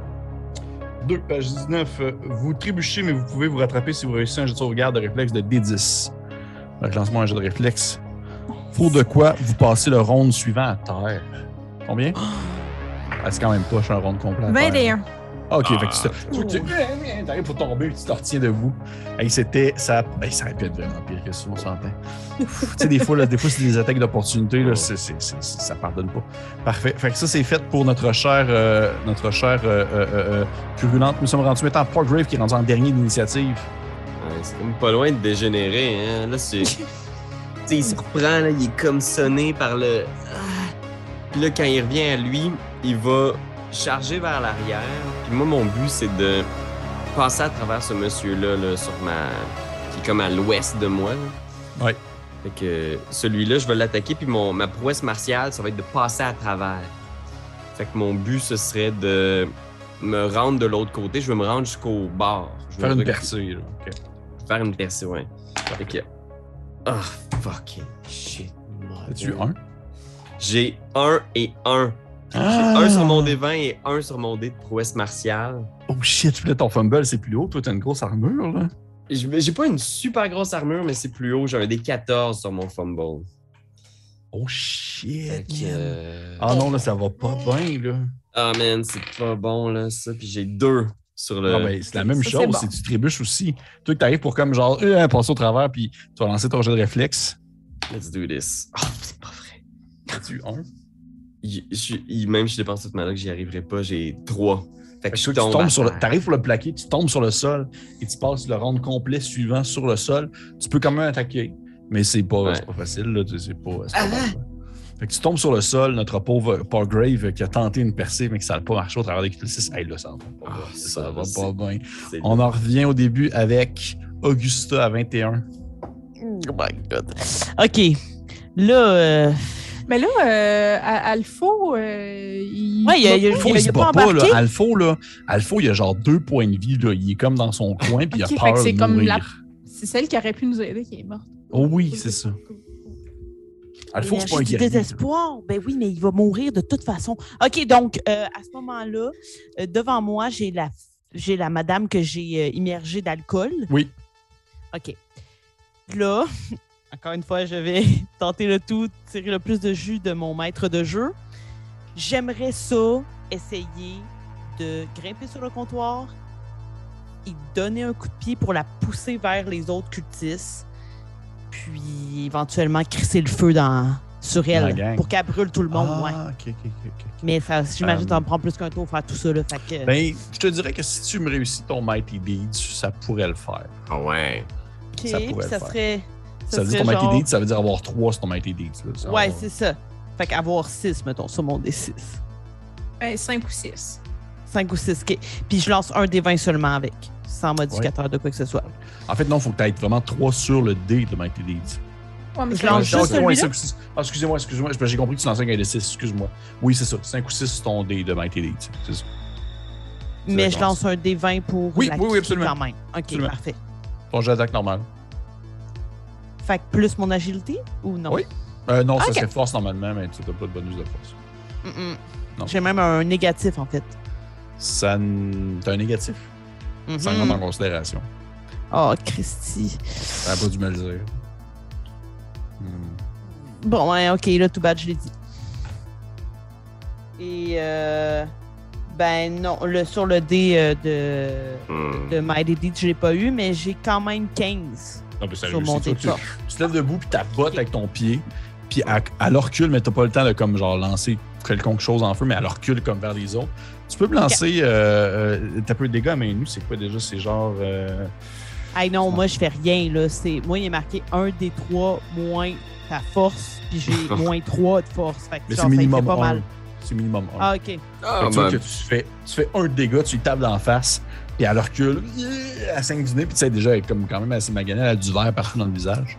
2, 1.08 1.18
page 1.20 1.46
19. 1.46 2.00
euh, 2.00 2.12
Vous 2.24 2.52
trébuchez, 2.54 3.02
mais 3.02 3.12
vous 3.12 3.24
pouvez 3.24 3.46
vous 3.46 3.58
rattraper 3.58 3.92
si 3.92 4.06
vous 4.06 4.12
réussissez 4.12 4.40
un 4.42 4.46
jet 4.46 4.52
de 4.54 4.58
sauvegarde 4.58 4.94
de 4.96 5.00
réflexe 5.00 5.32
de 5.32 5.40
D10. 5.40 6.10
Fait 6.82 6.90
que 6.90 6.94
lance-moi 6.96 7.22
un 7.22 7.26
jet 7.26 7.34
de 7.34 7.40
réflexe. 7.40 8.00
Pour 8.74 8.90
de 8.90 9.02
quoi 9.02 9.34
vous 9.40 9.54
passez 9.54 9.88
le 9.90 10.00
round 10.00 10.32
suivant 10.32 10.62
à 10.70 10.76
terre? 10.76 11.22
Combien? 11.86 12.12
Ah, 13.24 13.30
c'est 13.30 13.40
quand 13.42 13.50
même 13.50 13.62
pas, 13.62 13.78
je 13.78 13.84
suis 13.84 13.92
un 13.92 13.96
round 13.96 14.18
complet. 14.18 14.46
à 14.46 14.52
terre. 14.70 14.98
21. 14.98 15.00
Ah, 15.04 15.10
ok, 15.50 15.66
Ah. 15.70 15.78
fait 15.78 15.86
que 15.86 15.92
tu 15.92 16.00
te- 16.00 16.08
tu 16.30 16.34
vois 16.36 16.44
que 16.44 17.18
tu 17.18 17.24
t'arrives 17.24 17.42
pour 17.44 17.54
tomber, 17.56 17.88
tu 17.90 18.04
te 18.04 18.12
retiens 18.12 18.40
debout. 18.40 18.72
Hey, 19.18 19.30
c'était. 19.30 19.72
Ça, 19.76 20.02
hey, 20.22 20.30
ça 20.32 20.44
aurait 20.46 20.54
pu 20.54 20.64
être 20.66 20.74
vraiment 20.74 21.00
pire 21.06 21.22
que 21.24 21.32
ça, 21.32 21.46
on 21.50 21.56
s'entend. 21.56 21.90
tu 22.38 22.46
sais, 22.76 22.88
des 22.88 22.98
fois, 22.98 23.16
là, 23.16 23.26
des 23.26 23.38
fois, 23.38 23.48
c'est 23.50 23.62
des 23.62 23.78
attaques 23.78 23.98
d'opportunité, 23.98 24.62
là, 24.62 24.74
c'est, 24.74 24.96
c'est, 24.96 25.14
c'est- 25.18 25.36
c'est- 25.40 25.60
ça 25.60 25.74
pardonne 25.74 26.08
pas. 26.08 26.22
Parfait. 26.64 26.94
Fait 26.96 27.10
que 27.10 27.16
ça, 27.16 27.26
c'est 27.26 27.42
fait 27.42 27.62
pour 27.68 27.84
notre 27.84 28.12
cher, 28.12 28.46
euh, 28.48 28.92
notre 29.06 29.30
cher 29.30 29.60
euh, 29.64 29.84
euh, 29.92 30.06
euh, 30.14 30.44
Purulente. 30.76 31.16
Nous 31.20 31.26
sommes 31.26 31.40
rendus 31.42 31.64
maintenant 31.64 31.80
à 31.82 31.84
Portgrave, 31.86 32.24
qui 32.26 32.36
est 32.36 32.38
rendu 32.38 32.54
en 32.54 32.62
dernier 32.62 32.90
d'initiative. 32.92 33.46
Ouais, 33.48 34.32
c'est 34.42 34.58
comme 34.58 34.72
pas 34.74 34.90
loin 34.92 35.10
de 35.10 35.16
dégénérer, 35.16 35.96
hein. 36.22 36.26
Là, 36.26 36.38
c'est. 36.38 36.62
tu 36.62 36.74
sais, 37.66 37.76
il 37.78 37.84
se 37.84 37.94
reprend, 37.96 38.20
là, 38.20 38.50
il 38.50 38.64
est 38.64 38.76
comme 38.80 39.00
sonné 39.00 39.52
par 39.54 39.76
le. 39.76 40.04
Ah. 40.26 40.38
Puis 41.32 41.40
là, 41.40 41.48
quand 41.56 41.64
il 41.64 41.80
revient 41.82 42.02
à 42.08 42.16
lui, 42.16 42.50
il 42.84 42.96
va 42.96 43.32
charger 43.76 44.18
vers 44.18 44.40
l'arrière. 44.40 44.80
Puis 45.26 45.36
moi, 45.36 45.46
mon 45.46 45.64
but, 45.64 45.88
c'est 45.88 46.14
de 46.16 46.42
passer 47.14 47.42
à 47.42 47.48
travers 47.50 47.82
ce 47.82 47.94
monsieur-là, 47.94 48.56
là, 48.56 48.76
sur 48.76 48.92
ma. 49.04 49.28
qui 49.92 50.00
est 50.00 50.06
comme 50.06 50.20
à 50.20 50.28
l'ouest 50.30 50.78
de 50.78 50.86
moi. 50.86 51.10
là. 51.12 51.84
Ouais. 51.84 51.96
Fait 52.42 52.50
que 52.50 52.98
celui-là, 53.10 53.58
je 53.58 53.66
vais 53.66 53.74
l'attaquer, 53.74 54.14
puis 54.14 54.26
mon, 54.26 54.52
ma 54.52 54.66
prouesse 54.68 55.02
martiale, 55.02 55.52
ça 55.52 55.62
va 55.62 55.68
être 55.68 55.76
de 55.76 55.82
passer 55.82 56.22
à 56.22 56.32
travers. 56.32 56.82
Fait 57.74 57.84
que 57.84 57.96
mon 57.98 58.14
but, 58.14 58.40
ce 58.40 58.56
serait 58.56 58.90
de 58.90 59.46
me 60.02 60.26
rendre 60.26 60.58
de 60.58 60.66
l'autre 60.66 60.92
côté. 60.92 61.20
Je 61.20 61.28
veux 61.28 61.34
me 61.34 61.46
rendre 61.46 61.66
jusqu'au 61.66 62.08
bord. 62.08 62.50
Je 62.70 62.76
Faire 62.76 62.92
une 62.92 63.04
percée, 63.04 63.54
là. 63.54 63.60
Ok. 63.86 63.92
Faire 64.48 64.62
une 64.62 64.76
percée, 64.76 65.06
ouais. 65.06 65.26
Fait 65.76 65.84
que. 65.84 65.98
Ah, 66.86 67.00
fucking 67.42 67.84
shit. 68.08 68.52
As-tu 69.10 69.32
un? 69.40 69.54
J'ai 70.38 70.78
un 70.94 71.20
et 71.34 71.52
un. 71.64 71.92
J'ai 72.32 72.38
Ah! 72.38 72.78
un 72.78 72.88
sur 72.90 73.04
mon 73.04 73.22
D20 73.22 73.54
et 73.56 73.78
un 73.84 74.00
sur 74.02 74.18
mon 74.18 74.36
dé 74.36 74.50
de 74.50 74.56
prouesse 74.56 74.94
martiale. 74.94 75.64
Oh 75.88 75.94
shit, 76.02 76.44
là, 76.44 76.54
ton 76.54 76.68
fumble, 76.68 77.04
c'est 77.06 77.18
plus 77.18 77.36
haut. 77.36 77.46
Toi, 77.46 77.62
t'as 77.62 77.72
une 77.72 77.78
grosse 77.78 78.02
armure, 78.02 78.52
là. 78.52 78.68
J'ai 79.08 79.52
pas 79.52 79.66
une 79.66 79.78
super 79.78 80.28
grosse 80.28 80.52
armure, 80.52 80.82
mais 80.84 80.94
c'est 80.94 81.10
plus 81.10 81.32
haut. 81.32 81.46
J'ai 81.46 81.56
un 81.58 81.66
D14 81.66 82.40
sur 82.40 82.50
mon 82.50 82.68
fumble. 82.68 83.22
Oh 84.32 84.44
shit. 84.48 85.30
euh, 85.64 86.36
Ah 86.40 86.54
non, 86.56 86.70
là, 86.70 86.78
ça 86.78 86.94
va 86.94 87.08
pas 87.10 87.36
bien, 87.44 87.78
là. 87.80 87.98
Ah 88.34 88.52
man, 88.58 88.82
c'est 88.84 89.00
pas 89.18 89.34
bon 89.34 89.70
là, 89.70 89.88
ça. 89.88 90.12
Puis 90.12 90.26
j'ai 90.26 90.44
deux 90.44 90.86
sur 91.14 91.40
le. 91.40 91.54
Ah, 91.54 91.60
ben, 91.60 91.80
c'est 91.82 91.94
la 91.94 92.04
même 92.04 92.22
ça, 92.22 92.30
chose, 92.30 92.56
c'est 92.60 92.66
bon. 92.66 92.72
tu 92.72 92.82
trébuches 92.82 93.20
aussi. 93.20 93.54
Toi, 93.84 93.94
que 93.94 94.00
t'arrives 94.00 94.18
pour 94.18 94.34
comme 94.34 94.52
genre, 94.52 94.78
euh, 94.82 95.06
passer 95.08 95.30
au 95.30 95.34
travers, 95.34 95.70
puis 95.70 95.90
tu 95.90 95.98
vas 96.18 96.26
lancer 96.26 96.48
ton 96.48 96.60
jet 96.60 96.72
de 96.72 96.76
réflexe. 96.76 97.38
Let's 97.94 98.10
do 98.10 98.26
this. 98.26 98.68
Ah, 98.74 98.80
c'est 99.00 99.18
pas 99.20 99.28
vrai. 99.28 99.62
As-tu 100.14 100.42
un? 100.44 100.62
Je- 101.70 102.26
même 102.28 102.46
si 102.48 102.54
je 102.54 102.60
dépense 102.62 102.82
toute 102.82 102.94
ma 102.94 103.04
luck, 103.04 103.16
j'y 103.16 103.30
arriverai 103.30 103.62
pas. 103.62 103.82
J'ai 103.82 104.16
trois. 104.26 104.64
Fait 105.02 105.10
que 105.10 105.16
Fait 105.16 105.22
je 105.22 105.26
que 105.26 105.30
tu 105.32 105.36
tombe. 105.40 105.52
tombes 105.52 105.68
sur 105.68 105.84
le, 105.84 105.90
terre. 105.90 105.98
t'arrives 106.00 106.22
pour 106.22 106.32
le 106.32 106.40
plaquer, 106.42 106.72
tu 106.72 106.88
tombes 106.88 107.08
sur 107.08 107.20
le 107.20 107.30
sol 107.30 107.68
et 108.00 108.06
tu 108.06 108.16
passes 108.18 108.48
le 108.48 108.56
round 108.56 108.80
complet 108.80 109.20
suivant 109.20 109.62
sur 109.62 109.86
le 109.86 109.96
sol. 109.96 110.30
Tu 110.58 110.68
peux 110.68 110.80
quand 110.80 110.90
même 110.90 111.06
attaquer, 111.08 111.52
mais 111.90 112.02
c'est 112.02 112.22
pas, 112.22 112.42
Ouais. 112.42 112.60
pas 112.66 112.72
facile, 112.72 113.04
là. 113.06 113.22
tu 113.24 113.38
sais, 113.38 113.46
C'est 113.48 113.62
pas, 113.62 113.76
Ah! 113.92 114.06
grave. 114.08 114.34
Fait 114.98 115.06
que 115.06 115.12
tu 115.12 115.20
tombes 115.20 115.36
sur 115.36 115.52
le 115.52 115.60
sol, 115.60 115.94
notre 115.94 116.18
pauvre 116.20 116.56
Grave 116.86 117.30
qui 117.34 117.42
a 117.42 117.48
tenté 117.48 117.82
une 117.82 117.94
percée, 117.94 118.30
mais 118.30 118.38
que 118.38 118.44
ça 118.44 118.54
n'a 118.54 118.62
pas 118.62 118.74
marché 118.76 118.98
au 118.98 119.02
travers 119.02 119.20
des 119.22 119.28
cultistes. 119.28 119.70
Hey, 119.76 119.84
là, 119.84 119.98
ça 119.98 120.08
va 120.08 120.16
pas, 120.16 120.24
Ah, 120.46 120.52
bien, 120.72 120.78
ça, 120.80 120.88
ça 120.88 121.10
va 121.10 121.22
pas 121.34 121.52
bien. 121.52 121.78
On 122.22 122.38
en 122.40 122.48
revient 122.48 122.86
au 122.86 122.94
début 122.94 123.30
avec 123.32 123.98
Augusta 124.22 124.86
à 124.86 124.88
21. 124.88 125.44
Oh 126.22 126.40
my 126.58 126.78
god. 126.90 127.12
OK. 127.62 127.96
Là, 128.56 128.88
euh, 128.94 129.32
Mais 129.88 129.98
là, 129.98 130.06
euh, 130.24 130.78
Alpha, 130.82 131.46
euh, 131.76 132.42
il. 132.52 132.84
Ouais, 132.88 132.98
il 132.98 133.04
y 133.04 133.08
a- 133.08 133.16
il 133.16 133.22
y 133.22 133.26
a- 133.28 133.34
Alpha, 133.34 133.48
il 133.48 133.52
il 133.52 133.56
a 133.58 133.60
se 133.60 133.70
pas 133.70 133.92
bat 133.92 134.04
pas, 134.06 134.12
là. 134.12 134.24
Alpha, 134.34 134.64
là, 134.78 134.98
Alpha, 135.28 135.56
il 135.60 135.68
a 135.70 135.72
genre 135.74 135.94
deux 135.94 136.18
points 136.20 136.48
de 136.48 136.58
vie, 136.58 136.76
là. 136.78 136.92
Il 136.92 137.10
est 137.10 137.14
comme 137.14 137.36
dans 137.36 137.52
son 137.52 137.74
coin, 137.88 138.06
puis 138.06 138.20
il 138.20 138.24
a 138.24 138.28
peur 138.28 138.54
que 138.54 138.60
c'est 138.60 138.72
de 138.72 138.78
comme 138.78 138.94
mourir. 138.94 139.08
la- 139.18 139.24
C'est 139.66 139.86
celle 139.86 140.08
qui 140.08 140.16
aurait 140.16 140.32
pu 140.32 140.46
nous 140.46 140.60
aider 140.60 140.82
qui 140.84 141.00
est 141.00 141.04
morte. 141.04 141.22
Oh 141.50 141.66
oui, 141.70 141.92
c'est 141.96 142.10
ça. 142.10 142.30
Alphonse, 143.92 144.22
c'est 144.22 144.30
pas 144.30 144.36
un 144.36 144.42
du 144.42 144.52
guerrier. 144.52 144.68
désespoir. 144.70 145.38
Ben 145.48 145.60
oui, 145.64 145.76
mais 145.78 145.88
il 145.88 146.00
va 146.00 146.10
mourir 146.10 146.52
de 146.52 146.60
toute 146.60 146.82
façon. 146.84 147.16
OK, 147.44 147.66
donc, 147.66 147.98
euh, 148.08 148.24
à 148.24 148.42
ce 148.42 148.50
moment-là, 148.54 149.10
euh, 149.60 149.66
devant 149.66 150.02
moi, 150.02 150.28
j'ai 150.28 150.50
la, 150.50 150.70
j'ai 151.14 151.36
la 151.36 151.48
madame 151.50 151.88
que 151.88 152.02
j'ai 152.02 152.44
euh, 152.46 152.50
immergée 152.52 153.00
d'alcool. 153.00 153.52
Oui. 153.70 153.88
OK. 154.74 154.94
Là, 155.96 156.24
encore 156.92 157.12
une 157.12 157.22
fois, 157.22 157.44
je 157.46 157.56
vais 157.56 157.84
tenter 158.18 158.46
le 158.46 158.60
tout, 158.60 158.88
tirer 159.10 159.30
le 159.30 159.38
plus 159.38 159.60
de 159.60 159.72
jus 159.72 159.98
de 159.98 160.12
mon 160.12 160.34
maître 160.34 160.68
de 160.68 160.84
jeu. 160.84 161.12
J'aimerais 161.96 162.52
ça 162.52 163.00
essayer 163.30 164.00
de 164.58 164.84
grimper 165.00 165.26
sur 165.26 165.40
le 165.40 165.50
comptoir 165.50 166.06
et 167.26 167.32
donner 167.54 167.82
un 167.82 167.92
coup 167.92 168.08
de 168.08 168.14
pied 168.20 168.36
pour 168.36 168.52
la 168.52 168.64
pousser 168.80 169.16
vers 169.16 169.48
les 169.48 169.68
autres 169.68 169.90
cultistes, 169.90 170.66
puis 171.50 172.26
éventuellement 172.26 172.82
crisser 172.84 173.20
le 173.20 173.28
feu 173.28 173.52
dans, 173.52 173.96
sur 174.20 174.48
elle 174.48 174.94
pour 174.96 175.08
qu'elle 175.08 175.24
brûle 175.26 175.50
tout 175.50 175.62
le 175.62 175.68
monde. 175.68 175.88
Ah. 176.04 176.30
Mais 177.22 177.40
ça, 177.40 177.62
j'imagine 177.64 178.06
que 178.06 178.12
Euh, 178.12 178.14
ça 178.14 178.20
me 178.20 178.26
prend 178.26 178.38
plus 178.38 178.56
qu'un 178.56 178.70
tour 178.70 178.86
pour 178.86 178.90
faire 178.90 179.06
tout 179.06 179.14
ça. 179.14 179.32
Là, 179.32 179.42
fait 179.44 179.80
que, 179.80 179.84
Ben, 179.84 180.14
je 180.32 180.38
te 180.38 180.46
dirais 180.46 180.72
que 180.72 180.82
si 180.82 181.02
tu 181.02 181.18
me 181.18 181.30
réussis 181.30 181.62
ton 181.62 181.80
Mighty 181.82 182.18
Deeds, 182.18 182.52
ça 182.52 182.90
pourrait 182.90 183.28
le 183.28 183.34
faire. 183.34 183.66
Ah 183.90 183.98
ouais. 184.00 184.44
OK, 184.92 185.08
ça 185.08 185.18
ça 185.48 185.66
serait. 185.66 186.00
Ça, 186.46 186.62
veut 186.62 186.68
dire 186.68 186.80
ton 186.80 186.86
Mighty 186.86 187.00
genre- 187.04 187.12
Deeds, 187.18 187.26
ça 187.26 187.38
veut 187.40 187.46
dire 187.46 187.58
avoir 187.58 187.82
3 187.82 188.12
sur 188.12 188.20
ton 188.22 188.26
Mighty 188.28 188.54
Deeds. 188.54 188.82
Là. 189.04 189.10
Ouais, 189.12 189.32
c'est 189.38 189.48
ça. 189.48 189.74
Fait 190.16 190.26
qu'avoir 190.26 190.66
6, 190.66 191.04
mettons, 191.04 191.28
sur 191.28 191.42
mon 191.42 191.58
D6. 191.58 191.92
5 193.16 193.44
ou 193.44 193.50
6. 193.50 194.00
5 194.46 194.72
ou 194.72 194.76
6. 194.76 195.04
Puis 195.48 195.60
je 195.60 195.68
lance 195.70 195.92
un 195.94 196.06
des 196.06 196.20
20 196.20 196.36
seulement 196.36 196.74
avec, 196.74 196.94
sans 197.26 197.54
modificateur 197.54 198.08
de 198.08 198.16
quoi 198.16 198.30
que 198.30 198.36
ce 198.36 198.44
soit. 198.46 198.62
En 199.08 199.14
fait, 199.14 199.24
non, 199.28 199.36
il 199.38 199.42
faut 199.42 199.50
que 199.50 199.56
tu 199.58 199.64
aies 199.64 199.72
vraiment 199.72 200.00
3 200.00 200.32
sur 200.32 200.62
le 200.62 200.74
D 200.74 201.04
de 201.10 201.16
Mighty 201.16 201.42
Deeds. 201.42 201.80
Ouais, 202.38 202.44
mais 202.46 202.56
Je 202.56 202.66
lance 202.66 202.84
juste 202.84 203.06
celui-là? 203.06 203.48
Ah, 203.96 204.00
excusez-moi, 204.00 204.36
excusez-moi. 204.38 204.70
J'ai 204.80 204.96
compris 204.96 205.16
que 205.16 205.20
tu 205.22 205.26
lançais 205.26 205.42
un 205.42 205.46
D6, 205.46 205.76
excuse-moi. 205.76 206.28
Oui, 206.62 206.74
c'est 206.74 206.84
ça. 206.84 206.96
5 207.02 207.26
ou 207.26 207.30
6 207.30 207.46
sur 207.46 207.64
ton 207.64 207.82
D 207.84 208.04
de 208.04 208.12
Mighty 208.14 208.42
Deeds. 208.42 208.68
C'est 208.86 208.94
ça. 208.94 209.04
Mais 210.28 210.50
je 210.50 210.58
lance 210.58 210.84
un 210.84 210.96
des 210.96 211.14
20 211.14 211.40
pour 211.42 211.72
Oui, 211.76 211.86
la 211.88 211.96
oui, 211.96 212.18
absolument. 212.18 212.46
quand 212.48 212.64
même. 212.64 212.74
OK, 212.94 212.98
Absolument. 212.98 213.28
parfait. 213.28 213.54
Ton 214.10 214.20
jet 214.20 214.32
d'attaque 214.32 214.52
normal. 214.52 214.80
Fait 216.46 216.58
que 216.58 216.62
plus 216.70 216.96
mon 216.98 217.10
agilité 217.10 217.58
ou 217.82 217.98
non? 217.98 218.12
Oui. 218.12 218.24
Euh, 218.68 218.82
non, 218.84 218.98
ça 219.00 219.12
serait 219.12 219.26
force 219.28 219.52
normalement, 219.52 219.92
mais 219.94 220.08
tu 220.08 220.22
n'as 220.22 220.36
pas 220.38 220.46
de 220.46 220.52
bonus 220.52 220.76
de 220.76 220.84
force. 220.84 221.14
J'ai 222.46 222.60
même 222.60 222.78
un 222.78 223.02
négatif, 223.04 223.58
en 223.58 223.66
fait. 223.66 223.82
Ça. 224.58 224.94
n- 224.94 225.58
T'as 225.64 225.72
un 225.72 225.76
négatif? 225.76 226.14
Ça 226.98 227.10
Mhm. 227.10 227.20
rentre 227.22 227.34
en 227.34 227.38
considération. 227.38 228.00
Oh, 228.72 228.92
Christy. 229.04 229.76
Ça 229.84 230.30
n'a 230.34 230.36
pas 230.40 230.46
dû 230.48 230.58
me 230.58 230.70
le 230.70 230.76
dire. 230.76 231.00
Hmm. 232.60 233.68
Bon, 233.68 233.90
ouais, 233.92 234.10
OK, 234.10 234.26
là, 234.26 234.48
tout 234.48 234.60
bad, 234.60 234.78
je 234.78 234.86
l'ai 234.88 234.94
dit. 234.94 235.10
Et, 237.18 237.54
euh, 237.58 238.24
ben 238.98 239.40
non, 239.40 239.58
le, 239.64 239.84
sur 239.84 240.06
le 240.06 240.20
dé 240.20 240.54
euh, 240.56 240.74
de, 240.84 241.72
Hmm. 241.72 242.08
de 242.10 242.20
Mighty 242.20 242.54
Deed, 242.54 242.76
je 242.78 242.86
l'ai 242.88 242.94
pas 242.94 243.14
eu, 243.14 243.30
mais 243.30 243.52
j'ai 243.54 243.76
quand 243.84 244.00
même 244.00 244.28
15. 244.34 245.02
Non, 245.20 245.26
mais 245.28 245.34
ça 245.36 245.48
Sur 245.48 245.58
réussit. 245.58 245.74
mon 245.74 245.80
Tu, 245.94 246.06
vois, 246.06 246.18
tu, 246.48 246.56
te 246.56 246.62
lèves 246.62 246.72
debout, 246.72 246.98
puis 246.98 247.08
tu 247.10 247.18
botte 247.36 247.54
avec 247.54 247.70
ton 247.70 247.86
pied, 247.86 248.20
puis 248.68 248.82
à, 248.86 249.00
à 249.18 249.30
leur 249.30 249.44
recul, 249.44 249.70
mais 249.70 249.80
tu 249.80 249.90
pas 249.90 250.04
le 250.04 250.10
temps 250.10 250.24
de 250.24 250.32
comme 250.32 250.56
genre 250.56 250.76
lancer 250.76 251.18
quelconque 251.46 251.80
chose 251.80 252.02
en 252.02 252.12
feu, 252.14 252.24
mais 252.24 252.34
à 252.34 252.40
leur 252.40 252.54
recul 252.54 252.82
comme 252.82 252.98
vers 252.98 253.14
les 253.14 253.34
autres. 253.36 253.48
Tu 253.88 253.96
peux 253.98 254.08
me 254.08 254.16
lancer. 254.16 254.58
Euh, 254.62 255.38
euh, 255.38 255.60
T'as 255.64 255.74
peu 255.74 255.86
de 255.86 255.92
dégâts 255.92 256.08
à 256.08 256.16
main 256.16 256.32
nue, 256.32 256.46
c'est 256.46 256.66
quoi 256.66 256.76
déjà? 256.76 256.98
C'est 256.98 257.18
genre. 257.20 257.54
euh, 257.60 258.06
Ah 258.74 258.88
non, 258.88 259.10
moi, 259.10 259.26
je 259.28 259.38
fais 259.38 259.48
rien, 259.62 259.90
là. 259.92 260.08
C'est, 260.08 260.42
moi, 260.46 260.58
il 260.58 260.64
est 260.66 260.70
marqué 260.70 261.02
1 261.12 261.30
des 261.38 261.50
3 261.70 262.00
moins 262.16 262.52
ta 262.88 262.98
force, 263.14 263.60
puis 263.70 263.78
j'ai 263.80 264.14
moins 264.16 264.40
3 264.40 264.82
de 264.82 264.88
force. 264.88 265.28
Fait 265.30 265.38
que, 265.38 265.42
Mais 265.48 265.54
genre, 265.56 265.56
c'est 265.56 265.62
ça 265.62 265.68
me 265.68 265.76
minimum 265.76 266.00
fait 266.00 266.06
pas 266.06 266.14
1. 266.14 266.16
mal. 266.18 266.42
C'est 266.80 266.94
minimum 266.96 267.24
1. 267.36 267.38
Ah, 267.40 267.54
OK. 267.54 267.78
Ah, 268.02 268.18
Fait 268.20 268.26
que 268.26 268.28
tu 268.30 268.34
vois 268.34 268.44
ben, 268.44 268.50
que 268.50 268.56
tu 268.56 268.68
fais, 268.88 269.06
tu 269.24 269.32
fais 269.34 269.48
un 269.54 269.66
dégât, 269.68 270.02
tu 270.02 270.16
lui 270.16 270.22
tapes 270.22 270.38
d'en 270.40 270.58
face, 270.58 271.00
puis 271.36 271.44
elle 271.46 271.58
recule, 271.58 272.02
elle 272.76 272.84
saigne 272.84 273.04
du 273.04 273.14
nez, 273.14 273.26
puis 273.26 273.34
tu 273.34 273.40
sais, 273.40 273.50
déjà, 273.50 273.70
elle 273.70 273.78
est 273.78 273.86
comme 273.86 274.06
quand 274.08 274.20
même 274.20 274.32
assez 274.32 274.52
maganée, 274.52 274.80
elle 274.80 274.88
a 274.88 274.96
du 274.96 275.12
verre 275.12 275.32
partout 275.32 275.58
dans 275.58 275.64
le 275.66 275.72
visage. 275.72 276.16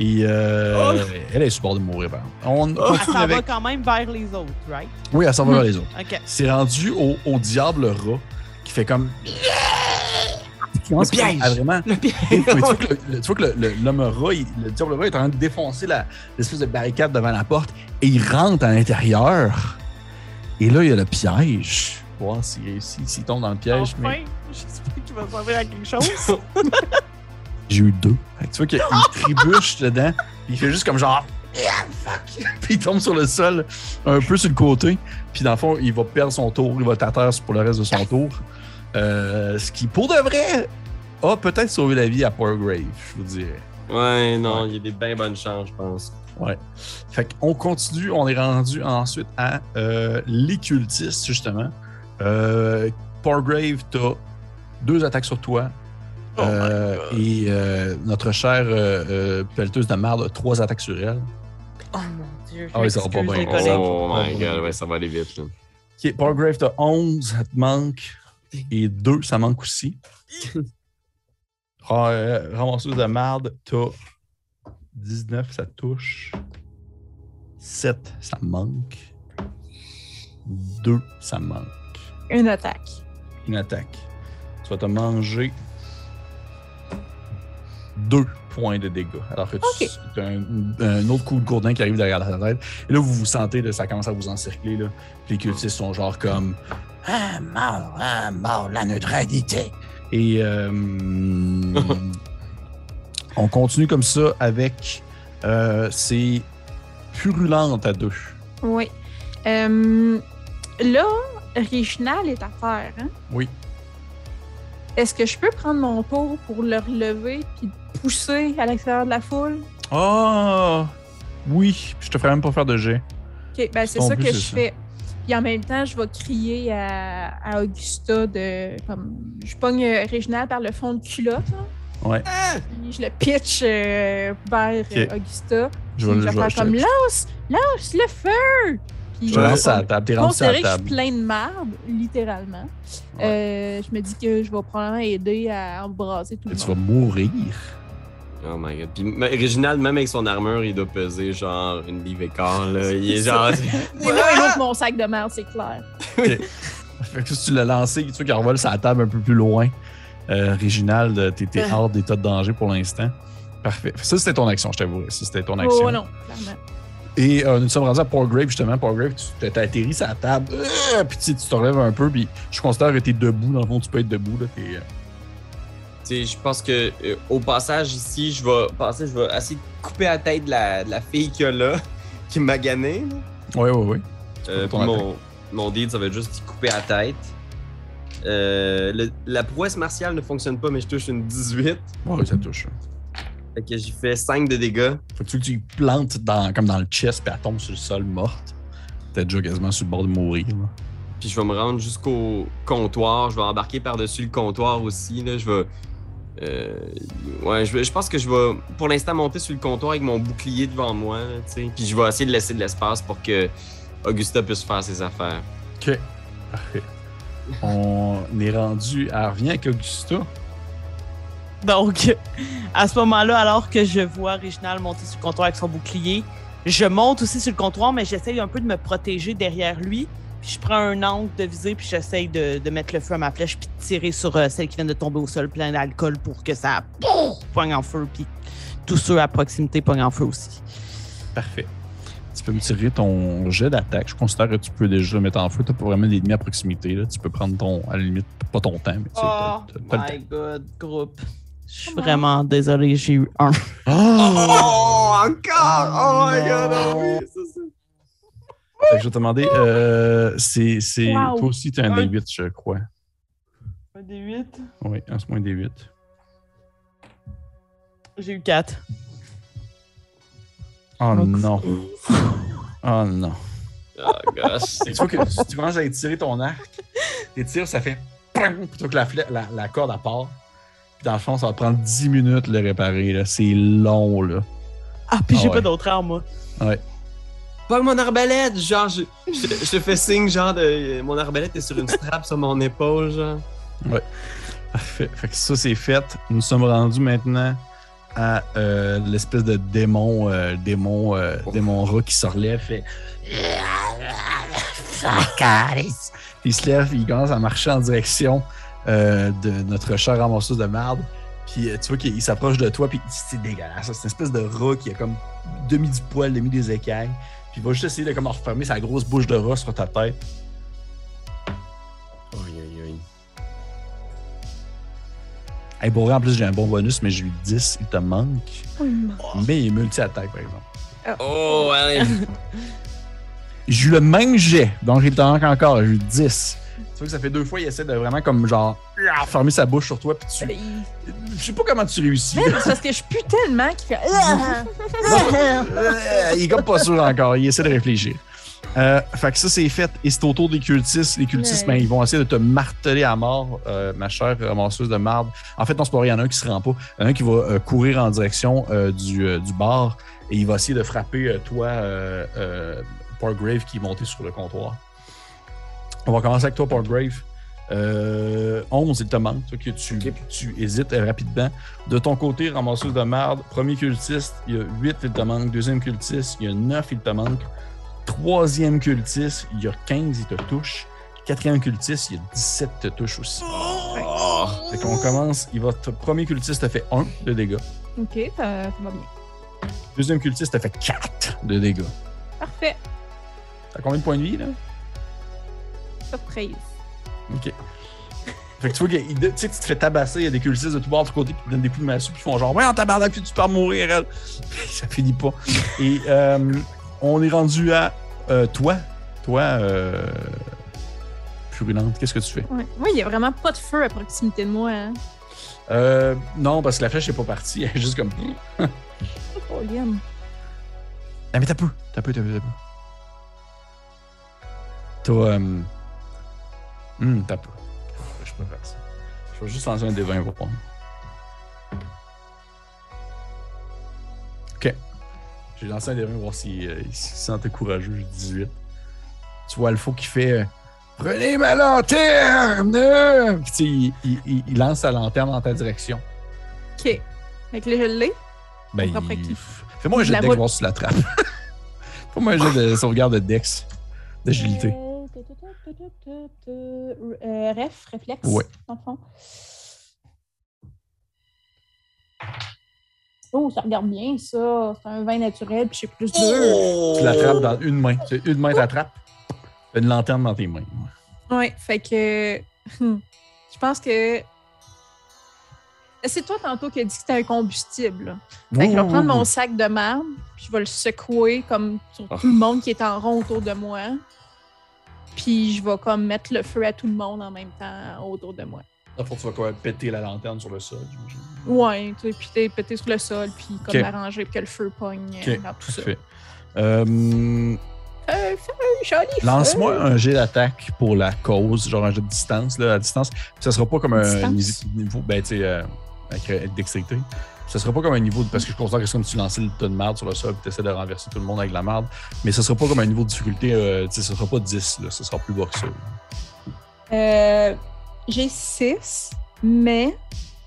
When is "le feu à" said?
232.92-233.18, 486.32-486.72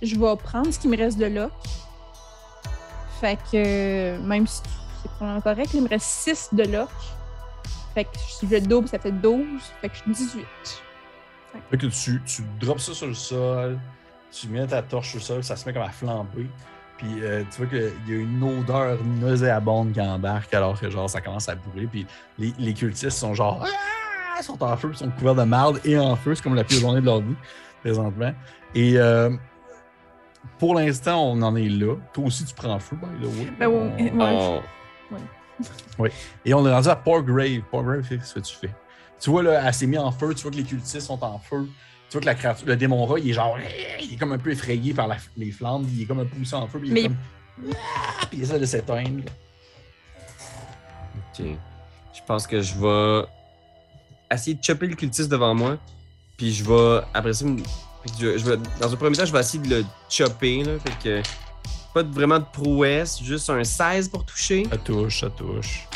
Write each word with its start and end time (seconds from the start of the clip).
je 0.02 0.16
vais 0.16 0.36
prendre 0.38 0.72
ce 0.72 0.80
qui 0.80 0.88
me 0.88 0.98
reste 0.98 1.18
de 1.18 1.26
là. 1.26 1.50
Fait 3.20 3.38
que 3.52 4.18
même 4.20 4.46
si 4.46 4.62
c'est 5.02 5.10
probablement 5.12 5.42
correct, 5.42 5.70
il 5.74 5.82
me 5.84 5.90
reste 5.90 6.06
6 6.06 6.50
de 6.54 6.64
lock. 6.64 6.90
Fait 7.96 8.04
que 8.06 8.10
si 8.18 8.48
je 8.48 8.56
le 8.56 8.62
double, 8.62 8.88
ça 8.88 9.00
fait 9.00 9.12
12. 9.12 9.44
Fait 9.82 9.90
que 9.90 9.96
je 9.96 10.02
suis 10.02 10.12
18. 10.12 10.46
Fait 11.72 11.78
que 11.78 11.88
tu, 11.88 12.22
tu 12.26 12.44
drops 12.60 12.84
ça 12.84 12.94
sur 12.94 13.08
le 13.08 13.16
sol, 13.16 13.80
tu 14.32 14.48
mets 14.50 14.68
ta 14.68 14.84
torche 14.84 15.10
sur 15.10 15.18
le 15.18 15.24
sol, 15.24 15.44
ça 15.44 15.56
se 15.56 15.66
met 15.66 15.74
comme 15.74 15.82
à 15.84 15.90
flamber. 15.90 16.48
Puis 16.98 17.22
euh, 17.22 17.44
tu 17.52 17.58
vois 17.62 17.68
qu'il 17.68 17.92
y 18.08 18.18
a 18.18 18.22
une 18.22 18.44
odeur 18.44 18.98
nauséabonde 19.04 19.94
qui 19.94 20.02
embarque 20.02 20.54
alors 20.54 20.80
que 20.80 20.90
genre 20.90 21.10
ça 21.10 21.22
commence 21.22 21.48
à 21.48 21.56
brûler. 21.56 21.88
Puis 21.88 22.06
les, 22.40 22.54
les 22.58 22.74
cultistes 22.74 23.18
sont 23.18 23.34
genre 23.34 23.64
Ah! 23.64 24.40
Ils 24.40 24.44
sont 24.44 24.62
en 24.64 24.78
feu, 24.78 24.90
ils 24.94 24.98
sont 24.98 25.10
couverts 25.10 25.34
de 25.36 25.44
marde 25.44 25.80
et 25.84 25.98
en 25.98 26.16
feu. 26.16 26.36
C'est 26.36 26.44
comme 26.44 26.54
la 26.56 26.64
pire 26.64 26.80
journée 26.80 27.02
de 27.02 27.06
leur 27.06 27.22
vie 27.22 27.36
présentement. 27.82 28.32
Et 28.76 28.94
euh, 28.98 29.32
pour 30.60 30.76
l'instant, 30.76 31.24
on 31.32 31.42
en 31.42 31.56
est 31.56 31.70
là. 31.70 31.96
Toi 32.14 32.26
aussi, 32.26 32.46
tu 32.46 32.54
prends 32.54 32.78
feu, 32.80 32.96
by 32.96 33.26
the 33.26 33.30
way. 33.30 33.52
Ben 33.60 33.68
oui, 33.68 34.12
On- 34.14 34.20
ouais. 34.20 35.18
Oh. 36.00 36.08
Et 36.46 36.54
on 36.54 36.68
est 36.68 36.72
rendu 36.72 36.88
à 36.88 36.96
Porgrave. 36.96 37.62
Porgrave, 37.72 38.08
qu'est-ce 38.08 38.36
que 38.36 38.40
tu 38.42 38.56
fais? 38.56 38.70
Tu 39.20 39.32
vois, 39.32 39.42
là, 39.42 39.62
elle 39.66 39.74
s'est 39.74 39.88
mise 39.88 39.98
en 40.00 40.12
feu. 40.12 40.34
Tu 40.36 40.44
vois 40.44 40.52
que 40.52 40.58
les 40.58 40.64
cultistes 40.64 41.02
sont 41.02 41.24
en 41.24 41.40
feu. 41.40 41.68
Tu 42.10 42.14
vois 42.14 42.22
que 42.22 42.26
la 42.26 42.36
créature, 42.36 42.68
le 42.68 42.76
démon 42.78 43.06
rat, 43.06 43.20
il 43.20 43.30
est 43.30 43.34
genre. 43.34 43.58
Il 44.02 44.14
est 44.14 44.18
comme 44.18 44.32
un 44.32 44.38
peu 44.38 44.52
effrayé 44.52 44.94
par 44.94 45.08
la- 45.08 45.18
les 45.36 45.52
flammes. 45.52 45.86
Il 45.94 46.02
est 46.02 46.06
comme 46.06 46.20
un 46.20 46.26
poussé 46.26 46.56
en 46.56 46.68
feu. 46.68 46.80
Puis 46.80 46.90
il, 46.90 46.98
est 46.98 47.02
Mais- 47.02 47.08
comme, 47.10 47.18
Ah! 47.76 48.26
puis 48.30 48.38
il 48.38 48.44
essaie 48.44 48.60
de 48.60 48.66
s'éteindre. 48.66 49.24
Ok. 51.40 51.46
Je 52.14 52.22
pense 52.26 52.48
que 52.48 52.62
je 52.62 52.74
vais 52.76 53.28
essayer 54.32 54.56
de 54.56 54.64
chopper 54.64 54.88
le 54.88 54.96
cultiste 54.96 55.30
devant 55.30 55.54
moi. 55.54 55.78
Puis 56.38 56.54
je 56.54 56.64
vais, 56.64 57.02
après 57.14 57.34
ça, 57.34 57.46
je, 58.20 58.38
je 58.38 58.46
vais, 58.46 58.58
dans 58.80 58.94
un 58.94 58.96
premier 58.96 59.16
temps, 59.18 59.26
je 59.26 59.34
vais 59.34 59.40
essayer 59.40 59.62
de 59.64 59.76
le 59.78 59.86
chopper. 60.10 60.64
Là, 60.64 60.74
fait 60.80 61.00
que 61.04 61.28
pas 61.94 62.04
de- 62.04 62.14
vraiment 62.14 62.40
de 62.40 62.46
prouesse, 62.46 63.22
juste 63.22 63.50
un 63.50 63.64
16 63.64 64.10
pour 64.10 64.26
toucher. 64.26 64.66
Ça 64.70 64.78
touche, 64.78 65.20
ça 65.22 65.30
touche. 65.30 65.88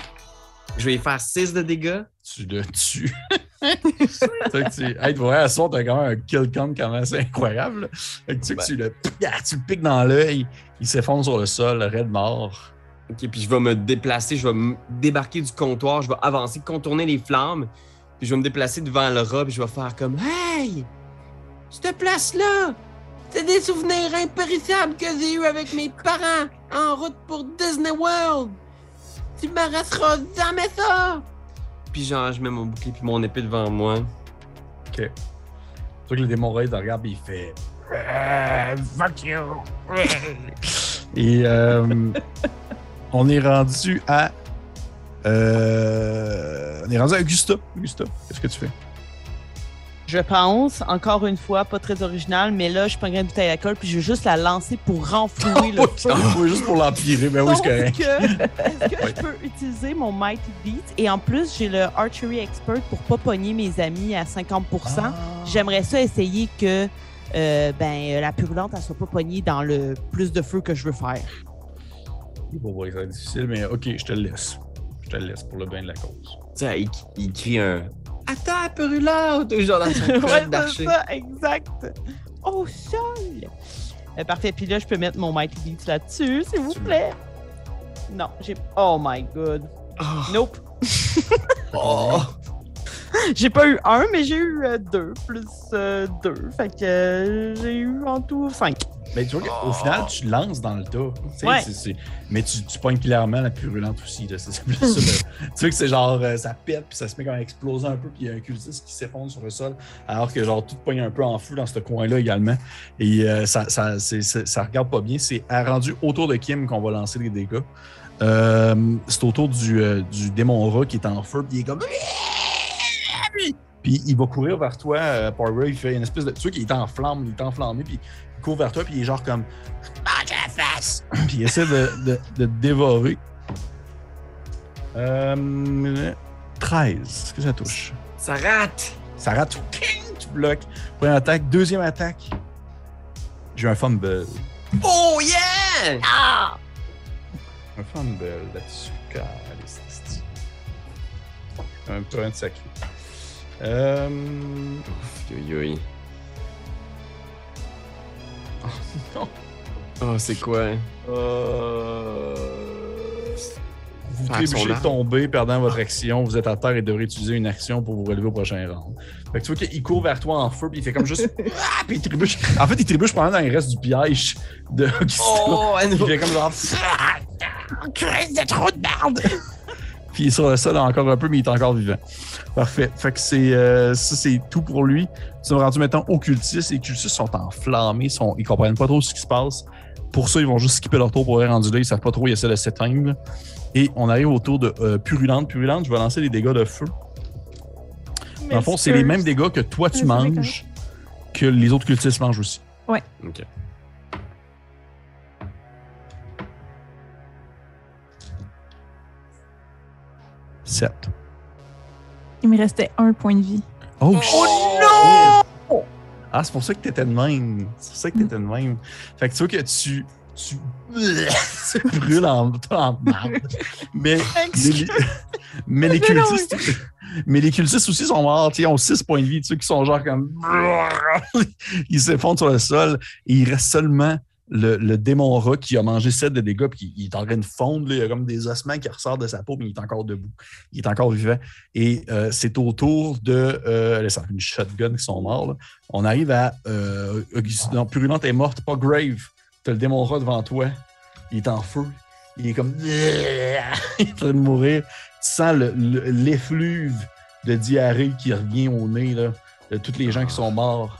Je 0.77 0.85
vais 0.85 0.95
y 0.95 0.97
faire 0.97 1.19
6 1.21 1.53
de 1.53 1.61
dégâts. 1.61 2.01
Tu 2.23 2.45
le 2.45 2.63
tues. 2.65 3.13
que 4.51 4.75
tu. 4.75 4.97
Hey, 4.99 5.13
tu 5.13 5.19
vois, 5.19 5.37
à 5.37 5.49
soir, 5.49 5.69
t'as 5.69 5.83
quand 5.83 6.01
même 6.01 6.11
un 6.11 6.15
kill 6.15 6.51
count 6.51 6.73
quand 6.75 6.89
même 6.89 7.03
assez 7.03 7.19
incroyable. 7.19 7.81
là. 7.81 7.87
Fait 7.93 8.35
que 8.35 8.41
tu 8.41 8.47
sais 8.47 8.55
que 8.55 8.65
tu 8.65 8.75
le, 8.75 8.93
Ah, 9.25 9.37
tu 9.45 9.55
le 9.55 9.61
piques 9.67 9.81
dans 9.81 10.03
l'œil. 10.03 10.47
Il 10.79 10.87
s'effondre 10.87 11.23
sur 11.23 11.37
le 11.37 11.45
sol, 11.45 11.83
raide 11.83 12.09
mort. 12.09 12.71
Ok, 13.11 13.29
puis 13.29 13.41
je 13.41 13.49
vais 13.49 13.59
me 13.59 13.75
déplacer, 13.75 14.37
je 14.37 14.47
vais 14.47 14.53
me 14.53 14.75
débarquer 14.89 15.41
du 15.41 15.51
comptoir, 15.51 16.01
je 16.01 16.07
vais 16.07 16.15
avancer, 16.21 16.61
contourner 16.61 17.05
les 17.05 17.17
flammes, 17.17 17.67
puis 18.17 18.27
je 18.27 18.33
vais 18.33 18.37
me 18.37 18.43
déplacer 18.43 18.81
devant 18.81 19.09
le 19.09 19.43
puis 19.43 19.53
je 19.53 19.61
vais 19.61 19.67
faire 19.67 19.95
comme 19.95 20.17
Hey! 20.17 20.85
Cette 21.69 21.97
place-là! 21.97 22.73
C'est 23.29 23.45
des 23.45 23.61
souvenirs 23.61 24.13
impérissables 24.15 24.95
que 24.95 25.05
j'ai 25.19 25.35
eus 25.35 25.45
avec 25.45 25.73
mes 25.73 25.89
parents 25.89 26.47
en 26.73 26.95
route 26.95 27.15
pour 27.27 27.43
Disney 27.43 27.91
World! 27.91 28.49
Tu 29.41 29.49
m'arrêteras 29.49 30.17
jamais 30.37 30.69
ça! 30.75 31.21
Puis 31.91 32.05
genre, 32.05 32.31
je 32.31 32.41
mets 32.41 32.49
mon 32.49 32.65
bouclier 32.65 32.91
puis 32.91 33.01
mon 33.03 33.21
épée 33.23 33.41
devant 33.41 33.69
moi. 33.69 33.99
Tu 34.93 35.01
vois 35.01 36.17
que 36.17 36.21
le 36.21 36.27
démon 36.27 36.53
te 36.53 36.75
regarde 36.75 37.05
il 37.05 37.17
fait. 37.17 37.53
Euh, 37.93 38.75
Fuck 38.97 39.23
you! 39.23 39.39
Et 41.15 41.43
euh, 41.45 41.85
on 43.11 43.27
est 43.29 43.39
rendu 43.39 44.01
à. 44.07 44.31
euh, 45.25 46.81
on 46.85 46.89
est 46.91 46.99
rendu 46.99 47.15
à 47.15 47.19
Augusta. 47.19 47.55
Augusta, 47.77 48.03
qu'est-ce 48.27 48.39
que 48.39 48.47
tu 48.47 48.59
fais? 48.59 48.69
Je 50.11 50.17
pense, 50.17 50.83
encore 50.89 51.25
une 51.25 51.37
fois, 51.37 51.63
pas 51.63 51.79
très 51.79 52.03
original, 52.03 52.51
mais 52.51 52.67
là, 52.67 52.89
je 52.89 52.97
prends 52.97 53.07
une 53.07 53.23
bouteille 53.23 53.47
d'alcool 53.47 53.77
puis 53.77 53.87
je 53.87 53.95
vais 53.95 54.01
juste 54.01 54.25
la 54.25 54.35
lancer 54.35 54.75
pour 54.75 55.09
renflouer 55.09 55.71
le 55.71 55.83
feu. 55.95 56.09
Oui, 56.37 56.49
juste 56.49 56.65
pour 56.65 56.75
l'empirer, 56.75 57.29
ben 57.29 57.43
oui, 57.47 57.53
c'est 57.55 57.63
correct. 57.63 57.97
que, 57.97 58.03
est-ce 58.03 58.89
que 58.93 59.07
je 59.15 59.21
peux 59.21 59.35
utiliser 59.41 59.93
mon 59.93 60.11
Mighty 60.11 60.51
Beat? 60.65 60.83
Et 60.97 61.09
en 61.09 61.17
plus, 61.17 61.55
j'ai 61.57 61.69
le 61.69 61.83
Archery 61.95 62.39
Expert 62.39 62.81
pour 62.89 62.99
pas 62.99 63.15
pogner 63.15 63.53
mes 63.53 63.71
amis 63.79 64.13
à 64.13 64.25
50 64.25 64.65
Ah. 64.97 65.13
J'aimerais 65.45 65.83
ça 65.83 66.01
essayer 66.01 66.49
que 66.59 66.89
euh, 67.33 67.71
ben, 67.79 68.19
la 68.19 68.33
purulente, 68.33 68.71
elle 68.75 68.81
soit 68.81 68.97
pas 68.97 69.05
pognée 69.05 69.41
dans 69.41 69.63
le 69.63 69.93
plus 70.11 70.33
de 70.33 70.41
feu 70.41 70.59
que 70.59 70.75
je 70.75 70.83
veux 70.83 70.91
faire. 70.91 71.21
Bon, 72.51 72.73
ouais, 72.73 72.91
ça 72.91 72.97
va 72.97 73.03
être 73.03 73.11
difficile, 73.11 73.47
mais 73.47 73.63
ok, 73.63 73.87
je 73.95 74.03
te 74.03 74.11
le 74.11 74.23
laisse. 74.23 74.59
Je 75.03 75.09
te 75.09 75.15
le 75.15 75.27
laisse 75.27 75.43
pour 75.43 75.57
le 75.57 75.67
bien 75.67 75.83
de 75.83 75.87
la 75.87 75.93
cause. 75.93 76.37
Tu 76.57 76.65
sais, 76.65 76.81
il, 76.81 76.89
il 77.15 77.31
crie 77.31 77.59
un 77.59 77.83
Attends, 78.27 78.73
brûlante! 78.75 79.53
Genre 79.59 79.79
dans 79.79 79.93
son 79.93 80.11
ouais, 80.27 80.47
c'est 80.75 80.83
ça, 80.85 81.03
exact. 81.09 81.67
Au 82.43 82.65
sol! 82.65 83.49
Euh, 84.17 84.23
parfait. 84.23 84.51
Puis 84.51 84.65
là, 84.65 84.79
je 84.79 84.85
peux 84.85 84.97
mettre 84.97 85.17
mon 85.17 85.31
Mighty 85.31 85.59
Beat 85.61 85.85
là-dessus, 85.85 86.43
s'il 86.43 86.61
vous 86.61 86.73
plaît. 86.73 87.11
Non, 88.11 88.29
j'ai. 88.41 88.55
Oh 88.75 88.97
my 89.01 89.25
god. 89.33 89.63
Oh. 89.99 90.31
Nope. 90.33 90.57
Oh. 91.73 92.19
J'ai 93.35 93.49
pas 93.49 93.67
eu 93.67 93.79
un, 93.85 94.05
mais 94.11 94.25
j'ai 94.25 94.35
eu 94.35 94.65
euh, 94.65 94.77
deux, 94.77 95.13
plus 95.25 95.45
euh, 95.73 96.07
deux. 96.21 96.49
Fait 96.55 96.67
que 96.67 97.53
j'ai 97.61 97.75
eu 97.75 98.03
en 98.05 98.19
tout 98.21 98.49
cinq. 98.49 98.77
Mais 99.15 99.25
tu 99.25 99.37
vois 99.37 99.47
qu'au 99.47 99.73
final, 99.73 100.05
tu 100.07 100.25
lances 100.27 100.61
dans 100.61 100.75
le 100.75 100.83
tas. 100.83 101.13
Mais 102.29 102.43
tu, 102.43 102.63
tu 102.63 102.79
pognes 102.79 102.97
clairement 102.97 103.41
la 103.41 103.49
purulente 103.49 104.01
aussi. 104.03 104.27
là. 104.27 104.37
Ça. 104.37 104.51
tu 104.65 104.71
vois 105.59 105.69
que 105.69 105.75
c'est 105.75 105.87
genre, 105.87 106.19
euh, 106.21 106.37
ça 106.37 106.53
pète, 106.53 106.85
puis 106.87 106.97
ça 106.97 107.07
se 107.07 107.15
met 107.17 107.25
comme 107.25 107.33
à 107.33 107.41
exploser 107.41 107.87
un 107.87 107.97
peu, 107.97 108.07
puis 108.09 108.21
il 108.21 108.27
y 108.27 108.29
a 108.29 108.33
un 108.33 108.39
cultiste 108.39 108.85
qui 108.85 108.93
s'effondre 108.93 109.29
sur 109.29 109.41
le 109.41 109.49
sol, 109.49 109.75
alors 110.07 110.31
que 110.31 110.41
genre 110.43 110.65
tout 110.65 110.75
pogne 110.75 111.01
un 111.01 111.11
peu 111.11 111.23
en 111.23 111.37
feu 111.37 111.55
dans 111.55 111.65
ce 111.65 111.79
coin-là 111.79 112.19
également. 112.19 112.55
Et 112.99 113.23
euh, 113.23 113.45
ça, 113.45 113.69
ça, 113.69 113.99
ça 113.99 114.63
regarde 114.63 114.89
pas 114.89 115.01
bien. 115.01 115.17
C'est 115.17 115.43
à 115.49 115.63
rendu 115.63 115.93
autour 116.01 116.27
de 116.27 116.37
Kim 116.37 116.65
qu'on 116.67 116.81
va 116.81 116.91
lancer 116.91 117.19
les 117.19 117.29
dégâts. 117.29 117.59
Euh, 118.21 118.95
c'est 119.07 119.23
autour 119.23 119.49
du, 119.49 119.81
du 120.11 120.29
démon 120.31 120.69
rat 120.69 120.85
qui 120.85 120.97
est 120.97 121.05
en 121.05 121.21
feu, 121.23 121.43
puis 121.47 121.57
il 121.57 121.61
est 121.61 121.63
comme. 121.63 121.79
Puis 123.83 124.01
il 124.05 124.15
va 124.15 124.27
courir 124.27 124.57
vers 124.57 124.77
toi, 124.77 124.97
euh, 124.97 125.31
Power. 125.31 125.67
Il 125.67 125.75
fait 125.75 125.95
une 125.95 126.03
espèce 126.03 126.25
de. 126.25 126.31
Tu 126.31 126.41
vois 126.41 126.51
qu'il 126.51 126.61
est 126.61 126.71
en 126.71 126.85
flamme, 126.87 127.25
il 127.25 127.31
est 127.31 127.41
enflammé, 127.41 127.83
puis 127.83 127.99
court 128.41 128.57
vers 128.57 128.71
toi, 128.71 128.83
puis 128.83 128.95
il 128.95 129.01
est 129.01 129.05
genre 129.05 129.23
comme. 129.23 129.43
Mange 130.05 130.29
la 130.29 130.49
face! 130.49 131.03
puis 131.27 131.37
il 131.37 131.43
essaie 131.43 131.65
de, 131.65 131.89
de, 132.05 132.19
de 132.37 132.45
te 132.45 132.51
dévorer. 132.61 133.17
Euh, 134.95 136.13
13. 136.59 136.99
Est-ce 137.01 137.33
que 137.33 137.41
ça 137.41 137.53
touche? 137.53 137.93
Ça 138.17 138.33
rate! 138.33 138.93
Ça 139.17 139.31
rate. 139.33 139.61
King! 139.71 140.03
Tu 140.19 140.27
bloques. 140.29 140.63
Première 140.97 141.15
attaque. 141.15 141.49
Deuxième 141.49 141.81
attaque. 141.81 142.29
J'ai 143.55 143.67
un 143.67 143.75
fumble. 143.75 144.25
Oh 144.83 145.19
yeah! 145.21 145.99
Un 147.77 147.83
fumble 147.93 148.25
là-dessus. 148.53 148.91
Caliste. 149.09 150.23
Un 151.89 152.01
peu 152.03 152.23
un 152.23 152.29
de 152.29 152.35
sacré. 152.35 152.61
Euh. 153.61 154.09
Yo, 155.29 155.75
yo, 158.63 159.19
non. 159.19 159.27
Oh, 160.03 160.15
c'est 160.17 160.33
quoi? 160.39 160.65
Euh, 161.09 162.35
vous 164.09 164.25
son 164.25 164.33
trébuchez, 164.33 164.71
arme. 164.71 164.81
tombez, 164.81 165.27
perdant 165.27 165.59
votre 165.59 165.77
action, 165.79 166.23
vous 166.23 166.35
êtes 166.37 166.47
à 166.47 166.55
terre 166.55 166.75
et 166.75 166.81
devrez 166.81 167.03
utiliser 167.03 167.35
une 167.35 167.45
action 167.45 167.83
pour 167.83 167.93
vous 167.95 168.03
relever 168.05 168.25
au 168.27 168.31
prochain 168.31 168.67
round. 168.67 168.95
Fait 169.31 169.39
que 169.39 169.45
tu 169.45 169.53
vois 169.53 169.67
qu'il 169.67 169.83
court 169.83 170.01
vers 170.01 170.19
toi 170.19 170.43
en 170.43 170.49
feu, 170.49 170.69
puis 170.71 170.79
il 170.79 170.83
fait 170.83 170.91
comme 170.91 171.05
juste. 171.05 171.31
Ah, 171.55 171.83
puis 171.87 171.97
il 171.97 172.01
trébuche. 172.01 172.37
En 172.59 172.65
fait, 172.65 172.75
il 172.79 172.85
trébuche 172.85 173.13
pendant 173.13 173.29
dans 173.31 173.39
le 173.45 173.51
reste 173.51 173.69
du 173.69 173.77
piège 173.77 174.37
de. 174.71 174.89
Oh, 175.47 175.75
Il 175.83 175.97
fait 175.97 176.17
comme 176.17 176.31
genre. 176.31 176.51
Christ, 177.93 178.31
c'est 178.35 178.45
trop 178.47 178.69
de 178.71 178.77
merde! 178.81 179.21
Puis 180.13 180.23
il 180.23 180.27
est 180.27 180.31
sur 180.31 180.49
le 180.49 180.57
sol 180.57 180.77
encore 180.77 181.09
un 181.09 181.17
peu, 181.17 181.27
mais 181.29 181.39
il 181.39 181.45
est 181.45 181.49
encore 181.49 181.73
vivant. 181.73 181.95
Parfait. 182.55 182.89
Fait 182.95 183.11
que 183.11 183.19
c'est 183.19 183.53
euh, 183.53 183.93
ça, 183.93 184.15
c'est 184.15 184.41
tout 184.49 184.61
pour 184.61 184.83
lui. 184.83 185.03
Ils 185.43 185.47
sont 185.47 185.57
rendus 185.57 185.79
maintenant 185.79 186.05
occultistes. 186.09 186.71
Les 186.71 186.79
cultistes 186.79 187.09
sont 187.15 187.33
enflammés, 187.35 188.09
sont, 188.09 188.35
ils 188.37 188.45
comprennent 188.45 188.77
pas 188.77 188.87
trop 188.87 189.01
ce 189.01 189.13
qui 189.13 189.21
se 189.21 189.27
passe. 189.27 189.65
Pour 190.11 190.27
ça, 190.27 190.41
ils 190.41 190.47
vont 190.47 190.57
juste 190.57 190.75
skipper 190.75 190.97
leur 190.97 191.11
tour 191.11 191.23
pour 191.23 191.41
être 191.41 191.49
rendus 191.49 191.71
là. 191.71 191.79
Ils 191.79 191.85
savent 191.85 192.01
pas 192.01 192.11
trop, 192.11 192.27
ils 192.27 192.33
essaient 192.33 192.49
de 192.49 192.55
s'éteindre. 192.55 193.15
Et 193.73 193.89
on 193.95 194.09
arrive 194.09 194.29
au 194.29 194.39
tour 194.39 194.59
de 194.59 194.73
euh, 194.81 194.97
Purulente. 194.97 195.47
Purulente, 195.47 195.85
je 195.85 195.91
vais 195.91 195.97
lancer 195.97 196.19
des 196.19 196.29
dégâts 196.29 196.51
de 196.51 196.65
feu. 196.65 196.85
Dans 198.49 198.57
le 198.57 198.61
fond, 198.61 198.75
c'est 198.75 198.91
les 198.91 199.05
mêmes 199.05 199.23
dégâts 199.23 199.49
que 199.49 199.61
toi 199.61 199.89
tu 199.89 199.99
Ouais, 199.99 200.05
manges, 200.05 200.65
que 201.33 201.45
les 201.45 201.71
autres 201.71 201.85
cultistes 201.85 202.19
mangent 202.19 202.39
aussi. 202.39 202.59
Ok. 202.87 203.43
Il 212.43 212.49
me 212.49 212.57
restait 212.57 212.91
un 212.97 213.13
point 213.13 213.35
de 213.35 213.41
vie. 213.41 213.63
Oh, 213.99 214.13
non! 214.13 215.81
Ah, 216.33 216.43
c'est 216.43 216.51
pour 216.53 216.63
ça 216.63 216.73
que 216.73 216.79
t'étais 216.79 217.05
de 217.05 217.11
même. 217.11 217.67
C'est 217.77 217.89
pour 217.89 217.97
ça 217.97 218.11
que 218.11 218.17
t'étais 218.17 218.35
de 218.35 218.39
même. 218.39 218.77
Fait 219.17 219.29
que 219.29 219.33
tu 219.33 219.39
vois 219.39 219.47
que 219.47 219.57
tu. 219.57 220.05
Tu, 220.33 220.55
tu 221.91 221.99
brûles 221.99 222.25
en, 222.25 222.51
en 222.71 222.99
marde. 223.03 223.33
Mais, 223.93 224.17
mais, 224.55 224.69
les, 224.69 224.87
mais 225.67 225.89
les 225.89 225.99
cultistes. 225.99 226.55
Mais 227.25 227.41
les 227.41 227.51
cultistes 227.51 227.89
aussi 227.89 228.05
sont 228.05 228.21
morts. 228.23 228.51
Ils 228.57 228.65
ont 228.65 228.77
6 228.77 229.03
points 229.03 229.21
de 229.21 229.25
vie. 229.25 229.41
Tu 229.41 229.47
sais, 229.49 229.57
qui 229.57 229.65
sont 229.67 229.83
genre 229.83 230.01
comme. 230.03 230.31
Ils 231.89 231.99
s'effondrent 231.99 232.39
sur 232.39 232.49
le 232.49 232.59
sol. 232.59 232.97
Et 233.27 233.35
il 233.35 233.49
reste 233.49 233.69
seulement 233.69 234.17
le, 234.51 234.97
démon 234.97 235.39
rat 235.39 235.57
qui 235.57 235.77
a 235.77 235.81
mangé 235.83 236.11
7 236.11 236.33
de 236.33 236.41
dégâts. 236.41 236.67
Puis 236.67 236.93
il 236.97 237.05
est 237.05 237.15
en 237.15 237.25
train 237.25 237.37
de 237.37 237.45
fondre. 237.45 237.91
Il 237.91 237.97
y 237.97 238.01
a 238.01 238.07
comme 238.07 238.25
des 238.25 238.47
ossements 238.47 238.77
qui 238.77 238.89
ressortent 238.89 239.21
de 239.21 239.27
sa 239.27 239.41
peau. 239.43 239.55
Mais 239.57 239.65
il 239.67 239.69
est 239.69 239.79
encore 239.79 240.03
debout. 240.03 240.29
Il 240.73 240.79
est 240.79 240.87
encore 240.87 241.11
vivant. 241.11 241.37
Et 241.73 242.03
euh, 242.09 242.29
c'est 242.31 242.57
au 242.57 242.71
tour 242.73 243.17
de. 243.23 243.33
Euh, 243.65 244.07
fait 244.09 244.21
une 244.29 244.39
shotgun 244.39 244.95
qui 244.95 245.03
sont 245.03 245.21
morts. 245.21 245.55
On 245.89 246.03
arrive 246.05 246.31
à. 246.31 246.53
Euh, 246.67 247.23
non, 247.73 247.85
Purulente 247.85 248.25
est 248.25 248.33
morte, 248.33 248.61
pas 248.61 248.75
Grave. 248.75 249.21
T'as 249.63 249.71
le 249.71 249.77
démon 249.77 250.03
rat 250.03 250.19
devant 250.19 250.43
toi. 250.43 250.67
Il 251.31 251.37
est 251.37 251.47
en 251.47 251.61
feu. 251.61 251.85
Il 252.37 252.47
est 252.47 252.53
comme. 252.53 252.73
Il 252.83 252.89
est 252.89 253.59
en 254.11 254.15
train 254.15 254.27
de 254.27 254.31
mourir. 254.33 254.83
Tu 255.23 255.29
sens 255.31 255.55
le- 255.55 255.73
le- 255.77 256.09
l'effluve 256.09 256.95
de 257.45 257.55
diarrhée 257.55 258.11
qui 258.21 258.33
revient 258.33 258.67
au 258.67 258.87
nez 258.87 259.15
de 259.15 259.31
tous 259.77 259.97
les 259.97 260.11
gens 260.11 260.25
qui 260.25 260.33
sont 260.33 260.51
morts. 260.51 260.97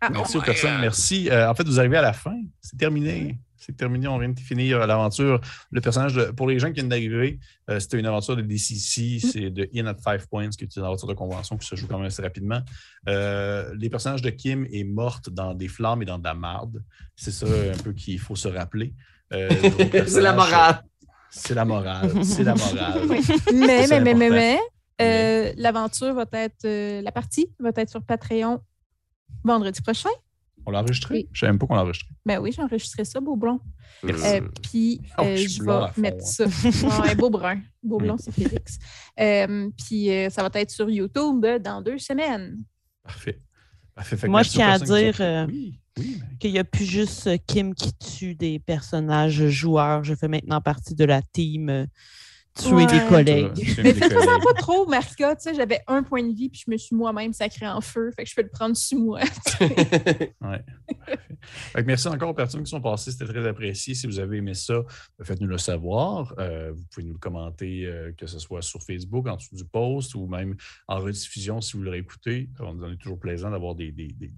Ah, 0.00 0.08
Merci 0.10 0.36
Oh 0.36 0.40
aux 0.40 0.42
personnes. 0.42 0.72
God. 0.72 0.80
Merci. 0.80 1.28
Euh, 1.30 1.50
en 1.50 1.54
fait, 1.54 1.64
vous 1.64 1.78
arrivez 1.78 1.98
à 1.98 2.02
la 2.02 2.12
fin. 2.14 2.36
C'est 2.62 2.76
terminé. 2.78 3.38
C'est 3.64 3.76
terminé. 3.76 4.06
On 4.08 4.18
vient 4.18 4.28
de 4.28 4.38
finir 4.38 4.86
l'aventure. 4.86 5.40
Le 5.70 5.80
personnage, 5.80 6.14
de- 6.14 6.30
pour 6.32 6.46
les 6.48 6.58
gens 6.58 6.68
qui 6.68 6.74
viennent 6.74 6.88
d'arriver, 6.88 7.38
euh, 7.70 7.80
c'était 7.80 7.98
une 7.98 8.06
aventure 8.06 8.36
de 8.36 8.42
DCC. 8.42 9.20
C'est 9.20 9.50
de 9.50 9.68
In 9.74 9.86
at 9.86 9.96
Five 10.04 10.26
Points, 10.28 10.50
qui 10.50 10.64
est 10.64 10.76
une 10.76 10.82
aventure 10.84 11.08
de 11.08 11.14
convention 11.14 11.56
qui 11.56 11.66
se 11.66 11.74
joue 11.76 11.86
quand 11.86 11.96
même 11.98 12.06
assez 12.08 12.22
rapidement. 12.22 12.60
Euh, 13.08 13.74
les 13.78 13.88
personnages 13.88 14.22
de 14.22 14.30
Kim 14.30 14.66
est 14.72 14.84
morte 14.84 15.30
dans 15.30 15.54
des 15.54 15.68
flammes 15.68 16.02
et 16.02 16.04
dans 16.04 16.18
de 16.18 16.24
la 16.24 16.34
marde. 16.34 16.82
C'est 17.16 17.30
ça 17.30 17.46
un 17.46 17.82
peu 17.82 17.92
qu'il 17.92 18.18
faut 18.18 18.36
se 18.36 18.48
rappeler. 18.48 18.92
Euh, 19.32 19.48
C'est 20.06 20.20
la 20.20 20.32
morale! 20.34 20.82
C'est 21.30 21.54
la 21.54 21.64
morale. 21.64 22.24
C'est 22.24 22.44
la 22.44 22.54
morale. 22.54 23.00
Mais, 23.52 23.86
mais, 23.88 24.00
mais, 24.00 24.14
mais, 24.14 24.30
mais, 24.30 24.58
euh, 25.02 25.52
l'aventure 25.56 26.14
va 26.14 26.24
être. 26.34 26.64
euh, 26.64 27.02
la 27.02 27.10
partie 27.10 27.48
va 27.58 27.70
être 27.74 27.90
sur 27.90 28.02
Patreon 28.02 28.60
vendredi 29.42 29.80
prochain. 29.82 30.10
On 30.66 30.70
l'a 30.70 30.80
enregistré? 30.80 31.14
Oui. 31.14 31.28
Je 31.32 31.40
savais 31.40 31.52
même 31.52 31.58
pas 31.58 31.66
qu'on 31.66 31.74
l'a 31.74 31.82
enregistré. 31.82 32.08
Ben 32.24 32.38
oui, 32.38 32.52
j'ai 32.52 32.62
enregistré 32.62 33.04
ça, 33.04 33.20
beau 33.20 33.36
blond. 33.36 33.60
Merci. 34.02 34.24
Euh, 34.26 34.40
Puis, 34.62 35.00
Oh, 35.18 35.22
euh, 35.22 35.36
je 35.36 35.62
vais 35.62 36.00
mettre 36.00 36.24
hein. 36.24 36.48
ça. 36.48 37.02
Ouais, 37.02 37.14
beau 37.14 37.30
brun. 37.30 37.60
Beau 37.82 37.98
blond, 37.98 38.16
c'est 38.18 38.32
Félix. 38.32 38.78
Euh, 39.20 39.70
Puis, 39.76 40.10
euh, 40.10 40.30
ça 40.30 40.42
va 40.46 40.50
être 40.60 40.70
sur 40.70 40.88
YouTube 40.90 41.44
dans 41.62 41.80
deux 41.82 41.98
semaines. 41.98 42.64
Parfait. 43.02 43.40
Parfait. 43.94 44.26
Moi, 44.28 44.42
je 44.42 44.50
tiens 44.50 44.70
à 44.72 44.78
dire, 44.78 45.14
ont- 45.20 45.22
euh, 45.22 45.46
Oui, 45.46 45.78
oui. 45.98 46.16
mais- 46.20 46.36
Qu'il 46.38 46.52
n'y 46.52 46.58
a 46.58 46.64
plus 46.64 46.84
juste 46.84 47.26
euh, 47.28 47.36
Kim 47.46 47.74
qui 47.74 47.92
tue 47.94 48.34
des 48.34 48.58
personnages 48.58 49.46
joueurs. 49.48 50.02
Je 50.02 50.14
fais 50.14 50.28
maintenant 50.28 50.60
partie 50.60 50.94
de 50.94 51.04
la 51.04 51.22
team 51.22 51.68
euh, 51.68 51.86
tuer 52.54 52.72
Ouais. 52.74 52.86
des 52.86 53.00
collègues. 53.08 53.74
Mais 53.82 53.92
collègues. 53.94 54.42
pas 54.44 54.54
trop, 54.58 54.86
Marika. 54.86 55.34
Tu 55.36 55.42
sais, 55.42 55.54
j'avais 55.54 55.80
un 55.86 56.02
point 56.02 56.22
de 56.22 56.32
vie, 56.34 56.48
puis 56.48 56.62
je 56.66 56.70
me 56.70 56.76
suis 56.76 56.94
moi-même 56.96 57.32
sacré 57.32 57.66
en 57.66 57.80
feu. 57.80 58.10
Fait 58.16 58.24
que 58.24 58.30
je 58.30 58.34
peux 58.34 58.42
le 58.42 58.48
prendre 58.48 58.76
sur 58.76 58.98
moi. 58.98 59.20
Ouais. 60.40 60.62
Fait 61.72 61.82
que 61.82 61.86
merci 61.86 62.08
encore 62.08 62.30
aux 62.30 62.34
personnes 62.34 62.62
qui 62.62 62.70
sont 62.70 62.80
passées. 62.80 63.10
C'était 63.10 63.26
très 63.26 63.46
apprécié. 63.46 63.94
Si 63.94 64.06
vous 64.06 64.18
avez 64.18 64.38
aimé 64.38 64.54
ça, 64.54 64.82
faites-nous 65.22 65.46
le 65.46 65.58
savoir. 65.58 66.34
Euh, 66.38 66.72
vous 66.74 66.82
pouvez 66.90 67.06
nous 67.06 67.12
le 67.14 67.18
commenter, 67.18 67.86
euh, 67.86 68.12
que 68.16 68.26
ce 68.26 68.38
soit 68.38 68.62
sur 68.62 68.82
Facebook, 68.82 69.26
en 69.28 69.36
dessous 69.36 69.54
du 69.56 69.64
post, 69.64 70.14
ou 70.14 70.26
même 70.26 70.56
en 70.88 70.98
rediffusion 70.98 71.60
si 71.60 71.76
vous 71.76 71.82
l'aurez 71.82 71.98
écouté. 71.98 72.48
On 72.60 72.74
nous 72.74 72.84
en 72.84 72.92
est 72.92 72.96
toujours 72.96 73.18
plaisant 73.18 73.50
d'avoir 73.50 73.74
des, 73.74 73.90
des, 73.92 74.08
des, 74.08 74.30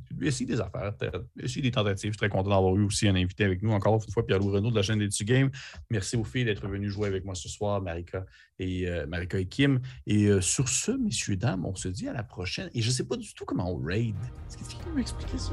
des 0.47 0.61
affaires, 0.61 0.93
essayer 1.41 1.63
des 1.63 1.71
tentatives. 1.71 2.11
Je 2.11 2.15
suis 2.15 2.19
très 2.19 2.29
content 2.29 2.51
d'avoir 2.51 2.77
eu 2.77 2.85
aussi 2.85 3.09
un 3.09 3.15
invité 3.17 3.45
avec 3.45 3.63
nous. 3.63 3.73
Encore 3.73 3.95
une 3.95 4.13
fois, 4.13 4.25
Pierre-Louis 4.27 4.53
Renaud 4.57 4.71
de 4.71 4.77
la 4.77 4.83
chaîne 4.83 4.99
des 4.99 5.09
Game. 5.25 5.51
Merci 5.91 6.17
aux 6.17 6.25
filles 6.25 6.45
d'être 6.45 6.67
venues 6.69 6.91
jouer 6.91 7.09
avec 7.09 7.25
moi 7.25 7.35
ce 7.35 7.49
soir, 7.49 7.81
et, 8.59 8.89
euh, 8.89 9.07
Marika 9.07 9.39
et 9.39 9.47
Kim. 9.47 9.81
Et 10.07 10.27
euh, 10.27 10.41
sur 10.41 10.69
ce, 10.69 10.93
messieurs, 10.93 11.37
dames, 11.37 11.65
on 11.65 11.75
se 11.75 11.89
dit 11.89 12.09
à 12.09 12.13
la 12.13 12.23
prochaine. 12.23 12.71
Et 12.75 12.83
je 12.83 12.89
ne 12.89 12.93
sais 12.93 13.05
pas 13.05 13.17
du 13.17 13.33
tout 13.35 13.45
comment 13.45 13.71
on 13.71 13.77
raid. 13.77 14.15
Est-ce 14.49 14.59
que 14.59 14.65
tu 14.71 14.77
peux 14.85 14.95
m'expliquer 14.95 15.39
ça? 15.39 15.53